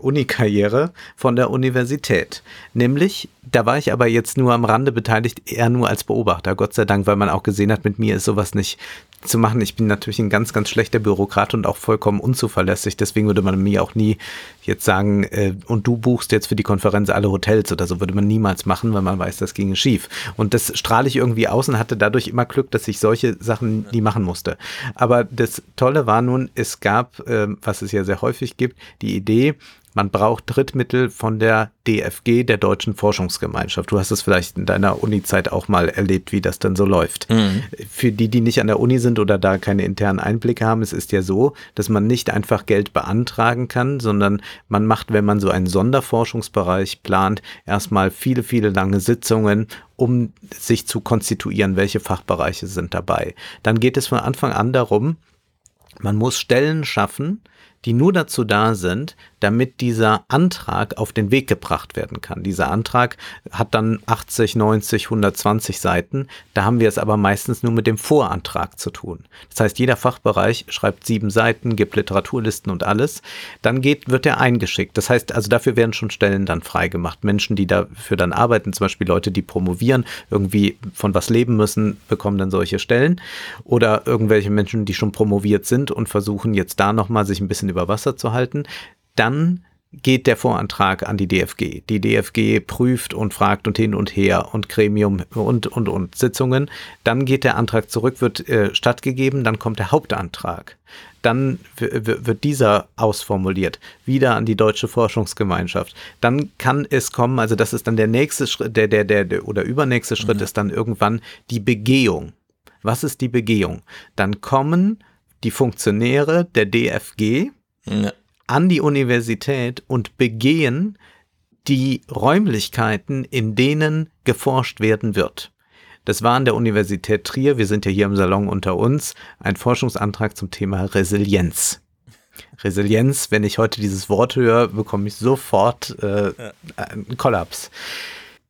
Uni-Karriere 0.00 0.92
von 1.16 1.34
der 1.34 1.50
Universität. 1.50 2.44
Nämlich, 2.74 3.28
da 3.42 3.66
war 3.66 3.76
ich 3.76 3.92
aber 3.92 4.06
jetzt 4.06 4.38
nur 4.38 4.52
am 4.52 4.64
Rande 4.64 4.92
beteiligt, 4.92 5.50
eher 5.50 5.68
nur 5.68 5.88
als 5.88 6.04
Beobachter, 6.04 6.54
Gott 6.54 6.74
sei 6.74 6.84
Dank, 6.84 7.08
weil 7.08 7.16
man 7.16 7.28
auch 7.28 7.42
gesehen 7.42 7.72
hat, 7.72 7.82
mit 7.84 7.98
mir 7.98 8.14
ist 8.14 8.24
sowas 8.24 8.54
nicht 8.54 8.78
zu 9.22 9.38
machen. 9.38 9.60
Ich 9.60 9.76
bin 9.76 9.86
natürlich 9.86 10.18
ein 10.18 10.30
ganz, 10.30 10.52
ganz 10.52 10.68
schlechter 10.68 10.98
Bürokrat 10.98 11.54
und 11.54 11.66
auch 11.66 11.76
vollkommen 11.76 12.20
unzuverlässig. 12.20 12.96
Deswegen 12.96 13.26
würde 13.26 13.42
man 13.42 13.62
mir 13.62 13.82
auch 13.82 13.94
nie 13.94 14.18
jetzt 14.62 14.84
sagen, 14.84 15.24
äh, 15.24 15.54
und 15.66 15.86
du 15.86 15.96
buchst 15.96 16.32
jetzt 16.32 16.46
für 16.46 16.56
die 16.56 16.62
Konferenz 16.62 17.10
alle 17.10 17.30
Hotels 17.30 17.72
oder 17.72 17.86
so, 17.86 18.00
würde 18.00 18.14
man 18.14 18.26
niemals 18.26 18.66
machen, 18.66 18.92
weil 18.92 19.02
man 19.02 19.18
weiß, 19.18 19.36
das 19.38 19.54
ginge 19.54 19.76
schief. 19.76 20.08
Und 20.36 20.54
das 20.54 20.76
strahle 20.76 21.08
ich 21.08 21.16
irgendwie 21.16 21.48
aus 21.48 21.68
und 21.68 21.78
hatte 21.78 21.96
dadurch 21.96 22.28
immer 22.28 22.44
Glück, 22.44 22.70
dass 22.70 22.88
ich 22.88 22.98
solche 22.98 23.36
Sachen 23.40 23.86
nie 23.92 24.00
machen 24.00 24.22
musste. 24.22 24.58
Aber 24.94 25.24
das 25.24 25.62
Tolle 25.76 26.06
war 26.06 26.22
nun, 26.22 26.50
es 26.54 26.80
gab, 26.80 27.20
äh, 27.28 27.48
was 27.62 27.82
es 27.82 27.92
ja 27.92 28.04
sehr 28.04 28.22
häufig 28.22 28.56
gibt, 28.56 28.76
die 29.00 29.16
Idee, 29.16 29.54
man 29.94 30.10
braucht 30.10 30.44
Drittmittel 30.46 31.10
von 31.10 31.38
der 31.38 31.70
DFG, 31.86 32.44
der 32.44 32.56
Deutschen 32.56 32.94
Forschungsgemeinschaft. 32.94 33.90
Du 33.90 33.98
hast 33.98 34.10
es 34.10 34.22
vielleicht 34.22 34.56
in 34.56 34.66
deiner 34.66 35.02
Uni-Zeit 35.02 35.50
auch 35.52 35.68
mal 35.68 35.88
erlebt, 35.88 36.32
wie 36.32 36.40
das 36.40 36.58
dann 36.58 36.76
so 36.76 36.84
läuft. 36.84 37.28
Mhm. 37.28 37.62
Für 37.90 38.12
die, 38.12 38.28
die 38.28 38.40
nicht 38.40 38.60
an 38.60 38.68
der 38.68 38.80
Uni 38.80 38.98
sind 38.98 39.18
oder 39.18 39.38
da 39.38 39.58
keine 39.58 39.84
internen 39.84 40.20
Einblicke 40.20 40.64
haben, 40.64 40.82
es 40.82 40.92
ist 40.92 41.12
ja 41.12 41.22
so, 41.22 41.54
dass 41.74 41.88
man 41.88 42.06
nicht 42.06 42.30
einfach 42.30 42.66
Geld 42.66 42.92
beantragen 42.92 43.68
kann, 43.68 44.00
sondern 44.00 44.40
man 44.68 44.86
macht, 44.86 45.12
wenn 45.12 45.24
man 45.24 45.40
so 45.40 45.50
einen 45.50 45.66
Sonderforschungsbereich 45.66 47.02
plant, 47.02 47.42
erstmal 47.66 48.10
viele, 48.10 48.42
viele 48.42 48.70
lange 48.70 49.00
Sitzungen, 49.00 49.66
um 49.96 50.32
sich 50.54 50.86
zu 50.86 51.00
konstituieren, 51.00 51.76
welche 51.76 52.00
Fachbereiche 52.00 52.66
sind 52.66 52.94
dabei. 52.94 53.34
Dann 53.62 53.80
geht 53.80 53.96
es 53.96 54.06
von 54.06 54.18
Anfang 54.18 54.52
an 54.52 54.72
darum, 54.72 55.16
man 56.00 56.16
muss 56.16 56.38
Stellen 56.38 56.84
schaffen, 56.84 57.42
die 57.84 57.92
nur 57.92 58.12
dazu 58.12 58.44
da 58.44 58.74
sind, 58.74 59.16
damit 59.42 59.80
dieser 59.80 60.24
Antrag 60.28 60.98
auf 60.98 61.12
den 61.12 61.30
Weg 61.30 61.48
gebracht 61.48 61.96
werden 61.96 62.20
kann. 62.20 62.42
Dieser 62.42 62.70
Antrag 62.70 63.16
hat 63.50 63.74
dann 63.74 64.00
80, 64.06 64.56
90, 64.56 65.06
120 65.06 65.80
Seiten. 65.80 66.28
Da 66.54 66.64
haben 66.64 66.80
wir 66.80 66.88
es 66.88 66.98
aber 66.98 67.16
meistens 67.16 67.62
nur 67.62 67.72
mit 67.72 67.86
dem 67.86 67.98
Vorantrag 67.98 68.78
zu 68.78 68.90
tun. 68.90 69.24
Das 69.50 69.60
heißt, 69.60 69.78
jeder 69.78 69.96
Fachbereich 69.96 70.66
schreibt 70.68 71.06
sieben 71.06 71.30
Seiten, 71.30 71.76
gibt 71.76 71.96
Literaturlisten 71.96 72.70
und 72.70 72.84
alles. 72.84 73.22
Dann 73.62 73.80
geht, 73.80 74.08
wird 74.08 74.26
er 74.26 74.40
eingeschickt. 74.40 74.96
Das 74.96 75.10
heißt, 75.10 75.32
also 75.32 75.48
dafür 75.48 75.76
werden 75.76 75.92
schon 75.92 76.10
Stellen 76.10 76.46
dann 76.46 76.62
freigemacht. 76.62 77.24
Menschen, 77.24 77.56
die 77.56 77.66
dafür 77.66 78.16
dann 78.16 78.32
arbeiten, 78.32 78.72
zum 78.72 78.84
Beispiel 78.84 79.08
Leute, 79.08 79.30
die 79.30 79.42
promovieren, 79.42 80.04
irgendwie 80.30 80.78
von 80.94 81.14
was 81.14 81.30
leben 81.30 81.56
müssen, 81.56 82.00
bekommen 82.08 82.38
dann 82.38 82.50
solche 82.50 82.78
Stellen. 82.78 83.20
Oder 83.64 84.02
irgendwelche 84.06 84.50
Menschen, 84.50 84.84
die 84.84 84.94
schon 84.94 85.12
promoviert 85.12 85.66
sind 85.66 85.90
und 85.90 86.08
versuchen 86.08 86.54
jetzt 86.54 86.78
da 86.78 86.92
nochmal 86.92 87.26
sich 87.26 87.40
ein 87.40 87.48
bisschen 87.48 87.68
über 87.68 87.88
Wasser 87.88 88.16
zu 88.16 88.32
halten 88.32 88.64
dann 89.16 89.64
geht 89.92 90.26
der 90.26 90.36
Vorantrag 90.36 91.06
an 91.06 91.16
die 91.16 91.28
DFG. 91.28 91.82
Die 91.88 92.00
DFG 92.00 92.60
prüft 92.60 93.12
und 93.12 93.34
fragt 93.34 93.66
und 93.66 93.76
hin 93.76 93.94
und 93.94 94.16
her 94.16 94.54
und 94.54 94.68
Gremium 94.68 95.22
und, 95.34 95.66
und, 95.66 95.88
und 95.88 96.14
Sitzungen. 96.14 96.70
Dann 97.04 97.26
geht 97.26 97.44
der 97.44 97.56
Antrag 97.56 97.90
zurück, 97.90 98.20
wird 98.20 98.48
äh, 98.48 98.74
stattgegeben, 98.74 99.44
dann 99.44 99.58
kommt 99.58 99.78
der 99.78 99.90
Hauptantrag. 99.90 100.78
Dann 101.20 101.60
wird 101.76 102.42
dieser 102.42 102.88
ausformuliert, 102.96 103.78
wieder 104.04 104.34
an 104.34 104.44
die 104.44 104.56
Deutsche 104.56 104.88
Forschungsgemeinschaft. 104.88 105.94
Dann 106.20 106.50
kann 106.58 106.84
es 106.88 107.12
kommen, 107.12 107.38
also 107.38 107.54
das 107.54 107.72
ist 107.72 107.86
dann 107.86 107.96
der 107.96 108.08
nächste 108.08 108.48
Schritt, 108.48 108.76
der, 108.76 108.88
der, 108.88 109.04
der, 109.04 109.24
der 109.24 109.46
oder 109.46 109.62
übernächste 109.62 110.16
Schritt 110.16 110.38
mhm. 110.38 110.42
ist 110.42 110.56
dann 110.56 110.70
irgendwann 110.70 111.20
die 111.50 111.60
Begehung. 111.60 112.32
Was 112.82 113.04
ist 113.04 113.20
die 113.20 113.28
Begehung? 113.28 113.82
Dann 114.16 114.40
kommen 114.40 115.04
die 115.44 115.52
Funktionäre 115.52 116.46
der 116.56 116.66
DFG, 116.66 117.50
ja 117.84 118.12
an 118.46 118.68
die 118.68 118.80
Universität 118.80 119.82
und 119.86 120.16
begehen 120.16 120.98
die 121.68 122.02
Räumlichkeiten, 122.10 123.24
in 123.24 123.54
denen 123.54 124.10
geforscht 124.24 124.80
werden 124.80 125.14
wird. 125.14 125.52
Das 126.04 126.22
war 126.22 126.34
an 126.34 126.44
der 126.44 126.56
Universität 126.56 127.24
Trier, 127.24 127.58
wir 127.58 127.66
sind 127.66 127.84
ja 127.84 127.92
hier 127.92 128.06
im 128.06 128.16
Salon 128.16 128.48
unter 128.48 128.76
uns, 128.76 129.14
ein 129.38 129.54
Forschungsantrag 129.54 130.36
zum 130.36 130.50
Thema 130.50 130.84
Resilienz. 130.86 131.80
Resilienz, 132.64 133.30
wenn 133.30 133.44
ich 133.44 133.58
heute 133.58 133.80
dieses 133.80 134.08
Wort 134.08 134.34
höre, 134.34 134.68
bekomme 134.68 135.06
ich 135.06 135.14
sofort 135.14 135.96
äh, 136.02 136.32
einen 136.76 137.16
Kollaps. 137.16 137.70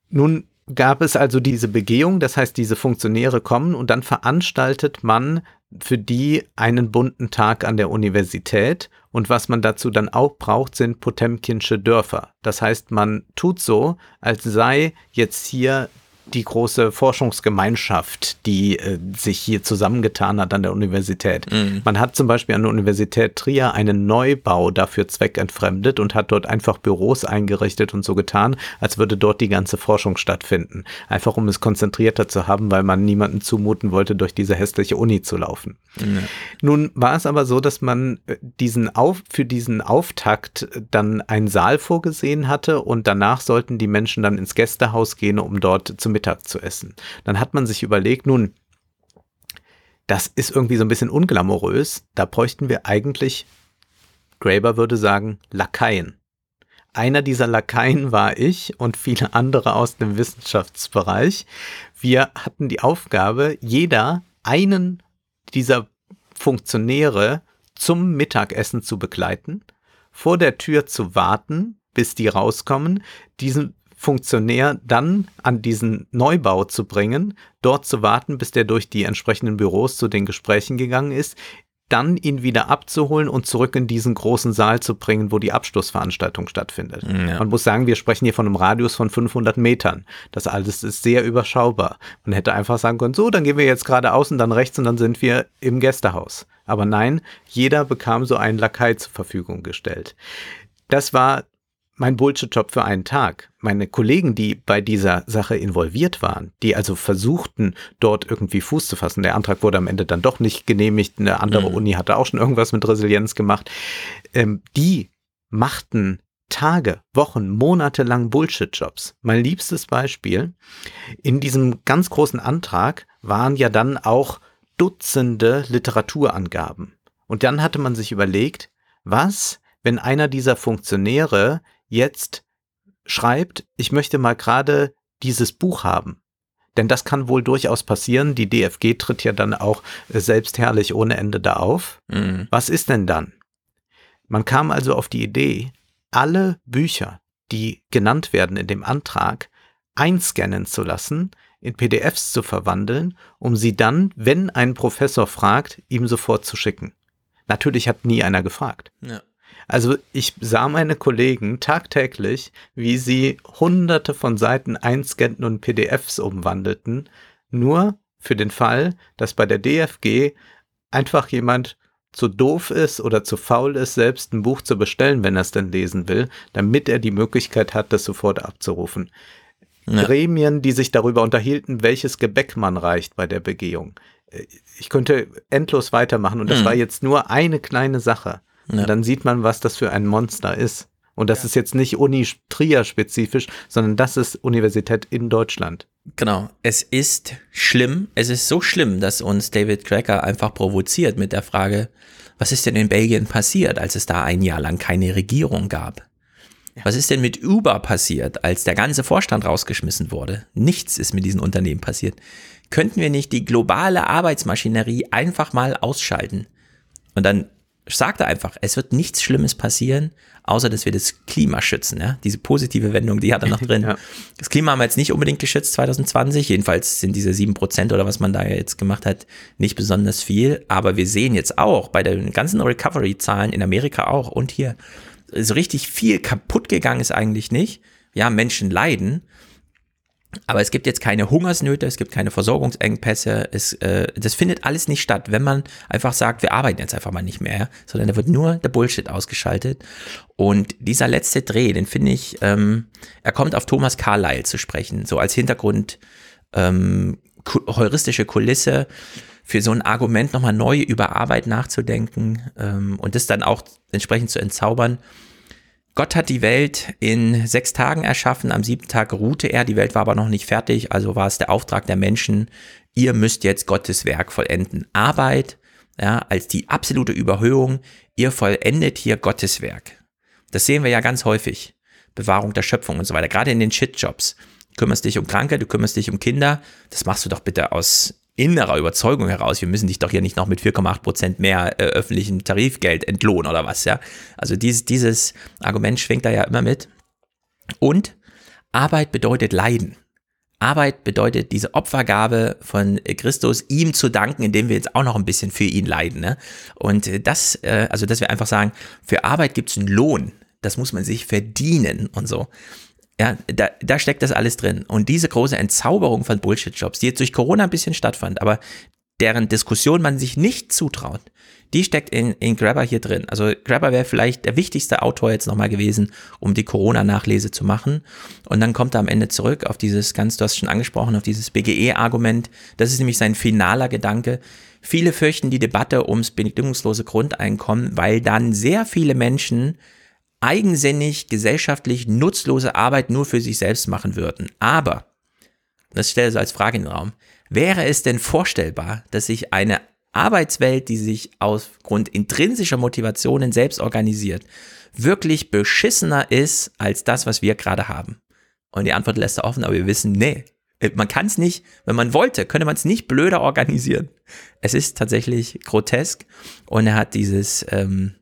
Nun 0.09 0.45
gab 0.75 1.03
es 1.03 1.17
also 1.17 1.41
diese 1.41 1.69
Begehung, 1.69 2.21
das 2.21 2.37
heißt, 2.37 2.57
diese 2.57 2.77
Funktionäre 2.77 3.41
kommen 3.41 3.75
und 3.75 3.91
dann 3.91 4.03
veranstaltet 4.03 5.03
man 5.03 5.43
für 5.81 5.99
die 5.99 6.45
einen 6.57 6.91
bunten 6.91 7.31
Tag 7.31 7.65
an 7.65 7.77
der 7.77 7.91
Universität 7.91 8.89
und 9.13 9.29
was 9.29 9.49
man 9.49 9.63
dazu 9.63 9.91
dann 9.91 10.09
auch 10.09 10.37
braucht, 10.39 10.75
sind 10.75 11.01
Potemkinsche 11.01 11.79
Dörfer. 11.79 12.31
Das 12.43 12.61
heißt, 12.63 12.91
man 12.91 13.25
tut 13.37 13.61
so, 13.61 13.97
als 14.21 14.43
sei 14.43 14.95
jetzt 15.13 15.47
hier 15.47 15.89
die 16.27 16.45
große 16.45 16.93
Forschungsgemeinschaft, 16.93 18.47
die 18.47 18.79
äh, 18.79 18.99
sich 19.17 19.39
hier 19.39 19.63
zusammengetan 19.63 20.41
hat 20.41 20.55
an 20.55 20.63
der 20.63 20.73
Universität. 20.73 21.51
Mhm. 21.51 21.83
Man 21.85 21.99
hat 21.99 22.17
zum 22.17 22.27
Beispiel 22.27 22.55
an 22.55 22.63
der 22.63 22.71
Universität 22.71 23.37
Trier 23.37 23.75
einen 23.75 24.07
Neubau 24.07 24.71
dafür 24.71 25.09
zweckentfremdet 25.09 26.01
und 26.01 26.15
hat 26.15 26.33
dort 26.33 26.47
einfach 26.47 26.79
Büros 26.79 27.25
eingerichtet 27.25 27.95
und 27.95 28.05
so 28.05 28.15
getan, 28.15 28.57
als 28.81 28.99
würde 28.99 29.17
dort 29.17 29.41
die 29.41 29.49
ganze 29.49 29.77
Forschung 29.77 30.17
stattfinden. 30.17 30.85
Einfach 31.09 31.37
um 31.37 31.49
es 31.49 31.61
konzentrierter 31.61 32.29
zu 32.29 32.47
haben, 32.47 32.71
weil 32.71 32.83
man 32.83 33.05
niemanden 33.05 33.41
zumuten 33.41 33.91
wollte, 33.91 34.15
durch 34.15 34.35
diese 34.35 34.55
hässliche 34.55 34.97
Uni 34.97 35.23
zu 35.23 35.37
laufen. 35.37 35.77
Mhm. 36.01 36.21
Nun 36.63 36.91
war 36.95 37.17
es 37.17 37.27
aber 37.27 37.45
so, 37.45 37.61
dass 37.61 37.81
man 37.81 38.21
äh, 38.27 38.37
diesen 38.61 38.95
Auf, 38.95 39.23
für 39.31 39.45
diesen 39.45 39.81
Auftakt 39.81 40.69
dann 40.91 41.21
einen 41.23 41.49
Saal 41.49 41.79
vorgesehen 41.79 42.49
hatte 42.49 42.83
und 42.83 43.07
danach 43.07 43.41
sollten 43.41 43.79
die 43.79 43.87
Menschen 43.87 44.23
dann 44.23 44.39
ins 44.39 44.55
Gästehaus 44.55 45.17
gehen, 45.17 45.39
um 45.39 45.61
dort 45.61 46.01
Mittag 46.13 46.47
zu 46.47 46.61
essen. 46.61 46.95
Dann 47.25 47.41
hat 47.41 47.55
man 47.55 47.67
sich 47.67 47.83
überlegt, 47.83 48.27
nun, 48.27 48.55
das 50.07 50.27
ist 50.27 50.51
irgendwie 50.51 50.77
so 50.77 50.85
ein 50.85 50.89
bisschen 50.89 51.11
unglamourös. 51.11 52.05
Da 52.15 52.25
bräuchten 52.25 52.69
wir 52.69 52.87
eigentlich, 52.87 53.47
Graeber 54.41 54.77
würde 54.77 54.97
sagen, 54.97 55.39
Lakaien. 55.51 56.19
Einer 56.93 57.23
dieser 57.23 57.47
Lakaien 57.47 58.13
war 58.13 58.37
ich 58.37 58.79
und 58.79 58.99
viele 58.99 59.33
andere 59.33 59.75
aus 59.75 59.97
dem 59.97 60.19
Wissenschaftsbereich. 60.19 61.47
Wir 61.99 62.31
hatten 62.35 62.69
die 62.69 62.81
Aufgabe, 62.81 63.57
jeder 63.63 64.23
einen 64.43 65.03
dieser 65.55 65.89
Funktionäre 66.39 67.43
zum 67.75 68.13
Mittagessen 68.13 68.83
zu 68.83 68.99
begleiten, 68.99 69.65
vor 70.11 70.37
der 70.37 70.59
Tür 70.59 70.85
zu 70.85 71.15
warten, 71.15 71.81
bis 71.95 72.15
die 72.15 72.29
rauskommen, 72.29 73.03
diesen 73.41 73.75
Funktionär 74.03 74.81
dann 74.85 75.29
an 75.45 75.63
diesen 75.63 76.09
Neubau 76.11 76.65
zu 76.65 76.87
bringen, 76.87 77.35
dort 77.63 77.87
zu 77.87 78.03
warten, 78.03 78.37
bis 78.37 78.51
der 78.51 78.65
durch 78.65 78.91
die 78.91 79.05
entsprechenden 79.05 79.57
Büros 79.57 79.97
zu 79.97 80.09
den 80.09 80.27
Gesprächen 80.27 80.77
gegangen 80.77 81.13
ist, 81.13 81.39
dann 81.89 82.17
ihn 82.17 82.43
wieder 82.43 82.69
abzuholen 82.69 83.29
und 83.29 83.47
zurück 83.47 83.77
in 83.77 83.87
diesen 83.87 84.15
großen 84.15 84.53
Saal 84.53 84.81
zu 84.81 84.97
bringen, 84.97 85.31
wo 85.31 85.39
die 85.39 85.53
Abschlussveranstaltung 85.53 86.49
stattfindet. 86.49 87.05
Ja. 87.05 87.39
Man 87.39 87.49
muss 87.49 87.63
sagen, 87.63 87.87
wir 87.87 87.95
sprechen 87.95 88.25
hier 88.25 88.35
von 88.35 88.47
einem 88.47 88.57
Radius 88.57 88.97
von 88.97 89.09
500 89.09 89.57
Metern. 89.57 90.05
Das 90.33 90.49
alles 90.49 90.83
ist 90.83 91.05
sehr 91.05 91.23
überschaubar. 91.23 91.99
Man 92.25 92.33
hätte 92.33 92.55
einfach 92.55 92.81
sagen 92.81 92.99
können, 92.99 93.15
so, 93.15 93.31
dann 93.31 93.45
gehen 93.45 93.57
wir 93.57 93.67
jetzt 93.67 93.85
geradeaus 93.85 94.33
und 94.33 94.39
dann 94.39 94.51
rechts 94.51 94.81
und 94.81 94.85
dann 94.85 94.99
sind 94.99 95.23
wir 95.23 95.47
im 95.61 95.79
Gästehaus. 95.79 96.49
Aber 96.65 96.87
nein, 96.87 97.21
jeder 97.47 97.85
bekam 97.85 98.25
so 98.25 98.35
einen 98.35 98.59
Lakai 98.59 98.95
zur 98.95 99.13
Verfügung 99.13 99.63
gestellt. 99.63 100.17
Das 100.89 101.15
war 101.15 101.45
mein 102.03 102.17
Bullshit-Job 102.17 102.73
für 102.73 102.85
einen 102.85 103.05
Tag. 103.05 103.53
Meine 103.61 103.87
Kollegen, 103.87 104.35
die 104.35 104.57
bei 104.57 104.81
dieser 104.81 105.23
Sache 105.29 105.55
involviert 105.55 106.21
waren, 106.21 106.51
die 106.61 106.75
also 106.75 106.97
versuchten, 106.97 107.77
dort 108.01 108.29
irgendwie 108.29 108.61
Fuß 108.61 108.89
zu 108.89 108.97
fassen, 108.97 109.23
der 109.23 109.37
Antrag 109.37 109.63
wurde 109.63 109.79
am 109.79 109.87
Ende 109.87 110.05
dann 110.05 110.21
doch 110.21 110.41
nicht 110.41 110.67
genehmigt, 110.67 111.21
eine 111.21 111.39
andere 111.41 111.71
mhm. 111.71 111.77
Uni 111.77 111.93
hatte 111.93 112.17
auch 112.17 112.27
schon 112.27 112.41
irgendwas 112.41 112.73
mit 112.73 112.87
Resilienz 112.89 113.37
gemacht, 113.37 113.71
ähm, 114.35 114.63
die 114.77 115.11
machten 115.49 116.19
Tage, 116.49 117.03
Wochen, 117.15 117.51
Monate 117.51 118.03
lang 118.03 118.31
Bullshit-Jobs. 118.31 119.15
Mein 119.23 119.45
liebstes 119.45 119.87
Beispiel, 119.87 120.55
in 121.23 121.39
diesem 121.39 121.85
ganz 121.85 122.11
großen 122.11 122.41
Antrag 122.41 123.07
waren 123.21 123.55
ja 123.55 123.69
dann 123.69 123.97
auch 123.97 124.41
Dutzende 124.77 125.65
Literaturangaben. 125.69 126.95
Und 127.29 127.45
dann 127.45 127.63
hatte 127.63 127.79
man 127.79 127.95
sich 127.95 128.11
überlegt, 128.11 128.71
was, 129.05 129.61
wenn 129.85 130.01
einer 130.01 130.27
dieser 130.27 130.57
Funktionäre 130.57 131.61
jetzt 131.93 132.45
schreibt, 133.05 133.67
ich 133.77 133.93
möchte 133.93 134.19
mal 134.19 134.35
gerade 134.35 134.95
dieses 135.23 135.53
Buch 135.53 135.85
haben. 135.85 136.23
Denn 136.77 136.89
das 136.89 137.05
kann 137.05 137.29
wohl 137.29 137.43
durchaus 137.43 137.83
passieren. 137.83 138.35
Die 138.35 138.49
DFG 138.49 138.95
tritt 138.95 139.25
ja 139.25 139.33
dann 139.33 139.53
auch 139.53 139.83
äh, 140.09 140.21
selbstherrlich 140.21 140.95
ohne 140.95 141.19
Ende 141.19 141.39
da 141.39 141.55
auf. 141.55 142.01
Mhm. 142.09 142.49
Was 142.51 142.71
ist 142.71 142.89
denn 142.89 143.07
dann? 143.07 143.35
Man 144.27 144.47
kam 144.47 144.71
also 144.71 144.95
auf 144.95 145.09
die 145.09 145.23
Idee, 145.23 145.73
alle 146.11 146.59
Bücher, 146.65 147.21
die 147.51 147.83
genannt 147.91 148.33
werden 148.33 148.57
in 148.57 148.67
dem 148.67 148.85
Antrag, 148.85 149.51
einscannen 149.95 150.65
zu 150.65 150.83
lassen, 150.83 151.33
in 151.61 151.75
PDFs 151.75 152.33
zu 152.33 152.43
verwandeln, 152.43 153.19
um 153.39 153.55
sie 153.55 153.77
dann, 153.77 154.13
wenn 154.17 154.49
ein 154.49 154.73
Professor 154.73 155.27
fragt, 155.27 155.83
ihm 155.89 156.09
sofort 156.09 156.47
zu 156.47 156.57
schicken. 156.57 156.95
Natürlich 157.47 157.87
hat 157.87 158.07
nie 158.07 158.23
einer 158.23 158.43
gefragt. 158.43 158.93
Ja. 159.03 159.21
Also 159.69 159.97
ich 160.13 160.35
sah 160.41 160.69
meine 160.69 160.97
Kollegen 160.97 161.61
tagtäglich, 161.61 162.53
wie 162.75 162.99
sie 162.99 163.39
hunderte 163.61 164.15
von 164.15 164.37
Seiten 164.37 164.77
einscannten 164.77 165.45
und 165.45 165.61
PDFs 165.61 166.19
umwandelten, 166.19 167.09
nur 167.51 167.99
für 168.19 168.37
den 168.37 168.51
Fall, 168.51 168.95
dass 169.17 169.35
bei 169.35 169.47
der 169.47 169.59
DFG 169.59 170.33
einfach 170.91 171.29
jemand 171.29 171.77
zu 172.13 172.29
doof 172.29 172.71
ist 172.71 173.01
oder 173.01 173.25
zu 173.25 173.37
faul 173.37 173.77
ist, 173.77 173.95
selbst 173.95 174.33
ein 174.33 174.43
Buch 174.43 174.61
zu 174.61 174.77
bestellen, 174.77 175.25
wenn 175.25 175.37
er 175.37 175.43
es 175.43 175.51
denn 175.51 175.73
lesen 175.73 176.09
will, 176.09 176.29
damit 176.53 176.89
er 176.89 176.99
die 176.99 177.11
Möglichkeit 177.11 177.75
hat, 177.75 177.93
das 177.93 178.05
sofort 178.05 178.45
abzurufen. 178.45 179.11
Ja. 179.87 180.05
Gremien, 180.05 180.63
die 180.63 180.73
sich 180.73 180.91
darüber 180.91 181.23
unterhielten, 181.23 181.83
welches 181.83 182.19
Gebäck 182.19 182.57
man 182.57 182.77
reicht 182.77 183.17
bei 183.17 183.27
der 183.27 183.41
Begehung. 183.41 183.99
Ich 184.79 184.89
könnte 184.89 185.27
endlos 185.51 185.93
weitermachen 185.93 186.41
und 186.41 186.49
das 186.49 186.59
hm. 186.59 186.65
war 186.65 186.75
jetzt 186.75 187.03
nur 187.03 187.31
eine 187.31 187.59
kleine 187.59 188.01
Sache. 188.01 188.41
Ja. 188.81 188.87
Dann 188.87 189.03
sieht 189.03 189.25
man, 189.25 189.43
was 189.43 189.61
das 189.61 189.77
für 189.77 189.91
ein 189.91 190.07
Monster 190.07 190.57
ist. 190.57 190.89
Und 191.15 191.29
das 191.29 191.41
ja. 191.41 191.47
ist 191.47 191.55
jetzt 191.55 191.75
nicht 191.75 191.99
Uni 191.99 192.27
Trier 192.49 192.85
spezifisch, 192.85 193.47
sondern 193.69 193.97
das 193.97 194.17
ist 194.17 194.37
Universität 194.37 195.07
in 195.11 195.29
Deutschland. 195.29 195.87
Genau. 196.17 196.49
Es 196.63 196.83
ist 196.83 197.35
schlimm. 197.51 198.09
Es 198.15 198.29
ist 198.29 198.49
so 198.49 198.61
schlimm, 198.61 199.01
dass 199.01 199.21
uns 199.21 199.51
David 199.51 199.85
Cracker 199.85 200.25
einfach 200.25 200.55
provoziert 200.55 201.19
mit 201.19 201.33
der 201.33 201.43
Frage, 201.43 201.91
was 202.39 202.51
ist 202.51 202.67
denn 202.67 202.77
in 202.77 202.89
Belgien 202.89 203.27
passiert, 203.27 203.79
als 203.79 203.95
es 203.95 204.07
da 204.07 204.25
ein 204.25 204.43
Jahr 204.43 204.61
lang 204.61 204.79
keine 204.79 205.15
Regierung 205.15 205.69
gab? 205.69 206.03
Ja. 206.75 206.87
Was 206.87 206.97
ist 206.97 207.11
denn 207.11 207.21
mit 207.21 207.45
Uber 207.45 207.79
passiert, 207.81 208.45
als 208.45 208.65
der 208.65 208.75
ganze 208.75 209.05
Vorstand 209.05 209.45
rausgeschmissen 209.45 210.11
wurde? 210.11 210.47
Nichts 210.55 210.99
ist 210.99 211.13
mit 211.13 211.25
diesen 211.25 211.41
Unternehmen 211.41 211.81
passiert. 211.81 212.17
Könnten 212.71 213.01
wir 213.01 213.11
nicht 213.11 213.33
die 213.33 213.45
globale 213.45 214.07
Arbeitsmaschinerie 214.09 215.09
einfach 215.11 215.53
mal 215.53 215.77
ausschalten? 215.77 216.47
Und 217.15 217.25
dann 217.25 217.51
sagt 217.89 218.21
er 218.21 218.27
einfach, 218.27 218.57
es 218.61 218.77
wird 218.77 218.93
nichts 218.93 219.23
Schlimmes 219.23 219.55
passieren, 219.55 220.13
außer 220.45 220.71
dass 220.71 220.85
wir 220.85 220.93
das 220.93 221.25
Klima 221.27 221.61
schützen. 221.61 222.01
Ja? 222.01 222.19
Diese 222.25 222.39
positive 222.39 222.93
Wendung, 222.93 223.21
die 223.21 223.35
hat 223.35 223.43
er 223.43 223.49
noch 223.49 223.61
drin. 223.63 223.83
ja. 223.83 223.97
Das 224.39 224.51
Klima 224.51 224.73
haben 224.73 224.79
wir 224.79 224.85
jetzt 224.85 224.97
nicht 224.97 225.13
unbedingt 225.13 225.39
geschützt 225.39 225.73
2020. 225.75 226.49
Jedenfalls 226.49 227.01
sind 227.01 227.15
diese 227.17 227.35
sieben 227.35 227.55
Prozent 227.55 227.93
oder 227.93 228.07
was 228.07 228.21
man 228.21 228.33
da 228.33 228.45
jetzt 228.45 228.79
gemacht 228.79 229.07
hat, 229.07 229.27
nicht 229.59 229.75
besonders 229.77 230.23
viel. 230.23 230.65
Aber 230.69 230.97
wir 230.97 231.07
sehen 231.07 231.35
jetzt 231.35 231.59
auch 231.59 231.89
bei 231.89 232.03
den 232.03 232.33
ganzen 232.33 232.61
Recovery-Zahlen 232.61 233.53
in 233.53 233.63
Amerika 233.63 234.05
auch 234.07 234.29
und 234.29 234.51
hier, 234.51 234.77
so 235.35 235.55
richtig 235.55 235.89
viel 235.89 236.19
kaputt 236.19 236.69
gegangen 236.69 237.01
ist 237.01 237.11
eigentlich 237.11 237.51
nicht. 237.51 237.81
Ja, 238.15 238.29
Menschen 238.29 238.71
leiden, 238.71 239.23
aber 240.47 240.61
es 240.61 240.71
gibt 240.71 240.87
jetzt 240.87 241.01
keine 241.01 241.31
Hungersnöte, 241.31 241.87
es 241.87 241.97
gibt 241.97 242.11
keine 242.11 242.31
Versorgungsengpässe, 242.31 243.51
es, 243.53 243.75
äh, 243.75 244.07
das 244.17 244.35
findet 244.35 244.65
alles 244.65 244.89
nicht 244.89 245.03
statt, 245.03 245.31
wenn 245.31 245.43
man 245.43 245.63
einfach 245.89 246.15
sagt, 246.15 246.43
wir 246.43 246.53
arbeiten 246.53 246.81
jetzt 246.81 246.95
einfach 246.95 247.13
mal 247.13 247.23
nicht 247.23 247.41
mehr, 247.41 247.69
sondern 247.87 248.09
da 248.09 248.17
wird 248.17 248.29
nur 248.29 248.57
der 248.57 248.71
Bullshit 248.71 249.11
ausgeschaltet. 249.11 249.85
Und 250.37 250.75
dieser 250.81 251.07
letzte 251.07 251.43
Dreh, 251.43 251.73
den 251.73 251.87
finde 251.87 252.13
ich, 252.13 252.39
ähm, 252.41 252.87
er 253.23 253.33
kommt 253.33 253.55
auf 253.55 253.67
Thomas 253.67 253.99
Carlyle 253.99 254.45
zu 254.45 254.57
sprechen, 254.57 255.05
so 255.05 255.19
als 255.19 255.35
Hintergrund 255.35 255.99
ähm, 256.55 257.19
heuristische 257.67 258.25
Kulisse 258.25 258.87
für 259.45 259.61
so 259.61 259.73
ein 259.73 259.83
Argument 259.83 260.33
nochmal 260.33 260.53
neu 260.53 260.79
über 260.79 261.17
Arbeit 261.17 261.47
nachzudenken 261.47 262.51
ähm, 262.57 262.99
und 263.01 263.15
das 263.15 263.27
dann 263.27 263.43
auch 263.43 263.63
entsprechend 263.91 264.31
zu 264.31 264.39
entzaubern. 264.39 264.99
Gott 265.95 266.17
hat 266.17 266.31
die 266.31 266.41
Welt 266.41 266.95
in 267.01 267.47
sechs 267.47 267.75
Tagen 267.75 268.03
erschaffen, 268.03 268.51
am 268.51 268.65
siebten 268.65 268.89
Tag 268.89 269.13
ruhte 269.13 269.49
er, 269.49 269.65
die 269.65 269.77
Welt 269.77 269.95
war 269.95 270.03
aber 270.03 270.15
noch 270.15 270.29
nicht 270.29 270.47
fertig, 270.47 270.91
also 270.91 271.17
war 271.17 271.27
es 271.27 271.37
der 271.37 271.51
Auftrag 271.51 271.87
der 271.87 271.97
Menschen, 271.97 272.51
ihr 272.95 273.13
müsst 273.13 273.45
jetzt 273.45 273.67
Gottes 273.67 274.07
Werk 274.07 274.33
vollenden. 274.33 274.87
Arbeit, 274.95 275.59
ja, 276.01 276.19
als 276.31 276.49
die 276.49 276.69
absolute 276.71 277.13
Überhöhung, 277.13 277.81
ihr 278.17 278.33
vollendet 278.33 278.97
hier 278.97 279.19
Gottes 279.19 279.61
Werk. 279.61 280.03
Das 280.51 280.65
sehen 280.65 280.83
wir 280.83 280.91
ja 280.91 281.01
ganz 281.01 281.27
häufig. 281.27 281.75
Bewahrung 282.15 282.55
der 282.55 282.63
Schöpfung 282.63 282.99
und 282.99 283.05
so 283.05 283.15
weiter, 283.15 283.29
gerade 283.29 283.51
in 283.51 283.61
den 283.61 283.71
Shitjobs. 283.71 284.37
Du 284.71 284.77
kümmerst 284.77 285.05
dich 285.05 285.19
um 285.19 285.27
Kranke, 285.27 285.59
du 285.59 285.67
kümmerst 285.67 285.97
dich 285.97 286.11
um 286.11 286.19
Kinder, 286.19 286.63
das 286.89 287.05
machst 287.05 287.25
du 287.25 287.29
doch 287.29 287.41
bitte 287.41 287.73
aus 287.73 288.22
innerer 288.37 288.79
Überzeugung 288.79 289.29
heraus, 289.29 289.61
wir 289.61 289.69
müssen 289.69 289.89
dich 289.89 289.99
doch 289.99 290.11
hier 290.11 290.23
nicht 290.23 290.37
noch 290.37 290.47
mit 290.47 290.61
4,8 290.61 291.03
Prozent 291.03 291.39
mehr 291.39 291.79
äh, 291.81 291.85
öffentlichem 291.85 292.45
Tarifgeld 292.45 293.07
entlohnen 293.07 293.51
oder 293.51 293.65
was, 293.67 293.85
ja. 293.85 294.01
Also 294.37 294.57
dieses, 294.57 294.85
dieses 294.85 295.35
Argument 295.61 296.01
schwingt 296.01 296.25
da 296.25 296.31
ja 296.31 296.45
immer 296.45 296.63
mit. 296.63 296.89
Und 297.79 298.17
Arbeit 298.73 299.13
bedeutet 299.13 299.53
Leiden. 299.53 299.97
Arbeit 300.63 301.05
bedeutet 301.05 301.53
diese 301.53 301.75
Opfergabe 301.75 302.57
von 302.61 303.01
Christus, 303.17 303.65
ihm 303.69 303.95
zu 303.95 304.09
danken, 304.09 304.45
indem 304.45 304.69
wir 304.69 304.77
jetzt 304.77 304.95
auch 304.95 305.03
noch 305.03 305.17
ein 305.17 305.25
bisschen 305.25 305.51
für 305.51 305.65
ihn 305.65 305.87
leiden. 305.87 306.21
Ne? 306.21 306.39
Und 306.77 307.27
das, 307.27 307.57
äh, 307.63 307.89
also 307.91 308.07
dass 308.07 308.21
wir 308.21 308.31
einfach 308.31 308.47
sagen, 308.47 308.73
für 309.05 309.25
Arbeit 309.25 309.55
gibt 309.55 309.71
es 309.71 309.79
einen 309.79 309.89
Lohn. 309.89 310.33
Das 310.61 310.77
muss 310.77 310.93
man 310.93 311.03
sich 311.03 311.27
verdienen 311.27 312.07
und 312.07 312.29
so. 312.29 312.47
Ja, 313.23 313.37
da, 313.47 313.71
da 313.81 314.01
steckt 314.01 314.25
das 314.25 314.33
alles 314.33 314.57
drin. 314.57 314.85
Und 314.89 315.09
diese 315.09 315.29
große 315.29 315.57
Entzauberung 315.57 316.25
von 316.25 316.41
Bullshit-Jobs, 316.41 316.99
die 316.99 317.07
jetzt 317.07 317.21
durch 317.21 317.33
Corona 317.33 317.63
ein 317.63 317.71
bisschen 317.71 317.95
stattfand, 317.95 318.43
aber 318.43 318.59
deren 319.21 319.49
Diskussion 319.49 320.03
man 320.03 320.19
sich 320.19 320.37
nicht 320.37 320.73
zutraut, 320.73 321.21
die 321.73 321.85
steckt 321.85 322.11
in, 322.11 322.33
in 322.41 322.57
Grabber 322.57 322.83
hier 322.83 322.99
drin. 322.99 323.29
Also 323.29 323.53
Grabber 323.63 323.93
wäre 323.93 324.05
vielleicht 324.05 324.45
der 324.45 324.57
wichtigste 324.57 325.03
Autor 325.03 325.31
jetzt 325.31 325.47
nochmal 325.47 325.69
gewesen, 325.69 326.11
um 326.41 326.53
die 326.53 326.65
Corona-Nachlese 326.65 327.53
zu 327.53 327.65
machen. 327.65 328.03
Und 328.49 328.59
dann 328.59 328.73
kommt 328.73 328.97
er 328.97 328.99
am 328.99 329.07
Ende 329.07 329.29
zurück 329.29 329.67
auf 329.67 329.79
dieses 329.79 330.15
ganz, 330.15 330.37
du 330.37 330.43
hast 330.43 330.57
schon 330.57 330.69
angesprochen, 330.69 331.15
auf 331.15 331.23
dieses 331.23 331.53
BGE-Argument. 331.53 332.51
Das 332.77 332.91
ist 332.91 332.99
nämlich 332.99 333.19
sein 333.19 333.37
finaler 333.37 333.89
Gedanke. 333.89 334.41
Viele 334.81 335.13
fürchten 335.13 335.51
die 335.51 335.61
Debatte 335.61 336.09
ums 336.09 336.33
bedingungslose 336.33 337.05
Grundeinkommen, 337.05 337.97
weil 337.97 338.21
dann 338.21 338.53
sehr 338.53 338.85
viele 338.85 339.15
Menschen 339.15 339.79
eigensinnig, 340.43 341.29
gesellschaftlich 341.29 342.09
nutzlose 342.09 342.75
Arbeit 342.75 343.11
nur 343.11 343.25
für 343.25 343.41
sich 343.41 343.59
selbst 343.59 343.87
machen 343.87 344.17
würden. 344.17 344.51
Aber, 344.59 345.07
das 345.91 346.11
stelle 346.11 346.29
ich 346.29 346.33
so 346.35 346.39
als 346.39 346.53
Frage 346.53 346.79
in 346.79 346.85
den 346.85 346.93
Raum, 346.93 347.13
wäre 347.49 347.85
es 347.85 348.03
denn 348.03 348.19
vorstellbar, 348.19 349.05
dass 349.11 349.27
sich 349.27 349.53
eine 349.53 349.81
Arbeitswelt, 350.13 350.89
die 350.89 350.97
sich 350.97 351.31
aufgrund 351.39 352.09
intrinsischer 352.09 352.77
Motivationen 352.77 353.53
selbst 353.53 353.81
organisiert, 353.81 354.45
wirklich 354.95 355.51
beschissener 355.51 356.31
ist 356.31 356.73
als 356.77 357.05
das, 357.05 357.25
was 357.25 357.41
wir 357.41 357.55
gerade 357.55 357.89
haben? 357.89 358.21
Und 358.73 358.85
die 358.85 358.93
Antwort 358.93 359.19
lässt 359.19 359.39
er 359.39 359.45
offen, 359.45 359.65
aber 359.65 359.75
wir 359.75 359.87
wissen, 359.87 360.13
nee, 360.13 360.45
man 360.95 361.09
kann 361.09 361.27
es 361.27 361.39
nicht, 361.39 361.65
wenn 361.87 361.97
man 361.97 362.13
wollte, 362.13 362.45
könnte 362.45 362.65
man 362.65 362.75
es 362.75 362.85
nicht 362.85 363.07
blöder 363.07 363.41
organisieren. 363.41 364.09
Es 364.61 364.75
ist 364.75 364.99
tatsächlich 364.99 365.61
grotesk 365.65 366.27
und 366.67 366.87
er 366.87 366.97
hat 366.97 367.15
dieses, 367.15 367.65
ähm, 367.71 368.17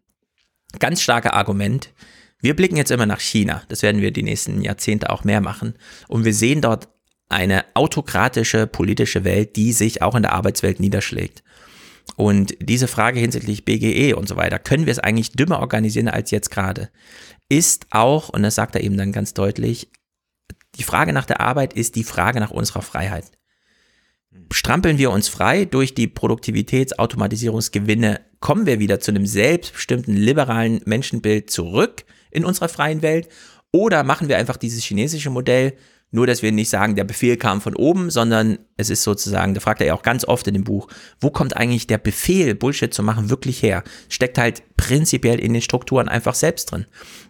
ganz 0.79 1.03
starke 1.03 1.33
Argument. 1.33 1.93
Wir 2.41 2.57
blicken 2.57 2.77
jetzt 2.77 2.91
immer 2.91 3.07
nach 3.07 3.21
China. 3.21 3.63
Das 3.69 3.83
werden 3.83 4.01
wir 4.01 4.13
die 4.13 4.23
nächsten 4.23 4.63
Jahrzehnte 4.63 5.11
auch 5.11 5.25
mehr 5.25 5.41
machen. 5.41 5.75
Und 6.09 6.25
wir 6.25 6.35
sehen 6.35 6.61
dort 6.63 6.89
eine 7.29 7.65
autokratische 7.75 8.67
politische 8.67 9.25
Welt, 9.25 9.57
die 9.57 9.73
sich 9.73 10.03
auch 10.03 10.15
in 10.15 10.23
der 10.23 10.33
Arbeitswelt 10.33 10.81
niederschlägt. 10.81 11.43
Und 12.17 12.55
diese 12.61 12.89
Frage 12.89 13.21
hinsichtlich 13.21 13.65
BGE 13.65 14.15
und 14.15 14.29
so 14.29 14.37
weiter, 14.37 14.59
können 14.59 14.87
wir 14.87 14.91
es 14.91 14.99
eigentlich 14.99 15.33
dümmer 15.33 15.61
organisieren 15.61 16.09
als 16.09 16.31
jetzt 16.31 16.51
gerade? 16.51 16.91
Ist 17.49 17.87
auch, 17.91 18.31
und 18.31 18.43
das 18.43 18.55
sagt 18.55 18.75
er 18.75 18.83
eben 18.83 18.97
dann 18.97 19.13
ganz 19.13 19.35
deutlich, 19.35 19.91
die 20.77 20.83
Frage 20.83 21.13
nach 21.13 21.27
der 21.27 21.41
Arbeit 21.41 21.73
ist 21.73 21.97
die 21.97 22.05
Frage 22.05 22.41
nach 22.41 22.51
unserer 22.51 22.83
Freiheit 22.83 23.31
strampeln 24.53 24.99
wir 24.99 25.11
uns 25.11 25.29
frei 25.29 25.65
durch 25.65 25.95
die 25.95 26.07
Produktivitätsautomatisierungsgewinne, 26.07 28.21
kommen 28.41 28.67
wir 28.67 28.79
wieder 28.79 29.01
zu 29.01 29.11
einem 29.11 29.27
selbstbestimmten 29.27 30.15
liberalen 30.17 30.83
Menschenbild 30.85 31.51
zurück 31.51 32.05
in 32.31 32.45
unserer 32.45 32.69
freien 32.69 33.03
Welt 33.03 33.29
oder 33.73 34.05
machen 34.05 34.29
wir 34.29 34.39
einfach 34.39 34.57
dieses 34.57 34.85
chinesische 34.85 35.31
Modell, 35.31 35.75
nur, 36.13 36.27
dass 36.27 36.43
wir 36.43 36.51
nicht 36.51 36.71
sagen, 36.71 36.97
der 36.97 37.05
Befehl 37.05 37.37
kam 37.37 37.61
von 37.61 37.77
oben, 37.77 38.11
sondern 38.11 38.59
es 38.77 38.91
ist 38.91 39.05
sozusagen, 39.05 39.55
da 39.55 39.61
fragt 39.61 39.81
er 39.81 39.89
ja 39.89 39.95
auch 39.95 40.03
ganz 40.03 40.25
oft 40.25 40.47
in 40.49 40.55
dem 40.55 40.65
Buch, 40.65 40.89
wo 41.21 41.31
kommt 41.31 41.57
eigentlich 41.57 41.87
der 41.87 41.99
Befehl, 41.99 42.55
Bullshit 42.55 42.93
zu 42.93 43.03
machen, 43.03 43.31
wirklich 43.31 43.63
her? 43.63 43.85
Steckt 44.09 44.39
halt 44.39 44.63
prinzipiell 44.77 45.39
in 45.39 45.53
den 45.53 45.63
Strukturen 45.63 46.09
einfach 46.09 46.35
selbst 46.35 46.73
drin. 46.73 46.87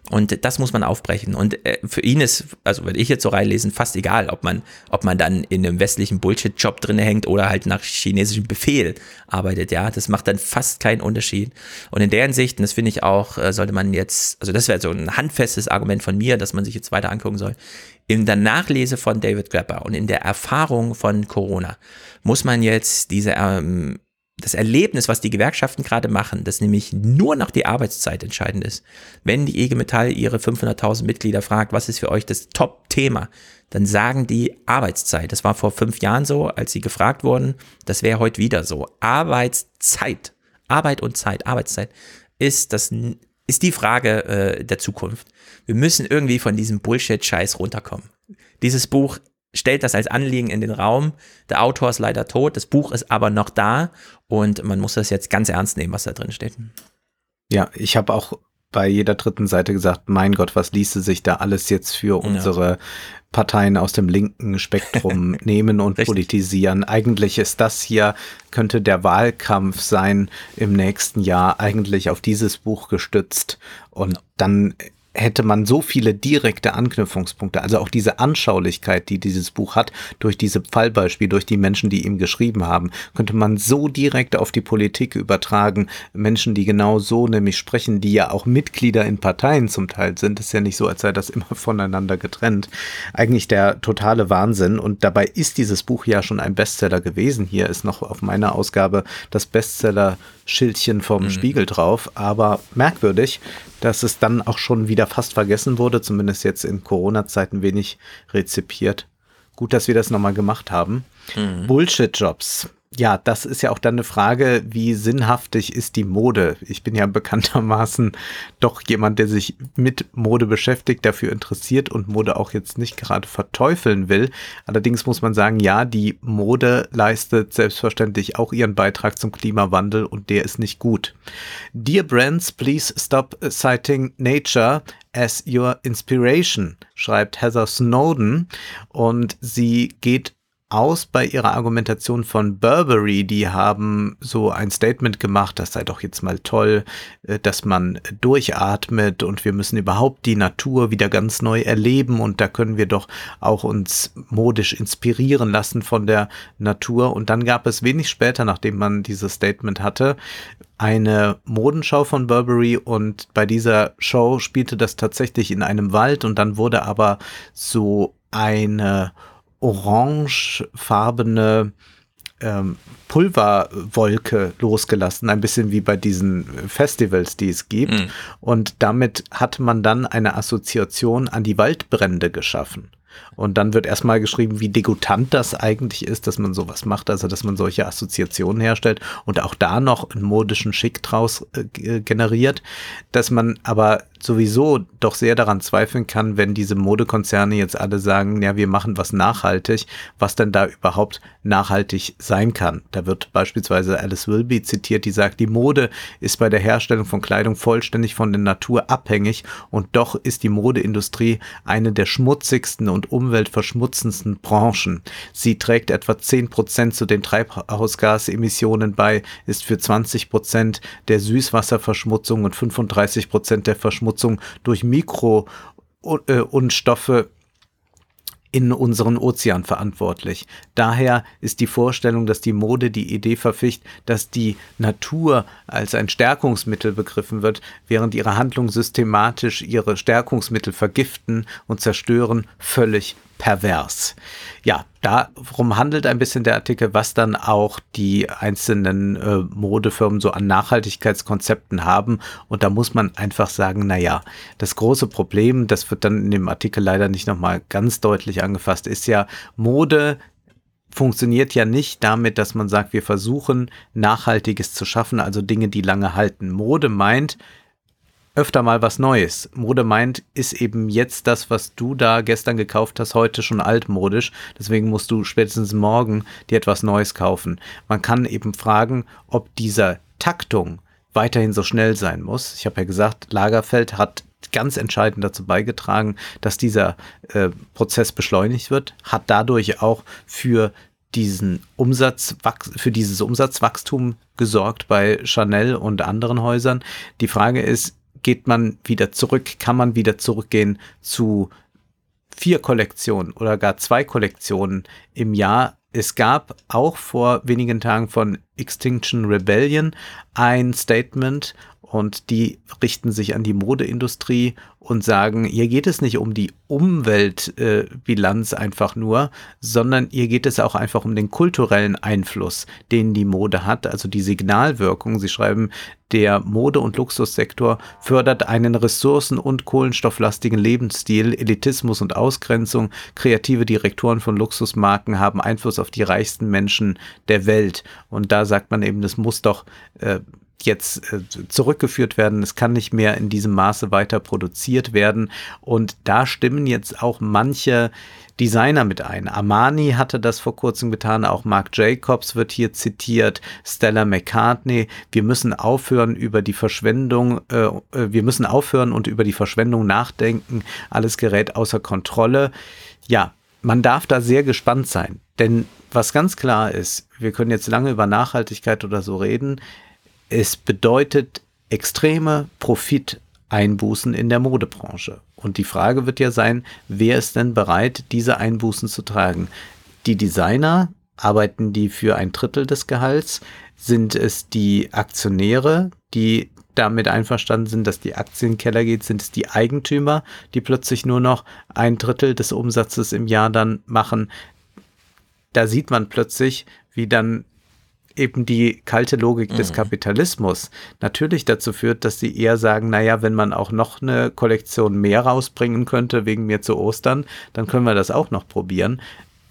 Und 0.09 0.43
das 0.45 0.57
muss 0.57 0.73
man 0.73 0.83
aufbrechen. 0.83 1.35
Und 1.35 1.63
äh, 1.65 1.77
für 1.85 2.01
ihn 2.01 2.21
ist, 2.21 2.45
also 2.63 2.85
würde 2.85 2.99
ich 2.99 3.09
jetzt 3.09 3.23
so 3.23 3.29
reinlesen, 3.29 3.71
fast 3.71 3.95
egal, 3.95 4.29
ob 4.29 4.43
man, 4.43 4.63
ob 4.89 5.03
man 5.03 5.17
dann 5.17 5.43
in 5.43 5.65
einem 5.65 5.79
westlichen 5.79 6.19
Bullshit-Job 6.19 6.79
drin 6.79 6.97
hängt 6.97 7.27
oder 7.27 7.49
halt 7.49 7.65
nach 7.65 7.83
chinesischem 7.83 8.45
Befehl 8.45 8.95
arbeitet. 9.27 9.71
Ja, 9.71 9.91
das 9.91 10.07
macht 10.07 10.27
dann 10.27 10.39
fast 10.39 10.79
keinen 10.79 11.01
Unterschied. 11.01 11.51
Und 11.91 12.01
in 12.01 12.09
der 12.09 12.23
Hinsicht, 12.23 12.57
und 12.57 12.63
das 12.63 12.73
finde 12.73 12.89
ich 12.89 13.03
auch, 13.03 13.37
äh, 13.37 13.51
sollte 13.51 13.73
man 13.73 13.93
jetzt, 13.93 14.41
also 14.41 14.53
das 14.53 14.69
wäre 14.69 14.79
so 14.79 14.89
ein 14.89 15.17
handfestes 15.17 15.67
Argument 15.67 16.01
von 16.01 16.17
mir, 16.17 16.37
dass 16.37 16.53
man 16.53 16.65
sich 16.65 16.73
jetzt 16.73 16.91
weiter 16.91 17.11
angucken 17.11 17.37
soll 17.37 17.55
in 18.07 18.25
der 18.25 18.35
Nachlese 18.35 18.97
von 18.97 19.21
David 19.21 19.49
Grapper 19.49 19.85
und 19.85 19.93
in 19.93 20.07
der 20.07 20.21
Erfahrung 20.21 20.95
von 20.95 21.27
Corona 21.27 21.77
muss 22.23 22.43
man 22.43 22.61
jetzt 22.63 23.11
diese, 23.11 23.31
ähm, 23.37 23.99
das 24.37 24.53
Erlebnis, 24.53 25.07
was 25.07 25.21
die 25.21 25.29
Gewerkschaften 25.29 25.83
gerade 25.83 26.07
machen, 26.07 26.43
dass 26.43 26.61
nämlich 26.61 26.93
nur 26.93 27.35
noch 27.35 27.51
die 27.51 27.65
Arbeitszeit 27.65 28.23
entscheidend 28.23 28.63
ist. 28.63 28.83
Wenn 29.23 29.45
die 29.45 29.63
IG 29.63 29.75
Metall 29.75 30.11
ihre 30.11 30.37
500.000 30.37 31.03
Mitglieder 31.03 31.41
fragt, 31.41 31.73
was 31.73 31.89
ist 31.89 31.99
für 31.99 32.09
euch 32.09 32.25
das 32.25 32.49
Top-Thema, 32.49 33.29
dann 33.69 33.85
sagen 33.85 34.27
die 34.27 34.57
Arbeitszeit. 34.65 35.31
Das 35.31 35.43
war 35.43 35.53
vor 35.53 35.71
fünf 35.71 35.99
Jahren 36.01 36.25
so, 36.25 36.47
als 36.47 36.71
sie 36.71 36.81
gefragt 36.81 37.23
wurden. 37.23 37.55
Das 37.85 38.03
wäre 38.03 38.19
heute 38.19 38.41
wieder 38.41 38.63
so. 38.63 38.87
Arbeitszeit, 38.99 40.33
Arbeit 40.67 41.01
und 41.01 41.17
Zeit, 41.17 41.47
Arbeitszeit 41.47 41.89
ist 42.37 42.73
das 42.73 42.91
ist 43.47 43.63
die 43.63 43.71
Frage 43.71 44.25
äh, 44.25 44.63
der 44.63 44.77
Zukunft. 44.77 45.27
Wir 45.65 45.75
müssen 45.75 46.05
irgendwie 46.05 46.39
von 46.39 46.55
diesem 46.55 46.79
Bullshit-Scheiß 46.79 47.59
runterkommen. 47.59 48.09
Dieses 48.61 48.87
Buch 48.87 49.19
stellt 49.53 49.83
das 49.83 49.95
als 49.95 50.07
Anliegen 50.07 50.49
in 50.49 50.61
den 50.61 50.71
Raum. 50.71 51.13
Der 51.49 51.63
Autor 51.63 51.89
ist 51.89 51.99
leider 51.99 52.27
tot, 52.27 52.55
das 52.55 52.65
Buch 52.65 52.91
ist 52.91 53.11
aber 53.11 53.29
noch 53.29 53.49
da 53.49 53.91
und 54.27 54.63
man 54.63 54.79
muss 54.79 54.93
das 54.93 55.09
jetzt 55.09 55.29
ganz 55.29 55.49
ernst 55.49 55.77
nehmen, 55.77 55.93
was 55.93 56.03
da 56.03 56.13
drin 56.13 56.31
steht. 56.31 56.53
Ja, 57.51 57.69
ich 57.73 57.97
habe 57.97 58.13
auch 58.13 58.33
bei 58.71 58.87
jeder 58.87 59.15
dritten 59.15 59.47
Seite 59.47 59.73
gesagt, 59.73 60.07
mein 60.07 60.33
Gott, 60.33 60.55
was 60.55 60.71
ließe 60.71 61.01
sich 61.01 61.23
da 61.23 61.35
alles 61.35 61.69
jetzt 61.69 61.95
für 61.95 62.23
unsere 62.23 62.69
ja. 62.69 62.77
Parteien 63.33 63.75
aus 63.75 63.91
dem 63.91 64.07
linken 64.07 64.59
Spektrum 64.59 65.31
nehmen 65.43 65.81
und 65.81 65.97
Richtig. 65.97 66.05
politisieren. 66.05 66.85
Eigentlich 66.85 67.37
ist 67.37 67.59
das 67.59 67.81
hier, 67.81 68.15
könnte 68.49 68.81
der 68.81 69.03
Wahlkampf 69.03 69.81
sein 69.81 70.29
im 70.55 70.71
nächsten 70.71 71.19
Jahr, 71.19 71.59
eigentlich 71.59 72.09
auf 72.09 72.21
dieses 72.21 72.57
Buch 72.57 72.87
gestützt. 72.87 73.59
Und 73.89 74.21
dann 74.37 74.73
hätte 75.13 75.43
man 75.43 75.65
so 75.65 75.81
viele 75.81 76.13
direkte 76.13 76.73
Anknüpfungspunkte, 76.73 77.61
also 77.61 77.79
auch 77.79 77.89
diese 77.89 78.19
Anschaulichkeit, 78.19 79.09
die 79.09 79.19
dieses 79.19 79.51
Buch 79.51 79.75
hat, 79.75 79.91
durch 80.19 80.37
diese 80.37 80.61
Fallbeispiele, 80.71 81.29
durch 81.29 81.45
die 81.45 81.57
Menschen, 81.57 81.89
die 81.89 82.05
ihm 82.05 82.17
geschrieben 82.17 82.65
haben, 82.65 82.91
könnte 83.13 83.35
man 83.35 83.57
so 83.57 83.87
direkt 83.87 84.35
auf 84.35 84.51
die 84.51 84.61
Politik 84.61 85.15
übertragen. 85.15 85.87
Menschen, 86.13 86.55
die 86.55 86.65
genau 86.65 86.99
so 86.99 87.27
nämlich 87.27 87.57
sprechen, 87.57 87.99
die 87.99 88.13
ja 88.13 88.31
auch 88.31 88.45
Mitglieder 88.45 89.05
in 89.05 89.17
Parteien 89.17 89.67
zum 89.67 89.87
Teil 89.87 90.17
sind. 90.17 90.39
ist 90.39 90.53
ja 90.53 90.61
nicht 90.61 90.77
so, 90.77 90.87
als 90.87 91.01
sei 91.01 91.11
das 91.11 91.29
immer 91.29 91.45
voneinander 91.51 92.17
getrennt. 92.17 92.69
Eigentlich 93.13 93.47
der 93.47 93.81
totale 93.81 94.29
Wahnsinn. 94.29 94.79
Und 94.79 95.03
dabei 95.03 95.25
ist 95.25 95.57
dieses 95.57 95.83
Buch 95.83 96.05
ja 96.05 96.23
schon 96.23 96.39
ein 96.39 96.55
Bestseller 96.55 97.01
gewesen. 97.01 97.45
Hier 97.45 97.67
ist 97.67 97.83
noch 97.83 98.01
auf 98.01 98.21
meiner 98.21 98.55
Ausgabe 98.55 99.03
das 99.29 99.45
Bestseller-Schildchen 100.45 101.01
vom 101.01 101.23
mhm. 101.23 101.29
Spiegel 101.29 101.65
drauf. 101.65 102.11
Aber 102.15 102.59
merkwürdig, 102.75 103.39
dass 103.79 104.03
es 104.03 104.19
dann 104.19 104.41
auch 104.41 104.57
schon 104.57 104.87
wieder 104.87 105.07
fast 105.07 105.33
vergessen 105.33 105.77
wurde, 105.77 106.01
zumindest 106.01 106.43
jetzt 106.43 106.65
in 106.65 106.83
Corona-Zeiten 106.83 107.61
wenig 107.61 107.97
rezipiert. 108.33 109.07
Gut, 109.55 109.73
dass 109.73 109.87
wir 109.87 109.95
das 109.95 110.09
nochmal 110.09 110.33
gemacht 110.33 110.71
haben. 110.71 111.03
Mhm. 111.35 111.67
Bullshit-Jobs 111.67 112.69
ja, 112.97 113.17
das 113.17 113.45
ist 113.45 113.61
ja 113.61 113.71
auch 113.71 113.79
dann 113.79 113.95
eine 113.95 114.03
Frage, 114.03 114.63
wie 114.67 114.95
sinnhaftig 114.95 115.73
ist 115.73 115.95
die 115.95 116.03
Mode? 116.03 116.57
Ich 116.59 116.83
bin 116.83 116.93
ja 116.93 117.05
bekanntermaßen 117.05 118.11
doch 118.59 118.81
jemand, 118.85 119.17
der 119.17 119.29
sich 119.29 119.55
mit 119.77 120.07
Mode 120.11 120.45
beschäftigt, 120.45 121.05
dafür 121.05 121.31
interessiert 121.31 121.87
und 121.89 122.09
Mode 122.09 122.35
auch 122.35 122.51
jetzt 122.51 122.77
nicht 122.77 122.97
gerade 122.97 123.29
verteufeln 123.29 124.09
will. 124.09 124.29
Allerdings 124.65 125.05
muss 125.05 125.21
man 125.21 125.33
sagen, 125.33 125.61
ja, 125.61 125.85
die 125.85 126.19
Mode 126.19 126.89
leistet 126.91 127.53
selbstverständlich 127.53 128.37
auch 128.37 128.51
ihren 128.51 128.75
Beitrag 128.75 129.17
zum 129.17 129.31
Klimawandel 129.31 130.05
und 130.05 130.29
der 130.29 130.43
ist 130.43 130.59
nicht 130.59 130.77
gut. 130.77 131.15
Dear 131.71 132.03
Brands, 132.03 132.51
please 132.51 132.93
stop 132.97 133.37
citing 133.49 134.13
nature 134.17 134.83
as 135.13 135.43
your 135.47 135.79
inspiration, 135.83 136.75
schreibt 136.93 137.41
Heather 137.41 137.67
Snowden 137.67 138.49
und 138.89 139.37
sie 139.39 139.95
geht 140.01 140.33
aus 140.71 141.05
bei 141.05 141.25
ihrer 141.25 141.53
Argumentation 141.53 142.23
von 142.23 142.59
Burberry. 142.59 143.23
Die 143.23 143.49
haben 143.49 144.17
so 144.21 144.51
ein 144.51 144.71
Statement 144.71 145.19
gemacht, 145.19 145.59
das 145.59 145.73
sei 145.73 145.83
doch 145.83 146.01
jetzt 146.01 146.23
mal 146.23 146.39
toll, 146.39 146.85
äh, 147.23 147.39
dass 147.39 147.65
man 147.65 147.99
durchatmet 148.21 149.23
und 149.23 149.43
wir 149.43 149.53
müssen 149.53 149.77
überhaupt 149.77 150.25
die 150.25 150.35
Natur 150.35 150.91
wieder 150.91 151.09
ganz 151.09 151.41
neu 151.41 151.61
erleben 151.61 152.19
und 152.19 152.39
da 152.41 152.47
können 152.47 152.77
wir 152.77 152.85
doch 152.85 153.07
auch 153.39 153.63
uns 153.63 154.13
modisch 154.29 154.73
inspirieren 154.73 155.51
lassen 155.51 155.81
von 155.81 156.07
der 156.07 156.29
Natur. 156.57 157.13
Und 157.13 157.29
dann 157.29 157.43
gab 157.43 157.67
es 157.67 157.83
wenig 157.83 158.09
später, 158.09 158.45
nachdem 158.45 158.77
man 158.77 159.03
dieses 159.03 159.33
Statement 159.33 159.81
hatte, 159.81 160.15
eine 160.77 161.37
Modenschau 161.45 162.05
von 162.05 162.25
Burberry 162.25 162.77
und 162.77 163.27
bei 163.33 163.45
dieser 163.45 163.93
Show 163.99 164.39
spielte 164.39 164.77
das 164.77 164.95
tatsächlich 164.95 165.51
in 165.51 165.61
einem 165.61 165.93
Wald 165.93 166.25
und 166.25 166.39
dann 166.39 166.57
wurde 166.57 166.83
aber 166.83 167.19
so 167.53 168.15
eine 168.31 169.11
orangefarbene 169.61 171.71
ähm, 172.41 172.77
Pulverwolke 173.07 174.53
losgelassen, 174.59 175.29
ein 175.29 175.41
bisschen 175.41 175.71
wie 175.71 175.81
bei 175.81 175.95
diesen 175.95 176.45
Festivals, 176.67 177.37
die 177.37 177.49
es 177.49 177.69
gibt. 177.69 177.93
Mhm. 177.93 178.09
Und 178.39 178.75
damit 178.79 179.23
hat 179.31 179.59
man 179.59 179.83
dann 179.83 180.05
eine 180.05 180.35
Assoziation 180.35 181.29
an 181.29 181.43
die 181.43 181.57
Waldbrände 181.57 182.31
geschaffen. 182.31 182.89
Und 183.35 183.57
dann 183.57 183.73
wird 183.73 183.85
erstmal 183.85 184.19
geschrieben, 184.19 184.59
wie 184.59 184.69
degutant 184.69 185.33
das 185.33 185.55
eigentlich 185.55 186.07
ist, 186.07 186.27
dass 186.27 186.37
man 186.37 186.53
sowas 186.53 186.85
macht, 186.85 187.09
also 187.09 187.27
dass 187.27 187.43
man 187.43 187.57
solche 187.57 187.87
Assoziationen 187.87 188.61
herstellt 188.61 188.99
und 189.25 189.41
auch 189.41 189.55
da 189.55 189.79
noch 189.79 190.11
einen 190.11 190.23
modischen 190.23 190.73
Schick 190.73 191.01
draus 191.01 191.45
äh, 191.53 192.01
generiert, 192.01 192.61
dass 193.11 193.31
man 193.31 193.59
aber 193.63 194.03
sowieso 194.23 194.79
doch 194.99 195.15
sehr 195.15 195.35
daran 195.35 195.61
zweifeln 195.61 196.07
kann, 196.07 196.37
wenn 196.37 196.53
diese 196.53 196.75
Modekonzerne 196.75 197.55
jetzt 197.55 197.79
alle 197.79 197.99
sagen, 197.99 198.41
ja, 198.41 198.55
wir 198.55 198.67
machen 198.67 198.97
was 198.97 199.13
nachhaltig, 199.13 199.87
was 200.19 200.35
denn 200.35 200.51
da 200.51 200.67
überhaupt 200.67 201.21
nachhaltig 201.43 202.15
sein 202.19 202.53
kann. 202.53 202.83
Da 202.91 203.05
wird 203.05 203.31
beispielsweise 203.33 203.99
Alice 203.99 204.27
Wilby 204.27 204.61
zitiert, 204.61 205.05
die 205.05 205.11
sagt, 205.11 205.39
die 205.39 205.47
Mode 205.47 205.89
ist 206.19 206.37
bei 206.37 206.49
der 206.49 206.59
Herstellung 206.59 207.05
von 207.05 207.21
Kleidung 207.21 207.55
vollständig 207.55 208.15
von 208.15 208.31
der 208.31 208.41
Natur 208.41 208.89
abhängig 208.89 209.43
und 209.69 209.87
doch 209.93 210.15
ist 210.15 210.43
die 210.43 210.49
Modeindustrie 210.49 211.39
eine 211.65 211.91
der 211.91 212.05
schmutzigsten 212.05 212.89
und 212.89 213.00
und 213.01 213.11
umweltverschmutzendsten 213.11 214.37
Branchen. 214.37 215.01
Sie 215.33 215.57
trägt 215.57 215.89
etwa 215.89 216.17
10 216.17 216.49
Prozent 216.49 216.95
zu 216.95 217.05
den 217.05 217.23
Treibhausgasemissionen 217.23 218.93
bei, 218.93 219.23
ist 219.47 219.63
für 219.63 219.77
20 219.77 220.29
Prozent 220.29 220.81
der 221.07 221.19
Süßwasserverschmutzung 221.19 222.43
und 222.43 222.55
35 222.55 223.29
Prozent 223.29 223.67
der 223.67 223.75
Verschmutzung 223.75 224.39
durch 224.63 224.83
Mikrounstoffe 224.83 227.27
in 228.51 228.71
unseren 228.71 229.17
Ozean 229.17 229.63
verantwortlich. 229.63 230.45
Daher 230.75 231.23
ist 231.39 231.59
die 231.59 231.67
Vorstellung, 231.67 232.25
dass 232.25 232.41
die 232.41 232.53
Mode 232.53 232.91
die 232.91 233.13
Idee 233.13 233.35
verficht, 233.35 233.83
dass 234.05 234.29
die 234.29 234.57
Natur 234.77 235.45
als 235.67 235.95
ein 235.95 236.09
Stärkungsmittel 236.09 236.91
begriffen 236.91 237.41
wird, 237.41 237.61
während 237.87 238.13
ihre 238.13 238.37
Handlungen 238.37 238.69
systematisch 238.69 239.61
ihre 239.61 239.95
Stärkungsmittel 239.95 240.73
vergiften 240.73 241.45
und 241.67 241.79
zerstören, 241.81 242.45
völlig 242.59 243.15
pervers. 243.41 244.15
Ja, 244.63 244.85
darum 245.01 245.75
handelt 245.75 246.05
ein 246.05 246.19
bisschen 246.19 246.43
der 246.43 246.53
Artikel, 246.53 246.93
was 246.93 247.15
dann 247.15 247.35
auch 247.35 247.79
die 247.95 248.29
einzelnen 248.29 249.15
äh, 249.15 249.37
Modefirmen 249.49 250.21
so 250.21 250.29
an 250.29 250.45
Nachhaltigkeitskonzepten 250.45 251.83
haben. 251.83 252.19
Und 252.49 252.61
da 252.61 252.69
muss 252.69 252.93
man 252.93 253.11
einfach 253.15 253.49
sagen, 253.49 253.87
na 253.87 253.97
ja, 253.97 254.21
das 254.59 254.75
große 254.75 255.07
Problem, 255.07 255.65
das 255.65 255.89
wird 255.89 256.03
dann 256.03 256.25
in 256.25 256.29
dem 256.29 256.47
Artikel 256.47 256.83
leider 256.83 257.09
nicht 257.09 257.25
nochmal 257.25 257.63
ganz 257.67 257.99
deutlich 257.99 258.43
angefasst, 258.43 258.85
ist 258.85 259.07
ja, 259.07 259.25
Mode 259.55 260.19
funktioniert 260.93 261.55
ja 261.55 261.65
nicht 261.65 262.03
damit, 262.03 262.37
dass 262.37 262.53
man 262.53 262.69
sagt, 262.69 262.93
wir 262.93 263.01
versuchen 263.01 263.71
Nachhaltiges 263.95 264.75
zu 264.75 264.85
schaffen, 264.85 265.19
also 265.19 265.41
Dinge, 265.41 265.69
die 265.69 265.81
lange 265.81 266.13
halten. 266.13 266.51
Mode 266.51 266.89
meint, 266.89 267.39
öfter 268.35 268.63
mal 268.63 268.81
was 268.81 268.99
Neues. 268.99 269.49
Mode 269.53 269.83
meint, 269.83 270.23
ist 270.33 270.53
eben 270.53 270.89
jetzt 270.89 271.27
das, 271.27 271.49
was 271.49 271.75
du 271.75 271.95
da 271.95 272.21
gestern 272.21 272.57
gekauft 272.57 272.99
hast, 272.99 273.15
heute 273.15 273.43
schon 273.43 273.59
altmodisch. 273.59 274.31
Deswegen 274.57 274.89
musst 274.89 275.11
du 275.11 275.23
spätestens 275.23 275.73
morgen 275.73 276.25
dir 276.49 276.57
etwas 276.57 276.83
Neues 276.83 277.13
kaufen. 277.13 277.59
Man 277.87 278.01
kann 278.01 278.25
eben 278.25 278.53
fragen, 278.53 279.05
ob 279.27 279.53
dieser 279.55 279.99
Taktung 280.19 280.79
weiterhin 281.13 281.53
so 281.53 281.63
schnell 281.63 281.95
sein 281.95 282.21
muss. 282.21 282.55
Ich 282.55 282.65
habe 282.65 282.81
ja 282.81 282.85
gesagt, 282.85 283.33
Lagerfeld 283.33 283.97
hat 283.97 284.23
ganz 284.51 284.77
entscheidend 284.77 285.23
dazu 285.23 285.45
beigetragen, 285.45 286.15
dass 286.41 286.57
dieser 286.57 286.95
äh, 287.29 287.49
Prozess 287.73 288.11
beschleunigt 288.11 288.71
wird, 288.71 288.95
hat 289.03 289.23
dadurch 289.27 289.81
auch 289.81 290.03
für 290.25 290.71
diesen 291.15 291.63
Umsatz, 291.75 292.35
für 292.77 292.91
dieses 292.91 293.21
Umsatzwachstum 293.21 294.15
gesorgt 294.37 294.87
bei 294.87 295.19
Chanel 295.25 295.75
und 295.75 296.01
anderen 296.01 296.41
Häusern. 296.41 296.83
Die 297.19 297.27
Frage 297.27 297.61
ist, 297.61 297.95
geht 298.23 298.47
man 298.47 298.77
wieder 298.83 299.11
zurück, 299.11 299.59
kann 299.59 299.75
man 299.75 299.95
wieder 299.95 300.17
zurückgehen 300.17 300.79
zu 301.01 301.49
vier 302.35 302.59
Kollektionen 302.59 303.33
oder 303.33 303.57
gar 303.57 303.77
zwei 303.77 304.03
Kollektionen 304.03 304.83
im 305.13 305.33
Jahr. 305.33 305.77
Es 305.93 306.15
gab 306.15 306.55
auch 306.69 306.95
vor 306.95 307.41
wenigen 307.43 307.81
Tagen 307.81 308.07
von 308.07 308.37
Extinction 308.55 309.25
Rebellion 309.25 309.95
ein 310.33 310.73
Statement 310.73 311.53
und 311.91 312.29
die 312.29 312.59
richten 312.81 313.11
sich 313.11 313.35
an 313.35 313.43
die 313.43 313.53
Modeindustrie 313.53 314.55
und 314.79 315.03
sagen, 315.03 315.43
hier 315.43 315.67
geht 315.67 315.87
es 315.87 316.01
nicht 316.01 316.17
um 316.17 316.33
die 316.33 316.53
Umweltbilanz 316.67 318.53
äh, 318.53 318.55
einfach 318.55 318.95
nur, 318.95 319.29
sondern 319.59 320.07
hier 320.09 320.29
geht 320.29 320.45
es 320.45 320.61
auch 320.61 320.73
einfach 320.73 321.03
um 321.03 321.17
den 321.17 321.29
kulturellen 321.29 321.97
Einfluss, 321.97 322.65
den 322.93 323.13
die 323.13 323.25
Mode 323.25 323.65
hat, 323.65 323.87
also 323.87 324.07
die 324.07 324.21
Signalwirkung. 324.21 325.19
Sie 325.19 325.27
schreiben, 325.27 325.69
der 326.13 326.39
Mode- 326.39 326.79
und 326.79 326.95
Luxussektor 326.95 327.77
fördert 327.99 328.47
einen 328.47 328.75
ressourcen- 328.75 329.37
und 329.37 329.65
kohlenstofflastigen 329.65 330.59
Lebensstil, 330.59 331.33
Elitismus 331.33 332.01
und 332.01 332.15
Ausgrenzung. 332.15 332.89
Kreative 333.15 333.65
Direktoren 333.65 334.21
von 334.21 334.37
Luxusmarken 334.37 335.19
haben 335.19 335.41
Einfluss 335.41 335.77
auf 335.77 335.91
die 335.91 336.03
reichsten 336.03 336.49
Menschen 336.49 336.97
der 337.27 337.45
Welt. 337.45 337.83
Und 338.09 338.31
da 338.31 338.45
sagt 338.45 338.71
man 338.71 338.81
eben, 338.81 339.01
das 339.01 339.17
muss 339.17 339.41
doch 339.41 339.65
äh, 339.99 340.21
jetzt 340.65 341.13
äh, 341.13 341.21
zurückgeführt 341.47 342.17
werden. 342.17 342.43
Es 342.43 342.55
kann 342.55 342.73
nicht 342.73 342.93
mehr 342.93 343.17
in 343.17 343.29
diesem 343.29 343.51
Maße 343.51 343.91
weiter 343.91 344.19
produziert 344.19 344.93
werden. 344.93 345.31
Und 345.61 345.97
da 346.03 346.25
stimmen 346.25 346.67
jetzt 346.67 347.01
auch 347.01 347.19
manche 347.19 347.91
Designer 348.39 348.85
mit 348.85 349.01
ein. 349.01 349.27
Armani 349.27 349.91
hatte 349.91 350.19
das 350.19 350.39
vor 350.39 350.55
kurzem 350.55 350.89
getan, 350.89 351.25
auch 351.25 351.45
Marc 351.45 351.69
Jacobs 351.77 352.35
wird 352.35 352.51
hier 352.51 352.73
zitiert, 352.73 353.39
Stella 353.63 354.03
McCartney. 354.03 354.87
Wir 355.11 355.21
müssen 355.21 355.53
aufhören 355.53 356.15
über 356.15 356.41
die 356.41 356.53
Verschwendung, 356.53 357.41
äh, 357.51 357.65
äh 357.65 358.11
wir 358.11 358.23
müssen 358.23 358.45
aufhören 358.47 358.93
und 358.93 359.05
über 359.05 359.23
die 359.23 359.33
Verschwendung 359.33 359.85
nachdenken. 359.85 360.63
Alles 360.89 361.17
gerät 361.17 361.55
außer 361.55 361.79
Kontrolle. 361.79 362.51
Ja, 363.07 363.33
man 363.61 363.83
darf 363.83 364.07
da 364.07 364.21
sehr 364.21 364.41
gespannt 364.41 364.87
sein, 364.87 365.19
denn 365.37 365.67
was 365.91 366.13
ganz 366.13 366.35
klar 366.35 366.71
ist, 366.71 367.07
wir 367.19 367.31
können 367.31 367.51
jetzt 367.51 367.67
lange 367.67 367.91
über 367.91 368.07
Nachhaltigkeit 368.07 368.83
oder 368.83 369.01
so 369.01 369.17
reden, 369.17 369.61
es 370.31 370.55
bedeutet 370.55 371.41
extreme 371.69 372.47
Profiteinbußen 372.59 374.13
in 374.13 374.29
der 374.29 374.39
Modebranche. 374.39 375.21
Und 375.35 375.57
die 375.57 375.63
Frage 375.63 376.05
wird 376.05 376.19
ja 376.19 376.31
sein, 376.31 376.65
wer 376.87 377.17
ist 377.17 377.35
denn 377.35 377.53
bereit, 377.53 378.05
diese 378.11 378.37
Einbußen 378.37 378.87
zu 378.87 379.01
tragen? 379.01 379.49
Die 380.05 380.15
Designer, 380.15 380.89
arbeiten 381.17 381.73
die 381.73 381.89
für 381.89 382.15
ein 382.15 382.31
Drittel 382.31 382.65
des 382.65 382.87
Gehalts? 382.87 383.41
Sind 383.75 384.15
es 384.15 384.49
die 384.49 384.93
Aktionäre, 384.93 385.91
die 386.13 386.49
damit 386.75 387.07
einverstanden 387.07 387.67
sind, 387.67 387.85
dass 387.85 387.99
die 387.99 388.15
Aktien 388.15 388.57
Keller 388.57 388.85
geht? 388.85 389.03
Sind 389.03 389.21
es 389.21 389.31
die 389.31 389.49
Eigentümer, 389.49 390.23
die 390.53 390.61
plötzlich 390.61 391.05
nur 391.05 391.19
noch 391.19 391.43
ein 391.67 391.97
Drittel 391.97 392.35
des 392.35 392.51
Umsatzes 392.53 393.11
im 393.11 393.27
Jahr 393.27 393.49
dann 393.49 393.83
machen? 393.85 394.31
Da 395.53 395.67
sieht 395.67 395.91
man 395.91 396.09
plötzlich, 396.09 396.65
wie 396.93 397.07
dann 397.07 397.45
eben 398.15 398.45
die 398.45 398.81
kalte 398.85 399.15
Logik 399.15 399.51
mhm. 399.51 399.57
des 399.57 399.73
Kapitalismus 399.73 400.71
natürlich 400.99 401.45
dazu 401.45 401.73
führt, 401.73 402.05
dass 402.05 402.19
sie 402.19 402.35
eher 402.37 402.57
sagen, 402.57 402.89
naja, 402.89 403.21
wenn 403.21 403.33
man 403.33 403.53
auch 403.53 403.71
noch 403.71 404.01
eine 404.01 404.31
Kollektion 404.31 404.97
mehr 404.97 405.21
rausbringen 405.21 405.85
könnte, 405.85 406.25
wegen 406.25 406.45
mir 406.45 406.61
zu 406.61 406.77
Ostern, 406.77 407.25
dann 407.53 407.67
können 407.67 407.85
wir 407.85 407.95
das 407.95 408.11
auch 408.11 408.31
noch 408.31 408.47
probieren. 408.47 409.01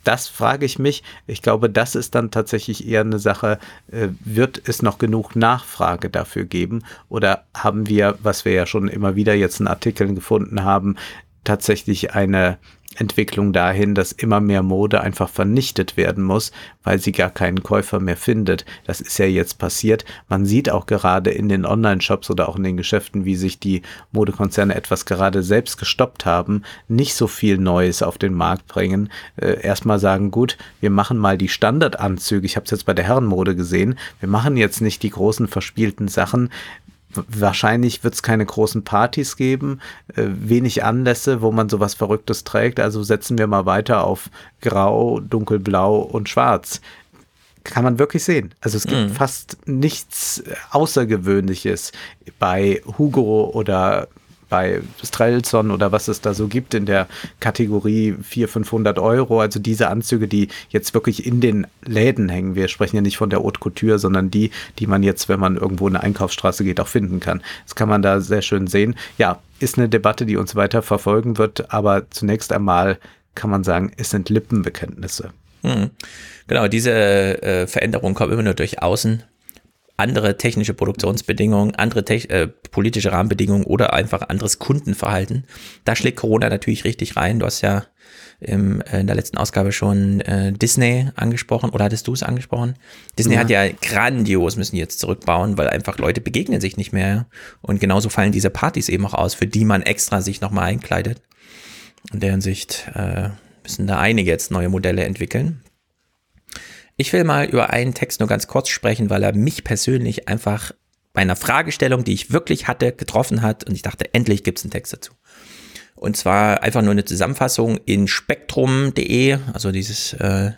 Das 0.05 0.29
frage 0.29 0.65
ich 0.65 0.79
mich. 0.79 1.03
Ich 1.27 1.43
glaube, 1.43 1.69
das 1.69 1.95
ist 1.95 2.15
dann 2.15 2.31
tatsächlich 2.31 2.89
eher 2.89 3.03
eine 3.03 3.19
Sache, 3.19 3.59
äh, 3.93 4.09
wird 4.25 4.63
es 4.67 4.83
noch 4.83 4.99
genug 4.99 5.37
Nachfrage 5.37 6.09
dafür 6.09 6.45
geben? 6.45 6.85
Oder 7.09 7.45
haben 7.55 7.87
wir, 7.87 8.17
was 8.23 8.45
wir 8.45 8.53
ja 8.53 8.67
schon 8.67 8.89
immer 8.89 9.15
wieder 9.15 9.35
jetzt 9.35 9.61
in 9.61 9.67
Artikeln 9.67 10.15
gefunden 10.15 10.65
haben, 10.65 10.97
tatsächlich 11.45 12.15
eine 12.15 12.59
Entwicklung 12.97 13.53
dahin, 13.53 13.95
dass 13.95 14.11
immer 14.11 14.41
mehr 14.41 14.65
Mode 14.65 15.01
einfach 15.01 15.29
vernichtet 15.29 15.97
werden 15.97 16.25
muss, 16.25 16.51
weil 16.83 16.99
sie 16.99 17.13
gar 17.13 17.31
keinen 17.31 17.63
Käufer 17.63 18.01
mehr 18.01 18.17
findet. 18.17 18.65
Das 18.85 19.01
ist 19.01 19.17
ja 19.19 19.27
jetzt 19.27 19.59
passiert. 19.59 20.05
Man 20.29 20.45
sieht 20.45 20.71
auch 20.71 20.87
gerade 20.87 21.31
in 21.31 21.49
den 21.49 21.65
Online-Shops 21.65 22.31
oder 22.31 22.49
auch 22.49 22.57
in 22.57 22.65
den 22.65 22.77
Geschäften, 22.77 23.25
wie 23.25 23.37
sich 23.37 23.61
die 23.61 23.83
Modekonzerne 24.11 24.75
etwas 24.75 25.05
gerade 25.05 25.45
selbst 25.45 25.79
gestoppt 25.79 26.27
haben, 26.27 26.63
nicht 26.89 27.15
so 27.15 27.29
viel 27.29 27.59
Neues 27.59 28.03
auf 28.03 28.19
den 28.19 28.35
Markt 28.35 28.67
bringen. 28.67 29.09
Äh, 29.37 29.61
erstmal 29.63 30.01
sagen, 30.01 30.33
gut, 30.33 30.59
wir 30.81 30.91
machen 30.91 31.17
mal 31.17 31.39
die 31.39 31.49
Standardanzüge. 31.49 32.45
Ich 32.45 32.57
habe 32.57 32.65
es 32.65 32.73
jetzt 32.73 32.87
bei 32.87 32.95
der 32.95 33.05
Herrenmode 33.05 33.55
gesehen. 33.55 33.99
Wir 34.19 34.29
machen 34.29 34.57
jetzt 34.57 34.81
nicht 34.81 35.05
die 35.05 35.11
großen 35.11 35.47
verspielten 35.47 36.09
Sachen. 36.09 36.51
Wahrscheinlich 37.15 38.05
wird 38.05 38.15
es 38.15 38.23
keine 38.23 38.47
großen 38.47 38.85
Partys 38.85 39.37
geben, 39.37 39.81
äh, 40.15 40.25
wenig 40.27 40.85
Anlässe, 40.85 41.43
wo 41.43 41.51
man 41.51 41.69
sowas 41.69 41.95
Verrücktes 41.95 42.45
trägt. 42.45 42.79
Also 42.79 43.03
setzen 43.03 43.39
wir 43.39 43.47
mal 43.47 43.67
weiter 43.67 44.05
auf 44.05 44.31
Grau, 44.61 45.21
Dunkelblau 45.21 45.99
und 45.99 46.29
Schwarz. 46.29 46.81
Kann 47.65 47.85
man 47.85 47.99
wirklich 47.99 48.25
sehen. 48.25 48.55
Also 48.61 48.77
es 48.77 48.87
gibt 48.87 49.01
mhm. 49.01 49.13
fast 49.13 49.59
nichts 49.67 50.43
Außergewöhnliches 50.71 51.93
bei 52.39 52.81
Hugo 52.97 53.51
oder 53.53 54.09
bei 54.51 54.83
Strelson 55.03 55.71
oder 55.71 55.93
was 55.93 56.09
es 56.09 56.21
da 56.21 56.35
so 56.35 56.49
gibt 56.49 56.75
in 56.75 56.85
der 56.85 57.09
Kategorie 57.39 58.17
400, 58.21 58.51
500 58.51 58.99
Euro. 58.99 59.41
Also 59.41 59.61
diese 59.61 59.89
Anzüge, 59.89 60.29
die 60.29 60.49
jetzt 60.69 60.93
wirklich 60.93 61.25
in 61.25 61.41
den 61.41 61.67
Läden 61.85 62.29
hängen. 62.29 62.55
Wir 62.55 62.69
sprechen 62.69 62.97
ja 62.97 63.03
nicht 63.03 63.17
von 63.17 63.31
der 63.31 63.39
Haute 63.39 63.61
Couture, 63.61 63.99
sondern 63.99 64.31
die, 64.31 64.51
die 64.79 64.87
man 64.87 65.03
jetzt, 65.03 65.29
wenn 65.29 65.41
man 65.41 65.57
irgendwo 65.57 65.89
in 65.89 65.97
eine 65.97 66.05
Einkaufsstraße 66.05 66.65
geht, 66.65 66.81
auch 66.81 66.89
finden 66.89 67.21
kann. 67.21 67.43
Das 67.65 67.75
kann 67.75 67.89
man 67.89 68.03
da 68.03 68.21
sehr 68.21 68.43
schön 68.43 68.67
sehen. 68.67 68.97
Ja, 69.17 69.39
ist 69.61 69.79
eine 69.79 69.89
Debatte, 69.89 70.27
die 70.27 70.37
uns 70.37 70.57
weiter 70.57 70.83
verfolgen 70.83 71.39
wird, 71.39 71.73
aber 71.73 72.11
zunächst 72.11 72.53
einmal 72.53 72.99
kann 73.35 73.51
man 73.51 73.65
sagen, 73.65 73.93
es 73.97 74.11
sind 74.11 74.29
Lippenbekenntnisse. 74.29 75.31
Hm. 75.63 75.91
Genau, 76.47 76.67
diese 76.69 76.91
äh, 76.91 77.67
Veränderung 77.67 78.15
kommt 78.15 78.33
immer 78.33 78.43
nur 78.43 78.55
durch 78.55 78.83
Außen 78.83 79.23
andere 80.01 80.37
technische 80.37 80.75
Produktionsbedingungen, 80.75 81.75
andere 81.75 82.01
äh, 82.09 82.49
politische 82.49 83.13
Rahmenbedingungen 83.13 83.65
oder 83.65 83.93
einfach 83.93 84.23
anderes 84.29 84.59
Kundenverhalten. 84.59 85.45
Da 85.85 85.95
schlägt 85.95 86.19
Corona 86.19 86.49
natürlich 86.49 86.85
richtig 86.85 87.17
rein. 87.17 87.39
Du 87.39 87.47
hast 87.47 87.61
ja 87.61 87.85
im, 88.41 88.81
äh, 88.81 89.01
in 89.01 89.07
der 89.07 89.17
letzten 89.17 89.37
Ausgabe 89.37 89.73
schon 89.73 90.21
äh, 90.23 90.53
Disney 90.53 91.11
angesprochen 91.15 91.71
oder 91.71 91.85
hattest 91.85 92.07
du 92.07 92.15
es 92.15 92.23
angesprochen? 92.23 92.75
Disney 93.19 93.35
ja. 93.35 93.41
hat 93.41 93.51
ja 93.51 93.69
grandios, 93.69 94.57
müssen 94.57 94.77
jetzt 94.77 94.99
zurückbauen, 95.01 95.59
weil 95.59 95.69
einfach 95.69 95.99
Leute 95.99 96.21
begegnen 96.21 96.61
sich 96.61 96.77
nicht 96.77 96.93
mehr. 96.93 97.27
Und 97.61 97.81
genauso 97.81 98.09
fallen 98.09 98.33
diese 98.33 98.51
Partys 98.51 98.89
eben 98.89 99.07
auch 99.07 99.15
aus, 99.15 99.35
für 99.35 99.47
die 99.47 99.65
man 99.65 99.83
extra 99.83 100.23
sich 100.23 100.41
nochmal 100.41 100.65
einkleidet. 100.65 101.21
In 102.13 102.21
deren 102.21 102.41
Sicht 102.41 102.91
äh, 102.95 103.29
müssen 103.63 103.87
da 103.87 104.01
einige 104.01 104.31
jetzt 104.31 104.51
neue 104.51 104.71
Modelle 104.71 105.05
entwickeln. 105.05 105.61
Ich 107.01 107.15
will 107.15 107.25
mal 107.25 107.47
über 107.47 107.71
einen 107.71 107.95
Text 107.95 108.21
nur 108.21 108.29
ganz 108.29 108.47
kurz 108.47 108.69
sprechen, 108.69 109.09
weil 109.09 109.23
er 109.23 109.35
mich 109.35 109.65
persönlich 109.65 110.29
einfach 110.29 110.73
bei 111.15 111.23
einer 111.23 111.35
Fragestellung, 111.35 112.05
die 112.05 112.13
ich 112.13 112.31
wirklich 112.31 112.69
hatte, 112.69 112.93
getroffen 112.93 113.41
hat 113.41 113.65
und 113.65 113.75
ich 113.75 113.81
dachte, 113.81 114.13
endlich 114.13 114.45
gibt 114.45 114.59
es 114.59 114.67
einen 114.67 114.71
Text 114.71 114.93
dazu. 114.93 115.13
Und 115.95 116.19
zwar 116.19 116.63
einfach 116.63 116.83
nur 116.83 116.91
eine 116.91 117.07
Zusammenfassung 117.07 117.79
in 117.87 118.07
spektrum.de, 118.07 119.39
also 119.55 119.73
dieses 119.73 120.13
äh, 120.13 120.53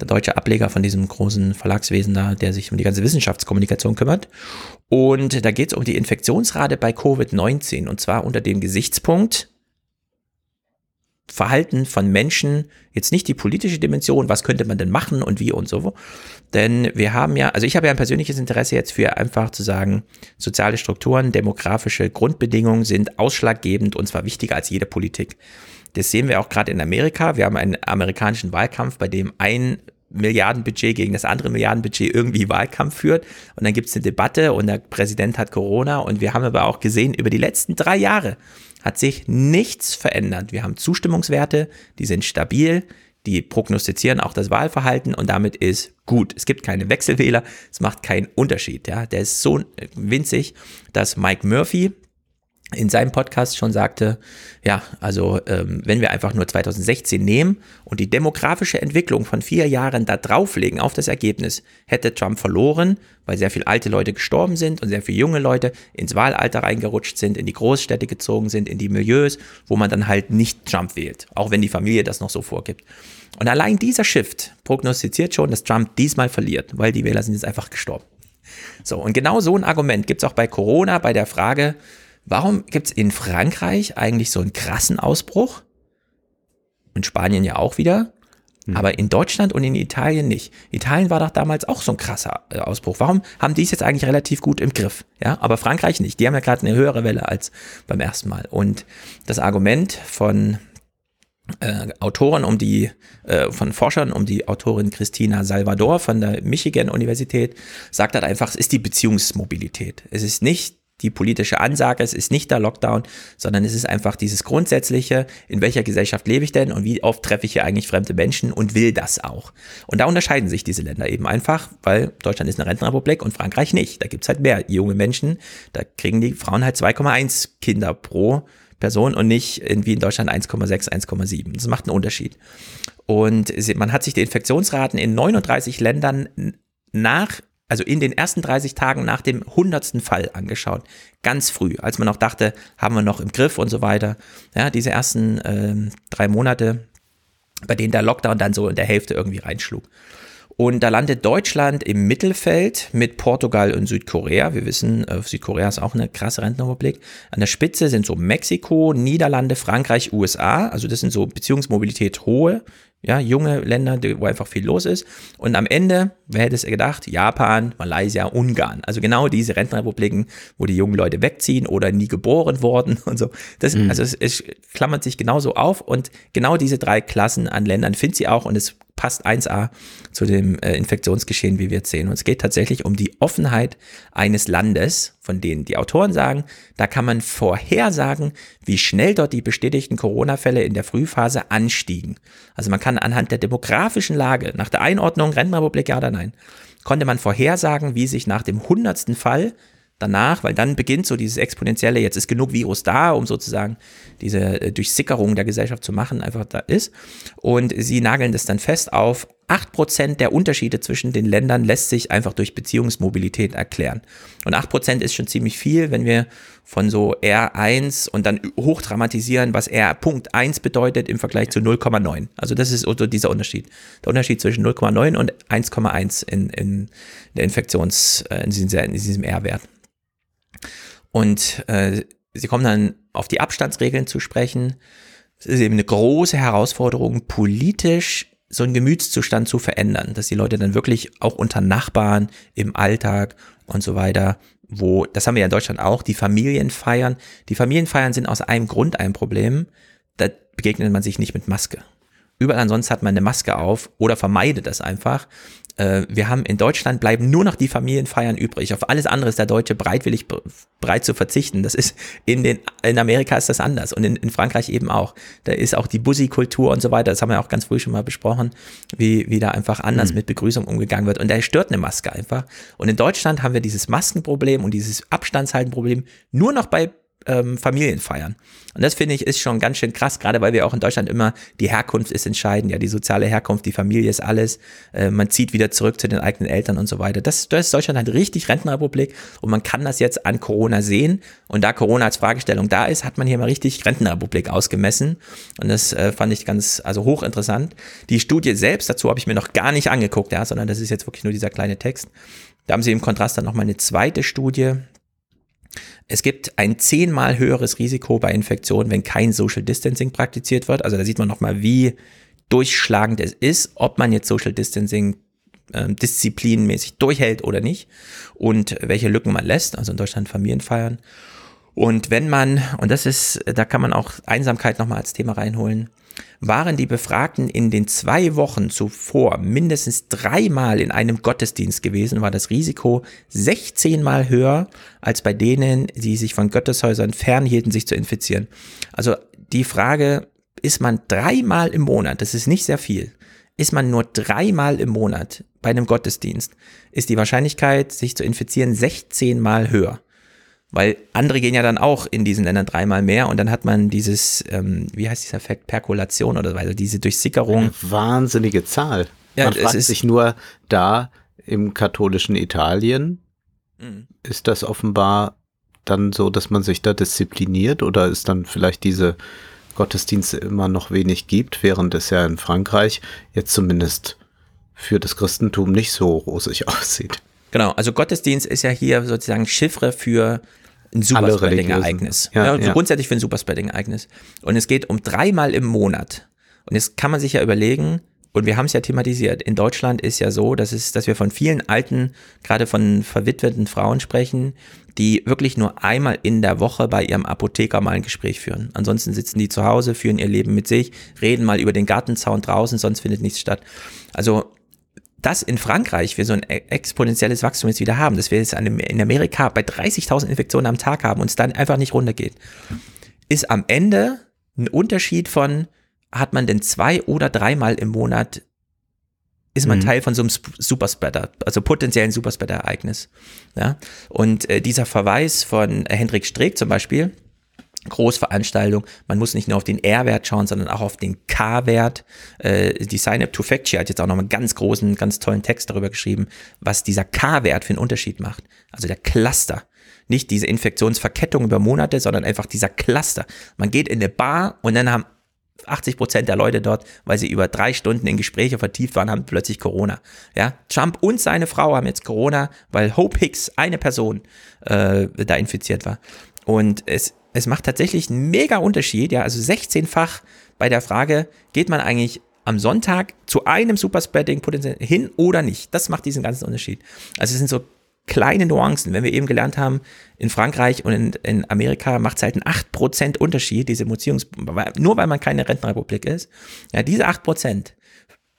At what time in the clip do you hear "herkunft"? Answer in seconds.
281.70-282.12, 283.26-283.64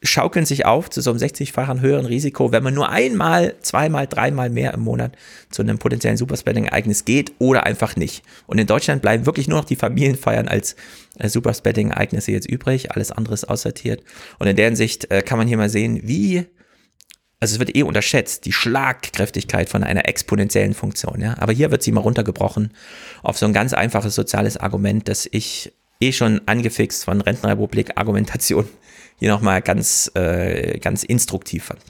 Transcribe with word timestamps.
schaukeln 0.04 0.46
sich 0.46 0.66
auf 0.66 0.90
zu 0.90 1.02
so 1.02 1.10
einem 1.10 1.20
60-fachen 1.20 1.82
höheren 1.82 2.06
Risiko, 2.06 2.52
wenn 2.52 2.64
man 2.64 2.76
nur 2.76 2.90
einmal, 2.90 3.56
zweimal, 3.62 4.06
dreimal 4.06 4.50
mehr 4.50 4.74
im 4.74 4.82
Monat 4.82 5.18
zu 5.50 5.64
einem 5.64 5.80
potenziellen 5.80 6.18
Superspreading-Ereignis 6.18 7.04
geht 7.04 7.34
oder 7.40 7.66
einfach 7.66 7.96
nicht. 7.96 8.24
Und 8.46 8.60
in 8.60 8.68
Deutschland 8.68 9.02
bleiben 9.02 9.26
wirklich 9.26 9.48
nur 9.48 9.58
noch 9.58 9.66
die 9.66 9.76
Familienfeiern 9.76 10.48
als 10.48 10.76
äh, 11.18 11.30
Superspreading-Ereignisse 11.30 12.32
jetzt 12.32 12.48
übrig, 12.48 12.92
alles 12.92 13.12
andere 13.12 13.34
ist 13.34 13.46
aussortiert. 13.46 14.04
Und 14.38 14.48
in 14.48 14.56
der 14.56 14.66
Hinsicht 14.66 15.10
äh, 15.10 15.24
kann 15.24 15.40
man 15.40 15.48
hier 15.48 15.58
mal 15.58 15.70
sehen, 15.70 16.02
wie 16.04 16.46
also 17.40 17.54
es 17.54 17.60
wird 17.60 17.76
eh 17.76 17.84
unterschätzt, 17.84 18.46
die 18.46 18.52
Schlagkräftigkeit 18.52 19.70
von 19.70 19.84
einer 19.84 20.08
exponentiellen 20.08 20.74
Funktion. 20.74 21.22
Ja? 21.22 21.36
Aber 21.38 21.54
hier 21.54 21.70
wird 21.70 21.84
sie 21.84 21.92
mal 21.92 22.02
runtergebrochen 22.02 22.72
auf 23.22 23.38
so 23.38 23.46
ein 23.46 23.54
ganz 23.54 23.74
einfaches 23.74 24.16
soziales 24.16 24.58
Argument, 24.58 25.08
das 25.08 25.30
ich 25.32 25.72
eh 26.02 26.12
schon 26.14 26.42
angefixt 26.48 27.06
von 27.06 27.22
Rentenrepublik 27.22 27.92
Argumentation 27.96 28.68
hier 29.18 29.32
nochmal 29.32 29.62
ganz, 29.62 30.12
äh, 30.16 30.80
ganz 30.80 31.04
instruktiv 31.04 31.66
fand. 31.66 31.82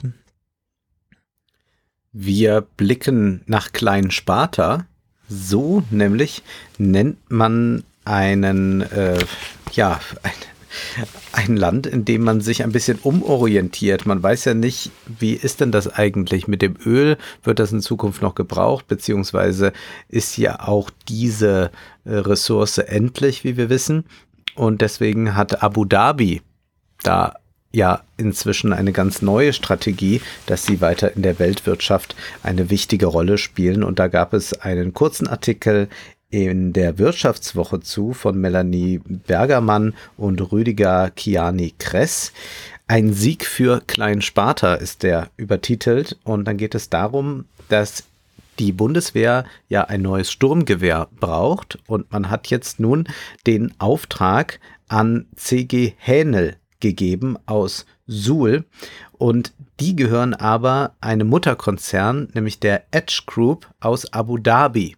Wir 2.12 2.62
blicken 2.76 3.42
nach 3.46 3.72
Klein 3.72 4.10
Sparta. 4.10 4.86
So 5.28 5.82
nämlich 5.90 6.42
nennt 6.78 7.18
man 7.30 7.84
einen, 8.04 8.80
äh, 8.80 9.18
ja, 9.72 10.00
ein, 10.22 10.32
ein 11.32 11.56
Land, 11.56 11.86
in 11.86 12.06
dem 12.06 12.24
man 12.24 12.40
sich 12.40 12.62
ein 12.62 12.72
bisschen 12.72 12.98
umorientiert. 13.02 14.06
Man 14.06 14.22
weiß 14.22 14.46
ja 14.46 14.54
nicht, 14.54 14.90
wie 15.06 15.34
ist 15.34 15.60
denn 15.60 15.70
das 15.70 15.86
eigentlich 15.86 16.48
mit 16.48 16.62
dem 16.62 16.76
Öl? 16.84 17.18
Wird 17.42 17.58
das 17.58 17.72
in 17.72 17.82
Zukunft 17.82 18.22
noch 18.22 18.34
gebraucht? 18.34 18.86
Beziehungsweise 18.88 19.74
ist 20.08 20.38
ja 20.38 20.66
auch 20.66 20.90
diese 21.08 21.70
äh, 22.04 22.14
Ressource 22.14 22.78
endlich, 22.78 23.44
wie 23.44 23.58
wir 23.58 23.68
wissen. 23.68 24.04
Und 24.54 24.80
deswegen 24.80 25.36
hat 25.36 25.62
Abu 25.62 25.84
Dhabi 25.84 26.40
da 27.02 27.34
ja 27.72 28.02
inzwischen 28.16 28.72
eine 28.72 28.92
ganz 28.92 29.22
neue 29.22 29.52
Strategie, 29.52 30.20
dass 30.46 30.64
sie 30.64 30.80
weiter 30.80 31.14
in 31.14 31.22
der 31.22 31.38
Weltwirtschaft 31.38 32.16
eine 32.42 32.70
wichtige 32.70 33.06
Rolle 33.06 33.38
spielen. 33.38 33.82
Und 33.82 33.98
da 33.98 34.08
gab 34.08 34.32
es 34.32 34.54
einen 34.54 34.94
kurzen 34.94 35.28
Artikel 35.28 35.88
in 36.30 36.72
der 36.72 36.98
Wirtschaftswoche 36.98 37.80
zu 37.80 38.12
von 38.12 38.38
Melanie 38.38 39.00
Bergermann 39.06 39.94
und 40.16 40.52
Rüdiger 40.52 41.10
Kiani 41.10 41.74
Kress. 41.78 42.32
Ein 42.86 43.12
Sieg 43.12 43.44
für 43.44 43.82
Klein 43.86 44.22
Sparta 44.22 44.74
ist 44.74 45.02
der 45.02 45.30
übertitelt 45.36 46.18
und 46.24 46.46
dann 46.46 46.56
geht 46.56 46.74
es 46.74 46.88
darum, 46.88 47.44
dass 47.68 48.04
die 48.58 48.72
Bundeswehr 48.72 49.44
ja 49.68 49.84
ein 49.84 50.02
neues 50.02 50.32
Sturmgewehr 50.32 51.08
braucht 51.20 51.78
und 51.86 52.10
man 52.12 52.30
hat 52.30 52.48
jetzt 52.48 52.80
nun 52.80 53.06
den 53.46 53.72
Auftrag 53.78 54.58
an 54.88 55.26
CG 55.36 55.92
Hähnel 55.98 56.56
gegeben 56.80 57.36
aus 57.46 57.86
Suhl 58.06 58.64
und 59.12 59.52
die 59.80 59.96
gehören 59.96 60.34
aber 60.34 60.94
einem 61.00 61.28
Mutterkonzern, 61.28 62.28
nämlich 62.34 62.60
der 62.60 62.84
Edge 62.90 63.22
Group 63.26 63.68
aus 63.80 64.12
Abu 64.12 64.38
Dhabi. 64.38 64.97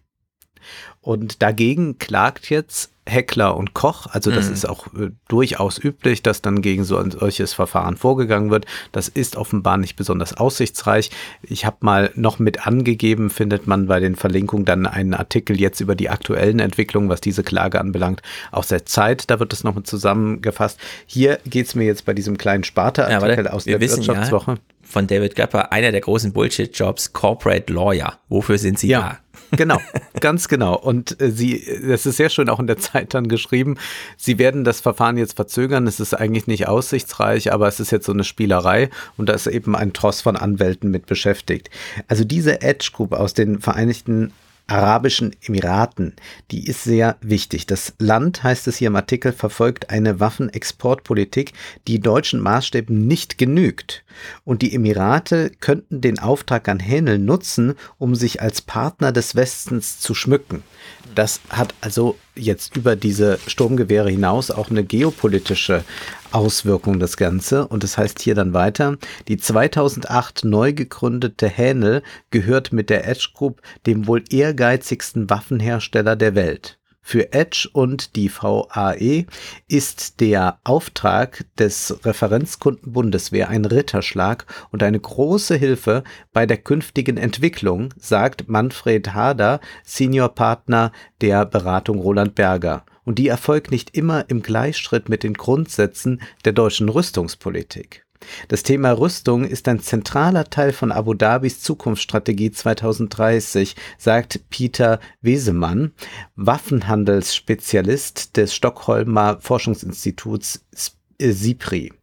Und 1.01 1.41
dagegen 1.41 1.97
klagt 1.97 2.49
jetzt 2.51 2.91
Heckler 3.07 3.57
und 3.57 3.73
Koch. 3.73 4.05
Also 4.11 4.29
das 4.29 4.47
mhm. 4.47 4.53
ist 4.53 4.69
auch 4.69 4.85
äh, 4.93 5.09
durchaus 5.27 5.83
üblich, 5.83 6.21
dass 6.21 6.43
dann 6.43 6.61
gegen 6.61 6.83
so 6.83 6.97
ein 6.97 7.09
solches 7.09 7.53
Verfahren 7.53 7.97
vorgegangen 7.97 8.51
wird. 8.51 8.65
Das 8.91 9.07
ist 9.07 9.35
offenbar 9.35 9.77
nicht 9.77 9.95
besonders 9.95 10.37
aussichtsreich. 10.37 11.09
Ich 11.41 11.65
habe 11.65 11.77
mal 11.79 12.11
noch 12.13 12.37
mit 12.37 12.67
angegeben, 12.67 13.31
findet 13.31 13.65
man 13.65 13.87
bei 13.87 13.99
den 13.99 14.15
Verlinkungen 14.15 14.65
dann 14.65 14.85
einen 14.85 15.15
Artikel 15.15 15.59
jetzt 15.59 15.81
über 15.81 15.95
die 15.95 16.09
aktuellen 16.09 16.59
Entwicklungen, 16.59 17.09
was 17.09 17.21
diese 17.21 17.43
Klage 17.43 17.79
anbelangt, 17.79 18.21
aus 18.51 18.67
der 18.67 18.85
Zeit. 18.85 19.31
Da 19.31 19.39
wird 19.39 19.51
es 19.53 19.63
nochmal 19.63 19.83
zusammengefasst. 19.83 20.79
Hier 21.07 21.39
geht 21.47 21.65
es 21.65 21.73
mir 21.73 21.85
jetzt 21.85 22.05
bei 22.05 22.13
diesem 22.13 22.37
kleinen 22.37 22.63
Sparta-Artikel 22.63 23.45
ja, 23.45 23.51
aus 23.51 23.63
der 23.63 23.79
wissen, 23.79 24.05
Wirtschaftswoche. 24.05 24.51
Ja, 24.51 24.57
von 24.83 25.07
David 25.07 25.35
Gapper, 25.35 25.71
einer 25.71 25.91
der 25.91 26.01
großen 26.01 26.33
Bullshit-Jobs, 26.33 27.13
Corporate 27.13 27.73
Lawyer. 27.73 28.19
Wofür 28.29 28.57
sind 28.57 28.77
Sie 28.77 28.89
ja. 28.89 28.99
da? 28.99 29.30
Genau, 29.51 29.79
ganz 30.19 30.47
genau. 30.47 30.75
Und 30.77 31.19
äh, 31.21 31.29
sie, 31.29 31.63
das 31.87 32.05
ist 32.05 32.17
sehr 32.17 32.29
schön 32.29 32.49
auch 32.49 32.59
in 32.59 32.67
der 32.67 32.77
Zeit 32.77 33.13
dann 33.13 33.27
geschrieben. 33.27 33.77
Sie 34.17 34.39
werden 34.39 34.63
das 34.63 34.79
Verfahren 34.79 35.17
jetzt 35.17 35.35
verzögern. 35.35 35.87
Es 35.87 35.99
ist 35.99 36.13
eigentlich 36.13 36.47
nicht 36.47 36.67
aussichtsreich, 36.67 37.51
aber 37.51 37.67
es 37.67 37.79
ist 37.79 37.91
jetzt 37.91 38.05
so 38.05 38.13
eine 38.13 38.23
Spielerei 38.23 38.89
und 39.17 39.27
da 39.27 39.33
ist 39.33 39.47
eben 39.47 39.75
ein 39.75 39.93
Tross 39.93 40.21
von 40.21 40.37
Anwälten 40.37 40.89
mit 40.89 41.05
beschäftigt. 41.05 41.69
Also 42.07 42.23
diese 42.23 42.61
Edge 42.61 42.91
Group 42.93 43.13
aus 43.13 43.33
den 43.33 43.59
Vereinigten 43.59 44.31
Arabischen 44.71 45.35
Emiraten, 45.45 46.13
die 46.49 46.65
ist 46.65 46.85
sehr 46.85 47.17
wichtig. 47.19 47.65
Das 47.65 47.93
Land, 47.99 48.41
heißt 48.41 48.67
es 48.67 48.77
hier 48.77 48.87
im 48.87 48.95
Artikel, 48.95 49.33
verfolgt 49.33 49.89
eine 49.89 50.21
Waffenexportpolitik, 50.21 51.51
die 51.89 51.99
deutschen 51.99 52.39
Maßstäben 52.39 53.05
nicht 53.05 53.37
genügt. 53.37 54.05
Und 54.45 54.61
die 54.61 54.73
Emirate 54.73 55.51
könnten 55.59 55.99
den 55.99 56.19
Auftrag 56.19 56.69
an 56.69 56.79
Hähnel 56.79 57.19
nutzen, 57.19 57.73
um 57.97 58.15
sich 58.15 58.41
als 58.41 58.61
Partner 58.61 59.11
des 59.11 59.35
Westens 59.35 59.99
zu 59.99 60.13
schmücken. 60.13 60.63
Das 61.15 61.41
hat 61.49 61.73
also 61.81 62.17
jetzt 62.35 62.77
über 62.77 62.95
diese 62.95 63.39
Sturmgewehre 63.47 64.09
hinaus 64.09 64.51
auch 64.51 64.69
eine 64.69 64.85
geopolitische 64.85 65.83
Auswirkung, 66.31 66.99
das 66.99 67.17
Ganze. 67.17 67.67
Und 67.67 67.83
das 67.83 67.97
heißt 67.97 68.19
hier 68.19 68.35
dann 68.35 68.53
weiter, 68.53 68.97
die 69.27 69.37
2008 69.37 70.45
neu 70.45 70.73
gegründete 70.73 71.47
Hähnel 71.47 72.03
gehört 72.29 72.73
mit 72.73 72.89
der 72.89 73.07
Edge 73.07 73.29
Group 73.33 73.61
dem 73.85 74.07
wohl 74.07 74.23
ehrgeizigsten 74.29 75.29
Waffenhersteller 75.29 76.15
der 76.15 76.35
Welt. 76.35 76.77
Für 77.03 77.33
Edge 77.33 77.67
und 77.73 78.15
die 78.15 78.31
VAE 78.31 79.25
ist 79.67 80.21
der 80.21 80.59
Auftrag 80.63 81.45
des 81.57 82.05
Referenzkunden 82.05 82.93
Bundeswehr 82.93 83.49
ein 83.49 83.65
Ritterschlag 83.65 84.45
und 84.71 84.83
eine 84.83 84.99
große 84.99 85.55
Hilfe 85.55 86.03
bei 86.31 86.45
der 86.45 86.57
künftigen 86.57 87.17
Entwicklung, 87.17 87.89
sagt 87.97 88.47
Manfred 88.47 89.13
Hader, 89.13 89.59
Seniorpartner 89.83 90.91
der 91.21 91.45
Beratung 91.45 91.99
Roland 91.99 92.35
Berger. 92.35 92.85
Und 93.03 93.19
die 93.19 93.27
erfolgt 93.27 93.71
nicht 93.71 93.95
immer 93.95 94.29
im 94.29 94.41
Gleichschritt 94.41 95.09
mit 95.09 95.23
den 95.23 95.33
Grundsätzen 95.33 96.21
der 96.45 96.53
deutschen 96.53 96.89
Rüstungspolitik. 96.89 98.05
Das 98.47 98.63
Thema 98.63 98.91
Rüstung 98.91 99.45
ist 99.45 99.67
ein 99.67 99.79
zentraler 99.79 100.49
Teil 100.49 100.73
von 100.73 100.91
Abu 100.91 101.13
Dhabis 101.13 101.61
Zukunftsstrategie 101.61 102.51
2030, 102.51 103.75
sagt 103.97 104.41
Peter 104.49 104.99
Wesemann, 105.21 105.93
Waffenhandelsspezialist 106.35 108.37
des 108.37 108.53
Stockholmer 108.53 109.39
Forschungsinstituts 109.41 110.65
SIPRI. 111.19 111.93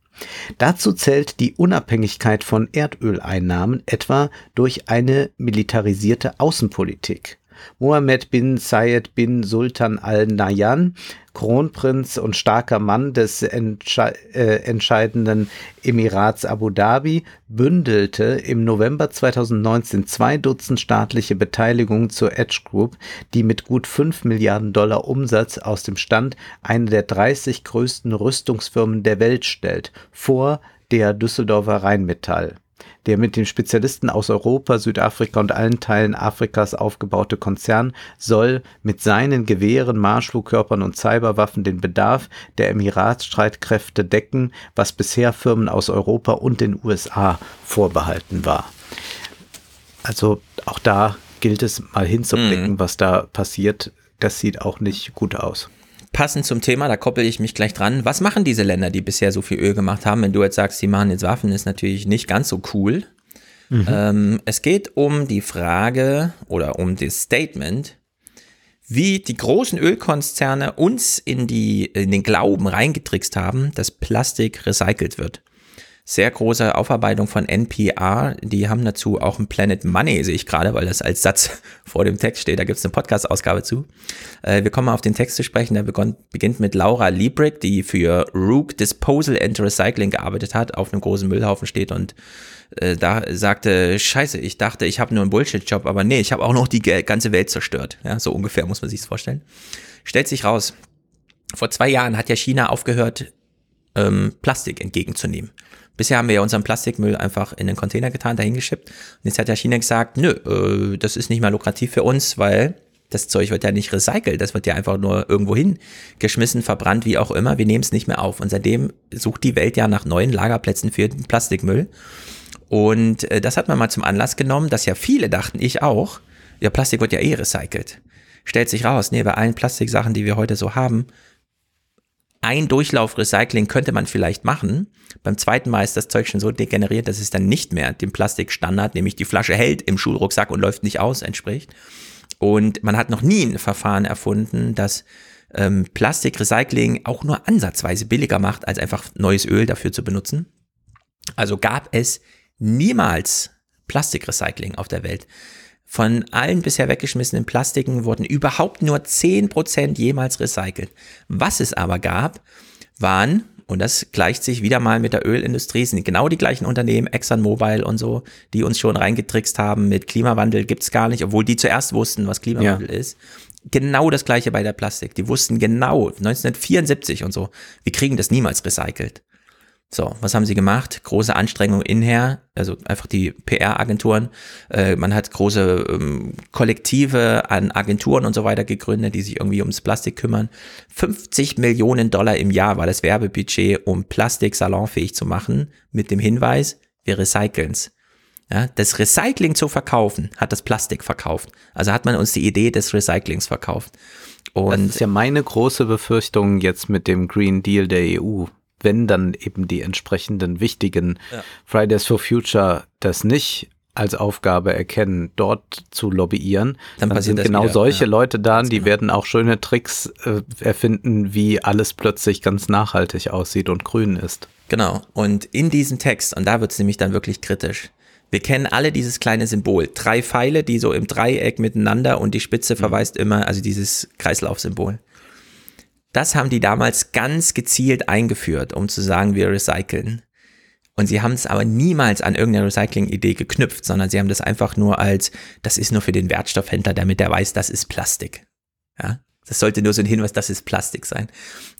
Dazu 0.58 0.92
zählt 0.92 1.38
die 1.38 1.54
Unabhängigkeit 1.54 2.42
von 2.42 2.68
Erdöleinnahmen 2.72 3.84
etwa 3.86 4.30
durch 4.54 4.88
eine 4.88 5.30
militarisierte 5.36 6.40
Außenpolitik. 6.40 7.37
Mohammed 7.78 8.30
bin 8.30 8.58
Zayed 8.58 9.14
bin 9.14 9.42
Sultan 9.42 9.98
al-Nahyan, 9.98 10.94
Kronprinz 11.34 12.16
und 12.16 12.34
starker 12.34 12.80
Mann 12.80 13.12
des 13.12 13.42
entsche 13.42 14.12
äh, 14.34 14.64
entscheidenden 14.64 15.48
Emirats 15.84 16.44
Abu 16.44 16.70
Dhabi, 16.70 17.22
bündelte 17.48 18.24
im 18.24 18.64
November 18.64 19.10
2019 19.10 20.06
zwei 20.06 20.36
Dutzend 20.36 20.80
staatliche 20.80 21.36
Beteiligungen 21.36 22.10
zur 22.10 22.36
Edge 22.36 22.62
Group, 22.64 22.96
die 23.34 23.44
mit 23.44 23.64
gut 23.64 23.86
5 23.86 24.24
Milliarden 24.24 24.72
Dollar 24.72 25.06
Umsatz 25.06 25.58
aus 25.58 25.84
dem 25.84 25.96
Stand 25.96 26.36
eine 26.62 26.86
der 26.86 27.02
30 27.02 27.62
größten 27.62 28.12
Rüstungsfirmen 28.12 29.04
der 29.04 29.20
Welt 29.20 29.44
stellt, 29.44 29.92
vor 30.10 30.60
der 30.90 31.14
Düsseldorfer 31.14 31.84
Rheinmetall. 31.84 32.56
Der 33.06 33.16
mit 33.16 33.36
den 33.36 33.46
Spezialisten 33.46 34.10
aus 34.10 34.28
Europa, 34.28 34.78
Südafrika 34.78 35.40
und 35.40 35.52
allen 35.52 35.80
Teilen 35.80 36.14
Afrikas 36.14 36.74
aufgebaute 36.74 37.36
Konzern 37.36 37.92
soll 38.18 38.62
mit 38.82 39.00
seinen 39.00 39.46
Gewehren, 39.46 39.96
Marschflugkörpern 39.96 40.82
und 40.82 40.96
Cyberwaffen 40.96 41.64
den 41.64 41.80
Bedarf 41.80 42.28
der 42.58 42.70
Emiratsstreitkräfte 42.70 44.04
decken, 44.04 44.52
was 44.74 44.92
bisher 44.92 45.32
Firmen 45.32 45.68
aus 45.68 45.88
Europa 45.88 46.32
und 46.32 46.60
den 46.60 46.78
USA 46.82 47.38
vorbehalten 47.64 48.44
war. 48.44 48.70
Also 50.02 50.40
auch 50.66 50.78
da 50.78 51.16
gilt 51.40 51.62
es 51.62 51.82
mal 51.92 52.06
hinzublicken, 52.06 52.72
mhm. 52.72 52.78
was 52.78 52.96
da 52.96 53.22
passiert. 53.32 53.92
Das 54.20 54.40
sieht 54.40 54.62
auch 54.62 54.80
nicht 54.80 55.14
gut 55.14 55.36
aus 55.36 55.70
passend 56.12 56.46
zum 56.46 56.60
Thema, 56.60 56.88
da 56.88 56.96
koppel 56.96 57.24
ich 57.24 57.40
mich 57.40 57.54
gleich 57.54 57.74
dran. 57.74 58.04
Was 58.04 58.20
machen 58.20 58.44
diese 58.44 58.62
Länder, 58.62 58.90
die 58.90 59.00
bisher 59.00 59.32
so 59.32 59.42
viel 59.42 59.58
Öl 59.58 59.74
gemacht 59.74 60.06
haben? 60.06 60.22
Wenn 60.22 60.32
du 60.32 60.42
jetzt 60.42 60.56
sagst, 60.56 60.78
sie 60.78 60.86
machen 60.86 61.10
jetzt 61.10 61.22
Waffen, 61.22 61.52
ist 61.52 61.66
natürlich 61.66 62.06
nicht 62.06 62.26
ganz 62.26 62.48
so 62.48 62.60
cool. 62.74 63.04
Mhm. 63.68 63.86
Ähm, 63.88 64.40
es 64.44 64.62
geht 64.62 64.96
um 64.96 65.28
die 65.28 65.40
Frage 65.40 66.32
oder 66.46 66.78
um 66.78 66.96
das 66.96 67.22
Statement, 67.22 67.96
wie 68.86 69.18
die 69.18 69.36
großen 69.36 69.78
Ölkonzerne 69.78 70.72
uns 70.72 71.18
in, 71.18 71.46
die, 71.46 71.84
in 71.84 72.10
den 72.10 72.22
Glauben 72.22 72.66
reingetrickst 72.66 73.36
haben, 73.36 73.70
dass 73.74 73.90
Plastik 73.90 74.64
recycelt 74.66 75.18
wird 75.18 75.42
sehr 76.10 76.30
große 76.30 76.74
Aufarbeitung 76.74 77.26
von 77.26 77.46
NPR. 77.46 78.34
Die 78.40 78.70
haben 78.70 78.82
dazu 78.82 79.20
auch 79.20 79.38
ein 79.38 79.46
Planet 79.46 79.84
Money, 79.84 80.24
sehe 80.24 80.34
ich 80.34 80.46
gerade, 80.46 80.72
weil 80.72 80.86
das 80.86 81.02
als 81.02 81.20
Satz 81.20 81.60
vor 81.84 82.06
dem 82.06 82.16
Text 82.16 82.40
steht. 82.40 82.58
Da 82.58 82.64
gibt 82.64 82.78
es 82.78 82.84
eine 82.86 82.92
Podcast-Ausgabe 82.92 83.62
zu. 83.62 83.84
Äh, 84.40 84.64
wir 84.64 84.70
kommen 84.70 84.86
mal 84.86 84.94
auf 84.94 85.02
den 85.02 85.14
Text 85.14 85.36
zu 85.36 85.42
sprechen. 85.42 85.74
Der 85.74 85.82
beginnt 85.82 86.60
mit 86.60 86.74
Laura 86.74 87.08
Liebrick, 87.08 87.60
die 87.60 87.82
für 87.82 88.24
Rook 88.34 88.74
Disposal 88.78 89.38
and 89.38 89.60
Recycling 89.60 90.08
gearbeitet 90.08 90.54
hat, 90.54 90.78
auf 90.78 90.94
einem 90.94 91.02
großen 91.02 91.28
Müllhaufen 91.28 91.66
steht 91.66 91.92
und 91.92 92.14
äh, 92.76 92.96
da 92.96 93.22
sagte, 93.28 93.98
scheiße, 93.98 94.38
ich 94.38 94.56
dachte, 94.56 94.86
ich 94.86 95.00
habe 95.00 95.12
nur 95.12 95.20
einen 95.20 95.30
Bullshit-Job, 95.30 95.84
aber 95.84 96.04
nee, 96.04 96.20
ich 96.20 96.32
habe 96.32 96.42
auch 96.42 96.54
noch 96.54 96.68
die 96.68 96.80
ganze 96.80 97.32
Welt 97.32 97.50
zerstört. 97.50 97.98
Ja, 98.02 98.18
so 98.18 98.32
ungefähr 98.32 98.64
muss 98.64 98.80
man 98.80 98.88
sich 98.88 99.02
vorstellen. 99.02 99.42
Stellt 100.04 100.26
sich 100.26 100.44
raus, 100.44 100.72
vor 101.54 101.70
zwei 101.70 101.90
Jahren 101.90 102.16
hat 102.16 102.30
ja 102.30 102.34
China 102.34 102.70
aufgehört, 102.70 103.30
ähm, 103.94 104.32
Plastik 104.40 104.80
entgegenzunehmen. 104.80 105.50
Bisher 105.98 106.16
haben 106.16 106.28
wir 106.28 106.36
ja 106.36 106.40
unseren 106.40 106.62
Plastikmüll 106.62 107.16
einfach 107.16 107.52
in 107.52 107.66
den 107.66 107.76
Container 107.76 108.10
getan, 108.10 108.36
dahin 108.36 108.54
geschippt. 108.54 108.88
Und 108.88 109.24
jetzt 109.24 109.38
hat 109.38 109.48
ja 109.48 109.56
China 109.56 109.76
gesagt, 109.76 110.16
nö, 110.16 110.30
äh, 110.30 110.96
das 110.96 111.16
ist 111.16 111.28
nicht 111.28 111.40
mehr 111.40 111.50
lukrativ 111.50 111.92
für 111.92 112.04
uns, 112.04 112.38
weil 112.38 112.76
das 113.10 113.26
Zeug 113.26 113.50
wird 113.50 113.64
ja 113.64 113.72
nicht 113.72 113.92
recycelt, 113.92 114.40
das 114.40 114.54
wird 114.54 114.66
ja 114.66 114.74
einfach 114.74 114.96
nur 114.96 115.28
irgendwo 115.28 115.56
hingeschmissen, 115.56 116.62
verbrannt, 116.62 117.04
wie 117.04 117.18
auch 117.18 117.30
immer. 117.30 117.58
Wir 117.58 117.66
nehmen 117.66 117.82
es 117.82 117.90
nicht 117.90 118.06
mehr 118.06 118.22
auf. 118.22 118.40
Und 118.40 118.50
seitdem 118.50 118.92
sucht 119.12 119.42
die 119.42 119.56
Welt 119.56 119.76
ja 119.76 119.88
nach 119.88 120.04
neuen 120.04 120.32
Lagerplätzen 120.32 120.92
für 120.92 121.08
den 121.08 121.24
Plastikmüll. 121.24 121.88
Und 122.68 123.28
äh, 123.30 123.40
das 123.40 123.56
hat 123.56 123.66
man 123.66 123.78
mal 123.78 123.90
zum 123.90 124.04
Anlass 124.04 124.36
genommen, 124.36 124.70
dass 124.70 124.86
ja 124.86 124.94
viele 124.94 125.28
dachten, 125.28 125.58
ich 125.60 125.82
auch, 125.82 126.20
ja, 126.60 126.70
Plastik 126.70 127.00
wird 127.00 127.12
ja 127.12 127.18
eh 127.18 127.34
recycelt. 127.34 128.00
Stellt 128.44 128.68
sich 128.68 128.84
raus, 128.84 129.10
nee, 129.10 129.22
bei 129.24 129.34
allen 129.34 129.54
Plastiksachen, 129.54 130.14
die 130.14 130.24
wir 130.24 130.36
heute 130.36 130.54
so 130.54 130.76
haben, 130.76 131.06
ein 132.40 132.68
Durchlauf 132.68 133.18
Recycling 133.18 133.66
könnte 133.68 133.92
man 133.92 134.06
vielleicht 134.06 134.44
machen. 134.44 134.88
Beim 135.22 135.36
zweiten 135.36 135.70
Mal 135.70 135.82
ist 135.82 135.96
das 135.96 136.08
Zeug 136.08 136.28
schon 136.28 136.40
so 136.40 136.50
degeneriert, 136.50 137.08
dass 137.08 137.18
es 137.18 137.30
dann 137.30 137.46
nicht 137.46 137.72
mehr 137.72 137.92
dem 137.92 138.12
Plastikstandard, 138.12 138.94
nämlich 138.94 139.16
die 139.16 139.24
Flasche 139.24 139.54
hält 139.54 139.82
im 139.82 139.98
Schulrucksack 139.98 140.50
und 140.50 140.60
läuft 140.60 140.82
nicht 140.82 141.00
aus, 141.00 141.22
entspricht. 141.22 141.74
Und 142.38 142.82
man 142.84 142.96
hat 142.96 143.10
noch 143.10 143.22
nie 143.22 143.44
ein 143.44 143.58
Verfahren 143.58 144.04
erfunden, 144.04 144.74
das 144.74 145.04
ähm, 145.54 145.86
Plastikrecycling 145.92 147.02
auch 147.04 147.24
nur 147.24 147.48
ansatzweise 147.48 148.06
billiger 148.06 148.38
macht, 148.38 148.68
als 148.68 148.78
einfach 148.78 149.04
neues 149.14 149.44
Öl 149.44 149.66
dafür 149.66 149.92
zu 149.92 150.04
benutzen. 150.04 150.46
Also 151.36 151.58
gab 151.58 151.88
es 151.92 152.20
niemals 152.58 153.50
Plastikrecycling 153.88 154.76
auf 154.76 154.88
der 154.88 155.02
Welt. 155.02 155.26
Von 155.90 156.26
allen 156.32 156.60
bisher 156.60 156.86
weggeschmissenen 156.86 157.46
Plastiken 157.46 158.04
wurden 158.04 158.22
überhaupt 158.22 158.82
nur 158.82 158.98
10% 158.98 159.96
jemals 159.96 160.38
recycelt. 160.38 160.90
Was 161.28 161.60
es 161.60 161.72
aber 161.72 161.98
gab, 161.98 162.42
waren, 162.98 163.44
und 163.66 163.78
das 163.78 164.08
gleicht 164.12 164.44
sich 164.44 164.60
wieder 164.60 164.80
mal 164.80 165.00
mit 165.00 165.14
der 165.14 165.26
Ölindustrie, 165.26 165.86
sind 165.86 166.04
genau 166.04 166.28
die 166.28 166.36
gleichen 166.36 166.66
Unternehmen, 166.66 167.06
ExxonMobil 167.06 167.82
und 167.82 167.96
so, 167.96 168.22
die 168.52 168.64
uns 168.64 168.78
schon 168.78 168.98
reingetrickst 168.98 169.58
haben 169.58 169.88
mit 169.88 170.06
Klimawandel 170.06 170.66
gibt's 170.66 170.90
gar 170.90 171.08
nicht, 171.08 171.24
obwohl 171.24 171.46
die 171.46 171.56
zuerst 171.56 171.94
wussten, 171.94 172.26
was 172.26 172.42
Klimawandel 172.42 172.90
ja. 172.90 172.94
ist. 172.98 173.16
Genau 173.70 174.10
das 174.10 174.26
gleiche 174.26 174.52
bei 174.52 174.62
der 174.62 174.74
Plastik. 174.74 175.14
Die 175.14 175.26
wussten 175.26 175.58
genau, 175.58 176.08
1974 176.08 177.24
und 177.24 177.32
so, 177.32 177.48
wir 177.82 177.92
kriegen 177.92 178.18
das 178.18 178.30
niemals 178.30 178.62
recycelt. 178.62 179.22
So, 179.90 180.14
was 180.20 180.34
haben 180.34 180.44
sie 180.44 180.54
gemacht? 180.54 181.02
Große 181.02 181.34
Anstrengung 181.34 181.80
inher, 181.80 182.42
also 182.54 182.76
einfach 182.84 183.06
die 183.06 183.30
PR-Agenturen. 183.30 184.28
Äh, 184.68 184.96
man 184.96 185.14
hat 185.14 185.30
große 185.30 185.86
ähm, 185.88 186.34
Kollektive 186.52 187.50
an 187.50 187.70
Agenturen 187.70 188.26
und 188.26 188.34
so 188.34 188.44
weiter 188.44 188.64
gegründet, 188.64 189.14
die 189.14 189.22
sich 189.22 189.40
irgendwie 189.40 189.62
ums 189.62 189.80
Plastik 189.80 190.16
kümmern. 190.16 190.50
50 190.94 191.56
Millionen 191.56 192.10
Dollar 192.10 192.36
im 192.36 192.50
Jahr 192.50 192.76
war 192.76 192.86
das 192.86 193.02
Werbebudget, 193.02 193.86
um 193.86 194.04
Plastik 194.04 194.56
salonfähig 194.56 195.14
zu 195.14 195.24
machen, 195.24 195.72
mit 195.90 196.10
dem 196.10 196.18
Hinweis, 196.18 196.78
wir 197.04 197.18
recyceln's. 197.18 197.92
Ja, 198.50 198.66
das 198.74 198.98
Recycling 198.98 199.54
zu 199.54 199.68
verkaufen, 199.68 200.30
hat 200.36 200.52
das 200.52 200.62
Plastik 200.62 201.02
verkauft. 201.02 201.50
Also 201.72 201.92
hat 201.92 202.04
man 202.04 202.16
uns 202.16 202.32
die 202.32 202.46
Idee 202.46 202.70
des 202.70 202.92
Recyclings 202.92 203.46
verkauft. 203.46 203.96
Und 204.52 204.88
das 204.88 204.96
ist 204.96 205.00
ja 205.00 205.06
meine 205.06 205.42
große 205.42 205.86
Befürchtung 205.86 206.60
jetzt 206.60 206.88
mit 206.90 207.06
dem 207.06 207.28
Green 207.28 207.62
Deal 207.62 207.88
der 207.88 208.20
EU 208.20 208.46
wenn 208.80 209.06
dann 209.06 209.34
eben 209.34 209.68
die 209.68 209.82
entsprechenden 209.82 210.60
wichtigen 210.60 211.18
ja. 211.32 211.42
Fridays 211.64 212.06
for 212.06 212.18
Future 212.18 212.84
das 213.00 213.24
nicht 213.24 213.68
als 213.98 214.14
Aufgabe 214.14 214.72
erkennen, 214.72 215.32
dort 215.34 215.84
zu 215.90 216.10
lobbyieren, 216.10 216.78
dann, 217.00 217.08
dann 217.10 217.20
sind 217.20 217.42
genau 217.42 217.64
wieder. 217.64 217.72
solche 217.72 218.04
ja. 218.04 218.10
Leute 218.10 218.38
da, 218.38 218.62
die 218.62 218.76
genau. 218.76 218.84
werden 218.84 219.10
auch 219.10 219.26
schöne 219.26 219.60
Tricks 219.60 220.12
äh, 220.24 220.42
erfinden, 220.60 221.34
wie 221.34 221.62
alles 221.62 221.94
plötzlich 221.94 222.40
ganz 222.40 222.68
nachhaltig 222.68 223.30
aussieht 223.30 223.68
und 223.68 223.84
grün 223.84 224.16
ist. 224.16 224.48
Genau. 224.68 225.02
Und 225.14 225.46
in 225.46 225.68
diesem 225.70 225.98
Text, 225.98 226.36
und 226.36 226.44
da 226.44 226.60
wird 226.60 226.70
es 226.70 226.78
nämlich 226.78 226.96
dann 226.96 227.12
wirklich 227.12 227.40
kritisch, 227.40 227.90
wir 228.30 228.40
kennen 228.40 228.66
alle 228.66 228.92
dieses 228.92 229.20
kleine 229.20 229.46
Symbol. 229.46 229.88
Drei 229.92 230.22
Pfeile, 230.22 230.62
die 230.62 230.78
so 230.78 230.92
im 230.92 231.06
Dreieck 231.06 231.58
miteinander 231.58 232.20
und 232.20 232.34
die 232.34 232.40
Spitze 232.40 232.74
mhm. 232.74 232.78
verweist 232.78 233.16
immer, 233.16 233.48
also 233.48 233.60
dieses 233.60 234.08
Kreislaufsymbol. 234.18 234.98
Das 236.12 236.34
haben 236.34 236.50
die 236.50 236.60
damals 236.60 237.12
ganz 237.12 237.54
gezielt 237.54 238.08
eingeführt, 238.08 238.72
um 238.72 238.88
zu 238.88 239.02
sagen, 239.02 239.34
wir 239.34 239.50
recyceln. 239.50 240.22
Und 240.96 241.06
sie 241.06 241.22
haben 241.22 241.32
es 241.32 241.46
aber 241.46 241.64
niemals 241.64 242.22
an 242.22 242.34
irgendeine 242.34 242.66
Recycling-Idee 242.66 243.34
geknüpft, 243.34 243.84
sondern 243.84 244.10
sie 244.10 244.18
haben 244.18 244.28
das 244.28 244.40
einfach 244.40 244.76
nur 244.76 244.98
als, 244.98 245.30
das 245.62 245.78
ist 245.78 245.92
nur 245.92 246.00
für 246.00 246.10
den 246.10 246.28
Wertstoffhändler, 246.28 246.92
damit 246.92 247.20
er 247.20 247.30
weiß, 247.30 247.52
das 247.52 247.70
ist 247.70 247.86
Plastik. 247.86 248.46
Ja, 249.00 249.20
das 249.46 249.60
sollte 249.60 249.80
nur 249.80 249.92
so 249.92 250.02
ein 250.02 250.06
Hinweis, 250.06 250.32
das 250.32 250.50
ist 250.50 250.64
Plastik 250.64 251.06
sein. 251.06 251.28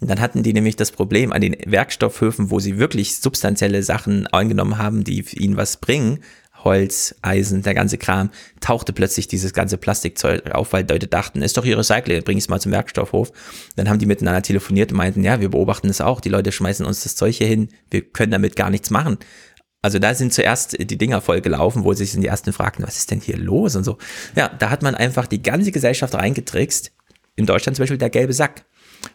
Und 0.01 0.09
dann 0.09 0.21
hatten 0.21 0.43
die 0.43 0.53
nämlich 0.53 0.77
das 0.77 0.93
Problem 0.93 1.33
an 1.33 1.41
den 1.41 1.57
Werkstoffhöfen, 1.67 2.51
wo 2.51 2.61
sie 2.61 2.79
wirklich 2.79 3.17
substanzielle 3.17 3.83
Sachen 3.83 4.27
eingenommen 4.29 4.79
haben, 4.79 5.05
die 5.05 5.25
ihnen 5.37 5.57
was 5.57 5.79
bringen, 5.79 6.21
Holz, 6.69 7.15
Eisen, 7.23 7.63
der 7.63 7.73
ganze 7.73 7.97
Kram, 7.97 8.31
tauchte 8.61 8.93
plötzlich 8.93 9.27
dieses 9.27 9.55
ganze 9.55 9.79
Plastikzeug 9.79 10.51
auf, 10.51 10.75
weil 10.75 10.87
Leute 10.87 11.07
dachten, 11.07 11.41
ist 11.41 11.57
doch 11.57 11.65
hier 11.65 11.79
Recycling, 11.79 12.23
bring 12.25 12.37
es 12.37 12.51
mal 12.51 12.61
zum 12.61 12.73
Werkstoffhof. 12.73 13.33
Dann 13.77 13.89
haben 13.89 13.99
die 13.99 14.05
miteinander 14.05 14.43
telefoniert 14.43 14.93
und 14.93 14.99
meinten, 14.99 15.25
ja, 15.25 15.41
wir 15.41 15.49
beobachten 15.49 15.89
es 15.89 16.03
auch, 16.03 16.21
die 16.21 16.29
Leute 16.29 16.53
schmeißen 16.53 16.85
uns 16.85 17.05
das 17.05 17.17
Zeug 17.17 17.37
hier 17.37 17.47
hin, 17.47 17.69
wir 17.91 18.03
können 18.03 18.33
damit 18.33 18.55
gar 18.55 18.69
nichts 18.69 18.91
machen. 18.91 19.17
Also 19.81 19.99
da 19.99 20.13
sind 20.13 20.35
zuerst 20.35 20.77
die 20.79 20.99
Dinger 20.99 21.23
voll 21.23 21.41
gelaufen, 21.41 21.85
wo 21.85 21.95
sich 21.95 22.13
die 22.13 22.27
ersten 22.27 22.53
fragten, 22.53 22.85
was 22.87 22.99
ist 22.99 23.11
denn 23.11 23.21
hier 23.21 23.39
los 23.39 23.75
und 23.75 23.85
so. 23.85 23.97
Ja, 24.37 24.49
da 24.49 24.69
hat 24.69 24.83
man 24.83 24.95
einfach 24.95 25.27
die 25.27 25.43
ganze 25.43 25.73
Gesellschaft 25.73 26.15
reingetrickst. 26.15 26.93
In 27.37 27.47
Deutschland 27.47 27.77
zum 27.77 27.85
Beispiel 27.85 27.99
der 27.99 28.11
gelbe 28.11 28.35
Sack. 28.35 28.65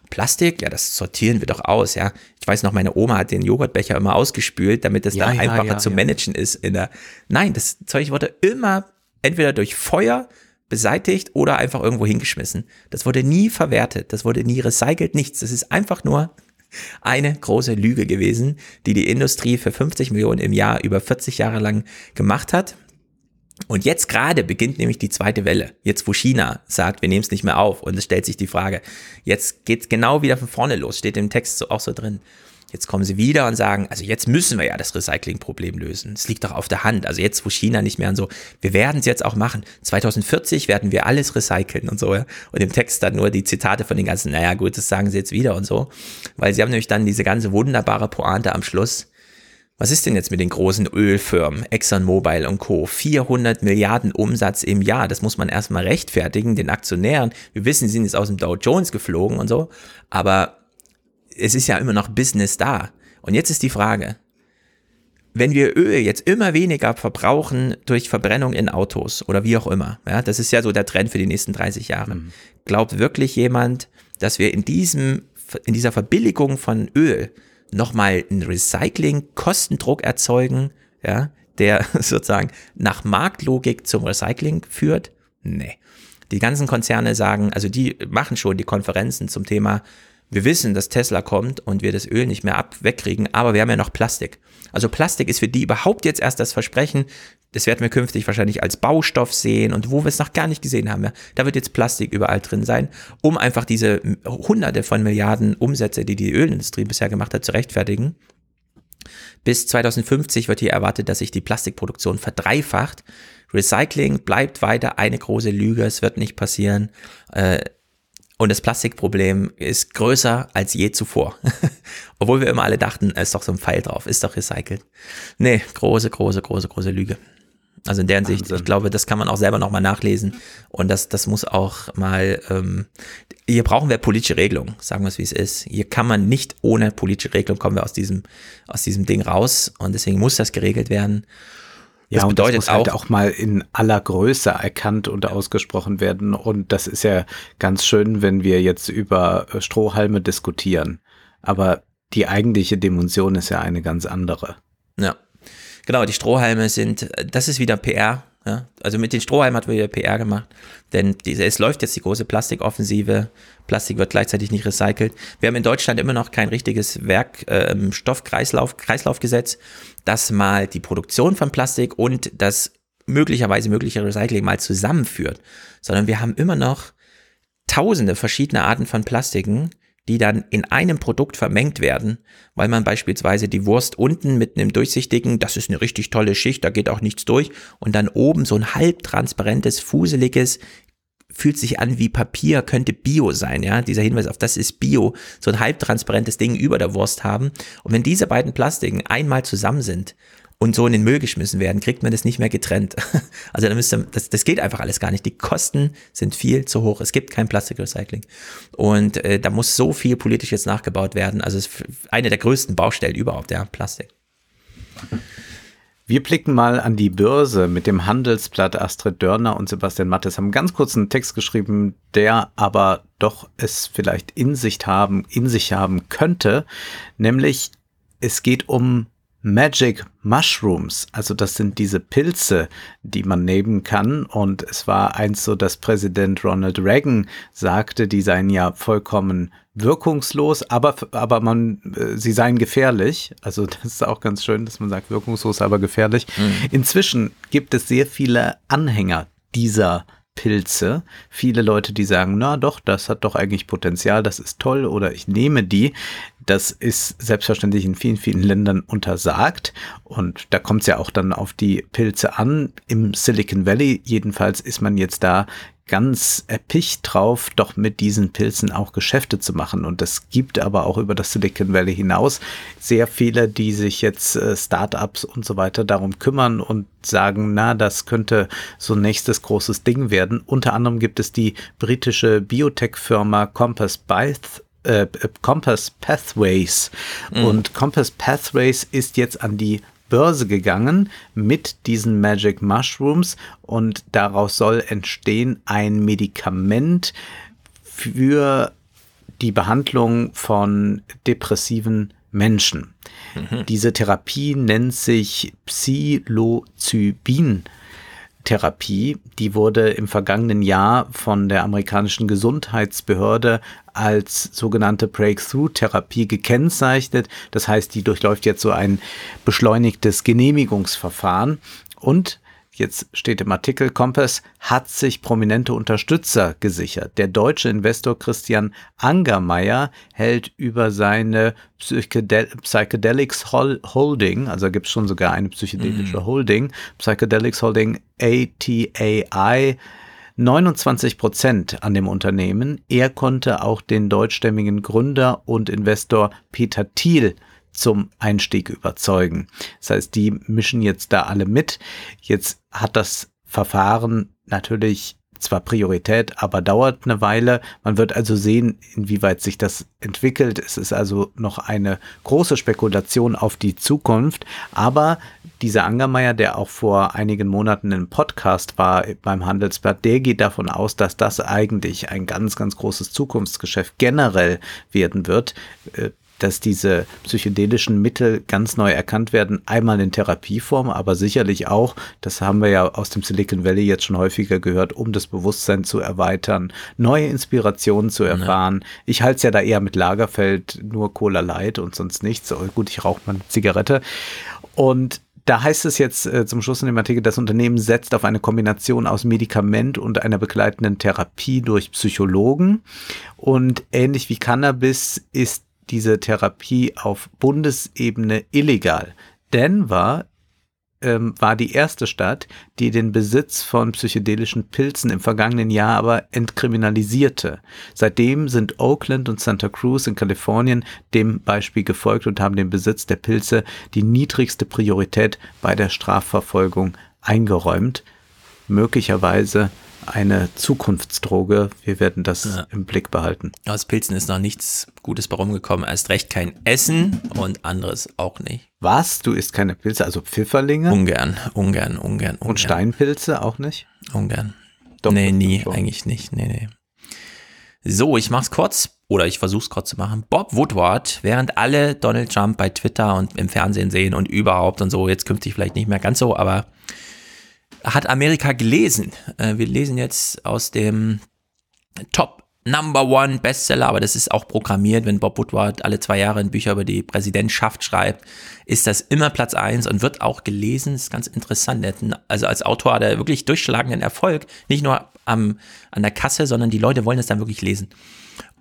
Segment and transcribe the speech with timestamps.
[0.09, 2.13] Plastik, ja, das sortieren wir doch aus, ja.
[2.39, 5.41] Ich weiß noch, meine Oma hat den Joghurtbecher immer ausgespült, damit es ja, dann ja,
[5.41, 6.89] einfacher ja, zu managen ist in der.
[7.27, 8.85] Nein, das Zeug wurde immer
[9.21, 10.27] entweder durch Feuer
[10.69, 12.65] beseitigt oder einfach irgendwo hingeschmissen.
[12.89, 15.39] Das wurde nie verwertet, das wurde nie recycelt, nichts.
[15.39, 16.35] Das ist einfach nur
[17.01, 21.59] Eine große Lüge gewesen, die die Industrie für 50 Millionen im Jahr über 40 Jahre
[21.59, 21.83] lang
[22.15, 22.75] gemacht hat.
[23.67, 25.73] Und jetzt gerade beginnt nämlich die zweite Welle.
[25.83, 27.81] Jetzt, wo China sagt, wir nehmen es nicht mehr auf.
[27.81, 28.81] Und es stellt sich die Frage,
[29.23, 32.19] jetzt geht es genau wieder von vorne los, steht im Text so, auch so drin.
[32.73, 36.13] Jetzt kommen sie wieder und sagen, also jetzt müssen wir ja das Recyclingproblem lösen.
[36.13, 37.05] Es liegt doch auf der Hand.
[37.05, 38.29] Also jetzt, wo China nicht mehr und so,
[38.61, 39.63] wir werden es jetzt auch machen.
[39.83, 42.15] 2040 werden wir alles recyceln und so.
[42.15, 42.25] Ja?
[42.51, 45.19] Und im Text dann nur die Zitate von den ganzen, naja gut, das sagen sie
[45.19, 45.89] jetzt wieder und so.
[46.35, 49.11] Weil sie haben nämlich dann diese ganze wunderbare Pointe am Schluss.
[49.77, 52.85] Was ist denn jetzt mit den großen Ölfirmen, ExxonMobil und Co?
[52.85, 57.33] 400 Milliarden Umsatz im Jahr, das muss man erstmal rechtfertigen, den Aktionären.
[57.53, 59.69] Wir wissen, sie sind jetzt aus dem Dow Jones geflogen und so,
[60.11, 60.59] aber
[61.35, 62.91] es ist ja immer noch Business da.
[63.21, 64.17] Und jetzt ist die Frage,
[65.33, 69.99] wenn wir Öl jetzt immer weniger verbrauchen durch Verbrennung in Autos oder wie auch immer,
[70.07, 72.15] ja, das ist ja so der Trend für die nächsten 30 Jahre.
[72.15, 72.31] Mhm.
[72.65, 73.89] Glaubt wirklich jemand,
[74.19, 75.23] dass wir in diesem,
[75.65, 77.31] in dieser Verbilligung von Öl
[77.73, 80.71] nochmal einen Recycling-Kostendruck erzeugen,
[81.03, 85.11] ja, der sozusagen nach Marktlogik zum Recycling führt?
[85.43, 85.77] Nee.
[86.31, 89.83] Die ganzen Konzerne sagen, also die machen schon die Konferenzen zum Thema
[90.33, 93.61] wir wissen, dass Tesla kommt und wir das Öl nicht mehr ab wegkriegen, aber wir
[93.61, 94.39] haben ja noch Plastik.
[94.71, 97.05] Also Plastik ist für die überhaupt jetzt erst das Versprechen,
[97.53, 100.61] das werden wir künftig wahrscheinlich als Baustoff sehen und wo wir es noch gar nicht
[100.61, 101.03] gesehen haben.
[101.05, 102.89] Ja, da wird jetzt Plastik überall drin sein,
[103.21, 108.15] um einfach diese hunderte von Milliarden Umsätze, die die Ölindustrie bisher gemacht hat, zu rechtfertigen.
[109.43, 113.03] Bis 2050 wird hier erwartet, dass sich die Plastikproduktion verdreifacht.
[113.53, 116.89] Recycling bleibt weiter eine große Lüge, es wird nicht passieren.
[117.31, 117.59] Äh,
[118.37, 121.37] und das Plastikproblem ist größer als je zuvor.
[122.19, 124.83] Obwohl wir immer alle dachten, es ist doch so ein Pfeil drauf, ist doch recycelt.
[125.37, 127.17] Nee, große, große, große, große Lüge.
[127.85, 130.35] Also in der Hinsicht, ich glaube, das kann man auch selber nochmal nachlesen.
[130.69, 132.85] Und das, das muss auch mal, ähm,
[133.45, 135.63] hier brauchen wir politische Regelung, sagen wir es wie es ist.
[135.63, 138.23] Hier kann man nicht ohne politische Regelung kommen wir aus diesem,
[138.67, 139.73] aus diesem Ding raus.
[139.79, 141.25] Und deswegen muss das geregelt werden.
[142.09, 145.25] Ja, das bedeutet das muss halt auch, halt auch mal in aller Größe erkannt und
[145.25, 146.33] ausgesprochen werden.
[146.35, 147.25] Und das ist ja
[147.59, 150.99] ganz schön, wenn wir jetzt über äh, Strohhalme diskutieren.
[151.41, 151.83] Aber
[152.13, 154.55] die eigentliche Dimension ist ja eine ganz andere.
[154.97, 155.15] Ja,
[155.85, 156.05] genau.
[156.05, 158.23] Die Strohhalme sind, das ist wieder PR.
[158.45, 158.67] Ja?
[158.81, 160.49] Also mit den Strohhalmen hat wieder PR gemacht,
[160.91, 163.29] denn diese, es läuft jetzt die große Plastikoffensive.
[163.67, 165.13] Plastik wird gleichzeitig nicht recycelt.
[165.39, 169.57] Wir haben in Deutschland immer noch kein richtiges Werkstoffkreislauf, äh, Kreislaufgesetz
[170.05, 172.73] das mal die Produktion von Plastik und das
[173.05, 175.41] möglicherweise mögliche Recycling mal zusammenführt,
[175.81, 176.93] sondern wir haben immer noch
[177.67, 179.69] tausende verschiedene Arten von Plastiken,
[180.07, 182.17] die dann in einem Produkt vermengt werden,
[182.55, 186.63] weil man beispielsweise die Wurst unten mit einem durchsichtigen, das ist eine richtig tolle Schicht,
[186.63, 190.59] da geht auch nichts durch, und dann oben so ein halbtransparentes, fuseliges,
[191.31, 195.15] fühlt sich an wie Papier, könnte Bio sein, ja, dieser Hinweis auf das ist Bio,
[195.39, 197.51] so ein halbtransparentes Ding über der Wurst haben.
[197.83, 200.15] Und wenn diese beiden Plastiken einmal zusammen sind
[200.63, 202.95] und so in den Müll geschmissen werden, kriegt man das nicht mehr getrennt.
[203.51, 205.25] Also da müsste, das, das geht einfach alles gar nicht.
[205.25, 207.01] Die Kosten sind viel zu hoch.
[207.01, 208.25] Es gibt kein Plastikrecycling.
[208.75, 211.41] Und äh, da muss so viel politisch jetzt nachgebaut werden.
[211.41, 214.09] Also es ist eine der größten Baustellen überhaupt, ja, Plastik.
[216.07, 218.81] Wir blicken mal an die Börse mit dem Handelsblatt.
[218.81, 223.85] Astrid Dörner und Sebastian Mattes haben ganz kurz einen Text geschrieben, der aber doch es
[223.85, 226.65] vielleicht in sich haben, in sich haben könnte.
[227.17, 227.71] Nämlich,
[228.19, 229.07] es geht um
[229.43, 232.69] Magic Mushrooms, also das sind diese Pilze,
[233.03, 234.25] die man nehmen kann.
[234.25, 240.63] Und es war eins so, dass Präsident Ronald Reagan sagte, die seien ja vollkommen wirkungslos,
[240.69, 243.35] aber, aber man, äh, sie seien gefährlich.
[243.41, 246.25] Also das ist auch ganz schön, dass man sagt, wirkungslos, aber gefährlich.
[246.37, 246.69] Mhm.
[246.71, 250.05] Inzwischen gibt es sehr viele Anhänger dieser
[250.35, 251.03] Pilze.
[251.29, 255.13] Viele Leute, die sagen, na doch, das hat doch eigentlich Potenzial, das ist toll oder
[255.13, 255.93] ich nehme die.
[256.45, 259.73] Das ist selbstverständlich in vielen, vielen Ländern untersagt.
[260.03, 262.73] Und da kommt es ja auch dann auf die Pilze an.
[262.87, 265.45] Im Silicon Valley jedenfalls ist man jetzt da
[265.85, 269.85] ganz erpicht drauf, doch mit diesen Pilzen auch Geschäfte zu machen.
[269.85, 272.39] Und es gibt aber auch über das Silicon Valley hinaus
[272.79, 277.73] sehr viele, die sich jetzt äh, Startups und so weiter darum kümmern und sagen, na,
[277.73, 278.47] das könnte
[278.77, 280.41] so nächstes großes Ding werden.
[280.45, 285.07] Unter anderem gibt es die britische Biotech-Firma Compass Byth, äh,
[285.41, 286.91] Compass Pathways.
[287.33, 287.45] Mhm.
[287.45, 294.57] Und Compass Pathways ist jetzt an die Börse gegangen mit diesen Magic Mushrooms und daraus
[294.57, 297.13] soll entstehen ein Medikament
[297.81, 298.71] für
[299.41, 302.93] die Behandlung von depressiven Menschen.
[303.35, 303.65] Mhm.
[303.67, 307.63] Diese Therapie nennt sich Psilocybin.
[308.43, 313.61] Therapie, die wurde im vergangenen Jahr von der amerikanischen Gesundheitsbehörde
[313.93, 317.29] als sogenannte Breakthrough-Therapie gekennzeichnet.
[317.51, 318.99] Das heißt, die durchläuft jetzt so ein
[319.45, 321.59] beschleunigtes Genehmigungsverfahren
[321.99, 322.39] und
[322.75, 327.19] Jetzt steht im Artikel, Compass hat sich prominente Unterstützer gesichert.
[327.19, 335.07] Der deutsche Investor Christian Angermeier hält über seine Psychedel Psychedelics Holding, also gibt es schon
[335.07, 336.25] sogar eine psychedelische mhm.
[336.25, 339.77] Holding, Psychedelics Holding ATAI,
[340.35, 342.81] 29 Prozent an dem Unternehmen.
[342.89, 347.35] Er konnte auch den deutschstämmigen Gründer und Investor Peter Thiel
[347.73, 349.47] zum Einstieg überzeugen.
[349.79, 351.79] Das heißt, die mischen jetzt da alle mit.
[352.21, 357.61] Jetzt hat das Verfahren natürlich zwar Priorität, aber dauert eine Weile.
[357.83, 360.57] Man wird also sehen, inwieweit sich das entwickelt.
[360.57, 364.45] Es ist also noch eine große Spekulation auf die Zukunft.
[364.71, 365.19] Aber
[365.61, 370.69] dieser Angermeier, der auch vor einigen Monaten im Podcast war beim Handelsblatt, der geht davon
[370.69, 374.59] aus, dass das eigentlich ein ganz, ganz großes Zukunftsgeschäft generell
[374.91, 375.53] werden wird.
[376.43, 382.41] Dass diese psychedelischen Mittel ganz neu erkannt werden, einmal in Therapieform, aber sicherlich auch, das
[382.41, 385.99] haben wir ja aus dem Silicon Valley jetzt schon häufiger gehört, um das Bewusstsein zu
[385.99, 388.79] erweitern, neue Inspirationen zu erfahren.
[388.81, 388.87] Ja.
[389.05, 392.51] Ich halte es ja da eher mit Lagerfeld, nur Cola Light und sonst nichts.
[392.51, 394.01] Oh, gut, ich rauche mal eine Zigarette.
[394.75, 398.25] Und da heißt es jetzt äh, zum Schluss in dem Artikel, das Unternehmen setzt auf
[398.25, 402.83] eine Kombination aus Medikament und einer begleitenden Therapie durch Psychologen.
[403.37, 409.13] Und ähnlich wie Cannabis ist diese Therapie auf Bundesebene illegal.
[409.51, 410.25] Denver
[411.03, 412.47] ähm, war die erste Stadt,
[412.79, 417.59] die den Besitz von psychedelischen Pilzen im vergangenen Jahr aber entkriminalisierte.
[417.93, 423.05] Seitdem sind Oakland und Santa Cruz in Kalifornien dem Beispiel gefolgt und haben den Besitz
[423.05, 428.03] der Pilze die niedrigste Priorität bei der Strafverfolgung eingeräumt.
[428.67, 429.69] Möglicherweise
[430.05, 431.69] eine Zukunftsdroge.
[431.83, 432.67] Wir werden das ja.
[432.71, 433.51] im Blick behalten.
[433.65, 435.87] Aus Pilzen ist noch nichts Gutes bei rumgekommen.
[435.87, 438.69] Erst recht kein Essen und anderes auch nicht.
[438.79, 439.19] Was?
[439.19, 440.91] Du isst keine Pilze, also Pfifferlinge?
[440.91, 441.97] Ungern, ungern, ungern.
[441.97, 442.35] ungern.
[442.37, 443.87] Und Steinpilze auch nicht?
[444.13, 444.55] Ungern.
[445.01, 445.73] Doch, nee, nie, schon.
[445.73, 446.33] eigentlich nicht.
[446.33, 446.69] Nee, nee.
[447.83, 450.23] So, ich mach's kurz oder ich versuch's kurz zu machen.
[450.29, 454.89] Bob Woodward, während alle Donald Trump bei Twitter und im Fernsehen sehen und überhaupt und
[454.89, 456.65] so, jetzt künftig vielleicht nicht mehr ganz so, aber
[457.83, 459.11] hat Amerika gelesen.
[459.37, 461.19] Äh, wir lesen jetzt aus dem
[462.13, 466.39] Top Number One Bestseller, aber das ist auch programmiert, wenn Bob Woodward alle zwei Jahre
[466.39, 468.25] ein Bücher über die Präsidentschaft schreibt,
[468.65, 470.93] ist das immer Platz eins und wird auch gelesen.
[470.93, 471.85] Das ist ganz interessant.
[472.29, 475.59] Also als Autor hat er wirklich durchschlagenden Erfolg, nicht nur am,
[475.91, 477.89] an der Kasse, sondern die Leute wollen es dann wirklich lesen.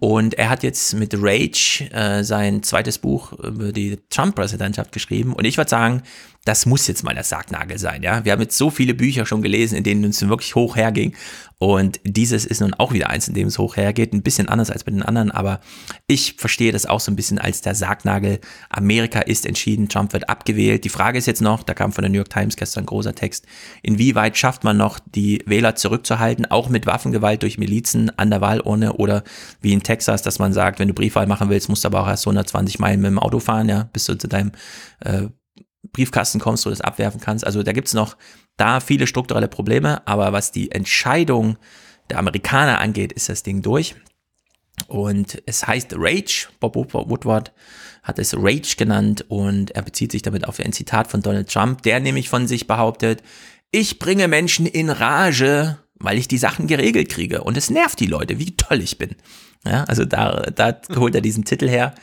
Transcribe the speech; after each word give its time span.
Und 0.02 0.34
er 0.34 0.50
hat 0.50 0.64
jetzt 0.64 0.94
mit 0.94 1.14
Rage 1.16 1.88
äh, 1.92 2.24
sein 2.24 2.64
zweites 2.64 2.98
Buch 2.98 3.34
über 3.34 3.70
die 3.70 4.00
Trump-Präsidentschaft 4.10 4.90
geschrieben. 4.90 5.32
Und 5.32 5.44
ich 5.44 5.58
würde 5.58 5.70
sagen, 5.70 6.02
das 6.44 6.66
muss 6.66 6.88
jetzt 6.88 7.04
mal 7.04 7.14
der 7.14 7.22
Sargnagel 7.22 7.78
sein, 7.78 8.02
ja. 8.02 8.24
Wir 8.24 8.32
haben 8.32 8.40
jetzt 8.40 8.58
so 8.58 8.68
viele 8.68 8.94
Bücher 8.94 9.26
schon 9.26 9.42
gelesen, 9.42 9.76
in 9.76 9.84
denen 9.84 10.02
es 10.02 10.28
wirklich 10.28 10.56
hoch 10.56 10.74
herging. 10.74 11.14
Und 11.58 12.00
dieses 12.02 12.44
ist 12.44 12.60
nun 12.60 12.74
auch 12.74 12.92
wieder 12.92 13.08
eins, 13.10 13.28
in 13.28 13.34
dem 13.34 13.46
es 13.46 13.56
hoch 13.56 13.76
hergeht. 13.76 14.12
Ein 14.12 14.24
bisschen 14.24 14.48
anders 14.48 14.68
als 14.68 14.82
bei 14.82 14.90
den 14.90 15.04
anderen, 15.04 15.30
aber 15.30 15.60
ich 16.08 16.34
verstehe 16.36 16.72
das 16.72 16.86
auch 16.86 16.98
so 16.98 17.12
ein 17.12 17.14
bisschen 17.14 17.38
als 17.38 17.60
der 17.60 17.76
Sargnagel. 17.76 18.40
Amerika 18.68 19.20
ist 19.20 19.46
entschieden, 19.46 19.88
Trump 19.88 20.12
wird 20.12 20.28
abgewählt. 20.28 20.82
Die 20.82 20.88
Frage 20.88 21.18
ist 21.18 21.26
jetzt 21.26 21.40
noch, 21.40 21.62
da 21.62 21.74
kam 21.74 21.92
von 21.92 22.02
der 22.02 22.10
New 22.10 22.16
York 22.16 22.30
Times 22.30 22.56
gestern 22.56 22.82
ein 22.82 22.86
großer 22.86 23.14
Text, 23.14 23.46
inwieweit 23.80 24.36
schafft 24.36 24.64
man 24.64 24.76
noch, 24.76 24.98
die 25.14 25.44
Wähler 25.46 25.76
zurückzuhalten, 25.76 26.46
auch 26.46 26.68
mit 26.68 26.86
Waffengewalt 26.86 27.44
durch 27.44 27.58
Milizen 27.58 28.10
an 28.18 28.30
der 28.30 28.40
Wahlurne 28.40 28.94
oder 28.94 29.22
wie 29.60 29.72
in 29.72 29.84
Texas, 29.84 29.91
dass 30.00 30.38
man 30.38 30.52
sagt, 30.52 30.78
wenn 30.78 30.88
du 30.88 30.94
Briefwahl 30.94 31.26
machen 31.26 31.48
willst, 31.50 31.68
musst 31.68 31.84
du 31.84 31.88
aber 31.88 32.02
auch 32.02 32.08
erst 32.08 32.26
120 32.26 32.78
Meilen 32.78 33.00
mit 33.00 33.10
dem 33.10 33.18
Auto 33.18 33.40
fahren, 33.40 33.68
ja, 33.68 33.88
bis 33.92 34.06
du 34.06 34.16
zu 34.16 34.28
deinem 34.28 34.52
äh, 35.00 35.28
Briefkasten 35.92 36.40
kommst, 36.40 36.64
wo 36.64 36.70
du 36.70 36.76
das 36.76 36.80
abwerfen 36.80 37.20
kannst. 37.20 37.46
Also 37.46 37.62
da 37.62 37.72
gibt 37.72 37.88
es 37.88 37.94
noch 37.94 38.16
da 38.56 38.80
viele 38.80 39.06
strukturelle 39.06 39.48
Probleme, 39.48 40.06
aber 40.06 40.32
was 40.32 40.52
die 40.52 40.70
Entscheidung 40.70 41.58
der 42.10 42.18
Amerikaner 42.18 42.78
angeht, 42.80 43.12
ist 43.12 43.28
das 43.28 43.42
Ding 43.42 43.62
durch. 43.62 43.94
Und 44.88 45.42
es 45.46 45.66
heißt 45.66 45.94
Rage, 45.96 46.48
Bob 46.60 46.76
Woodward 46.76 47.52
hat 48.02 48.18
es 48.18 48.34
Rage 48.36 48.76
genannt 48.76 49.24
und 49.28 49.70
er 49.72 49.82
bezieht 49.82 50.12
sich 50.12 50.22
damit 50.22 50.46
auf 50.46 50.58
ein 50.58 50.72
Zitat 50.72 51.08
von 51.08 51.22
Donald 51.22 51.50
Trump, 51.50 51.82
der 51.82 52.00
nämlich 52.00 52.28
von 52.28 52.46
sich 52.46 52.66
behauptet, 52.66 53.22
ich 53.70 53.98
bringe 53.98 54.28
Menschen 54.28 54.66
in 54.66 54.90
Rage, 54.90 55.78
weil 55.94 56.18
ich 56.18 56.28
die 56.28 56.38
Sachen 56.38 56.66
geregelt 56.66 57.10
kriege 57.10 57.42
und 57.42 57.56
es 57.56 57.70
nervt 57.70 58.00
die 58.00 58.06
Leute, 58.06 58.38
wie 58.38 58.56
toll 58.56 58.80
ich 58.80 58.98
bin. 58.98 59.16
Ja, 59.64 59.84
also 59.84 60.04
da, 60.04 60.42
da 60.54 60.76
holt 60.96 61.14
er 61.14 61.20
diesen 61.20 61.44
Titel 61.44 61.68
her. 61.68 61.94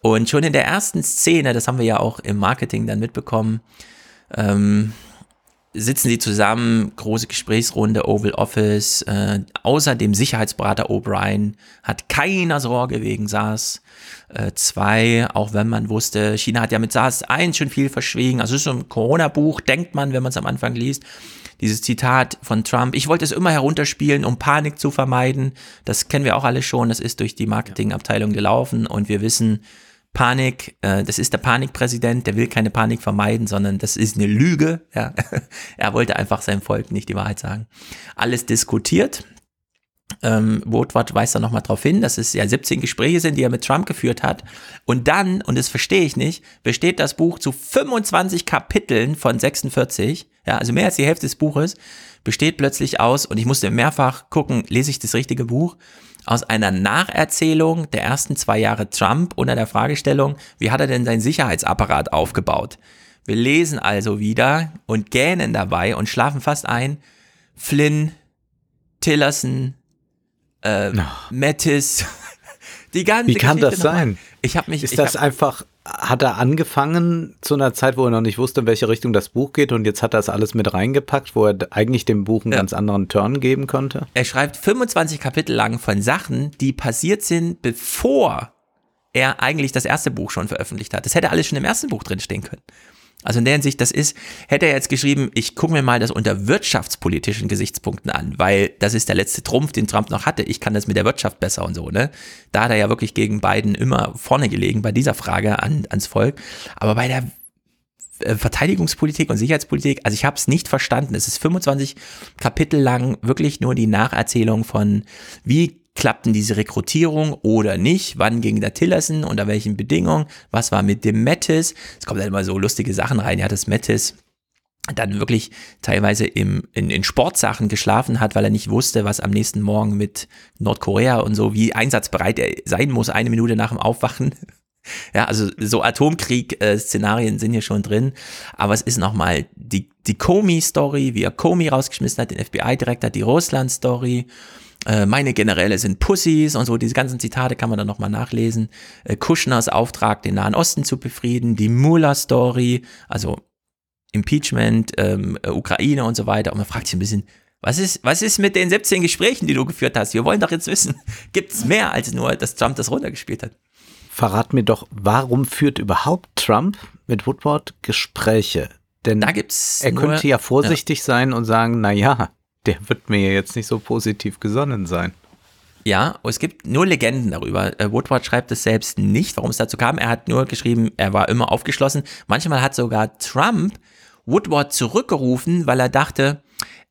Und 0.00 0.28
schon 0.28 0.44
in 0.44 0.52
der 0.52 0.64
ersten 0.64 1.02
Szene, 1.02 1.52
das 1.52 1.66
haben 1.66 1.78
wir 1.78 1.84
ja 1.84 2.00
auch 2.00 2.20
im 2.20 2.36
Marketing 2.36 2.86
dann 2.86 3.00
mitbekommen, 3.00 3.60
ähm, 4.36 4.92
sitzen 5.74 6.08
sie 6.08 6.18
zusammen, 6.18 6.92
große 6.96 7.26
Gesprächsrunde, 7.26 8.08
Oval 8.08 8.32
Office. 8.32 9.02
Äh, 9.02 9.40
außer 9.62 9.94
dem 9.94 10.14
Sicherheitsberater 10.14 10.90
O'Brien 10.90 11.54
hat 11.82 12.08
keiner 12.08 12.60
Sorge 12.60 13.02
wegen 13.02 13.28
SARS. 13.28 13.82
Äh, 14.28 14.52
zwei, 14.54 15.28
auch 15.32 15.52
wenn 15.52 15.68
man 15.68 15.88
wusste, 15.88 16.36
China 16.38 16.62
hat 16.62 16.72
ja 16.72 16.78
mit 16.78 16.92
SARS 16.92 17.22
1 17.22 17.56
schon 17.56 17.70
viel 17.70 17.88
verschwiegen. 17.88 18.40
Also 18.40 18.54
es 18.54 18.60
ist 18.60 18.64
so 18.64 18.70
ein 18.70 18.88
Corona-Buch, 18.88 19.60
denkt 19.60 19.94
man, 19.94 20.12
wenn 20.12 20.22
man 20.22 20.30
es 20.30 20.36
am 20.36 20.46
Anfang 20.46 20.74
liest. 20.74 21.04
Dieses 21.60 21.82
Zitat 21.82 22.38
von 22.42 22.64
Trump, 22.64 22.94
ich 22.94 23.08
wollte 23.08 23.24
es 23.24 23.32
immer 23.32 23.50
herunterspielen, 23.50 24.24
um 24.24 24.38
Panik 24.38 24.78
zu 24.78 24.90
vermeiden. 24.90 25.52
Das 25.84 26.08
kennen 26.08 26.24
wir 26.24 26.36
auch 26.36 26.44
alle 26.44 26.62
schon, 26.62 26.88
das 26.88 27.00
ist 27.00 27.20
durch 27.20 27.34
die 27.34 27.46
Marketingabteilung 27.46 28.32
gelaufen 28.32 28.86
und 28.86 29.08
wir 29.08 29.20
wissen, 29.20 29.60
Panik, 30.12 30.76
äh, 30.80 31.04
das 31.04 31.18
ist 31.18 31.32
der 31.32 31.38
Panikpräsident, 31.38 32.26
der 32.26 32.36
will 32.36 32.48
keine 32.48 32.70
Panik 32.70 33.02
vermeiden, 33.02 33.46
sondern 33.46 33.78
das 33.78 33.96
ist 33.96 34.16
eine 34.16 34.26
Lüge. 34.26 34.80
Ja. 34.94 35.14
er 35.76 35.94
wollte 35.94 36.16
einfach 36.16 36.42
seinem 36.42 36.62
Volk 36.62 36.90
nicht 36.90 37.08
die 37.08 37.14
Wahrheit 37.14 37.38
sagen. 37.38 37.66
Alles 38.16 38.46
diskutiert. 38.46 39.24
Ähm, 40.22 40.62
Woodward 40.64 41.14
weist 41.14 41.34
da 41.34 41.38
nochmal 41.38 41.62
drauf 41.62 41.82
hin, 41.82 42.00
dass 42.00 42.18
es 42.18 42.32
ja 42.32 42.48
17 42.48 42.80
Gespräche 42.80 43.20
sind, 43.20 43.36
die 43.36 43.42
er 43.42 43.50
mit 43.50 43.62
Trump 43.62 43.86
geführt 43.86 44.22
hat. 44.22 44.42
Und 44.84 45.06
dann, 45.06 45.42
und 45.42 45.56
das 45.56 45.68
verstehe 45.68 46.02
ich 46.02 46.16
nicht, 46.16 46.42
besteht 46.62 46.98
das 46.98 47.14
Buch 47.14 47.38
zu 47.38 47.52
25 47.52 48.46
Kapiteln 48.46 49.14
von 49.14 49.38
46, 49.38 50.28
ja, 50.48 50.58
also 50.58 50.72
mehr 50.72 50.86
als 50.86 50.96
die 50.96 51.04
Hälfte 51.06 51.26
des 51.26 51.36
Buches, 51.36 51.76
besteht 52.24 52.56
plötzlich 52.56 53.00
aus, 53.00 53.26
und 53.26 53.38
ich 53.38 53.46
musste 53.46 53.70
mehrfach 53.70 54.30
gucken, 54.30 54.64
lese 54.68 54.90
ich 54.90 54.98
das 54.98 55.14
richtige 55.14 55.44
Buch, 55.44 55.76
aus 56.24 56.42
einer 56.42 56.70
Nacherzählung 56.70 57.90
der 57.90 58.02
ersten 58.02 58.34
zwei 58.34 58.58
Jahre 58.58 58.90
Trump 58.90 59.34
unter 59.36 59.54
der 59.54 59.66
Fragestellung, 59.66 60.36
wie 60.58 60.70
hat 60.70 60.80
er 60.80 60.86
denn 60.86 61.04
seinen 61.04 61.20
Sicherheitsapparat 61.20 62.12
aufgebaut? 62.12 62.78
Wir 63.24 63.36
lesen 63.36 63.78
also 63.78 64.20
wieder 64.20 64.72
und 64.86 65.10
gähnen 65.10 65.52
dabei 65.52 65.94
und 65.94 66.08
schlafen 66.08 66.40
fast 66.40 66.66
ein. 66.66 66.98
Flynn, 67.54 68.12
Tillerson, 69.00 69.74
äh, 70.62 70.90
No. 70.90 71.04
Mattis, 71.30 72.06
die 72.94 73.04
ganze 73.04 73.28
Wie 73.28 73.34
kann 73.34 73.58
Geschichte 73.58 73.82
das 73.82 73.82
sein? 73.82 74.18
Ich 74.40 74.56
habe 74.56 74.70
mich, 74.70 74.82
Ist 74.82 74.98
das 74.98 75.14
hab, 75.14 75.22
einfach, 75.22 75.64
hat 75.88 76.22
er 76.22 76.36
angefangen 76.38 77.36
zu 77.40 77.54
einer 77.54 77.72
Zeit, 77.72 77.96
wo 77.96 78.04
er 78.04 78.10
noch 78.10 78.20
nicht 78.20 78.38
wusste, 78.38 78.60
in 78.60 78.66
welche 78.66 78.88
Richtung 78.88 79.12
das 79.12 79.28
Buch 79.30 79.52
geht 79.52 79.72
und 79.72 79.84
jetzt 79.86 80.02
hat 80.02 80.14
er 80.14 80.18
das 80.18 80.28
alles 80.28 80.54
mit 80.54 80.72
reingepackt, 80.72 81.34
wo 81.34 81.46
er 81.46 81.56
eigentlich 81.70 82.04
dem 82.04 82.24
Buch 82.24 82.44
einen 82.44 82.52
Ja. 82.52 82.58
ganz 82.58 82.72
anderen 82.72 83.08
Turn 83.08 83.40
geben 83.40 83.66
konnte? 83.66 84.06
er 84.14 84.24
schreibt 84.24 84.56
25 84.56 85.20
Kapitel 85.20 85.54
lang 85.54 85.78
von 85.78 86.02
Sachen, 86.02 86.50
die 86.60 86.72
passiert 86.72 87.22
sind, 87.22 87.62
bevor 87.62 88.52
er 89.12 89.42
eigentlich 89.42 89.72
das 89.72 89.84
erste 89.84 90.10
Buch 90.10 90.30
schon 90.30 90.48
veröffentlicht 90.48 90.92
hat. 90.94 91.06
Das 91.06 91.14
hätte 91.14 91.30
alles 91.30 91.46
schon 91.46 91.58
im 91.58 91.64
ersten 91.64 91.88
Buch 91.88 92.02
drinstehen 92.02 92.42
können. 92.42 92.62
Also 93.24 93.40
in 93.40 93.44
der 93.44 93.54
Hinsicht, 93.54 93.80
das 93.80 93.90
ist, 93.90 94.16
hätte 94.46 94.66
er 94.66 94.74
jetzt 94.74 94.88
geschrieben, 94.88 95.30
ich 95.34 95.56
gucke 95.56 95.72
mir 95.72 95.82
mal 95.82 95.98
das 95.98 96.12
unter 96.12 96.46
wirtschaftspolitischen 96.46 97.48
Gesichtspunkten 97.48 98.12
an, 98.12 98.34
weil 98.36 98.70
das 98.78 98.94
ist 98.94 99.08
der 99.08 99.16
letzte 99.16 99.42
Trumpf, 99.42 99.72
den 99.72 99.88
Trump 99.88 100.10
noch 100.10 100.24
hatte. 100.24 100.42
Ich 100.44 100.60
kann 100.60 100.72
das 100.72 100.86
mit 100.86 100.96
der 100.96 101.04
Wirtschaft 101.04 101.40
besser 101.40 101.64
und 101.64 101.74
so, 101.74 101.90
ne? 101.90 102.10
Da 102.52 102.64
hat 102.64 102.70
er 102.70 102.76
ja 102.76 102.88
wirklich 102.88 103.14
gegen 103.14 103.40
Biden 103.40 103.74
immer 103.74 104.12
vorne 104.14 104.48
gelegen 104.48 104.82
bei 104.82 104.92
dieser 104.92 105.14
Frage 105.14 105.60
an, 105.62 105.84
ans 105.90 106.06
Volk. 106.06 106.40
Aber 106.76 106.94
bei 106.94 107.08
der 107.08 107.24
äh, 108.20 108.36
Verteidigungspolitik 108.36 109.30
und 109.30 109.36
Sicherheitspolitik, 109.36 110.00
also 110.04 110.14
ich 110.14 110.24
habe 110.24 110.36
es 110.36 110.48
nicht 110.48 110.68
verstanden. 110.68 111.14
Es 111.14 111.28
ist 111.28 111.38
25 111.38 111.96
Kapitel 112.38 112.80
lang 112.80 113.18
wirklich 113.22 113.60
nur 113.60 113.74
die 113.74 113.86
Nacherzählung 113.86 114.64
von, 114.64 115.04
wie 115.44 115.77
klappten 115.98 116.32
diese 116.32 116.56
Rekrutierung 116.56 117.34
oder 117.42 117.76
nicht, 117.76 118.18
wann 118.18 118.40
ging 118.40 118.60
der 118.60 118.72
Tillerson, 118.72 119.24
unter 119.24 119.48
welchen 119.48 119.76
Bedingungen, 119.76 120.26
was 120.52 120.70
war 120.70 120.82
mit 120.82 121.04
dem 121.04 121.24
Mattis. 121.24 121.74
Es 121.98 122.06
kommen 122.06 122.20
dann 122.20 122.28
immer 122.28 122.44
so 122.44 122.56
lustige 122.56 122.94
Sachen 122.94 123.18
rein. 123.18 123.40
Ja, 123.40 123.48
das 123.48 123.66
Mattis 123.66 124.14
dann 124.94 125.18
wirklich 125.18 125.50
teilweise 125.82 126.24
im, 126.24 126.62
in, 126.72 126.88
in 126.88 127.02
Sportsachen 127.02 127.68
geschlafen 127.68 128.20
hat, 128.20 128.36
weil 128.36 128.44
er 128.44 128.50
nicht 128.50 128.70
wusste, 128.70 129.04
was 129.04 129.18
am 129.18 129.32
nächsten 129.32 129.60
Morgen 129.60 129.96
mit 129.96 130.28
Nordkorea 130.60 131.18
und 131.18 131.34
so, 131.34 131.52
wie 131.52 131.74
einsatzbereit 131.74 132.38
er 132.38 132.54
sein 132.64 132.90
muss, 132.90 133.10
eine 133.10 133.28
Minute 133.28 133.56
nach 133.56 133.70
dem 133.70 133.78
Aufwachen. 133.78 134.34
Ja, 135.12 135.26
also 135.26 135.50
so 135.58 135.82
Atomkrieg-Szenarien 135.82 137.38
sind 137.38 137.52
hier 137.52 137.60
schon 137.60 137.82
drin, 137.82 138.12
aber 138.56 138.72
es 138.72 138.80
ist 138.80 138.96
nochmal 138.96 139.44
die, 139.54 139.90
die 140.06 140.16
Comey-Story, 140.16 141.12
wie 141.12 141.24
er 141.24 141.30
Comey 141.30 141.68
rausgeschmissen 141.68 142.22
hat, 142.22 142.30
den 142.30 142.42
FBI-Direktor, 142.42 143.10
die 143.10 143.20
Russland-Story, 143.20 144.28
äh, 144.86 145.06
meine 145.06 145.34
Generäle 145.34 145.78
sind 145.78 145.98
Pussys 145.98 146.54
und 146.54 146.66
so, 146.66 146.76
diese 146.76 146.94
ganzen 146.94 147.18
Zitate 147.18 147.56
kann 147.56 147.68
man 147.68 147.78
dann 147.78 147.86
nochmal 147.86 148.10
nachlesen. 148.10 148.68
Äh, 149.04 149.16
Kushners 149.16 149.68
Auftrag, 149.68 150.22
den 150.22 150.36
Nahen 150.36 150.54
Osten 150.54 150.84
zu 150.84 150.98
befrieden, 150.98 151.56
die 151.56 151.68
Mueller-Story, 151.68 152.82
also 153.08 153.38
Impeachment, 154.12 154.92
ähm, 154.96 155.38
äh, 155.42 155.50
Ukraine 155.50 156.04
und 156.04 156.16
so 156.16 156.26
weiter. 156.26 156.52
Und 156.52 156.58
man 156.58 156.66
fragt 156.66 156.86
sich 156.86 156.96
ein 156.96 157.00
bisschen, 157.00 157.24
was 157.60 157.78
ist, 157.78 158.00
was 158.04 158.22
ist 158.22 158.38
mit 158.38 158.54
den 158.54 158.70
17 158.70 159.02
Gesprächen, 159.02 159.46
die 159.46 159.54
du 159.54 159.64
geführt 159.64 159.96
hast? 159.96 160.14
Wir 160.14 160.24
wollen 160.24 160.40
doch 160.40 160.50
jetzt 160.50 160.68
wissen, 160.68 160.94
gibt 161.32 161.52
es 161.52 161.64
mehr 161.64 161.92
als 161.92 162.12
nur, 162.12 162.34
dass 162.36 162.54
Trump 162.54 162.76
das 162.76 162.90
runtergespielt 162.90 163.42
hat? 163.42 163.52
Verrat 164.10 164.52
mir 164.52 164.62
doch, 164.62 164.86
warum 164.90 165.44
führt 165.44 165.78
überhaupt 165.78 166.28
Trump 166.36 166.78
mit 167.06 167.26
Woodward 167.26 167.74
Gespräche? 167.82 168.68
Denn 169.04 169.20
Da 169.20 169.32
gibt's 169.32 169.82
er 169.82 169.92
nur, 169.92 170.04
könnte 170.04 170.26
ja 170.26 170.38
vorsichtig 170.38 171.02
sein 171.02 171.32
und 171.32 171.44
sagen, 171.44 171.80
na 171.80 171.92
ja, 171.92 172.30
der 172.66 172.76
wird 172.88 173.08
mir 173.10 173.32
jetzt 173.32 173.56
nicht 173.56 173.66
so 173.66 173.78
positiv 173.78 174.40
gesonnen 174.40 174.86
sein. 174.86 175.12
Ja, 175.84 176.18
es 176.22 176.38
gibt 176.38 176.66
nur 176.66 176.86
Legenden 176.86 177.30
darüber. 177.30 177.78
Äh, 177.80 177.90
Woodward 177.90 178.26
schreibt 178.26 178.52
es 178.52 178.62
selbst 178.62 178.98
nicht, 178.98 179.36
warum 179.36 179.50
es 179.50 179.56
dazu 179.56 179.76
kam. 179.76 179.96
Er 179.96 180.08
hat 180.08 180.28
nur 180.28 180.44
geschrieben, 180.44 180.90
er 180.96 181.12
war 181.12 181.28
immer 181.28 181.50
aufgeschlossen. 181.50 182.02
Manchmal 182.26 182.60
hat 182.60 182.74
sogar 182.74 183.16
Trump 183.18 183.78
Woodward 184.26 184.72
zurückgerufen, 184.72 185.66
weil 185.66 185.80
er 185.80 185.88
dachte, 185.88 186.42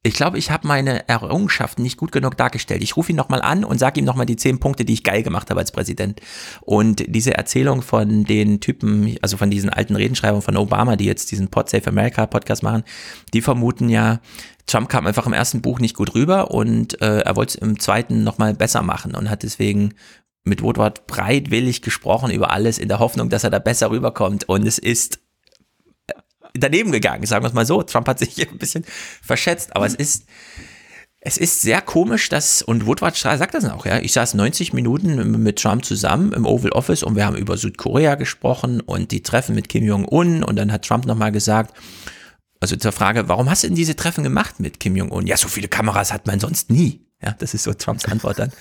ich 0.04 0.14
glaube, 0.14 0.38
ich 0.38 0.52
habe 0.52 0.68
meine 0.68 1.08
Errungenschaften 1.10 1.84
nicht 1.84 1.98
gut 1.98 2.12
genug 2.12 2.38
dargestellt. 2.38 2.82
Ich 2.82 2.96
rufe 2.96 3.12
ihn 3.12 3.16
nochmal 3.18 3.42
an 3.42 3.64
und 3.64 3.78
sage 3.78 4.00
ihm 4.00 4.06
nochmal 4.06 4.26
die 4.26 4.38
zehn 4.38 4.60
Punkte, 4.60 4.86
die 4.86 4.94
ich 4.94 5.04
geil 5.04 5.22
gemacht 5.22 5.50
habe 5.50 5.60
als 5.60 5.72
Präsident. 5.72 6.22
Und 6.62 7.04
diese 7.08 7.34
Erzählung 7.34 7.82
von 7.82 8.24
den 8.24 8.62
Typen, 8.62 9.18
also 9.22 9.36
von 9.36 9.50
diesen 9.50 9.70
alten 9.70 9.96
Redenschreibern 9.96 10.42
von 10.42 10.56
Obama, 10.56 10.96
die 10.96 11.06
jetzt 11.06 11.32
diesen 11.32 11.50
Pod 11.50 11.70
Safe 11.70 11.88
America 11.88 12.26
Podcast 12.26 12.64
machen, 12.64 12.84
die 13.34 13.42
vermuten 13.42 13.90
ja, 13.90 14.22
Trump 14.66 14.88
kam 14.88 15.08
einfach 15.08 15.26
im 15.26 15.34
ersten 15.34 15.62
Buch 15.62 15.80
nicht 15.80 15.96
gut 15.96 16.14
rüber 16.14 16.52
und 16.52 17.02
äh, 17.02 17.20
er 17.22 17.36
wollte 17.36 17.58
es 17.58 17.62
im 17.62 17.80
zweiten 17.80 18.24
nochmal 18.24 18.54
besser 18.54 18.84
machen 18.84 19.16
und 19.16 19.30
hat 19.30 19.44
deswegen 19.44 19.94
mit 20.46 20.62
Woodward 20.62 21.08
breitwillig 21.08 21.82
gesprochen 21.82 22.32
über 22.32 22.52
alles 22.52 22.78
in 22.78 22.88
der 22.88 23.00
Hoffnung, 23.00 23.30
dass 23.30 23.44
er 23.44 23.50
da 23.50 23.60
besser 23.60 23.92
rüberkommt. 23.92 24.48
Und 24.48 24.66
es 24.66 24.78
ist 24.78 25.20
daneben 26.54 26.92
gegangen, 26.92 27.26
sagen 27.26 27.44
wir 27.44 27.48
es 27.48 27.54
mal 27.54 27.66
so. 27.66 27.84
Trump 27.84 28.08
hat 28.08 28.20
sich 28.20 28.30
hier 28.36 28.50
ein 28.50 28.58
bisschen 28.58 28.86
verschätzt, 29.22 29.76
aber 29.76 29.86
es 29.86 29.96
ist, 29.96 30.26
es 31.20 31.38
ist 31.38 31.62
sehr 31.62 31.82
komisch, 31.82 32.30
dass, 32.30 32.62
und 32.62 32.86
Woodward 32.86 33.16
sagt 33.16 33.54
das 33.54 33.66
auch, 33.66 33.86
ja, 33.86 34.00
ich 34.00 34.14
saß 34.14 34.34
90 34.36 34.74
Minuten 34.74 35.44
mit 35.44 35.60
Trump 35.60 35.84
zusammen 35.84 36.32
im 36.34 36.46
Oval 36.46 36.72
Office 36.72 37.04
und 37.04 37.16
wir 37.16 37.26
haben 37.26 37.36
über 37.36 37.58
Südkorea 37.58 38.16
gesprochen 38.16 38.82
und 38.82 39.12
die 39.12 39.24
Treffen 39.24 39.56
mit 39.56 39.70
Kim 39.70 39.84
Jong-un 39.84 40.44
und 40.44 40.56
dann 40.56 40.72
hat 40.72 40.86
Trump 40.86 41.06
nochmal 41.06 41.32
gesagt, 41.32 41.76
also 42.60 42.76
zur 42.76 42.92
Frage, 42.92 43.28
warum 43.28 43.50
hast 43.50 43.64
du 43.64 43.68
denn 43.68 43.76
diese 43.76 43.96
Treffen 43.96 44.24
gemacht 44.24 44.60
mit 44.60 44.80
Kim 44.80 44.96
Jong-un? 44.96 45.28
Ja, 45.28 45.38
so 45.38 45.48
viele 45.48 45.68
Kameras 45.68 46.12
hat 46.12 46.26
man 46.28 46.40
sonst 46.40 46.70
nie. 46.72 47.06
Ja, 47.22 47.36
das 47.38 47.54
ist 47.54 47.64
so 47.64 47.74
Trumps 47.74 48.06
Antwort 48.06 48.40
dann. 48.40 48.52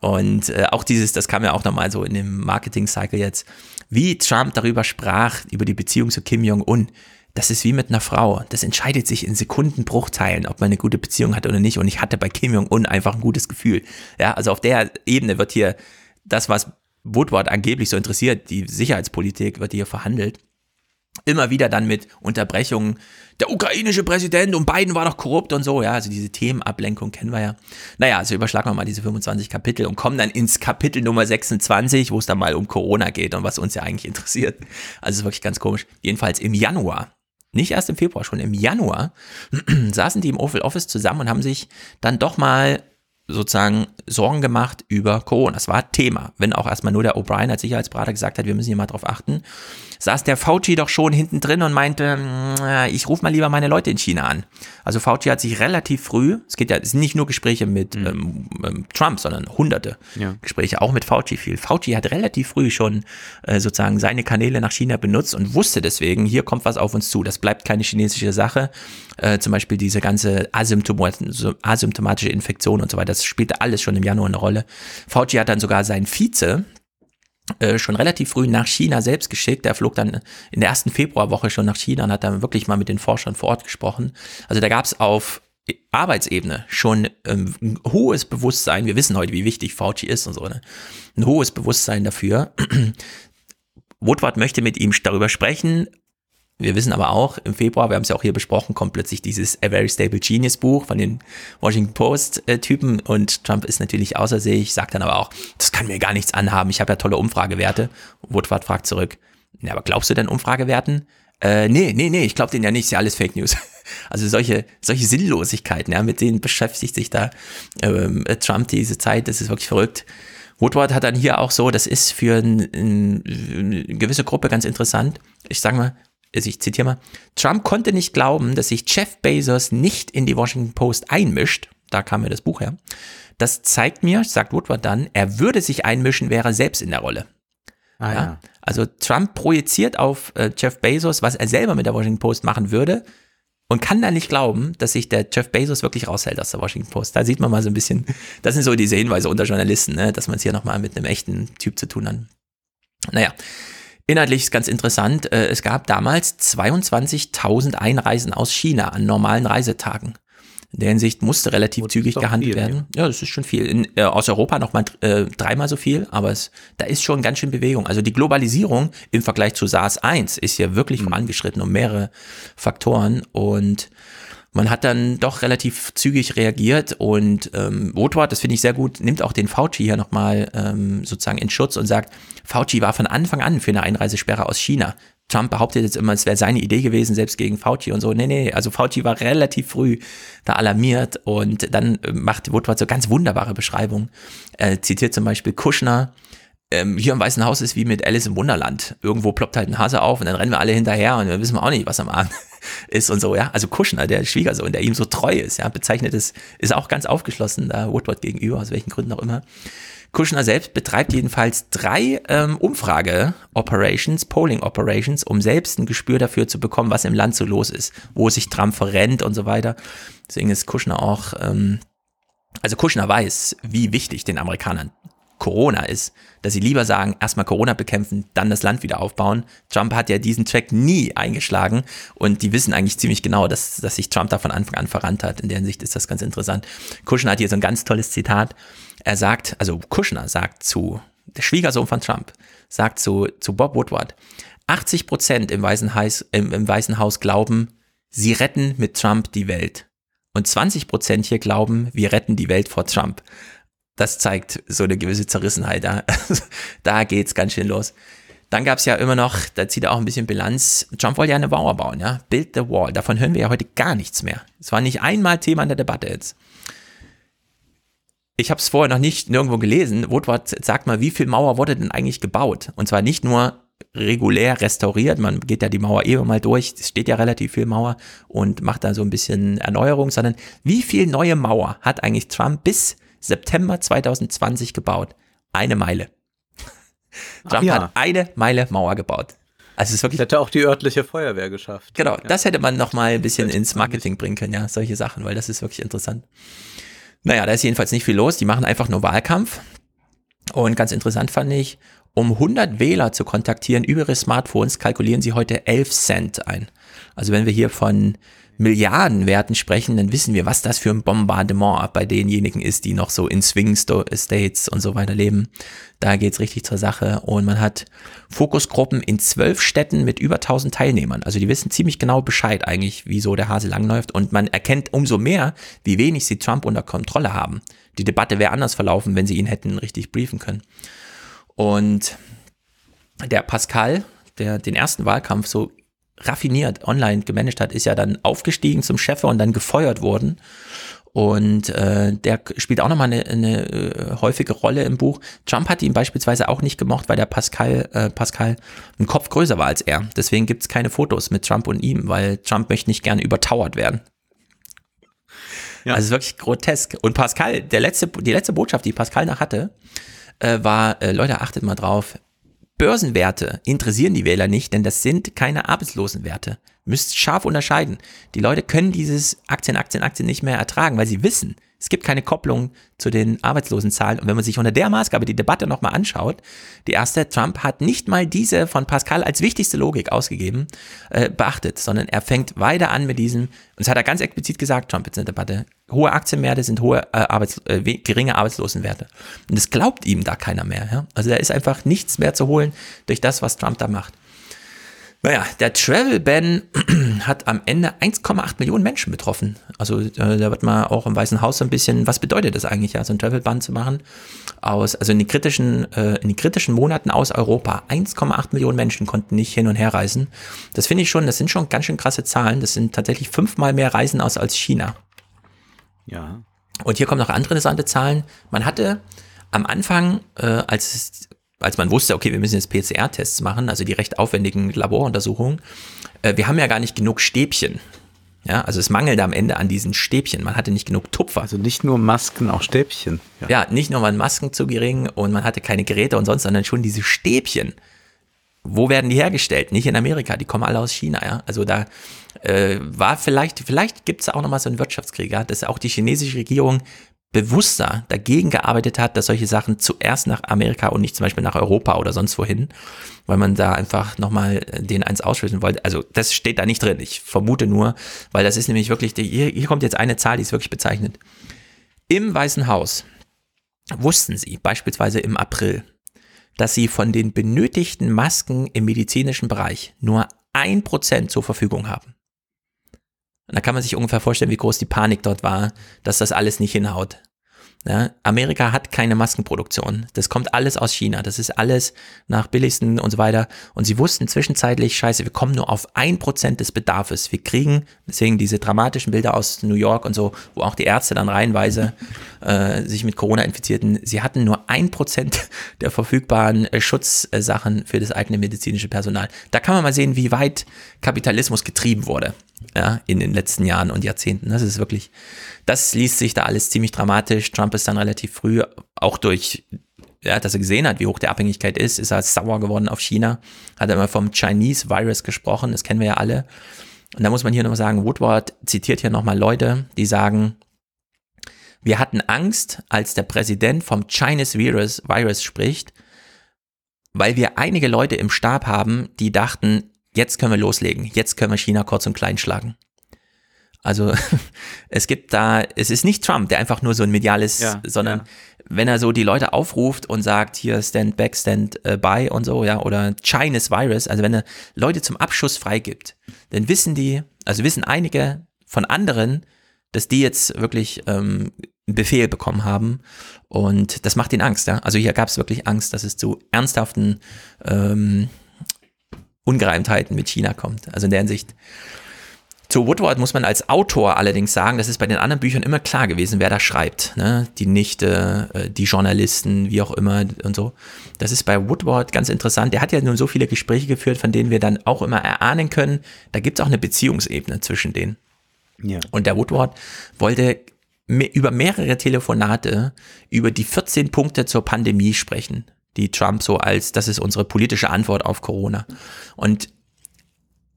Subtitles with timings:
[0.00, 3.46] Und äh, auch dieses, das kam ja auch nochmal so in dem Marketing-Cycle jetzt,
[3.88, 6.88] wie Trump darüber sprach, über die Beziehung zu Kim Jong-un.
[7.34, 8.44] Das ist wie mit einer Frau.
[8.50, 11.78] Das entscheidet sich in Sekundenbruchteilen, ob man eine gute Beziehung hat oder nicht.
[11.78, 13.82] Und ich hatte bei Kim Jong-un einfach ein gutes Gefühl.
[14.18, 15.76] Ja, also auf der Ebene wird hier
[16.24, 16.68] das, was
[17.04, 20.38] Woodward angeblich so interessiert, die Sicherheitspolitik wird hier verhandelt.
[21.24, 22.98] Immer wieder dann mit Unterbrechungen.
[23.42, 25.82] Der ukrainische Präsident und Biden war doch korrupt und so.
[25.82, 27.56] Ja, also diese Themenablenkung kennen wir ja.
[27.98, 32.12] Naja, also überschlagen wir mal diese 25 Kapitel und kommen dann ins Kapitel Nummer 26,
[32.12, 34.60] wo es dann mal um Corona geht und was uns ja eigentlich interessiert.
[35.00, 35.88] Also es ist wirklich ganz komisch.
[36.02, 37.16] Jedenfalls im Januar,
[37.50, 39.12] nicht erst im Februar, schon im Januar,
[39.92, 41.68] saßen die im Oval Office zusammen und haben sich
[42.00, 42.84] dann doch mal
[43.26, 45.54] sozusagen Sorgen gemacht über Corona.
[45.54, 46.32] Das war Thema.
[46.38, 49.08] Wenn auch erstmal nur der O'Brien als Sicherheitsberater gesagt hat, wir müssen hier mal drauf
[49.08, 49.42] achten,
[50.02, 53.68] saß der Fauci doch schon hinten drin und meinte, "Mm, ich rufe mal lieber meine
[53.68, 54.44] Leute in China an.
[54.84, 57.94] Also Fauci hat sich relativ früh, es geht ja, es sind nicht nur Gespräche mit
[57.94, 60.34] ähm, ähm, Trump, sondern hunderte Ja.
[60.42, 61.56] Gespräche, auch mit Fauci viel.
[61.56, 63.04] Fauci hat relativ früh schon
[63.44, 67.10] äh, sozusagen seine Kanäle nach China benutzt und wusste deswegen, hier kommt was auf uns
[67.10, 67.22] zu.
[67.22, 68.70] Das bleibt keine chinesische Sache.
[69.18, 71.18] Äh, zum Beispiel diese ganze asymptomat
[71.62, 73.06] asymptomatische Infektion und so weiter.
[73.06, 74.64] Das spielte alles schon im Januar eine Rolle.
[75.06, 76.64] Fauci hat dann sogar seinen Vize,
[77.58, 79.64] äh, schon relativ früh nach China selbst geschickt.
[79.64, 80.20] Der flog dann
[80.50, 83.34] in der ersten Februarwoche schon nach China und hat dann wirklich mal mit den Forschern
[83.34, 84.12] vor Ort gesprochen.
[84.48, 85.42] Also da gab es auf
[85.90, 88.86] Arbeitsebene schon ähm, ein hohes Bewusstsein.
[88.86, 90.46] Wir wissen heute, wie wichtig Fauci ist und so.
[90.46, 90.60] Ne?
[91.16, 92.52] Ein hohes Bewusstsein dafür.
[94.00, 95.86] Woodward möchte mit ihm darüber sprechen.
[96.58, 99.20] Wir wissen aber auch, im Februar, wir haben es ja auch hier besprochen, kommt plötzlich
[99.20, 101.18] dieses A Very Stable Genius Buch von den
[101.60, 102.60] Washington Post äh,
[103.04, 106.34] und Trump ist natürlich außer sich, sagt dann aber auch, das kann mir gar nichts
[106.34, 107.88] anhaben, ich habe ja tolle Umfragewerte.
[108.28, 109.18] Woodward fragt zurück,
[109.60, 111.06] ja, aber glaubst du denn Umfragewerten?
[111.40, 113.56] Äh, nee, nee, nee, ich glaube denen ja nicht, ist ja alles Fake News.
[114.08, 117.30] Also solche, solche Sinnlosigkeiten, ja, mit denen beschäftigt sich da
[117.82, 120.06] ähm, Trump diese Zeit, das ist wirklich verrückt.
[120.58, 124.64] Woodward hat dann hier auch so, das ist für ein, ein, eine gewisse Gruppe ganz
[124.64, 125.18] interessant.
[125.48, 125.96] Ich sage mal,
[126.34, 126.98] also ich zitiere mal,
[127.34, 131.68] Trump konnte nicht glauben, dass sich Jeff Bezos nicht in die Washington Post einmischt.
[131.90, 132.76] Da kam mir das Buch her.
[133.38, 137.00] Das zeigt mir, sagt Woodward dann, er würde sich einmischen, wäre er selbst in der
[137.00, 137.26] Rolle.
[137.98, 138.14] Ah, ja.
[138.14, 138.40] ja.
[138.60, 142.70] Also Trump projiziert auf äh, Jeff Bezos, was er selber mit der Washington Post machen
[142.70, 143.04] würde
[143.68, 146.90] und kann dann nicht glauben, dass sich der Jeff Bezos wirklich raushält aus der Washington
[146.90, 147.16] Post.
[147.16, 148.06] Da sieht man mal so ein bisschen,
[148.42, 151.06] das sind so diese Hinweise unter Journalisten, ne, dass man es hier nochmal mit einem
[151.06, 152.16] echten Typ zu tun hat.
[153.10, 153.34] Naja,
[154.06, 155.32] inhaltlich ist ganz interessant.
[155.32, 160.14] Äh, es gab damals 22.000 Einreisen aus China an normalen Reisetagen.
[160.72, 162.86] In der Hinsicht musste relativ Und zügig gehandelt viel, werden.
[162.96, 163.02] Ja.
[163.02, 163.06] ja.
[163.06, 163.66] das ist schon viel.
[163.66, 167.38] In, äh, aus Europa nochmal äh, dreimal so viel, aber es, da ist schon ganz
[167.38, 167.86] schön Bewegung.
[167.86, 171.08] Also die Globalisierung im Vergleich zu SARS 1 ist ja wirklich mhm.
[171.08, 172.10] vorangeschritten um mehrere
[172.56, 173.90] Faktoren und
[174.52, 179.00] man hat dann doch relativ zügig reagiert und ähm, Woodward, das finde ich sehr gut,
[179.00, 182.12] nimmt auch den Fauci hier nochmal ähm, sozusagen in Schutz und sagt,
[182.44, 184.94] Fauci war von Anfang an für eine Einreisesperre aus China.
[185.28, 188.12] Trump behauptet jetzt immer, es wäre seine Idee gewesen, selbst gegen Fauci und so.
[188.12, 189.98] Nee, nee, also Fauci war relativ früh
[190.44, 194.10] da alarmiert und dann äh, macht Woodward so ganz wunderbare Beschreibungen.
[194.58, 196.12] Er zitiert zum Beispiel Kushner,
[196.72, 198.96] ähm, hier im Weißen Haus ist wie mit Alice im Wunderland.
[199.02, 201.54] Irgendwo ploppt halt ein Hase auf und dann rennen wir alle hinterher und dann wissen
[201.54, 202.32] wir auch nicht, was am Abend
[202.88, 203.50] ist und so, ja.
[203.52, 207.06] Also Kushner, der Schwiegersohn, der ihm so treu ist, ja, bezeichnet es, ist auch ganz
[207.06, 209.42] aufgeschlossen da Woodward gegenüber, aus welchen Gründen auch immer.
[210.12, 216.90] Kushner selbst betreibt jedenfalls drei ähm, Umfrage-Operations, Polling-Operations, um selbst ein Gespür dafür zu bekommen,
[216.90, 219.74] was im Land so los ist, wo sich Trump verrennt und so weiter.
[220.28, 221.80] Deswegen ist Kushner auch, ähm,
[222.60, 224.92] also Kushner weiß, wie wichtig den Amerikanern
[225.42, 226.12] Corona ist,
[226.42, 229.42] dass sie lieber sagen, erstmal Corona bekämpfen, dann das Land wieder aufbauen.
[229.70, 231.82] Trump hat ja diesen Track nie eingeschlagen
[232.14, 235.24] und die wissen eigentlich ziemlich genau, dass, dass sich Trump da von Anfang an verrannt
[235.24, 235.40] hat.
[235.40, 236.64] In der Hinsicht ist das ganz interessant.
[237.06, 238.54] Kushner hat hier so ein ganz tolles Zitat.
[239.02, 242.32] Er sagt, also Kushner sagt zu, der Schwiegersohn von Trump,
[242.68, 244.14] sagt zu, zu Bob Woodward,
[244.68, 249.88] 80 Prozent im im, im Weißen Haus glauben, sie retten mit Trump die Welt.
[250.34, 253.22] Und 20 Prozent hier glauben, wir retten die Welt vor Trump
[253.96, 255.84] das zeigt so eine gewisse Zerrissenheit.
[255.84, 256.04] Da,
[256.82, 257.94] da geht's ganz schön los.
[258.50, 260.86] Dann gab es ja immer noch, da zieht er auch ein bisschen Bilanz.
[260.98, 262.20] Trump wollte ja eine Mauer bauen, ja.
[262.28, 262.92] Build the Wall.
[262.92, 264.42] Davon hören wir ja heute gar nichts mehr.
[264.60, 266.36] Es war nicht einmal Thema in der Debatte jetzt.
[268.36, 270.10] Ich habe es vorher noch nicht nirgendwo gelesen.
[270.10, 272.72] Woodward sagt mal, wie viel Mauer wurde denn eigentlich gebaut?
[272.76, 273.62] Und zwar nicht nur
[273.94, 275.18] regulär restauriert.
[275.18, 276.74] Man geht ja die Mauer eh mal durch.
[276.78, 277.96] Es steht ja relativ viel Mauer
[278.28, 282.64] und macht da so ein bisschen Erneuerung, sondern wie viel neue Mauer hat eigentlich Trump
[282.64, 285.14] bis September 2020 gebaut.
[285.52, 286.10] Eine Meile.
[287.48, 287.74] Trump ja.
[287.74, 289.34] hat eine Meile Mauer gebaut.
[289.76, 290.18] Also es ist wirklich.
[290.18, 291.94] Das hätte auch die örtliche Feuerwehr geschafft.
[291.94, 292.22] Genau, ja.
[292.26, 295.34] das hätte man noch mal ein bisschen ins Marketing bringen können, ja, solche Sachen, weil
[295.34, 296.24] das ist wirklich interessant.
[297.22, 298.36] Naja, da ist jedenfalls nicht viel los.
[298.36, 299.60] Die machen einfach nur Wahlkampf.
[300.52, 301.78] Und ganz interessant fand ich,
[302.14, 306.68] um 100 Wähler zu kontaktieren über ihre Smartphones, kalkulieren sie heute 11 Cent ein.
[307.14, 308.18] Also wenn wir hier von
[308.58, 313.10] Milliardenwerten sprechen, dann wissen wir, was das für ein Bombardement bei denjenigen ist, die noch
[313.10, 315.48] so in Swing States und so weiter leben.
[316.00, 317.20] Da geht's richtig zur Sache.
[317.20, 317.86] Und man hat
[318.30, 321.22] Fokusgruppen in zwölf Städten mit über 1000 Teilnehmern.
[321.22, 324.12] Also die wissen ziemlich genau Bescheid eigentlich, wieso der Hase langläuft.
[324.12, 325.54] Und man erkennt umso mehr,
[325.84, 327.62] wie wenig sie Trump unter Kontrolle haben.
[327.98, 330.62] Die Debatte wäre anders verlaufen, wenn sie ihn hätten richtig briefen können.
[331.54, 332.16] Und
[333.26, 334.04] der Pascal,
[334.38, 335.72] der den ersten Wahlkampf so
[336.22, 340.40] raffiniert online gemanagt hat, ist ja dann aufgestiegen zum Chef und dann gefeuert worden.
[341.12, 345.20] Und äh, der spielt auch nochmal eine, eine äh, häufige Rolle im Buch.
[345.44, 348.56] Trump hat ihn beispielsweise auch nicht gemocht, weil der Pascal, äh, Pascal
[348.98, 350.08] ein Kopf größer war als er.
[350.16, 354.00] Deswegen gibt's keine Fotos mit Trump und ihm, weil Trump möchte nicht gerne übertauert werden.
[355.84, 355.94] Ja.
[355.94, 356.96] Also wirklich grotesk.
[357.02, 359.74] Und Pascal, der letzte, die letzte Botschaft, die Pascal nach hatte,
[360.38, 362.18] äh, war, äh, Leute, achtet mal drauf,
[362.78, 366.58] Börsenwerte interessieren die Wähler nicht, denn das sind keine Arbeitslosenwerte.
[366.84, 367.98] Müsst scharf unterscheiden.
[368.34, 372.04] Die Leute können dieses Aktien, Aktien, Aktien nicht mehr ertragen, weil sie wissen, es gibt
[372.04, 374.20] keine Kopplung zu den Arbeitslosenzahlen.
[374.20, 376.40] Und wenn man sich unter der Maßgabe die Debatte nochmal anschaut,
[376.86, 380.68] die erste, Trump hat nicht mal diese von Pascal als wichtigste Logik ausgegeben,
[381.10, 384.60] äh, beachtet, sondern er fängt weiter an mit diesem, und das hat er ganz explizit
[384.60, 389.08] gesagt, Trump jetzt in der Debatte, hohe Aktienwerte sind hohe äh, Arbeits, äh, geringe Arbeitslosenwerte.
[389.50, 390.88] Und das glaubt ihm da keiner mehr.
[390.92, 391.06] Ja?
[391.14, 392.72] Also da ist einfach nichts mehr zu holen
[393.06, 394.14] durch das, was Trump da macht.
[395.24, 396.62] Naja, der Travel Ban
[397.20, 399.56] hat am Ende 1,8 Millionen Menschen betroffen.
[399.78, 402.64] Also äh, da wird mal auch im Weißen Haus so ein bisschen, was bedeutet das
[402.64, 404.02] eigentlich, ja, so ein Travel Ban zu machen?
[404.60, 407.84] Aus, also in den kritischen, äh, in den kritischen Monaten aus Europa.
[407.88, 410.26] 1,8 Millionen Menschen konnten nicht hin und her reisen.
[410.74, 412.60] Das finde ich schon, das sind schon ganz schön krasse Zahlen.
[412.60, 414.96] Das sind tatsächlich fünfmal mehr Reisen aus als China.
[416.04, 416.42] Ja.
[416.82, 418.24] Und hier kommen noch andere interessante Zahlen.
[418.50, 419.00] Man hatte
[419.52, 421.28] am Anfang, äh, als
[421.62, 425.60] als man wusste, okay, wir müssen jetzt PCR-Tests machen, also die recht aufwendigen Laboruntersuchungen,
[426.22, 427.80] äh, wir haben ja gar nicht genug Stäbchen.
[428.44, 430.42] Ja, also es mangelte am Ende an diesen Stäbchen.
[430.42, 431.42] Man hatte nicht genug Tupfer.
[431.42, 433.20] Also nicht nur Masken, auch Stäbchen.
[433.40, 436.42] Ja, ja nicht nur waren Masken zu gering und man hatte keine Geräte und sonst,
[436.42, 437.72] sondern schon diese Stäbchen.
[438.64, 439.70] Wo werden die hergestellt?
[439.70, 441.42] Nicht in Amerika, die kommen alle aus China, ja.
[441.46, 441.86] Also da
[442.42, 445.88] äh, war vielleicht, vielleicht gibt es auch nochmal so einen Wirtschaftskrieg, ja, dass auch die
[445.88, 446.82] chinesische Regierung
[447.32, 451.54] bewusster dagegen gearbeitet hat, dass solche Sachen zuerst nach Amerika und nicht zum Beispiel nach
[451.54, 452.68] Europa oder sonst wohin,
[453.26, 455.84] weil man da einfach nochmal den eins ausschließen wollte.
[455.84, 457.00] Also das steht da nicht drin.
[457.00, 457.94] Ich vermute nur,
[458.32, 461.18] weil das ist nämlich wirklich, hier, hier kommt jetzt eine Zahl, die ist wirklich bezeichnet.
[462.08, 463.04] Im Weißen Haus
[463.96, 465.84] wussten sie beispielsweise im April,
[466.58, 472.14] dass sie von den benötigten Masken im medizinischen Bereich nur ein Prozent zur Verfügung haben.
[473.52, 475.74] Und da kann man sich ungefähr vorstellen, wie groß die Panik dort war,
[476.04, 477.18] dass das alles nicht hinhaut.
[477.86, 480.06] Ja, Amerika hat keine Maskenproduktion.
[480.14, 481.20] Das kommt alles aus China.
[481.20, 481.92] Das ist alles
[482.28, 483.48] nach billigsten und so weiter.
[483.74, 487.30] Und sie wussten zwischenzeitlich, scheiße, wir kommen nur auf ein Prozent des Bedarfs.
[487.30, 491.14] Wir kriegen, deswegen diese dramatischen Bilder aus New York und so, wo auch die Ärzte
[491.14, 491.92] dann reihenweise
[492.40, 493.98] äh, sich mit Corona infizierten.
[494.02, 495.50] Sie hatten nur ein Prozent
[495.82, 499.28] der verfügbaren äh, Schutzsachen für das eigene medizinische Personal.
[499.50, 500.64] Da kann man mal sehen, wie weit
[501.02, 502.32] Kapitalismus getrieben wurde
[502.74, 504.50] ja, in den letzten Jahren und Jahrzehnten.
[504.50, 505.10] Das ist wirklich,
[505.66, 507.50] das liest sich da alles ziemlich dramatisch.
[507.52, 508.62] Trump ist dann relativ früh,
[508.94, 509.64] auch durch,
[510.22, 513.00] ja, dass er gesehen hat, wie hoch die Abhängigkeit ist, ist er sauer geworden auf
[513.00, 513.40] China.
[513.78, 516.46] Hat er immer vom Chinese Virus gesprochen, das kennen wir ja alle.
[517.16, 520.56] Und da muss man hier nochmal sagen, Woodward zitiert hier nochmal Leute, die sagen,
[521.82, 525.92] wir hatten Angst, als der Präsident vom Chinese Virus, Virus spricht,
[527.12, 531.52] weil wir einige Leute im Stab haben, die dachten, jetzt können wir loslegen, jetzt können
[531.52, 532.76] wir China kurz und klein schlagen.
[533.82, 534.14] Also
[534.88, 538.20] es gibt da, es ist nicht Trump, der einfach nur so ein mediales, ja, sondern
[538.20, 538.24] ja.
[538.68, 542.44] wenn er so die Leute aufruft und sagt, hier stand back, stand äh, by und
[542.44, 544.44] so, ja, oder Chinese Virus, also wenn er
[544.74, 546.16] Leute zum Abschuss freigibt,
[546.50, 549.44] dann wissen die, also wissen einige von anderen,
[549.90, 551.52] dass die jetzt wirklich ähm,
[551.88, 553.00] einen Befehl bekommen haben
[553.48, 554.78] und das macht ihnen Angst, ja.
[554.78, 557.18] Also hier gab es wirklich Angst, dass es zu ernsthaften
[557.64, 558.30] ähm,
[559.44, 560.92] Ungereimtheiten mit China kommt.
[560.94, 561.54] Also in der Hinsicht.
[562.68, 565.78] Zu Woodward muss man als Autor allerdings sagen, das ist bei den anderen Büchern immer
[565.78, 567.14] klar gewesen, wer da schreibt.
[567.18, 567.46] Ne?
[567.58, 570.72] Die Nichte, äh, die Journalisten, wie auch immer und so.
[571.18, 572.72] Das ist bei Woodward ganz interessant.
[572.72, 575.68] Der hat ja nun so viele Gespräche geführt, von denen wir dann auch immer erahnen
[575.68, 576.00] können,
[576.32, 578.16] da gibt es auch eine Beziehungsebene zwischen denen.
[578.82, 579.00] Ja.
[579.10, 579.78] Und der Woodward
[580.18, 580.60] wollte
[581.08, 582.94] über mehrere Telefonate
[583.28, 585.66] über die 14 Punkte zur Pandemie sprechen
[585.96, 588.86] die Trump so als, das ist unsere politische Antwort auf Corona.
[589.36, 589.68] Und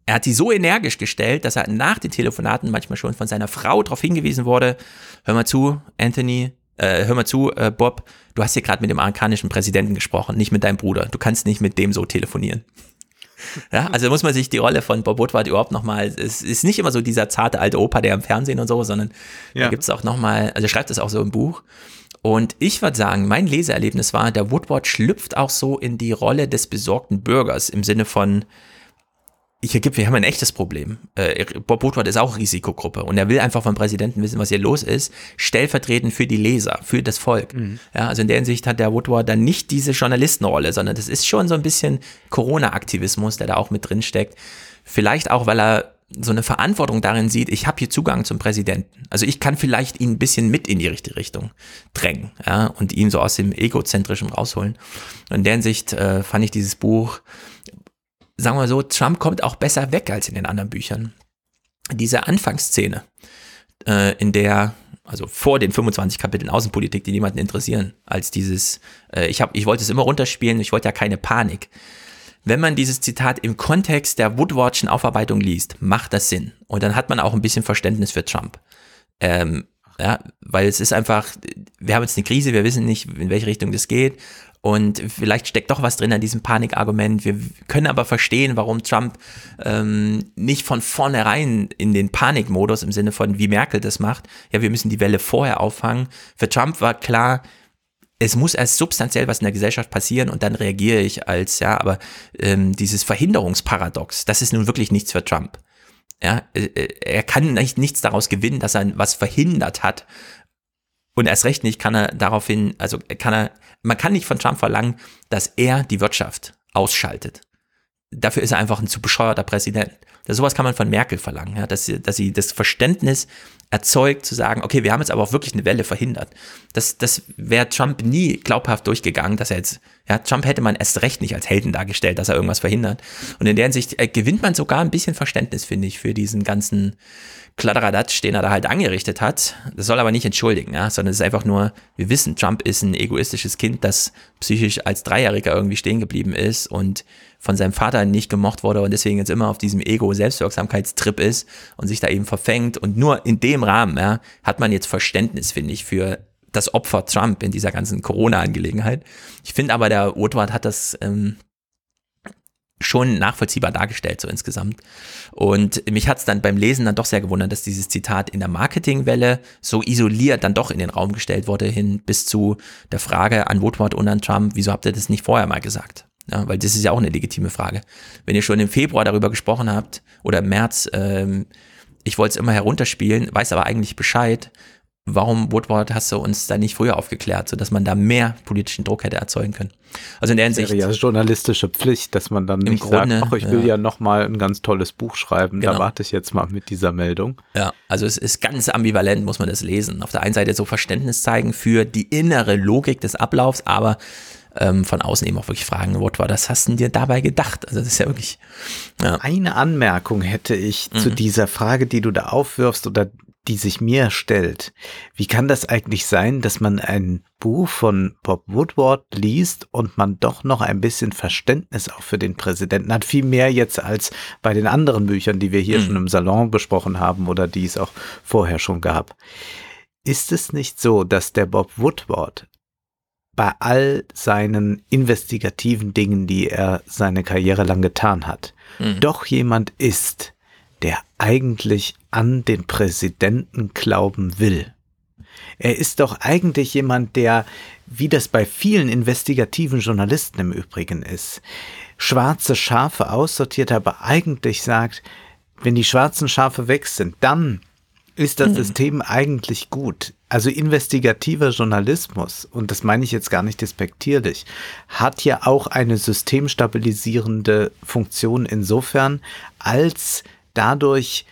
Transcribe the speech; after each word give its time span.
er 0.05 0.15
hat 0.15 0.25
die 0.25 0.33
so 0.33 0.51
energisch 0.51 0.97
gestellt, 0.97 1.45
dass 1.45 1.55
er 1.55 1.69
nach 1.69 1.99
den 1.99 2.11
Telefonaten 2.11 2.69
manchmal 2.69 2.97
schon 2.97 3.13
von 3.13 3.27
seiner 3.27 3.47
Frau 3.47 3.81
darauf 3.81 4.01
hingewiesen 4.01 4.45
wurde, 4.45 4.77
hör 5.23 5.33
mal 5.33 5.45
zu, 5.45 5.81
Anthony, 5.97 6.51
äh, 6.77 7.05
hör 7.05 7.15
mal 7.15 7.25
zu, 7.25 7.51
äh, 7.55 7.71
Bob, 7.71 8.07
du 8.35 8.43
hast 8.43 8.53
hier 8.53 8.61
gerade 8.61 8.81
mit 8.81 8.91
dem 8.91 8.99
amerikanischen 8.99 9.49
Präsidenten 9.49 9.95
gesprochen, 9.95 10.37
nicht 10.37 10.51
mit 10.51 10.63
deinem 10.63 10.77
Bruder. 10.77 11.07
Du 11.09 11.17
kannst 11.17 11.45
nicht 11.45 11.61
mit 11.61 11.77
dem 11.77 11.93
so 11.93 12.05
telefonieren. 12.05 12.65
Ja, 13.71 13.87
also 13.87 14.09
muss 14.09 14.23
man 14.23 14.33
sich 14.33 14.49
die 14.49 14.57
Rolle 14.57 14.81
von 14.81 15.03
Bob 15.03 15.19
Woodward 15.19 15.45
überhaupt 15.45 15.71
nochmal, 15.71 16.07
es 16.07 16.41
ist 16.41 16.63
nicht 16.63 16.79
immer 16.79 16.91
so 16.91 17.01
dieser 17.01 17.29
zarte 17.29 17.59
alte 17.59 17.79
Opa, 17.79 18.01
der 18.01 18.13
im 18.13 18.21
Fernsehen 18.21 18.59
und 18.59 18.67
so, 18.67 18.81
sondern 18.83 19.11
ja. 19.53 19.65
da 19.65 19.69
gibt 19.69 19.83
es 19.83 19.89
auch 19.89 20.03
nochmal, 20.03 20.51
also 20.55 20.65
er 20.65 20.69
schreibt 20.69 20.89
es 20.89 20.97
auch 20.97 21.09
so 21.09 21.21
im 21.21 21.31
Buch. 21.31 21.61
Und 22.25 22.55
ich 22.57 22.81
würde 22.81 22.97
sagen, 22.97 23.27
mein 23.27 23.45
Leseerlebnis 23.45 24.11
war, 24.11 24.31
der 24.31 24.49
Woodward 24.49 24.87
schlüpft 24.87 25.37
auch 25.37 25.51
so 25.51 25.77
in 25.77 25.99
die 25.99 26.11
Rolle 26.11 26.47
des 26.47 26.65
besorgten 26.65 27.21
Bürgers 27.21 27.69
im 27.69 27.83
Sinne 27.83 28.03
von, 28.03 28.45
hier 29.63 29.79
gibt, 29.79 29.95
wir 29.95 30.07
haben 30.07 30.15
ein 30.15 30.23
echtes 30.23 30.51
Problem. 30.51 30.97
Äh, 31.13 31.45
Bob 31.67 31.83
Woodward 31.83 32.07
ist 32.07 32.17
auch 32.17 32.39
Risikogruppe 32.39 33.03
und 33.03 33.19
er 33.19 33.29
will 33.29 33.39
einfach 33.39 33.61
vom 33.61 33.75
Präsidenten 33.75 34.23
wissen, 34.23 34.39
was 34.39 34.49
hier 34.49 34.57
los 34.57 34.81
ist, 34.81 35.13
stellvertretend 35.37 36.15
für 36.15 36.25
die 36.25 36.37
Leser, 36.37 36.79
für 36.81 37.03
das 37.03 37.19
Volk. 37.19 37.53
Mhm. 37.53 37.77
Ja, 37.93 38.07
also 38.07 38.23
in 38.23 38.27
der 38.27 38.37
Hinsicht 38.37 38.65
hat 38.65 38.79
der 38.79 38.91
Woodward 38.91 39.29
dann 39.29 39.43
nicht 39.43 39.69
diese 39.69 39.91
Journalistenrolle, 39.91 40.73
sondern 40.73 40.95
das 40.95 41.09
ist 41.09 41.27
schon 41.27 41.47
so 41.47 41.53
ein 41.53 41.61
bisschen 41.61 41.99
Corona-Aktivismus, 42.31 43.37
der 43.37 43.45
da 43.45 43.57
auch 43.57 43.69
mit 43.69 43.87
drin 43.87 44.01
steckt. 44.01 44.35
Vielleicht 44.83 45.29
auch, 45.29 45.45
weil 45.45 45.59
er 45.59 45.94
so 46.09 46.31
eine 46.31 46.43
Verantwortung 46.43 47.01
darin 47.01 47.29
sieht, 47.29 47.49
ich 47.49 47.65
habe 47.65 47.77
hier 47.79 47.89
Zugang 47.89 48.25
zum 48.25 48.37
Präsidenten. 48.37 49.03
Also 49.09 49.25
ich 49.25 49.39
kann 49.39 49.57
vielleicht 49.57 49.99
ihn 49.99 50.11
ein 50.11 50.19
bisschen 50.19 50.49
mit 50.49 50.67
in 50.67 50.79
die 50.79 50.87
richtige 50.87 51.15
Richtung 51.15 51.51
drängen 51.93 52.31
ja, 52.45 52.67
und 52.67 52.93
ihn 52.93 53.09
so 53.09 53.19
aus 53.19 53.35
dem 53.35 53.51
Egozentrischen 53.51 54.29
rausholen. 54.29 54.77
Und 55.29 55.37
in 55.37 55.43
der 55.43 55.53
Hinsicht 55.53 55.93
äh, 55.93 56.21
fand 56.21 56.45
ich 56.45 56.51
dieses 56.51 56.75
Buch, 56.75 57.21
sagen 58.37 58.57
wir 58.57 58.67
so, 58.67 58.83
Trump 58.83 59.19
kommt 59.19 59.43
auch 59.43 59.55
besser 59.55 59.91
weg 59.91 60.09
als 60.11 60.29
in 60.29 60.35
den 60.35 60.45
anderen 60.45 60.69
Büchern. 60.69 61.13
Diese 61.91 62.27
Anfangsszene, 62.27 63.03
äh, 63.87 64.15
in 64.17 64.31
der 64.31 64.75
also 65.03 65.27
vor 65.27 65.59
den 65.59 65.71
25 65.71 66.17
Kapiteln 66.17 66.49
Außenpolitik, 66.49 67.03
die 67.03 67.11
niemanden 67.11 67.37
interessieren, 67.37 67.93
als 68.05 68.31
dieses, 68.31 68.79
äh, 69.15 69.27
ich, 69.27 69.39
hab, 69.39 69.55
ich 69.55 69.67
wollte 69.67 69.83
es 69.83 69.89
immer 69.89 70.01
runterspielen, 70.01 70.59
ich 70.59 70.71
wollte 70.71 70.87
ja 70.87 70.91
keine 70.91 71.17
Panik 71.17 71.69
wenn 72.45 72.59
man 72.59 72.75
dieses 72.75 73.01
Zitat 73.01 73.39
im 73.39 73.57
Kontext 73.57 74.19
der 74.19 74.37
Woodwardschen 74.37 74.87
Aufarbeitung 74.87 75.41
liest, 75.41 75.77
macht 75.81 76.13
das 76.13 76.29
Sinn. 76.29 76.53
Und 76.67 76.83
dann 76.83 76.95
hat 76.95 77.09
man 77.09 77.19
auch 77.19 77.33
ein 77.33 77.41
bisschen 77.41 77.63
Verständnis 77.63 78.11
für 78.11 78.23
Trump. 78.23 78.59
Ähm, 79.19 79.65
ja, 79.99 80.19
weil 80.41 80.67
es 80.67 80.79
ist 80.79 80.93
einfach, 80.93 81.27
wir 81.79 81.95
haben 81.95 82.03
jetzt 82.03 82.17
eine 82.17 82.25
Krise, 82.25 82.53
wir 82.53 82.63
wissen 82.63 82.85
nicht, 82.85 83.07
in 83.17 83.29
welche 83.29 83.47
Richtung 83.47 83.71
das 83.71 83.87
geht. 83.87 84.19
Und 84.61 84.99
vielleicht 84.99 85.47
steckt 85.47 85.69
doch 85.69 85.83
was 85.83 85.97
drin 85.97 86.11
an 86.11 86.21
diesem 86.21 86.41
Panikargument. 86.41 87.23
Wir 87.23 87.39
können 87.67 87.85
aber 87.85 88.03
verstehen, 88.03 88.57
warum 88.57 88.81
Trump 88.81 89.17
ähm, 89.63 90.31
nicht 90.35 90.65
von 90.65 90.81
vornherein 90.81 91.69
in 91.77 91.93
den 91.93 92.09
Panikmodus 92.09 92.81
im 92.81 92.91
Sinne 92.91 93.11
von, 93.11 93.37
wie 93.37 93.47
Merkel 93.47 93.79
das 93.79 93.99
macht. 93.99 94.27
Ja, 94.51 94.63
wir 94.63 94.71
müssen 94.71 94.89
die 94.89 94.99
Welle 94.99 95.19
vorher 95.19 95.61
auffangen. 95.61 96.07
Für 96.35 96.49
Trump 96.49 96.81
war 96.81 96.95
klar, 96.95 97.43
es 98.19 98.35
muss 98.35 98.53
erst 98.53 98.77
substanziell 98.77 99.27
was 99.27 99.39
in 99.39 99.45
der 99.45 99.51
Gesellschaft 99.51 99.89
passieren 99.89 100.29
und 100.29 100.43
dann 100.43 100.55
reagiere 100.55 101.01
ich 101.01 101.27
als, 101.27 101.59
ja, 101.59 101.79
aber 101.79 101.99
ähm, 102.39 102.75
dieses 102.75 103.03
Verhinderungsparadox, 103.03 104.25
das 104.25 104.41
ist 104.41 104.53
nun 104.53 104.67
wirklich 104.67 104.91
nichts 104.91 105.11
für 105.11 105.23
Trump. 105.23 105.59
Ja, 106.23 106.43
äh, 106.53 106.65
äh, 106.65 106.87
er 107.01 107.23
kann 107.23 107.53
nicht, 107.53 107.77
nichts 107.77 108.01
daraus 108.01 108.29
gewinnen, 108.29 108.59
dass 108.59 108.75
er 108.75 108.97
was 108.97 109.13
verhindert 109.13 109.83
hat. 109.83 110.05
Und 111.13 111.27
erst 111.27 111.45
recht 111.45 111.63
nicht 111.63 111.79
kann 111.79 111.95
er 111.95 112.07
daraufhin, 112.09 112.75
also 112.77 112.99
kann 113.19 113.33
er, 113.33 113.51
man 113.81 113.97
kann 113.97 114.13
nicht 114.13 114.25
von 114.25 114.39
Trump 114.39 114.59
verlangen, 114.59 114.99
dass 115.29 115.47
er 115.55 115.83
die 115.83 115.99
Wirtschaft 115.99 116.53
ausschaltet. 116.73 117.41
Dafür 118.11 118.43
ist 118.43 118.51
er 118.51 118.59
einfach 118.59 118.79
ein 118.79 118.87
zu 118.87 119.01
bescheuerter 119.01 119.43
Präsident. 119.43 119.91
Das, 120.25 120.37
sowas 120.37 120.55
kann 120.55 120.63
man 120.65 120.73
von 120.73 120.89
Merkel 120.89 121.17
verlangen, 121.17 121.55
ja, 121.57 121.67
dass, 121.67 121.91
dass 122.01 122.15
sie 122.15 122.33
das 122.33 122.51
Verständnis 122.51 123.27
erzeugt, 123.71 124.25
zu 124.25 124.35
sagen, 124.35 124.61
okay, 124.63 124.83
wir 124.83 124.91
haben 124.91 125.01
jetzt 125.01 125.11
aber 125.11 125.21
auch 125.21 125.33
wirklich 125.33 125.53
eine 125.53 125.65
Welle 125.65 125.83
verhindert. 125.83 126.29
Das, 126.73 126.97
das 126.97 127.23
wäre 127.35 127.67
Trump 127.67 128.03
nie 128.03 128.37
glaubhaft 128.37 128.87
durchgegangen, 128.87 129.37
dass 129.37 129.51
er 129.51 129.57
jetzt, 129.57 129.79
ja, 130.07 130.19
Trump 130.19 130.45
hätte 130.45 130.61
man 130.61 130.75
erst 130.75 131.01
recht 131.01 131.21
nicht 131.21 131.35
als 131.35 131.49
Helden 131.49 131.71
dargestellt, 131.71 132.19
dass 132.19 132.29
er 132.29 132.35
irgendwas 132.35 132.59
verhindert. 132.59 133.01
Und 133.39 133.47
in 133.47 133.55
der 133.55 133.65
Hinsicht 133.65 133.99
äh, 133.99 134.07
gewinnt 134.07 134.41
man 134.41 134.53
sogar 134.53 134.79
ein 134.79 134.91
bisschen 134.91 135.15
Verständnis, 135.15 135.65
finde 135.65 135.87
ich, 135.87 135.99
für 135.99 136.13
diesen 136.13 136.43
ganzen 136.43 136.95
Kladderadatsch, 137.57 138.21
den 138.21 138.35
er 138.35 138.41
da 138.41 138.49
halt 138.49 138.65
angerichtet 138.65 139.21
hat. 139.21 139.55
Das 139.75 139.85
soll 139.85 139.99
aber 139.99 140.11
nicht 140.11 140.25
entschuldigen, 140.25 140.73
ja, 140.73 140.89
sondern 140.89 141.11
es 141.11 141.17
ist 141.17 141.25
einfach 141.25 141.45
nur, 141.45 141.71
wir 141.95 142.09
wissen, 142.09 142.35
Trump 142.35 142.61
ist 142.63 142.81
ein 142.81 142.93
egoistisches 142.93 143.57
Kind, 143.57 143.83
das 143.85 144.11
psychisch 144.41 144.85
als 144.85 145.03
Dreijähriger 145.03 145.55
irgendwie 145.55 145.77
stehen 145.77 146.01
geblieben 146.01 146.33
ist 146.33 146.67
und 146.67 147.05
von 147.39 147.55
seinem 147.55 147.71
Vater 147.71 148.03
nicht 148.03 148.29
gemocht 148.29 148.63
wurde 148.63 148.81
und 148.81 148.91
deswegen 148.91 149.19
jetzt 149.19 149.29
immer 149.29 149.47
auf 149.47 149.57
diesem 149.57 149.79
Ego-Selbstwirksamkeitstrip 149.79 151.19
ist 151.19 151.47
und 151.77 151.87
sich 151.87 152.01
da 152.01 152.09
eben 152.09 152.25
verfängt. 152.25 152.77
Und 152.77 152.97
nur 152.97 153.25
in 153.25 153.39
dem 153.39 153.63
Rahmen 153.63 153.97
ja, 153.97 154.19
hat 154.43 154.59
man 154.59 154.73
jetzt 154.73 154.87
Verständnis, 154.87 155.53
finde 155.53 155.71
ich, 155.71 155.85
für 155.85 156.19
das 156.51 156.73
Opfer 156.73 157.05
Trump 157.05 157.41
in 157.43 157.51
dieser 157.51 157.71
ganzen 157.71 158.01
Corona-Angelegenheit. 158.01 159.03
Ich 159.43 159.53
finde 159.53 159.73
aber, 159.73 159.87
der 159.87 160.15
Woodward 160.15 160.51
hat 160.51 160.65
das 160.65 160.97
ähm, 161.01 161.37
schon 162.81 163.17
nachvollziehbar 163.17 163.71
dargestellt, 163.71 164.19
so 164.19 164.27
insgesamt. 164.27 164.81
Und 165.31 165.89
mich 165.89 166.07
hat 166.07 166.17
es 166.19 166.25
dann 166.25 166.41
beim 166.41 166.57
Lesen 166.57 166.85
dann 166.85 166.95
doch 166.95 167.05
sehr 167.05 167.21
gewundert, 167.21 167.51
dass 167.51 167.63
dieses 167.63 167.87
Zitat 167.87 168.29
in 168.29 168.39
der 168.39 168.49
Marketingwelle 168.49 169.39
so 169.61 169.81
isoliert 169.81 170.43
dann 170.43 170.53
doch 170.53 170.71
in 170.71 170.79
den 170.79 170.89
Raum 170.89 171.13
gestellt 171.13 171.47
wurde, 171.47 171.65
hin 171.65 172.01
bis 172.05 172.25
zu 172.25 172.57
der 172.91 172.99
Frage 172.99 173.47
an 173.49 173.61
Woodward 173.61 173.93
und 173.93 174.07
an 174.07 174.21
Trump, 174.21 174.53
wieso 174.55 174.71
habt 174.71 174.85
ihr 174.85 174.91
das 174.91 175.09
nicht 175.09 175.23
vorher 175.23 175.47
mal 175.47 175.61
gesagt? 175.61 176.05
Ja, 176.29 176.47
weil 176.47 176.57
das 176.57 176.75
ist 176.75 176.83
ja 176.83 176.91
auch 176.91 176.97
eine 176.97 177.09
legitime 177.09 177.49
Frage. 177.49 177.81
Wenn 178.25 178.35
ihr 178.35 178.41
schon 178.41 178.59
im 178.59 178.67
Februar 178.67 179.05
darüber 179.05 179.29
gesprochen 179.29 179.69
habt 179.69 180.01
oder 180.23 180.39
im 180.39 180.49
März, 180.49 180.89
ähm, 180.91 181.45
ich 182.03 182.17
wollte 182.17 182.31
es 182.31 182.35
immer 182.37 182.51
herunterspielen, 182.51 183.29
weiß 183.31 183.51
aber 183.51 183.65
eigentlich 183.65 183.95
Bescheid, 183.95 184.51
warum 185.05 185.51
Woodward 185.51 185.93
hast 185.93 186.11
du 186.11 186.17
uns 186.17 186.47
da 186.47 186.57
nicht 186.57 186.75
früher 186.75 186.97
aufgeklärt, 186.97 187.47
sodass 187.47 187.69
man 187.69 187.85
da 187.85 187.93
mehr 187.93 188.35
politischen 188.45 188.83
Druck 188.83 189.03
hätte 189.03 189.17
erzeugen 189.17 189.53
können. 189.53 189.71
Also 190.19 190.31
in 190.31 190.37
der 190.37 190.47
Hinsicht. 190.47 190.71
Wäre 190.71 190.89
ja 190.89 190.91
journalistische 190.91 191.69
Pflicht, 191.69 192.15
dass 192.15 192.31
man 192.31 192.47
dann 192.47 192.59
nicht 192.59 192.81
Grunde, 192.81 193.19
sagt, 193.19 193.31
ach, 193.31 193.37
ich 193.37 193.49
will 193.49 193.61
ja, 193.61 193.67
ja 193.67 193.77
noch 193.77 193.99
mal 193.99 194.25
ein 194.25 194.37
ganz 194.39 194.63
tolles 194.63 194.91
Buch 194.91 195.15
schreiben, 195.15 195.61
genau. 195.61 195.73
da 195.73 195.79
warte 195.79 196.01
ich 196.01 196.11
jetzt 196.11 196.33
mal 196.33 196.47
mit 196.47 196.69
dieser 196.71 196.91
Meldung. 196.91 197.39
Ja, 197.55 197.71
also 197.87 198.05
es 198.07 198.17
ist 198.17 198.41
ganz 198.41 198.67
ambivalent, 198.67 199.23
muss 199.23 199.37
man 199.37 199.47
das 199.47 199.61
lesen. 199.61 200.01
Auf 200.01 200.11
der 200.11 200.23
einen 200.23 200.33
Seite 200.33 200.53
so 200.55 200.65
Verständnis 200.65 201.21
zeigen 201.21 201.53
für 201.53 201.85
die 201.85 202.03
innere 202.03 202.55
Logik 202.55 202.99
des 202.99 203.15
Ablaufs, 203.15 203.61
aber 203.65 203.97
ähm, 204.57 204.85
von 204.85 205.01
außen 205.01 205.27
eben 205.27 205.37
auch 205.37 205.47
wirklich 205.47 205.65
fragen, 205.65 205.99
what 205.99 206.17
war 206.17 206.27
das 206.27 206.49
hast 206.49 206.67
du 206.67 206.75
dir 206.75 206.89
dabei 206.89 207.21
gedacht? 207.21 207.67
Also 207.67 207.79
das 207.79 207.89
ist 207.89 207.99
ja 207.99 208.07
wirklich. 208.07 208.39
Ja. 209.01 209.17
Eine 209.21 209.55
Anmerkung 209.55 210.21
hätte 210.21 210.55
ich 210.55 210.89
mhm. 210.93 210.97
zu 210.97 211.09
dieser 211.11 211.45
Frage, 211.45 211.85
die 211.85 212.01
du 212.01 212.11
da 212.11 212.23
aufwirfst 212.27 212.87
oder 212.87 213.07
die 213.47 213.57
sich 213.57 213.81
mir 213.81 214.09
stellt. 214.09 214.73
Wie 215.15 215.27
kann 215.27 215.47
das 215.47 215.67
eigentlich 215.67 216.05
sein, 216.05 216.41
dass 216.41 216.59
man 216.59 216.79
ein 216.79 217.23
Buch 217.39 217.67
von 217.67 218.15
Bob 218.23 218.43
Woodward 218.47 219.05
liest 219.13 219.67
und 219.71 219.97
man 219.97 220.19
doch 220.19 220.43
noch 220.43 220.61
ein 220.61 220.81
bisschen 220.81 221.11
Verständnis 221.11 221.89
auch 221.89 222.01
für 222.01 222.17
den 222.17 222.35
Präsidenten 222.35 222.93
hat? 222.93 223.05
Viel 223.05 223.23
mehr 223.23 223.51
jetzt 223.51 223.79
als 223.79 224.11
bei 224.41 224.53
den 224.53 224.67
anderen 224.67 225.05
Büchern, 225.05 225.39
die 225.39 225.51
wir 225.51 225.61
hier 225.61 225.79
mhm. 225.79 225.85
schon 225.85 225.95
im 225.95 226.07
Salon 226.07 226.51
besprochen 226.51 226.99
haben 226.99 227.27
oder 227.27 227.47
die 227.47 227.65
es 227.65 227.77
auch 227.77 227.91
vorher 228.23 228.59
schon 228.59 228.81
gab. 228.81 229.15
Ist 230.03 230.31
es 230.31 230.53
nicht 230.53 230.79
so, 230.81 231.03
dass 231.03 231.33
der 231.33 231.45
Bob 231.45 231.71
Woodward 231.77 232.47
bei 233.35 233.53
all 233.59 234.05
seinen 234.13 234.81
investigativen 234.89 235.93
Dingen, 235.93 236.25
die 236.25 236.49
er 236.49 236.81
seine 236.85 237.23
Karriere 237.23 237.63
lang 237.63 237.81
getan 237.81 238.27
hat, 238.27 238.53
mhm. 238.79 238.99
doch 238.99 239.25
jemand 239.25 239.73
ist, 239.77 240.34
der 240.81 240.99
eigentlich 241.17 241.95
an 242.11 242.45
den 242.45 242.65
Präsidenten 242.65 243.71
glauben 243.73 244.39
will. 244.39 244.73
Er 245.57 245.77
ist 245.77 245.99
doch 245.99 246.19
eigentlich 246.19 246.73
jemand, 246.73 247.15
der, 247.15 247.45
wie 247.85 248.09
das 248.09 248.27
bei 248.27 248.45
vielen 248.45 248.89
investigativen 248.89 249.79
Journalisten 249.79 250.39
im 250.39 250.51
Übrigen 250.51 251.01
ist, 251.01 251.41
schwarze 251.97 252.55
Schafe 252.55 253.09
aussortiert, 253.09 253.71
aber 253.71 254.01
eigentlich 254.01 254.61
sagt, 254.61 255.01
wenn 255.61 255.75
die 255.75 255.83
schwarzen 255.83 256.27
Schafe 256.27 256.67
weg 256.67 256.87
sind, 256.87 257.15
dann 257.21 257.61
ist 258.15 258.39
das 258.39 258.49
mhm. 258.49 258.55
System 258.55 259.01
eigentlich 259.01 259.69
gut. 259.69 260.13
Also 260.29 260.49
investigativer 260.49 261.49
Journalismus, 261.49 262.45
und 262.45 262.71
das 262.71 262.83
meine 262.83 263.03
ich 263.03 263.11
jetzt 263.11 263.29
gar 263.29 263.43
nicht 263.43 263.61
despektierlich, 263.61 264.45
hat 264.87 265.23
ja 265.23 265.45
auch 265.45 265.67
eine 265.67 265.97
systemstabilisierende 265.97 267.71
Funktion 267.83 268.45
insofern, 268.45 269.21
als 269.59 270.23
dadurch 270.55 271.25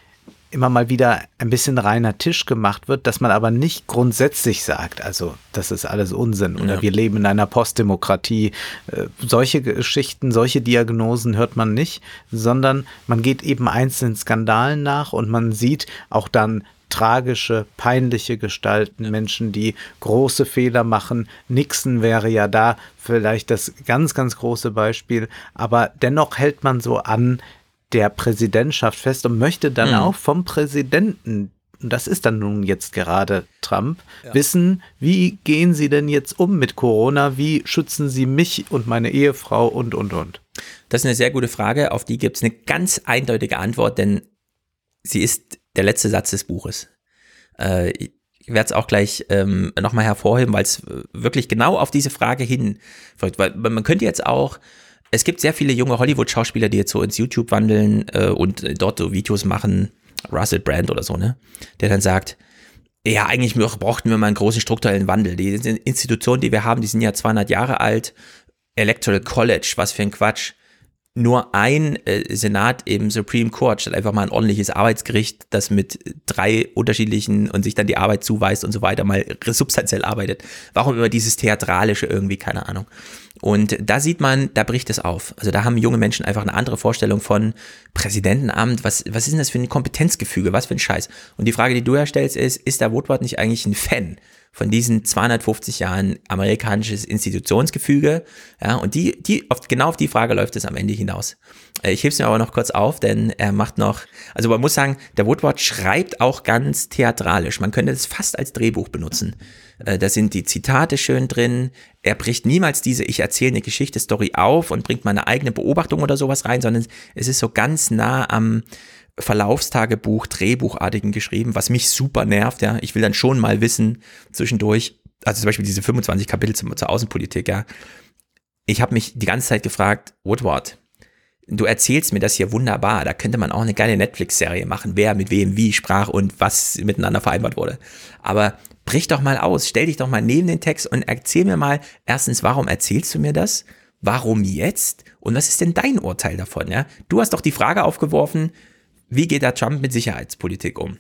immer 0.53 0.69
mal 0.69 0.87
wieder 0.89 1.21
ein 1.39 1.49
bisschen 1.49 1.79
reiner 1.79 2.17
Tisch 2.17 2.45
gemacht 2.45 2.87
wird, 2.87 3.07
dass 3.07 3.19
man 3.19 3.31
aber 3.31 3.49
nicht 3.49 3.87
grundsätzlich 3.87 4.63
sagt, 4.63 5.01
also 5.01 5.33
das 5.51 5.71
ist 5.71 5.85
alles 5.85 6.13
Unsinn 6.13 6.57
oder 6.57 6.75
ja. 6.75 6.81
wir 6.81 6.91
leben 6.91 7.17
in 7.17 7.25
einer 7.25 7.47
Postdemokratie. 7.47 8.51
Äh, 8.87 9.05
solche 9.19 9.61
Geschichten, 9.61 10.31
solche 10.31 10.61
Diagnosen 10.61 11.35
hört 11.35 11.55
man 11.55 11.73
nicht, 11.73 12.03
sondern 12.31 12.85
man 13.07 13.23
geht 13.23 13.41
eben 13.41 13.67
einzelnen 13.67 14.15
Skandalen 14.15 14.83
nach 14.83 15.11
und 15.11 15.27
man 15.27 15.51
sieht 15.51 15.87
auch 16.09 16.27
dann 16.27 16.63
tragische, 16.89 17.65
peinliche 17.75 18.37
Gestalten, 18.37 19.09
Menschen, 19.09 19.51
die 19.51 19.73
große 20.01 20.45
Fehler 20.45 20.83
machen. 20.83 21.27
Nixon 21.47 22.03
wäre 22.03 22.29
ja 22.29 22.47
da 22.47 22.77
vielleicht 22.97 23.49
das 23.49 23.73
ganz, 23.87 24.13
ganz 24.13 24.37
große 24.37 24.69
Beispiel, 24.69 25.27
aber 25.55 25.91
dennoch 26.03 26.37
hält 26.37 26.63
man 26.63 26.81
so 26.81 26.99
an 26.99 27.41
der 27.93 28.09
Präsidentschaft 28.09 28.99
fest 28.99 29.25
und 29.25 29.37
möchte 29.37 29.71
dann 29.71 29.89
mhm. 29.89 29.95
auch 29.95 30.15
vom 30.15 30.45
Präsidenten 30.45 31.51
und 31.83 31.91
das 31.91 32.07
ist 32.07 32.25
dann 32.25 32.39
nun 32.39 32.63
jetzt 32.63 32.93
gerade 32.93 33.45
Trump, 33.59 33.99
ja. 34.23 34.33
wissen, 34.33 34.81
wie 34.99 35.37
gehen 35.43 35.73
Sie 35.73 35.89
denn 35.89 36.07
jetzt 36.07 36.39
um 36.39 36.57
mit 36.57 36.77
Corona? 36.77 37.37
Wie 37.37 37.61
schützen 37.65 38.09
Sie 38.09 38.25
mich 38.25 38.65
und 38.69 38.87
meine 38.87 39.11
Ehefrau 39.11 39.67
und, 39.67 39.93
und, 39.93 40.13
und? 40.13 40.41
Das 40.87 41.01
ist 41.01 41.05
eine 41.05 41.15
sehr 41.15 41.31
gute 41.31 41.49
Frage. 41.49 41.91
Auf 41.91 42.05
die 42.05 42.17
gibt 42.17 42.37
es 42.37 42.43
eine 42.43 42.51
ganz 42.51 43.01
eindeutige 43.03 43.57
Antwort, 43.57 43.97
denn 43.97 44.21
sie 45.03 45.21
ist 45.21 45.59
der 45.75 45.83
letzte 45.83 46.09
Satz 46.09 46.31
des 46.31 46.45
Buches. 46.45 46.87
Äh, 47.59 47.91
ich 47.91 48.13
werde 48.47 48.67
es 48.67 48.71
auch 48.71 48.87
gleich 48.87 49.25
ähm, 49.29 49.73
nochmal 49.79 50.05
hervorheben, 50.05 50.53
weil 50.53 50.63
es 50.63 50.83
wirklich 51.13 51.49
genau 51.49 51.77
auf 51.77 51.91
diese 51.91 52.09
Frage 52.09 52.43
hin 52.43 52.79
folgt. 53.17 53.39
Weil 53.39 53.53
man 53.55 53.83
könnte 53.83 54.05
jetzt 54.05 54.25
auch, 54.25 54.59
es 55.14 55.23
gibt 55.23 55.41
sehr 55.41 55.53
viele 55.53 55.73
junge 55.73 55.99
Hollywood-Schauspieler, 55.99 56.69
die 56.69 56.77
jetzt 56.77 56.91
so 56.91 57.03
ins 57.03 57.19
YouTube 57.19 57.52
wandeln 57.52 58.06
äh, 58.14 58.30
und 58.30 58.81
dort 58.81 58.98
so 58.98 59.14
Videos 59.14 59.45
machen, 59.45 59.91
Russell 60.31 60.60
Brand 60.60 60.90
oder 60.90 61.03
so, 61.03 61.18
ne? 61.18 61.38
Der 61.81 61.90
dann 61.90 62.02
sagt, 62.02 62.35
ja, 63.06 63.27
eigentlich 63.27 63.53
brauchten 63.53 64.10
wir 64.10 64.18
mal 64.18 64.27
einen 64.27 64.35
großen 64.35 64.60
strukturellen 64.60 65.07
Wandel. 65.07 65.35
Die 65.35 65.53
Institutionen, 65.53 66.41
die 66.41 66.52
wir 66.52 66.64
haben, 66.64 66.81
die 66.81 66.88
sind 66.88 67.02
ja 67.02 67.14
200 67.14 67.49
Jahre 67.52 67.80
alt. 67.80 68.15
Electoral 68.76 69.19
College, 69.19 69.73
was 69.76 69.91
für 69.91 70.02
ein 70.02 70.10
Quatsch 70.10 70.53
nur 71.15 71.53
ein 71.53 71.95
äh, 72.07 72.35
Senat 72.35 72.81
im 72.85 73.11
Supreme 73.11 73.52
Court 73.52 73.81
statt 73.81 73.94
einfach 73.94 74.14
mal 74.14 74.23
ein 74.23 74.30
ordentliches 74.30 74.72
Arbeitsgericht, 74.72 75.45
das 75.52 75.69
mit 75.69 75.99
drei 76.26 76.69
unterschiedlichen 76.73 77.52
und 77.52 77.64
sich 77.64 77.76
dann 77.76 77.85
die 77.85 77.98
Arbeit 77.98 78.23
zuweist 78.23 78.64
und 78.64 78.72
so 78.72 78.81
weiter 78.81 79.03
mal 79.03 79.23
substanziell 79.45 80.03
arbeitet. 80.03 80.44
Warum 80.73 80.95
immer 80.98 81.10
dieses 81.10 81.35
Theatralische 81.35 82.07
irgendwie, 82.07 82.38
keine 82.38 82.68
Ahnung. 82.68 82.88
Und 83.41 83.77
da 83.80 83.99
sieht 83.99 84.22
man, 84.22 84.49
da 84.56 84.64
bricht 84.64 84.90
es 84.90 84.99
auf. 84.99 85.35
Also 85.38 85.52
da 85.52 85.64
haben 85.64 85.77
junge 85.77 85.98
Menschen 85.98 86.26
einfach 86.26 86.41
eine 86.41 86.53
andere 86.53 86.77
Vorstellung 86.77 87.22
von 87.22 87.53
Präsidentenamt. 87.94 88.84
Was, 88.84 89.03
was 89.07 89.26
ist 89.26 89.31
denn 89.31 89.40
das 89.40 89.52
für 89.52 89.60
ein 89.60 89.69
Kompetenzgefüge? 89.69 90.53
Was 90.53 90.68
für 90.68 90.76
ein 90.76 90.80
Scheiß? 90.80 91.10
Und 91.38 91.45
die 91.45 91.52
Frage, 91.52 91.76
die 91.76 91.84
du 91.84 91.95
ja 91.95 92.07
stellst, 92.07 92.38
ist, 92.38 92.57
ist 92.57 92.81
der 92.81 92.91
Woodward 92.91 93.22
nicht 93.22 93.38
eigentlich 93.38 93.65
ein 93.65 93.76
Fan 93.76 94.18
von 94.55 94.69
diesen 94.69 95.03
250 95.03 95.80
Jahren 95.80 96.19
amerikanisches 96.27 97.03
Institutionsgefüge. 97.03 98.23
Ja, 98.61 98.75
und 98.75 98.93
die, 98.93 99.21
die, 99.21 99.49
auf, 99.49 99.67
genau 99.67 99.89
auf 99.89 99.97
die 99.97 100.07
Frage 100.07 100.35
läuft 100.35 100.55
es 100.55 100.65
am 100.65 100.75
Ende 100.75 100.93
hinaus. 100.93 101.38
Äh, 101.81 101.91
ich 101.91 102.03
hebe 102.03 102.13
es 102.13 102.19
mir 102.19 102.27
aber 102.27 102.38
noch 102.38 102.53
kurz 102.53 102.69
auf, 102.69 102.99
denn 102.99 103.31
er 103.31 103.51
macht 103.51 103.80
noch, 103.80 104.01
also 104.35 104.49
man 104.49 104.61
muss 104.61 104.75
sagen, 104.75 104.97
der 105.17 105.25
Woodward 105.25 105.59
schreibt 105.59 106.21
auch 106.21 106.43
ganz 106.43 106.88
theatralisch. 106.88 107.59
Man 107.59 107.71
könnte 107.71 107.91
es 107.91 108.05
fast 108.05 108.38
als 108.38 108.53
Drehbuch 108.53 108.89
benutzen. 108.89 109.35
Äh, 109.84 109.97
da 109.97 110.07
sind 110.07 110.35
die 110.35 110.43
Zitate 110.43 110.99
schön 110.99 111.27
drin. 111.27 111.71
Er 112.03 112.13
bricht 112.13 112.45
niemals 112.45 112.84
diese 112.84 113.03
Ich 113.05 113.21
erzähle 113.21 113.53
eine 113.53 113.61
Geschichte 113.61 113.99
Story 113.99 114.34
auf 114.35 114.69
und 114.69 114.84
bringt 114.84 115.03
meine 115.03 115.25
eigene 115.25 115.51
Beobachtung 115.51 116.03
oder 116.03 116.15
sowas 116.15 116.45
rein, 116.45 116.61
sondern 116.61 116.85
es 117.15 117.27
ist 117.27 117.39
so 117.39 117.49
ganz 117.49 117.89
nah 117.89 118.30
am, 118.30 118.61
Verlaufstagebuch, 119.19 120.27
Drehbuchartigen 120.27 121.11
geschrieben, 121.11 121.56
was 121.56 121.69
mich 121.69 121.90
super 121.90 122.26
nervt, 122.26 122.61
ja. 122.61 122.77
Ich 122.81 122.95
will 122.95 123.02
dann 123.02 123.14
schon 123.14 123.40
mal 123.40 123.61
wissen, 123.61 124.02
zwischendurch, 124.31 124.99
also 125.23 125.41
zum 125.41 125.48
Beispiel 125.48 125.65
diese 125.65 125.81
25 125.81 126.27
Kapitel 126.27 126.56
zur, 126.56 126.76
zur 126.76 126.90
Außenpolitik, 126.90 127.48
ja. 127.48 127.65
Ich 128.65 128.81
habe 128.81 128.94
mich 128.94 129.14
die 129.15 129.26
ganze 129.26 129.49
Zeit 129.49 129.64
gefragt, 129.64 130.14
Woodward, 130.23 130.80
du 131.48 131.65
erzählst 131.65 132.14
mir 132.14 132.19
das 132.19 132.34
hier 132.34 132.52
wunderbar, 132.52 133.06
da 133.06 133.14
könnte 133.14 133.38
man 133.38 133.52
auch 133.52 133.61
eine 133.61 133.73
geile 133.73 133.98
Netflix-Serie 133.98 134.65
machen, 134.65 134.94
wer 134.95 135.15
mit 135.15 135.30
wem 135.30 135.57
wie 135.57 135.73
sprach 135.73 136.07
und 136.07 136.40
was 136.40 136.77
miteinander 136.77 137.22
vereinbart 137.22 137.57
wurde. 137.57 137.77
Aber 138.22 138.57
brich 138.85 139.07
doch 139.07 139.22
mal 139.22 139.38
aus, 139.38 139.68
stell 139.68 139.85
dich 139.85 139.98
doch 139.98 140.07
mal 140.07 140.22
neben 140.22 140.48
den 140.48 140.61
Text 140.61 140.88
und 140.88 141.03
erzähl 141.03 141.45
mir 141.45 141.57
mal, 141.57 141.81
erstens, 142.06 142.41
warum 142.41 142.68
erzählst 142.68 143.14
du 143.14 143.19
mir 143.19 143.34
das? 143.34 143.65
Warum 144.02 144.44
jetzt? 144.44 145.06
Und 145.19 145.35
was 145.35 145.49
ist 145.49 145.61
denn 145.61 145.73
dein 145.73 145.99
Urteil 145.99 146.35
davon, 146.35 146.69
ja? 146.69 146.85
Du 147.07 147.22
hast 147.22 147.31
doch 147.31 147.41
die 147.41 147.52
Frage 147.52 147.84
aufgeworfen, 147.84 148.52
wie 149.15 149.27
geht 149.27 149.41
der 149.41 149.56
Trump 149.56 149.81
mit 149.81 149.94
Sicherheitspolitik 149.94 150.80
um? 150.80 150.98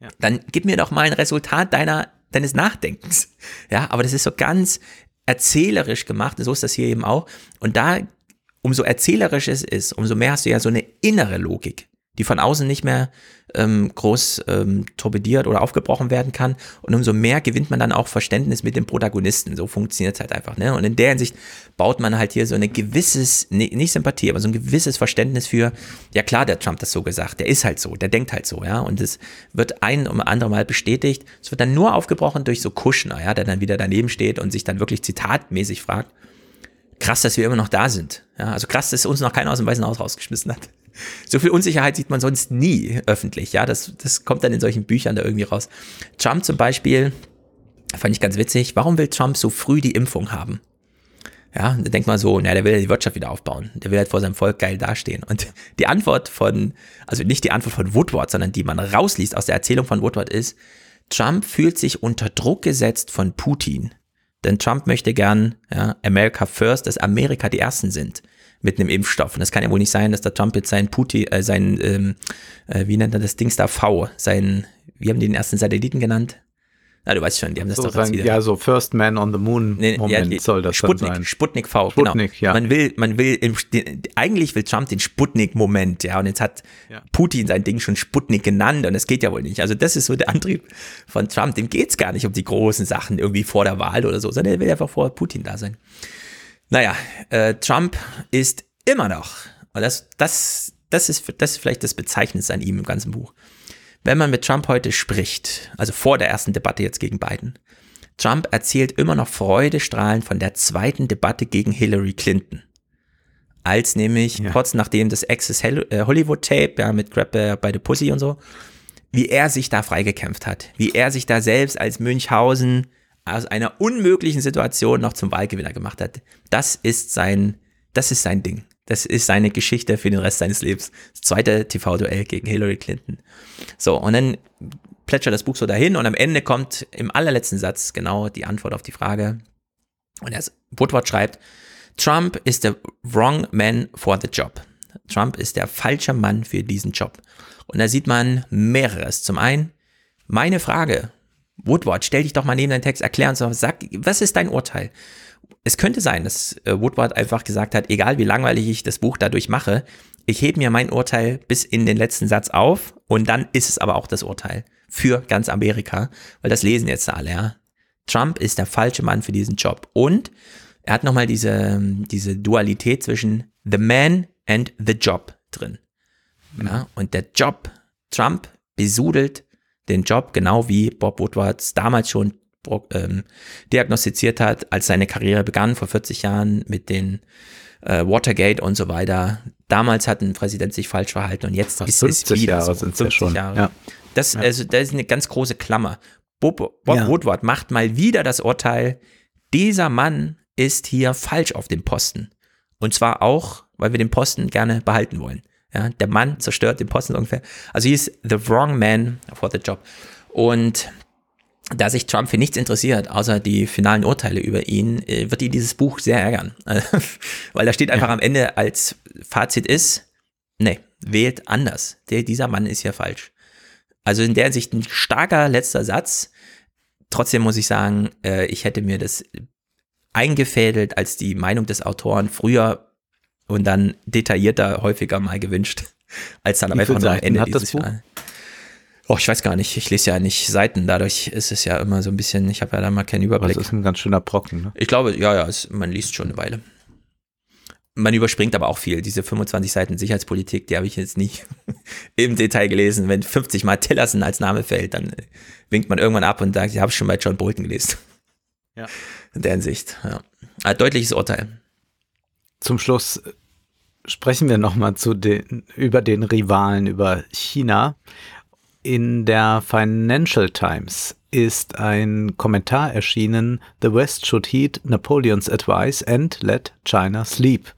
ja. 0.00 0.08
dann 0.18 0.40
gib 0.52 0.64
mir 0.64 0.76
doch 0.76 0.90
mal 0.90 1.02
ein 1.02 1.12
Resultat 1.12 1.72
deiner, 1.72 2.08
deines 2.30 2.54
Nachdenkens. 2.54 3.34
Ja, 3.70 3.90
aber 3.90 4.02
das 4.02 4.12
ist 4.12 4.24
so 4.24 4.32
ganz 4.32 4.80
erzählerisch 5.26 6.04
gemacht, 6.04 6.38
so 6.38 6.52
ist 6.52 6.62
das 6.62 6.72
hier 6.72 6.86
eben 6.86 7.04
auch. 7.04 7.26
Und 7.58 7.76
da, 7.76 7.98
umso 8.62 8.82
erzählerisch 8.82 9.48
es 9.48 9.62
ist, 9.62 9.92
umso 9.92 10.14
mehr 10.14 10.32
hast 10.32 10.46
du 10.46 10.50
ja 10.50 10.60
so 10.60 10.68
eine 10.68 10.84
innere 11.00 11.38
Logik 11.38 11.88
die 12.18 12.24
von 12.24 12.38
außen 12.38 12.66
nicht 12.66 12.84
mehr 12.84 13.10
ähm, 13.54 13.92
groß 13.94 14.44
ähm, 14.48 14.86
torpediert 14.96 15.46
oder 15.46 15.62
aufgebrochen 15.62 16.10
werden 16.10 16.32
kann. 16.32 16.56
Und 16.82 16.94
umso 16.94 17.12
mehr 17.12 17.40
gewinnt 17.40 17.70
man 17.70 17.80
dann 17.80 17.92
auch 17.92 18.08
Verständnis 18.08 18.62
mit 18.62 18.76
dem 18.76 18.86
Protagonisten. 18.86 19.56
So 19.56 19.66
funktioniert 19.66 20.14
es 20.14 20.20
halt 20.20 20.32
einfach. 20.32 20.56
Ne? 20.56 20.74
Und 20.74 20.84
in 20.84 20.96
der 20.96 21.10
Hinsicht 21.10 21.36
baut 21.76 22.00
man 22.00 22.16
halt 22.16 22.32
hier 22.32 22.46
so 22.46 22.54
eine 22.54 22.68
gewisses, 22.68 23.48
ne, 23.50 23.68
nicht 23.72 23.92
Sympathie, 23.92 24.30
aber 24.30 24.40
so 24.40 24.48
ein 24.48 24.52
gewisses 24.52 24.96
Verständnis 24.96 25.46
für, 25.46 25.72
ja 26.14 26.22
klar, 26.22 26.46
der 26.46 26.58
Trump 26.58 26.80
das 26.80 26.90
so 26.90 27.02
gesagt, 27.02 27.40
der 27.40 27.48
ist 27.48 27.64
halt 27.64 27.78
so, 27.78 27.94
der 27.96 28.08
denkt 28.08 28.32
halt 28.32 28.46
so, 28.46 28.64
ja. 28.64 28.80
Und 28.80 29.00
es 29.00 29.18
wird 29.52 29.82
ein 29.82 30.06
und 30.06 30.20
andere 30.22 30.48
Mal 30.48 30.64
bestätigt. 30.64 31.24
Es 31.42 31.50
wird 31.50 31.60
dann 31.60 31.74
nur 31.74 31.94
aufgebrochen 31.94 32.44
durch 32.44 32.62
so 32.62 32.70
Kuschner, 32.70 33.22
ja, 33.22 33.34
der 33.34 33.44
dann 33.44 33.60
wieder 33.60 33.76
daneben 33.76 34.08
steht 34.08 34.38
und 34.38 34.50
sich 34.50 34.64
dann 34.64 34.80
wirklich 34.80 35.02
zitatmäßig 35.02 35.82
fragt, 35.82 36.12
krass, 36.98 37.20
dass 37.20 37.36
wir 37.36 37.44
immer 37.44 37.56
noch 37.56 37.68
da 37.68 37.90
sind. 37.90 38.24
Ja, 38.38 38.52
also 38.52 38.66
krass, 38.66 38.90
dass 38.90 39.04
uns 39.04 39.20
noch 39.20 39.32
keiner 39.32 39.52
aus 39.52 39.58
dem 39.58 39.66
Weißen 39.66 39.84
Haus 39.84 40.00
rausgeschmissen 40.00 40.52
hat. 40.52 40.70
So 41.28 41.38
viel 41.38 41.50
Unsicherheit 41.50 41.96
sieht 41.96 42.08
man 42.08 42.20
sonst 42.20 42.50
nie 42.50 43.02
öffentlich. 43.04 43.52
Ja, 43.52 43.66
das, 43.66 43.92
das 44.02 44.24
kommt 44.24 44.42
dann 44.44 44.54
in 44.54 44.60
solchen 44.60 44.84
Büchern 44.84 45.14
da 45.14 45.22
irgendwie 45.22 45.44
raus. 45.44 45.68
Trump 46.16 46.42
zum 46.42 46.56
Beispiel, 46.56 47.12
fand 47.94 48.14
ich 48.14 48.20
ganz 48.20 48.38
witzig. 48.38 48.76
Warum 48.76 48.96
will 48.96 49.08
Trump 49.08 49.36
so 49.36 49.50
früh 49.50 49.82
die 49.82 49.90
Impfung 49.90 50.32
haben? 50.32 50.60
Ja, 51.56 51.74
da 51.80 51.90
denkt 51.90 52.06
man 52.06 52.18
so, 52.18 52.38
na, 52.38 52.52
der 52.52 52.64
will 52.64 52.72
ja 52.72 52.78
die 52.78 52.90
Wirtschaft 52.90 53.16
wieder 53.16 53.30
aufbauen. 53.30 53.70
Der 53.74 53.90
will 53.90 53.96
halt 53.96 54.08
vor 54.08 54.20
seinem 54.20 54.34
Volk 54.34 54.58
geil 54.58 54.76
dastehen. 54.76 55.22
Und 55.22 55.46
die 55.78 55.86
Antwort 55.86 56.28
von, 56.28 56.74
also 57.06 57.24
nicht 57.24 57.44
die 57.44 57.50
Antwort 57.50 57.74
von 57.74 57.94
Woodward, 57.94 58.30
sondern 58.30 58.52
die 58.52 58.62
man 58.62 58.78
rausliest 58.78 59.34
aus 59.34 59.46
der 59.46 59.54
Erzählung 59.54 59.86
von 59.86 60.02
Woodward 60.02 60.28
ist, 60.28 60.56
Trump 61.08 61.46
fühlt 61.46 61.78
sich 61.78 62.02
unter 62.02 62.28
Druck 62.28 62.60
gesetzt 62.60 63.10
von 63.10 63.32
Putin. 63.32 63.94
Denn 64.44 64.58
Trump 64.58 64.86
möchte 64.86 65.14
gern, 65.14 65.54
ja, 65.72 65.96
America 66.04 66.44
first, 66.44 66.86
dass 66.86 66.98
Amerika 66.98 67.48
die 67.48 67.58
Ersten 67.58 67.90
sind 67.90 68.22
mit 68.60 68.78
einem 68.78 68.90
Impfstoff. 68.90 69.34
Und 69.34 69.40
das 69.40 69.50
kann 69.50 69.62
ja 69.62 69.70
wohl 69.70 69.78
nicht 69.78 69.90
sein, 69.90 70.12
dass 70.12 70.20
der 70.20 70.34
Trump 70.34 70.54
jetzt 70.56 70.68
sein 70.68 70.88
Putin, 70.88 71.26
äh, 71.28 71.42
sein, 71.42 71.78
ähm, 71.80 72.16
äh, 72.66 72.86
wie 72.86 72.98
nennt 72.98 73.14
er 73.14 73.20
das 73.20 73.36
Dings 73.36 73.56
da, 73.56 73.66
V, 73.66 74.10
sein, 74.18 74.66
wie 74.98 75.08
haben 75.08 75.20
die 75.20 75.26
den 75.26 75.34
ersten 75.34 75.56
Satelliten 75.56 76.00
genannt? 76.00 76.38
Na, 77.06 77.14
du 77.14 77.20
weißt 77.20 77.38
schon, 77.38 77.54
die 77.54 77.60
haben 77.60 77.68
das 77.68 77.76
so 77.76 77.84
doch 77.84 77.92
sein, 77.92 78.12
wieder. 78.12 78.24
Ja, 78.24 78.40
so 78.40 78.56
First 78.56 78.92
Man 78.92 79.16
on 79.16 79.32
the 79.32 79.38
Moon 79.38 79.76
Nee, 79.76 79.96
Moment 79.96 80.32
ja, 80.32 80.40
soll 80.40 80.60
das 80.60 80.74
Sputnik, 80.74 81.14
sein. 81.14 81.24
Sputnik 81.24 81.68
V, 81.68 81.90
Sputnik, 81.90 82.32
genau. 82.32 82.52
ja. 82.52 82.52
Man 82.52 82.68
will, 82.68 82.92
man 82.96 83.16
will, 83.16 83.36
im, 83.36 83.54
den, 83.72 84.02
eigentlich 84.16 84.56
will 84.56 84.64
Trump 84.64 84.88
den 84.88 84.98
Sputnik-Moment, 84.98 86.02
ja, 86.02 86.18
und 86.18 86.26
jetzt 86.26 86.40
hat 86.40 86.64
Ja. 86.90 87.02
Putin 87.12 87.46
sein 87.46 87.62
Ding 87.62 87.78
schon 87.78 87.94
Sputnik 87.94 88.42
genannt 88.42 88.84
und 88.86 88.92
das 88.92 89.06
geht 89.06 89.22
ja 89.22 89.30
wohl 89.30 89.42
nicht. 89.42 89.60
Also 89.60 89.74
das 89.74 89.94
ist 89.94 90.06
so 90.06 90.16
der 90.16 90.28
Antrieb 90.28 90.64
von 91.06 91.28
Trump. 91.28 91.54
Dem 91.54 91.70
geht's 91.70 91.96
gar 91.96 92.12
nicht 92.12 92.26
um 92.26 92.32
die 92.32 92.42
großen 92.42 92.84
Sachen 92.84 93.20
irgendwie 93.20 93.44
vor 93.44 93.62
der 93.64 93.78
Wahl 93.78 94.04
oder 94.04 94.18
so, 94.18 94.32
sondern 94.32 94.54
er 94.54 94.60
will 94.60 94.70
einfach 94.70 94.90
vor 94.90 95.14
Putin 95.14 95.44
da 95.44 95.56
sein. 95.56 95.76
Naja, 96.70 96.96
äh, 97.30 97.54
Trump 97.54 97.96
ist 98.32 98.64
immer 98.84 99.08
noch, 99.08 99.36
und 99.74 99.82
das, 99.82 100.08
das, 100.16 100.72
das 100.90 101.08
ist, 101.08 101.24
das 101.38 101.52
ist 101.52 101.58
vielleicht 101.58 101.84
das 101.84 101.94
Bezeichnendste 101.94 102.52
an 102.52 102.62
ihm 102.62 102.78
im 102.78 102.84
ganzen 102.84 103.12
Buch. 103.12 103.32
Wenn 104.06 104.18
man 104.18 104.30
mit 104.30 104.44
Trump 104.44 104.68
heute 104.68 104.92
spricht, 104.92 105.72
also 105.78 105.92
vor 105.92 106.16
der 106.16 106.28
ersten 106.28 106.52
Debatte 106.52 106.84
jetzt 106.84 107.00
gegen 107.00 107.18
Biden, 107.18 107.58
Trump 108.16 108.46
erzählt 108.52 108.92
immer 108.92 109.16
noch 109.16 109.26
freudestrahlend 109.26 110.24
von 110.24 110.38
der 110.38 110.54
zweiten 110.54 111.08
Debatte 111.08 111.44
gegen 111.44 111.72
Hillary 111.72 112.12
Clinton. 112.12 112.62
Als 113.64 113.96
nämlich 113.96 114.38
Ja. 114.38 114.52
kurz 114.52 114.74
nachdem 114.74 115.08
das 115.08 115.28
Access 115.28 115.64
äh, 115.64 116.04
Hollywood 116.06 116.42
Tape, 116.42 116.74
ja, 116.78 116.92
mit 116.92 117.10
Grab 117.10 117.34
äh, 117.34 117.56
by 117.60 117.70
the 117.72 117.80
Pussy 117.80 118.12
und 118.12 118.20
so, 118.20 118.38
wie 119.10 119.26
er 119.26 119.50
sich 119.50 119.70
da 119.70 119.82
freigekämpft 119.82 120.46
hat, 120.46 120.70
wie 120.76 120.92
er 120.92 121.10
sich 121.10 121.26
da 121.26 121.40
selbst 121.40 121.80
als 121.80 121.98
Münchhausen 121.98 122.86
aus 123.24 123.46
einer 123.46 123.80
unmöglichen 123.80 124.40
Situation 124.40 125.00
noch 125.00 125.14
zum 125.14 125.32
Wahlgewinner 125.32 125.72
gemacht 125.72 126.00
hat. 126.00 126.22
Das 126.48 126.78
ist 126.80 127.12
sein, 127.12 127.56
das 127.92 128.12
ist 128.12 128.22
sein 128.22 128.44
Ding. 128.44 128.65
Das 128.86 129.04
ist 129.04 129.26
seine 129.26 129.50
Geschichte 129.50 129.98
für 129.98 130.10
den 130.10 130.20
Rest 130.20 130.38
seines 130.38 130.62
Lebens. 130.62 130.92
Das 131.12 131.22
zweite 131.22 131.66
TV-Duell 131.66 132.24
gegen 132.24 132.46
Hillary 132.46 132.76
Clinton. 132.76 133.18
So, 133.76 133.96
und 133.96 134.12
dann 134.12 134.36
plätschert 135.06 135.34
das 135.34 135.42
Buch 135.42 135.56
so 135.56 135.66
dahin 135.66 135.96
und 135.96 136.06
am 136.06 136.14
Ende 136.14 136.40
kommt 136.42 136.86
im 136.92 137.10
allerletzten 137.10 137.58
Satz 137.58 137.92
genau 137.92 138.28
die 138.28 138.44
Antwort 138.44 138.74
auf 138.74 138.82
die 138.82 138.92
Frage. 138.92 139.38
Und 140.20 140.32
er 140.32 140.42
Woodward 140.70 141.08
schreibt, 141.08 141.38
Trump 141.96 142.40
is 142.44 142.60
the 142.62 142.72
wrong 143.02 143.46
man 143.50 143.88
for 143.94 144.18
the 144.20 144.28
job. 144.28 144.62
Trump 145.08 145.36
ist 145.36 145.56
der 145.56 145.66
falsche 145.66 146.12
Mann 146.12 146.44
für 146.44 146.62
diesen 146.62 146.92
Job. 146.92 147.18
Und 147.66 147.78
da 147.78 147.88
sieht 147.88 148.06
man 148.06 148.44
mehreres. 148.50 149.22
Zum 149.22 149.38
einen, 149.38 149.72
meine 150.26 150.60
Frage, 150.60 151.10
Woodward, 151.56 152.04
stell 152.04 152.22
dich 152.22 152.32
doch 152.32 152.44
mal 152.44 152.54
neben 152.54 152.70
deinen 152.70 152.82
Text, 152.82 153.02
erklär 153.02 153.30
uns 153.30 153.38
doch, 153.38 153.52
sag, 153.52 153.84
was 153.92 154.20
ist 154.20 154.36
dein 154.36 154.48
Urteil? 154.48 154.90
Es 155.64 155.76
könnte 155.76 156.00
sein, 156.00 156.24
dass 156.24 156.56
äh, 156.64 156.80
Woodward 156.80 157.16
einfach 157.16 157.44
gesagt 157.44 157.74
hat, 157.74 157.90
egal 157.90 158.18
wie 158.18 158.24
langweilig 158.24 158.68
ich 158.68 158.82
das 158.82 158.98
Buch 158.98 159.16
dadurch 159.16 159.48
mache, 159.48 159.84
ich 160.26 160.42
hebe 160.42 160.58
mir 160.58 160.70
mein 160.70 160.90
Urteil 160.90 161.38
bis 161.48 161.64
in 161.64 161.86
den 161.86 161.96
letzten 161.96 162.28
Satz 162.28 162.50
auf 162.50 162.94
und 163.06 163.28
dann 163.28 163.48
ist 163.52 163.68
es 163.68 163.78
aber 163.78 163.96
auch 163.96 164.06
das 164.06 164.22
Urteil 164.22 164.64
für 164.88 165.20
ganz 165.20 165.48
Amerika, 165.48 166.10
weil 166.42 166.50
das 166.50 166.62
lesen 166.62 166.88
jetzt 166.88 167.08
alle, 167.08 167.30
ja. 167.30 167.56
Trump 168.06 168.38
ist 168.38 168.58
der 168.58 168.66
falsche 168.66 169.04
Mann 169.04 169.22
für 169.22 169.32
diesen 169.32 169.56
Job. 169.56 169.88
Und 169.92 170.30
er 170.82 170.94
hat 170.94 171.04
nochmal 171.04 171.26
diese, 171.26 171.80
diese 171.82 172.36
Dualität 172.36 173.02
zwischen 173.02 173.52
the 173.64 173.78
man 173.78 174.28
and 174.46 174.72
the 174.78 174.92
job 174.92 175.36
drin. 175.50 175.78
Ja, 176.62 176.86
und 176.94 177.12
der 177.12 177.26
Job, 177.34 177.70
Trump 178.10 178.48
besudelt 178.76 179.44
den 179.88 180.04
Job, 180.04 180.32
genau 180.32 180.68
wie 180.68 180.90
Bob 180.90 181.20
Woodwards 181.20 181.74
damals 181.74 182.08
schon 182.08 182.34
ähm, 182.92 183.24
diagnostiziert 183.72 184.40
hat, 184.40 184.72
als 184.72 184.86
seine 184.86 185.06
Karriere 185.06 185.44
begann 185.44 185.76
vor 185.76 185.88
40 185.88 186.22
Jahren 186.22 186.64
mit 186.68 186.88
den 186.88 187.20
äh, 187.82 188.04
Watergate 188.06 188.62
und 188.62 188.76
so 188.76 188.88
weiter. 188.88 189.42
Damals 189.68 190.06
hat 190.08 190.22
ein 190.22 190.32
Präsident 190.32 190.74
sich 190.74 190.88
falsch 190.88 191.12
verhalten 191.12 191.46
und 191.46 191.54
jetzt 191.54 191.78
Fast 191.78 191.88
ist 191.88 192.02
es 192.02 192.22
50 192.22 192.42
wieder 192.42 192.58
Jahre 192.58 192.74
so. 192.74 192.74
sind's 192.74 192.98
ja 192.98 193.10
schon. 193.10 193.34
Ja. 193.34 193.70
Das, 194.14 194.34
also, 194.34 194.64
das 194.64 194.82
ist 194.82 194.92
eine 194.92 195.04
ganz 195.04 195.28
große 195.28 195.56
Klammer. 195.56 195.98
Bob, 196.40 196.56
Bob 196.56 196.96
Ja. 196.96 197.06
Woodward 197.08 197.42
macht 197.42 197.70
mal 197.70 197.96
wieder 197.96 198.22
das 198.22 198.40
Urteil, 198.40 199.00
dieser 199.52 199.88
Mann 199.88 200.38
ist 200.56 200.86
hier 200.86 201.14
falsch 201.14 201.52
auf 201.52 201.68
dem 201.68 201.82
Posten. 201.82 202.30
Und 202.78 202.94
zwar 202.94 203.22
auch, 203.22 203.64
weil 203.76 203.92
wir 203.92 203.98
den 203.98 204.10
Posten 204.10 204.48
gerne 204.48 204.80
behalten 204.84 205.20
wollen. 205.20 205.42
Ja, 205.74 205.90
der 205.90 206.08
Mann 206.08 206.40
zerstört 206.40 206.80
den 206.80 206.88
Posten 206.88 207.14
ungefähr. 207.14 207.42
Also, 207.72 207.88
he 207.88 207.94
is 207.94 208.10
the 208.22 208.48
wrong 208.48 208.78
man 208.78 209.20
for 209.34 209.50
the 209.50 209.58
job. 209.58 209.80
Und 210.28 210.90
da 211.74 211.90
sich 211.90 212.06
Trump 212.06 212.28
für 212.28 212.38
nichts 212.38 212.56
interessiert, 212.56 213.10
außer 213.10 213.40
die 213.40 213.66
finalen 213.66 214.04
Urteile 214.04 214.40
über 214.40 214.68
ihn, 214.68 215.02
äh, 215.08 215.30
wird 215.30 215.42
ihn 215.42 215.50
dieses 215.50 215.74
Buch 215.74 215.98
sehr 215.98 216.20
ärgern. 216.20 216.54
Weil 217.52 217.66
da 217.66 217.72
steht 217.72 217.90
einfach 217.90 218.08
am 218.08 218.20
Ende 218.20 218.56
als 218.56 218.96
Fazit 219.28 219.66
ist, 219.66 220.04
nee, 220.58 220.78
wählt 221.00 221.48
anders. 221.48 221.98
Der, 222.10 222.22
dieser 222.22 222.48
Mann 222.48 222.66
ist 222.66 222.82
hier 222.82 222.92
falsch. 222.92 223.32
Also 224.04 224.22
in 224.22 224.34
der 224.34 224.44
Hinsicht 224.44 224.72
ein 224.72 224.84
starker 224.84 225.48
letzter 225.48 225.84
Satz. 225.84 226.30
Trotzdem 227.10 227.42
muss 227.42 227.56
ich 227.56 227.66
sagen, 227.66 228.10
äh, 228.24 228.46
ich 228.46 228.64
hätte 228.64 228.82
mir 228.82 228.98
das 228.98 229.24
eingefädelt 230.12 230.96
als 230.96 231.16
die 231.16 231.34
Meinung 231.34 231.66
des 231.66 231.82
Autoren 231.82 232.28
früher 232.28 232.92
und 233.48 233.64
dann 233.64 233.96
detaillierter 234.06 234.82
häufiger 234.82 235.18
mal 235.18 235.40
gewünscht, 235.40 235.84
als 236.44 236.60
dann 236.60 236.78
einfach 236.78 236.98
nur 236.98 237.10
am 237.10 237.18
Ende 237.18 237.44
dieses 237.44 237.72
Buch? 237.72 237.84
Oh, 239.08 239.16
ich 239.18 239.28
weiß 239.28 239.42
gar 239.42 239.54
nicht. 239.56 239.76
Ich 239.76 239.90
lese 239.90 240.10
ja 240.10 240.18
nicht 240.18 240.48
Seiten. 240.48 240.86
Dadurch 240.86 241.28
ist 241.28 241.52
es 241.52 241.64
ja 241.64 241.78
immer 241.78 242.02
so 242.02 242.10
ein 242.10 242.16
bisschen, 242.16 242.48
ich 242.50 242.60
habe 242.62 242.76
ja 242.76 242.82
da 242.82 242.90
mal 242.90 243.04
keinen 243.04 243.22
Überblick. 243.22 243.56
das 243.56 243.66
ist 243.66 243.72
ein 243.72 243.82
ganz 243.82 243.98
schöner 243.98 244.20
Brocken. 244.20 244.62
Ne? 244.62 244.72
Ich 244.74 244.88
glaube, 244.88 245.16
ja, 245.16 245.34
ja, 245.34 245.46
es, 245.46 245.70
man 245.70 245.92
liest 245.92 246.14
schon 246.14 246.28
eine 246.28 246.36
Weile. 246.36 246.60
Man 247.94 248.12
überspringt 248.12 248.54
aber 248.54 248.68
auch 248.68 248.78
viel. 248.78 249.00
Diese 249.00 249.22
25 249.22 249.72
Seiten 249.72 249.96
Sicherheitspolitik, 249.96 250.66
die 250.66 250.76
habe 250.76 250.86
ich 250.86 250.96
jetzt 250.96 251.16
nicht 251.16 251.46
im 252.16 252.36
Detail 252.36 252.66
gelesen. 252.68 253.08
Wenn 253.08 253.22
50 253.22 253.64
Mal 253.64 253.76
Tillerson 253.76 254.22
als 254.22 254.40
Name 254.40 254.64
fällt, 254.64 254.94
dann 254.94 255.10
äh, 255.10 255.22
winkt 255.70 255.88
man 255.88 255.98
irgendwann 255.98 256.24
ab 256.24 256.40
und 256.40 256.54
sagt, 256.54 256.74
ich 256.74 256.80
habe 256.80 256.92
schon 256.92 257.06
bei 257.06 257.16
John 257.16 257.36
Bolton 257.36 257.64
gelesen. 257.64 257.96
Ja. 258.74 258.86
In 259.34 259.42
der 259.42 259.52
Hinsicht, 259.52 259.96
ja. 260.04 260.20
Ein 260.64 260.76
deutliches 260.76 261.12
Urteil. 261.12 261.60
Zum 262.60 262.78
Schluss 262.78 263.18
äh, 263.18 263.32
sprechen 264.06 264.48
wir 264.48 264.58
nochmal 264.58 264.94
den, 264.94 265.64
über 265.76 266.02
den 266.02 266.22
Rivalen, 266.22 266.86
über 266.86 267.24
China. 267.32 267.96
In 268.86 269.24
der 269.24 269.62
Financial 269.62 270.48
Times 270.48 271.16
ist 271.32 271.80
ein 271.80 272.36
Kommentar 272.36 272.94
erschienen, 272.94 273.60
The 273.82 273.92
West 273.92 274.24
should 274.26 274.46
heed 274.46 274.80
Napoleon's 274.84 275.48
advice 275.48 276.04
and 276.04 276.38
let 276.40 276.72
China 276.84 277.24
sleep. 277.24 277.74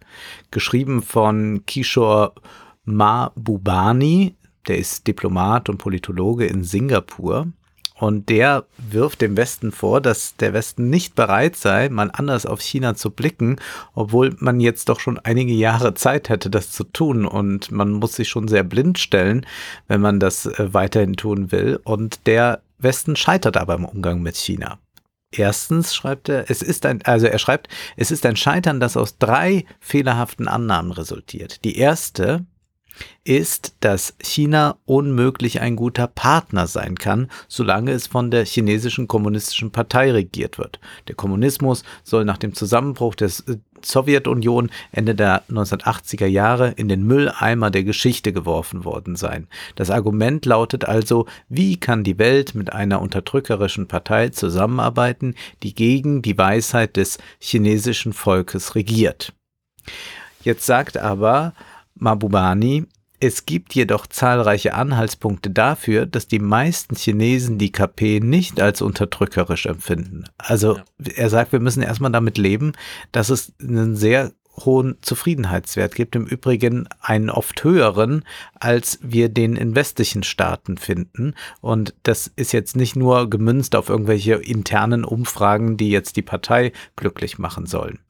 Geschrieben 0.51 1.01
von 1.01 1.65
Kishore 1.65 2.35
Mahbubani, 2.85 4.35
der 4.67 4.77
ist 4.77 5.07
Diplomat 5.07 5.70
und 5.70 5.78
Politologe 5.78 6.45
in 6.45 6.62
Singapur. 6.62 7.47
Und 7.99 8.28
der 8.28 8.65
wirft 8.77 9.20
dem 9.20 9.36
Westen 9.36 9.73
vor, 9.73 10.01
dass 10.01 10.36
der 10.36 10.52
Westen 10.52 10.89
nicht 10.89 11.17
bereit 11.17 11.57
sei, 11.57 11.89
mal 11.89 12.10
anders 12.12 12.47
auf 12.47 12.60
China 12.60 12.94
zu 12.94 13.10
blicken, 13.10 13.57
obwohl 13.94 14.35
man 14.39 14.60
jetzt 14.60 14.89
doch 14.89 15.01
schon 15.01 15.18
einige 15.18 15.52
Jahre 15.52 15.94
Zeit 15.94 16.28
hätte, 16.28 16.49
das 16.49 16.70
zu 16.70 16.85
tun. 16.85 17.27
Und 17.27 17.73
man 17.73 17.91
muss 17.91 18.15
sich 18.15 18.28
schon 18.28 18.47
sehr 18.47 18.62
blind 18.62 18.99
stellen, 18.99 19.44
wenn 19.89 20.01
man 20.01 20.20
das 20.20 20.47
äh, 20.47 20.73
weiterhin 20.73 21.15
tun 21.15 21.51
will. 21.51 21.81
Und 21.83 22.27
der 22.27 22.62
Westen 22.78 23.17
scheitert 23.17 23.57
aber 23.57 23.75
im 23.75 23.85
Umgang 23.85 24.23
mit 24.23 24.36
China. 24.36 24.78
Erstens 25.31 25.94
schreibt 25.94 26.28
er, 26.28 26.51
es 26.51 26.62
ist 26.62 26.86
ein, 26.86 27.02
also 27.02 27.27
er 27.27 27.39
schreibt, 27.39 27.68
es 27.97 28.10
ist 28.10 28.25
ein 28.25 28.36
Scheitern, 28.36 28.81
das 28.81 28.97
aus 28.97 29.18
drei 29.18 29.67
fehlerhaften 29.81 30.49
Annahmen 30.49 30.93
resultiert. 30.93 31.65
Die 31.65 31.77
erste, 31.77 32.47
ist, 33.25 33.75
dass 33.81 34.15
China 34.23 34.77
unmöglich 34.86 35.60
ein 35.60 35.77
guter 35.77 36.07
Partner 36.07 36.67
sein 36.67 36.97
kann, 36.97 37.31
solange 37.47 37.93
es 37.93 38.07
von 38.07 38.31
der 38.31 38.44
chinesischen 38.44 39.07
kommunistischen 39.07 39.70
Partei 39.70 40.12
regiert 40.12 40.59
wird. 40.59 40.81
Der 41.09 41.15
Kommunismus 41.15 41.85
soll 42.05 42.25
nach 42.25 42.39
dem 42.39 42.55
Zusammenbruch 42.55 43.15
der 43.15 43.28
äh, 43.28 43.57
Sowjetunion 43.85 44.70
Ende 44.93 45.15
der 45.15 45.43
1980er 45.49 46.27
Jahre 46.27 46.73
in 46.77 46.89
den 46.89 47.05
Mülleimer 47.05 47.70
der 47.70 47.85
Geschichte 47.85 48.33
geworfen 48.33 48.85
worden 48.85 49.15
sein. 49.15 49.47
Das 49.77 49.91
Argument 49.91 50.44
lautet 50.47 50.85
also, 50.85 51.27
wie 51.49 51.78
kann 51.78 52.05
die 52.05 52.18
Welt 52.18 52.55
mit 52.55 52.73
einer 52.73 53.01
unterdrückerischen 53.01 53.86
Partei 53.86 54.31
zusammenarbeiten, 54.31 55.35
die 55.62 55.75
gegen 55.75 56.23
die 56.23 56.36
Weisheit 56.36 56.97
des 56.97 57.18
chinesischen 57.39 58.12
Volkes 58.12 58.75
regiert? 58.75 59.33
Jetzt 60.43 60.67
sagt 60.67 60.97
aber 60.97 61.52
Mabubani, 61.99 62.86
es 63.20 63.47
gibt 63.47 63.75
jedoch 63.75 64.07
zahlreiche 64.07 64.75
Anhaltspunkte 64.75 65.51
dafür, 65.51 66.07
dass 66.07 66.28
die 66.28 66.39
meisten 66.39 66.94
Chinesen 66.94 67.59
die 67.59 67.73
KP 67.73 68.20
nicht 68.20 68.60
als 68.60 68.81
unterdrückerisch 68.81 69.67
empfinden. 69.67 70.25
Also 70.39 70.77
ja. 70.77 70.85
er 71.17 71.28
sagt, 71.28 71.52
wir 71.52 71.60
müssen 71.60 71.83
erstmal 71.83 72.12
damit 72.12 72.39
leben, 72.39 72.73
dass 73.10 73.31
es 73.31 73.52
einen 73.60 73.97
sehr 73.97 74.33
hohen 74.65 74.97
Zufriedenheitswert 75.02 75.94
gibt, 75.94 76.17
im 76.17 76.27
Übrigen 76.27 76.89
einen 77.01 77.31
oft 77.31 77.62
höheren, 77.65 78.25
als 78.55 78.99
wir 79.02 79.28
den 79.28 79.57
in 79.57 79.75
westlichen 79.75 80.23
Staaten 80.23 80.78
finden. 80.78 81.35
Und 81.60 81.94
das 82.02 82.31
ist 82.35 82.52
jetzt 82.52 82.77
nicht 82.77 82.97
nur 82.97 83.31
gemünzt 83.31 83.77
auf 83.77 83.89
irgendwelche 83.89 84.35
internen 84.35 85.05
Umfragen, 85.05 85.77
die 85.77 85.91
jetzt 85.91 86.17
die 86.17 86.23
Partei 86.23 86.73
glücklich 86.97 87.39
machen 87.39 87.67
sollen. 87.67 88.01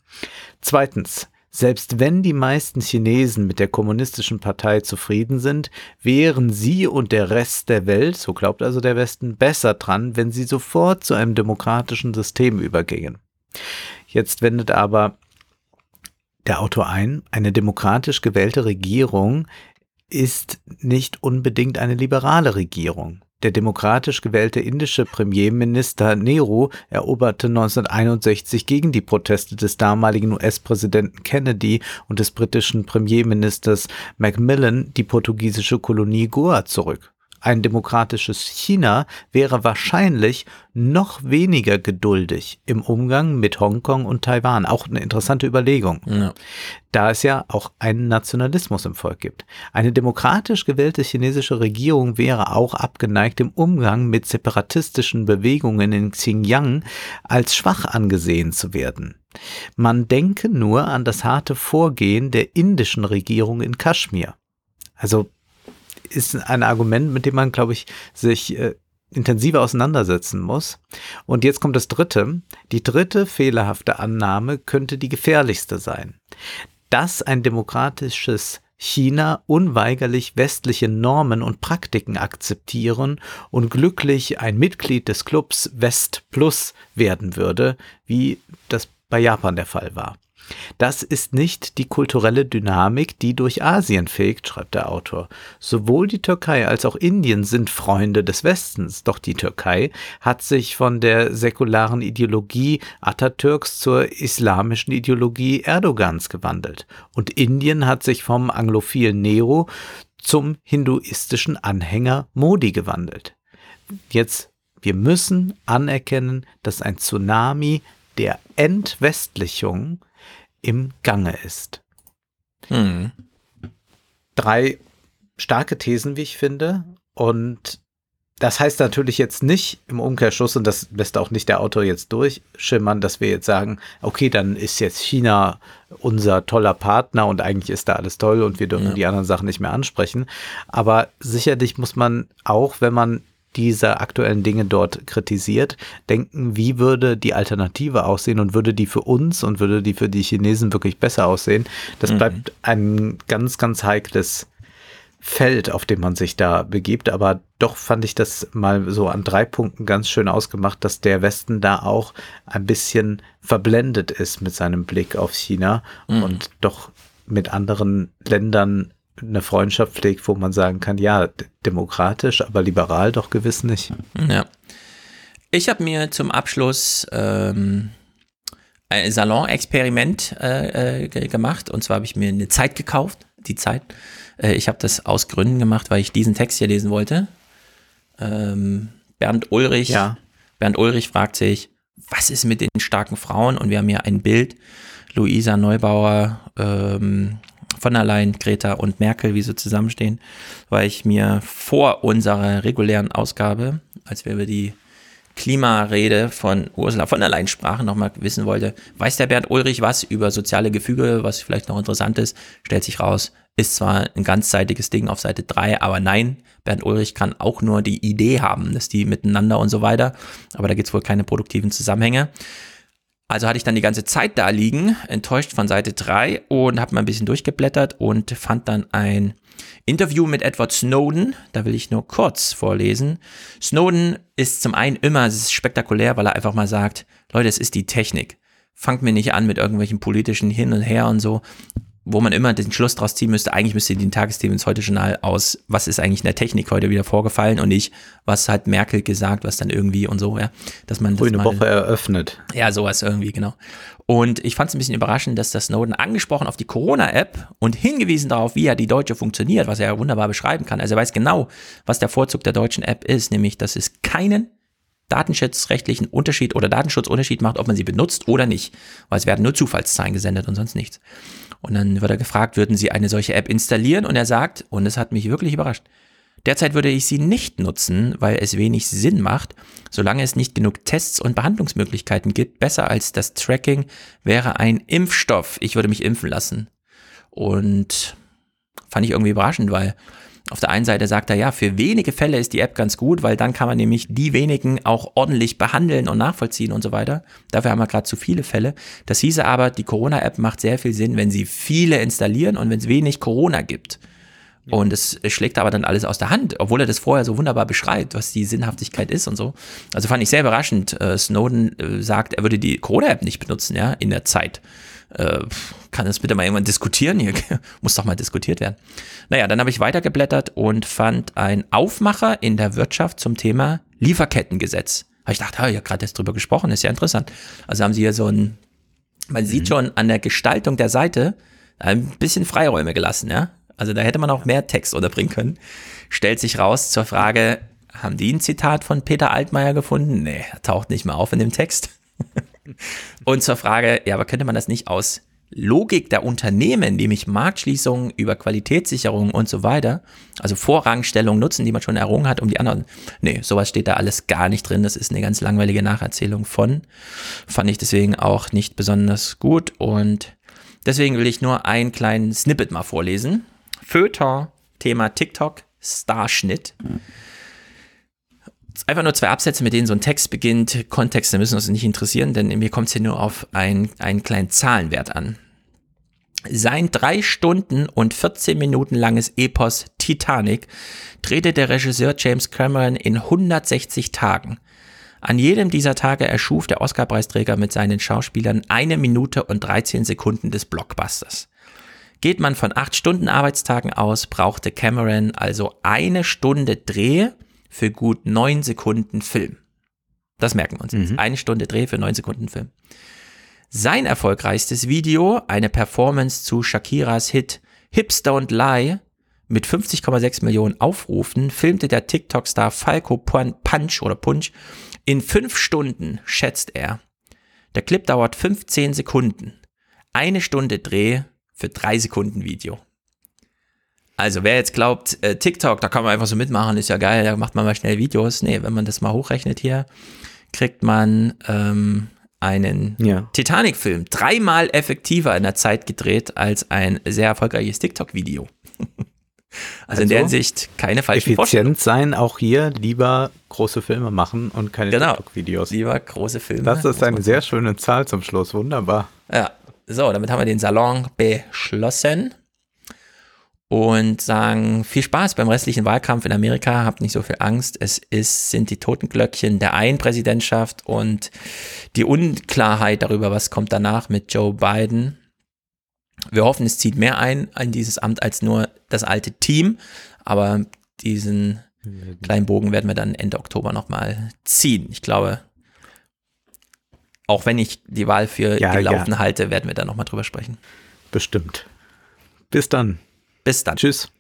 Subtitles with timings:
[0.60, 5.70] Zweitens, selbst wenn die meisten Chinesen mit der kommunistischen Partei zufrieden sind,
[6.02, 10.31] wären sie und der Rest der Welt, so glaubt also der Westen, besser dran, wenn
[10.31, 13.18] sie sofort zu einem demokratischen System übergingen.
[14.07, 15.18] Jetzt wendet aber
[16.47, 19.47] der Autor ein, eine demokratisch gewählte Regierung
[20.10, 23.20] ist nicht unbedingt eine liberale Regierung.
[23.44, 31.81] Der demokratisch gewählte indische Premierminister Nehru eroberte 1961 gegen die Proteste des damaligen US-Präsidenten Kennedy
[32.08, 33.86] und des britischen Premierministers
[34.17, 42.83] Macmillan die portugiesische Kolonie Goa zurück ein demokratisches China wäre wahrscheinlich noch weniger geduldig im
[42.83, 44.65] Umgang mit Hongkong und Taiwan.
[44.67, 46.00] Auch eine interessante Überlegung.
[46.07, 46.33] Ja.
[46.92, 49.44] Da es ja auch einen Nationalismus im Volk gibt.
[49.73, 56.84] Eine demokratisch gewählte chinesische Regierung wäre auch abgeneigt, im Umgang mit separatistischen Bewegungen in Xinjiang
[57.25, 59.17] als schwach angesehen zu werden.
[59.76, 64.34] Man denke nur an das harte Vorgehen der indischen Regierung in Kaschmir.
[64.94, 65.31] Also
[66.11, 68.75] ist ein Argument, mit dem man, glaube ich, sich äh,
[69.11, 70.78] intensiver auseinandersetzen muss.
[71.27, 72.43] Und jetzt kommt das dritte.
[72.73, 76.15] Die dritte fehlerhafte Annahme könnte die gefährlichste sein.
[76.91, 83.20] Dass ein demokratisches China unweigerlich westliche Normen und Praktiken akzeptieren
[83.51, 88.39] und glücklich ein Mitglied des Clubs West Plus werden würde, wie
[88.69, 90.17] das bei Japan der Fall war.
[90.78, 95.28] Das ist nicht die kulturelle Dynamik, die durch Asien fegt, schreibt der Autor.
[95.59, 100.77] Sowohl die Türkei als auch Indien sind Freunde des Westens, doch die Türkei hat sich
[100.77, 108.51] von der säkularen Ideologie Atatürks zur islamischen Ideologie Erdogans gewandelt und Indien hat sich vom
[108.51, 109.68] anglophilen Nero
[110.18, 113.36] zum hinduistischen Anhänger Modi gewandelt.
[114.10, 117.83] Jetzt, wir müssen anerkennen, dass ein Tsunami
[118.18, 120.01] der Entwestlichung
[120.62, 121.83] im Gange ist.
[122.69, 123.12] Hm.
[124.35, 124.78] Drei
[125.37, 126.85] starke Thesen, wie ich finde.
[127.15, 127.81] Und
[128.39, 132.12] das heißt natürlich jetzt nicht im Umkehrschluss, und das lässt auch nicht der Autor jetzt
[132.12, 135.59] durchschimmern, dass wir jetzt sagen, okay, dann ist jetzt China
[135.99, 138.95] unser toller Partner und eigentlich ist da alles toll und wir dürfen ja.
[138.95, 140.27] die anderen Sachen nicht mehr ansprechen.
[140.69, 143.23] Aber sicherlich muss man auch, wenn man
[143.59, 145.77] diese aktuellen Dinge dort kritisiert,
[146.09, 150.09] denken, wie würde die Alternative aussehen und würde die für uns und würde die für
[150.09, 151.65] die Chinesen wirklich besser aussehen.
[151.99, 152.19] Das mhm.
[152.19, 154.47] bleibt ein ganz, ganz heikles
[155.19, 157.09] Feld, auf dem man sich da begibt.
[157.09, 161.20] Aber doch fand ich das mal so an drei Punkten ganz schön ausgemacht, dass der
[161.20, 162.15] Westen da auch
[162.47, 166.23] ein bisschen verblendet ist mit seinem Blick auf China mhm.
[166.23, 166.93] und doch
[167.27, 171.28] mit anderen Ländern eine Freundschaft pflegt, wo man sagen kann, ja,
[171.64, 173.92] demokratisch, aber liberal doch gewiss nicht.
[174.28, 174.47] Ja.
[175.50, 177.90] Ich habe mir zum Abschluss ähm,
[178.88, 183.82] ein Salon-Experiment äh, äh, gemacht und zwar habe ich mir eine Zeit gekauft, die Zeit.
[184.36, 187.28] Äh, ich habe das aus Gründen gemacht, weil ich diesen Text hier lesen wollte.
[188.18, 188.88] Ähm,
[189.18, 190.18] Bernd Ulrich, ja.
[190.58, 191.70] Bernd Ulrich fragt sich,
[192.10, 193.58] was ist mit den starken Frauen?
[193.58, 194.56] Und wir haben hier ein Bild,
[195.14, 197.38] Luisa Neubauer, ähm,
[197.78, 200.20] von der Leyen, Greta und Merkel, wie sie zusammenstehen,
[200.68, 204.73] weil ich mir vor unserer regulären Ausgabe, als wir über die
[205.36, 210.02] Klimarede von Ursula von der Leyen sprach, nochmal wissen wollte, weiß der Bernd Ulrich was
[210.02, 214.90] über soziale Gefüge, was vielleicht noch interessant ist, stellt sich raus, ist zwar ein ganzseitiges
[214.90, 218.89] Ding auf Seite 3, aber nein, Bernd Ulrich kann auch nur die Idee haben, dass
[218.89, 220.15] die miteinander und so weiter,
[220.55, 222.28] aber da gibt es wohl keine produktiven Zusammenhänge.
[223.31, 226.94] Also hatte ich dann die ganze Zeit da liegen, enttäuscht von Seite 3 und habe
[226.94, 229.34] mal ein bisschen durchgeblättert und fand dann ein
[229.84, 233.18] Interview mit Edward Snowden, da will ich nur kurz vorlesen.
[233.60, 237.84] Snowden ist zum einen immer spektakulär, weil er einfach mal sagt, Leute, es ist die
[237.84, 238.39] Technik.
[238.73, 241.42] Fangt mir nicht an mit irgendwelchen politischen Hin und Her und so
[242.11, 245.59] wo man immer den Schluss draus ziehen müsste, eigentlich müsste den Tagesthemen ins Heute-Journal aus,
[245.69, 247.93] was ist eigentlich in der Technik heute wieder vorgefallen und nicht,
[248.25, 250.51] was hat Merkel gesagt, was dann irgendwie und so, ja.
[250.87, 252.41] Dass man Grüne Woche eröffnet.
[252.55, 253.55] Ja, sowas irgendwie, genau.
[254.07, 257.77] Und ich fand es ein bisschen überraschend, dass das Snowden angesprochen auf die Corona-App und
[257.77, 260.81] hingewiesen darauf, wie ja die deutsche funktioniert, was er ja wunderbar beschreiben kann.
[260.81, 261.49] Also er weiß genau,
[261.85, 264.49] was der Vorzug der deutschen App ist, nämlich, dass es keinen
[265.09, 268.75] datenschutzrechtlichen Unterschied oder Datenschutzunterschied macht, ob man sie benutzt oder nicht.
[269.09, 271.01] Weil es werden nur Zufallszahlen gesendet und sonst nichts.
[271.61, 274.07] Und dann wird er gefragt, würden Sie eine solche App installieren?
[274.07, 275.85] Und er sagt, und es hat mich wirklich überrascht,
[276.47, 279.55] derzeit würde ich sie nicht nutzen, weil es wenig Sinn macht,
[279.91, 282.61] solange es nicht genug Tests und Behandlungsmöglichkeiten gibt.
[282.61, 283.87] Besser als das Tracking
[284.23, 285.59] wäre ein Impfstoff.
[285.61, 286.70] Ich würde mich impfen lassen.
[287.31, 288.17] Und
[288.89, 289.95] fand ich irgendwie überraschend, weil
[290.51, 293.23] auf der einen Seite sagt er, ja, für wenige Fälle ist die App ganz gut,
[293.23, 297.23] weil dann kann man nämlich die wenigen auch ordentlich behandeln und nachvollziehen und so weiter.
[297.51, 298.75] Dafür haben wir gerade zu viele Fälle.
[299.05, 302.78] Das hieße aber, die Corona-App macht sehr viel Sinn, wenn sie viele installieren und wenn
[302.78, 303.99] es wenig Corona gibt.
[304.70, 307.65] Und es schlägt aber dann alles aus der Hand, obwohl er das vorher so wunderbar
[307.65, 309.55] beschreibt, was die Sinnhaftigkeit ist und so.
[309.94, 311.01] Also fand ich sehr überraschend.
[311.01, 314.60] Äh, Snowden äh, sagt, er würde die Corona-App nicht benutzen, ja, in der Zeit
[315.11, 315.41] äh,
[315.91, 317.19] kann das bitte mal irgendwann diskutieren?
[317.19, 317.33] Hier
[317.81, 318.77] muss doch mal diskutiert werden.
[319.28, 325.07] Naja, dann habe ich weitergeblättert und fand einen Aufmacher in der Wirtschaft zum Thema Lieferkettengesetz.
[325.25, 327.33] Habe ich gedacht, habe ich ja gerade erst drüber gesprochen, ist ja interessant.
[327.67, 328.59] Also haben sie hier so ein,
[329.28, 329.49] man mhm.
[329.49, 331.37] sieht schon an der Gestaltung der Seite
[331.78, 333.51] ein bisschen Freiräume gelassen, ja.
[333.77, 335.59] Also da hätte man auch mehr Text unterbringen können.
[336.09, 337.61] Stellt sich raus zur Frage,
[337.93, 340.23] haben die ein Zitat von Peter Altmaier gefunden?
[340.23, 341.91] Nee, taucht nicht mehr auf in dem Text.
[343.24, 348.12] Und zur Frage, ja, aber könnte man das nicht aus Logik der Unternehmen, nämlich Marktschließungen
[348.16, 350.02] über Qualitätssicherung und so weiter,
[350.40, 352.84] also Vorrangstellung nutzen, die man schon errungen hat, um die anderen.
[353.22, 354.82] Nee, sowas steht da alles gar nicht drin.
[354.82, 356.82] Das ist eine ganz langweilige Nacherzählung von.
[357.47, 360.36] Fand ich deswegen auch nicht besonders gut und
[360.84, 363.47] deswegen will ich nur einen kleinen Snippet mal vorlesen.
[363.82, 366.74] Föter, Thema TikTok, Starschnitt.
[366.82, 367.00] Mhm
[368.86, 370.89] einfach nur zwei Absätze, mit denen so ein Text beginnt.
[370.89, 374.50] Kontexte müssen uns nicht interessieren, denn mir kommt es hier nur auf ein, einen kleinen
[374.50, 375.36] Zahlenwert an.
[376.48, 380.68] Sein drei Stunden und 14 Minuten langes Epos Titanic
[381.20, 384.58] drehte der Regisseur James Cameron in 160 Tagen.
[385.20, 390.52] An jedem dieser Tage erschuf der Oscarpreisträger mit seinen Schauspielern eine Minute und 13 Sekunden
[390.52, 391.48] des Blockbusters.
[392.20, 397.31] Geht man von acht Stunden Arbeitstagen aus, brauchte Cameron also eine Stunde Dreh
[397.68, 399.58] für gut neun Sekunden Film.
[400.38, 401.10] Das merken wir uns jetzt.
[401.10, 401.18] Mhm.
[401.18, 402.70] Eine Stunde Dreh für neun Sekunden Film.
[403.70, 409.00] Sein erfolgreichstes Video, eine Performance zu Shakiras Hit Hips Don't Lie
[409.48, 414.52] mit 50,6 Millionen Aufrufen, filmte der TikTok-Star Falco Punch oder Punch
[415.05, 417.00] in fünf Stunden, schätzt er.
[417.74, 419.55] Der Clip dauert 15 Sekunden.
[420.12, 421.22] Eine Stunde Dreh
[421.55, 422.78] für drei Sekunden Video.
[424.18, 427.22] Also wer jetzt glaubt, äh, TikTok, da kann man einfach so mitmachen, ist ja geil,
[427.22, 428.42] da macht man mal schnell Videos.
[428.42, 429.86] Nee, wenn man das mal hochrechnet hier,
[430.52, 432.08] kriegt man ähm,
[432.40, 433.28] einen ja.
[433.32, 438.48] Titanic-Film dreimal effektiver in der Zeit gedreht als ein sehr erfolgreiches TikTok-Video.
[438.80, 438.86] Also,
[439.86, 444.50] also, in der also Hinsicht keine falschen Effizient sein, auch hier lieber große Filme machen
[444.50, 445.70] und keine genau, TikTok-Videos.
[445.70, 446.64] Lieber große Filme.
[446.64, 449.08] Das ist eine sehr schöne Zahl zum Schluss, wunderbar.
[449.32, 449.52] Ja,
[449.86, 452.34] so, damit haben wir den Salon beschlossen
[453.68, 457.76] und sagen viel Spaß beim restlichen Wahlkampf in Amerika, habt nicht so viel Angst.
[457.80, 461.30] Es ist, sind die Totenglöckchen der Einpräsidentschaft und
[461.94, 465.18] die Unklarheit darüber, was kommt danach mit Joe Biden.
[466.30, 469.78] Wir hoffen, es zieht mehr ein in dieses Amt als nur das alte Team,
[470.24, 470.64] aber
[471.00, 471.62] diesen
[472.22, 474.88] kleinen Bogen werden wir dann Ende Oktober nochmal ziehen.
[474.90, 475.40] Ich glaube,
[477.26, 479.18] auch wenn ich die Wahl für ja, gelaufen ja.
[479.18, 480.58] halte, werden wir da nochmal drüber sprechen.
[481.10, 481.66] Bestimmt.
[482.50, 482.98] Bis dann.
[483.49, 483.77] Bis dann.
[483.77, 484.10] Tschüss.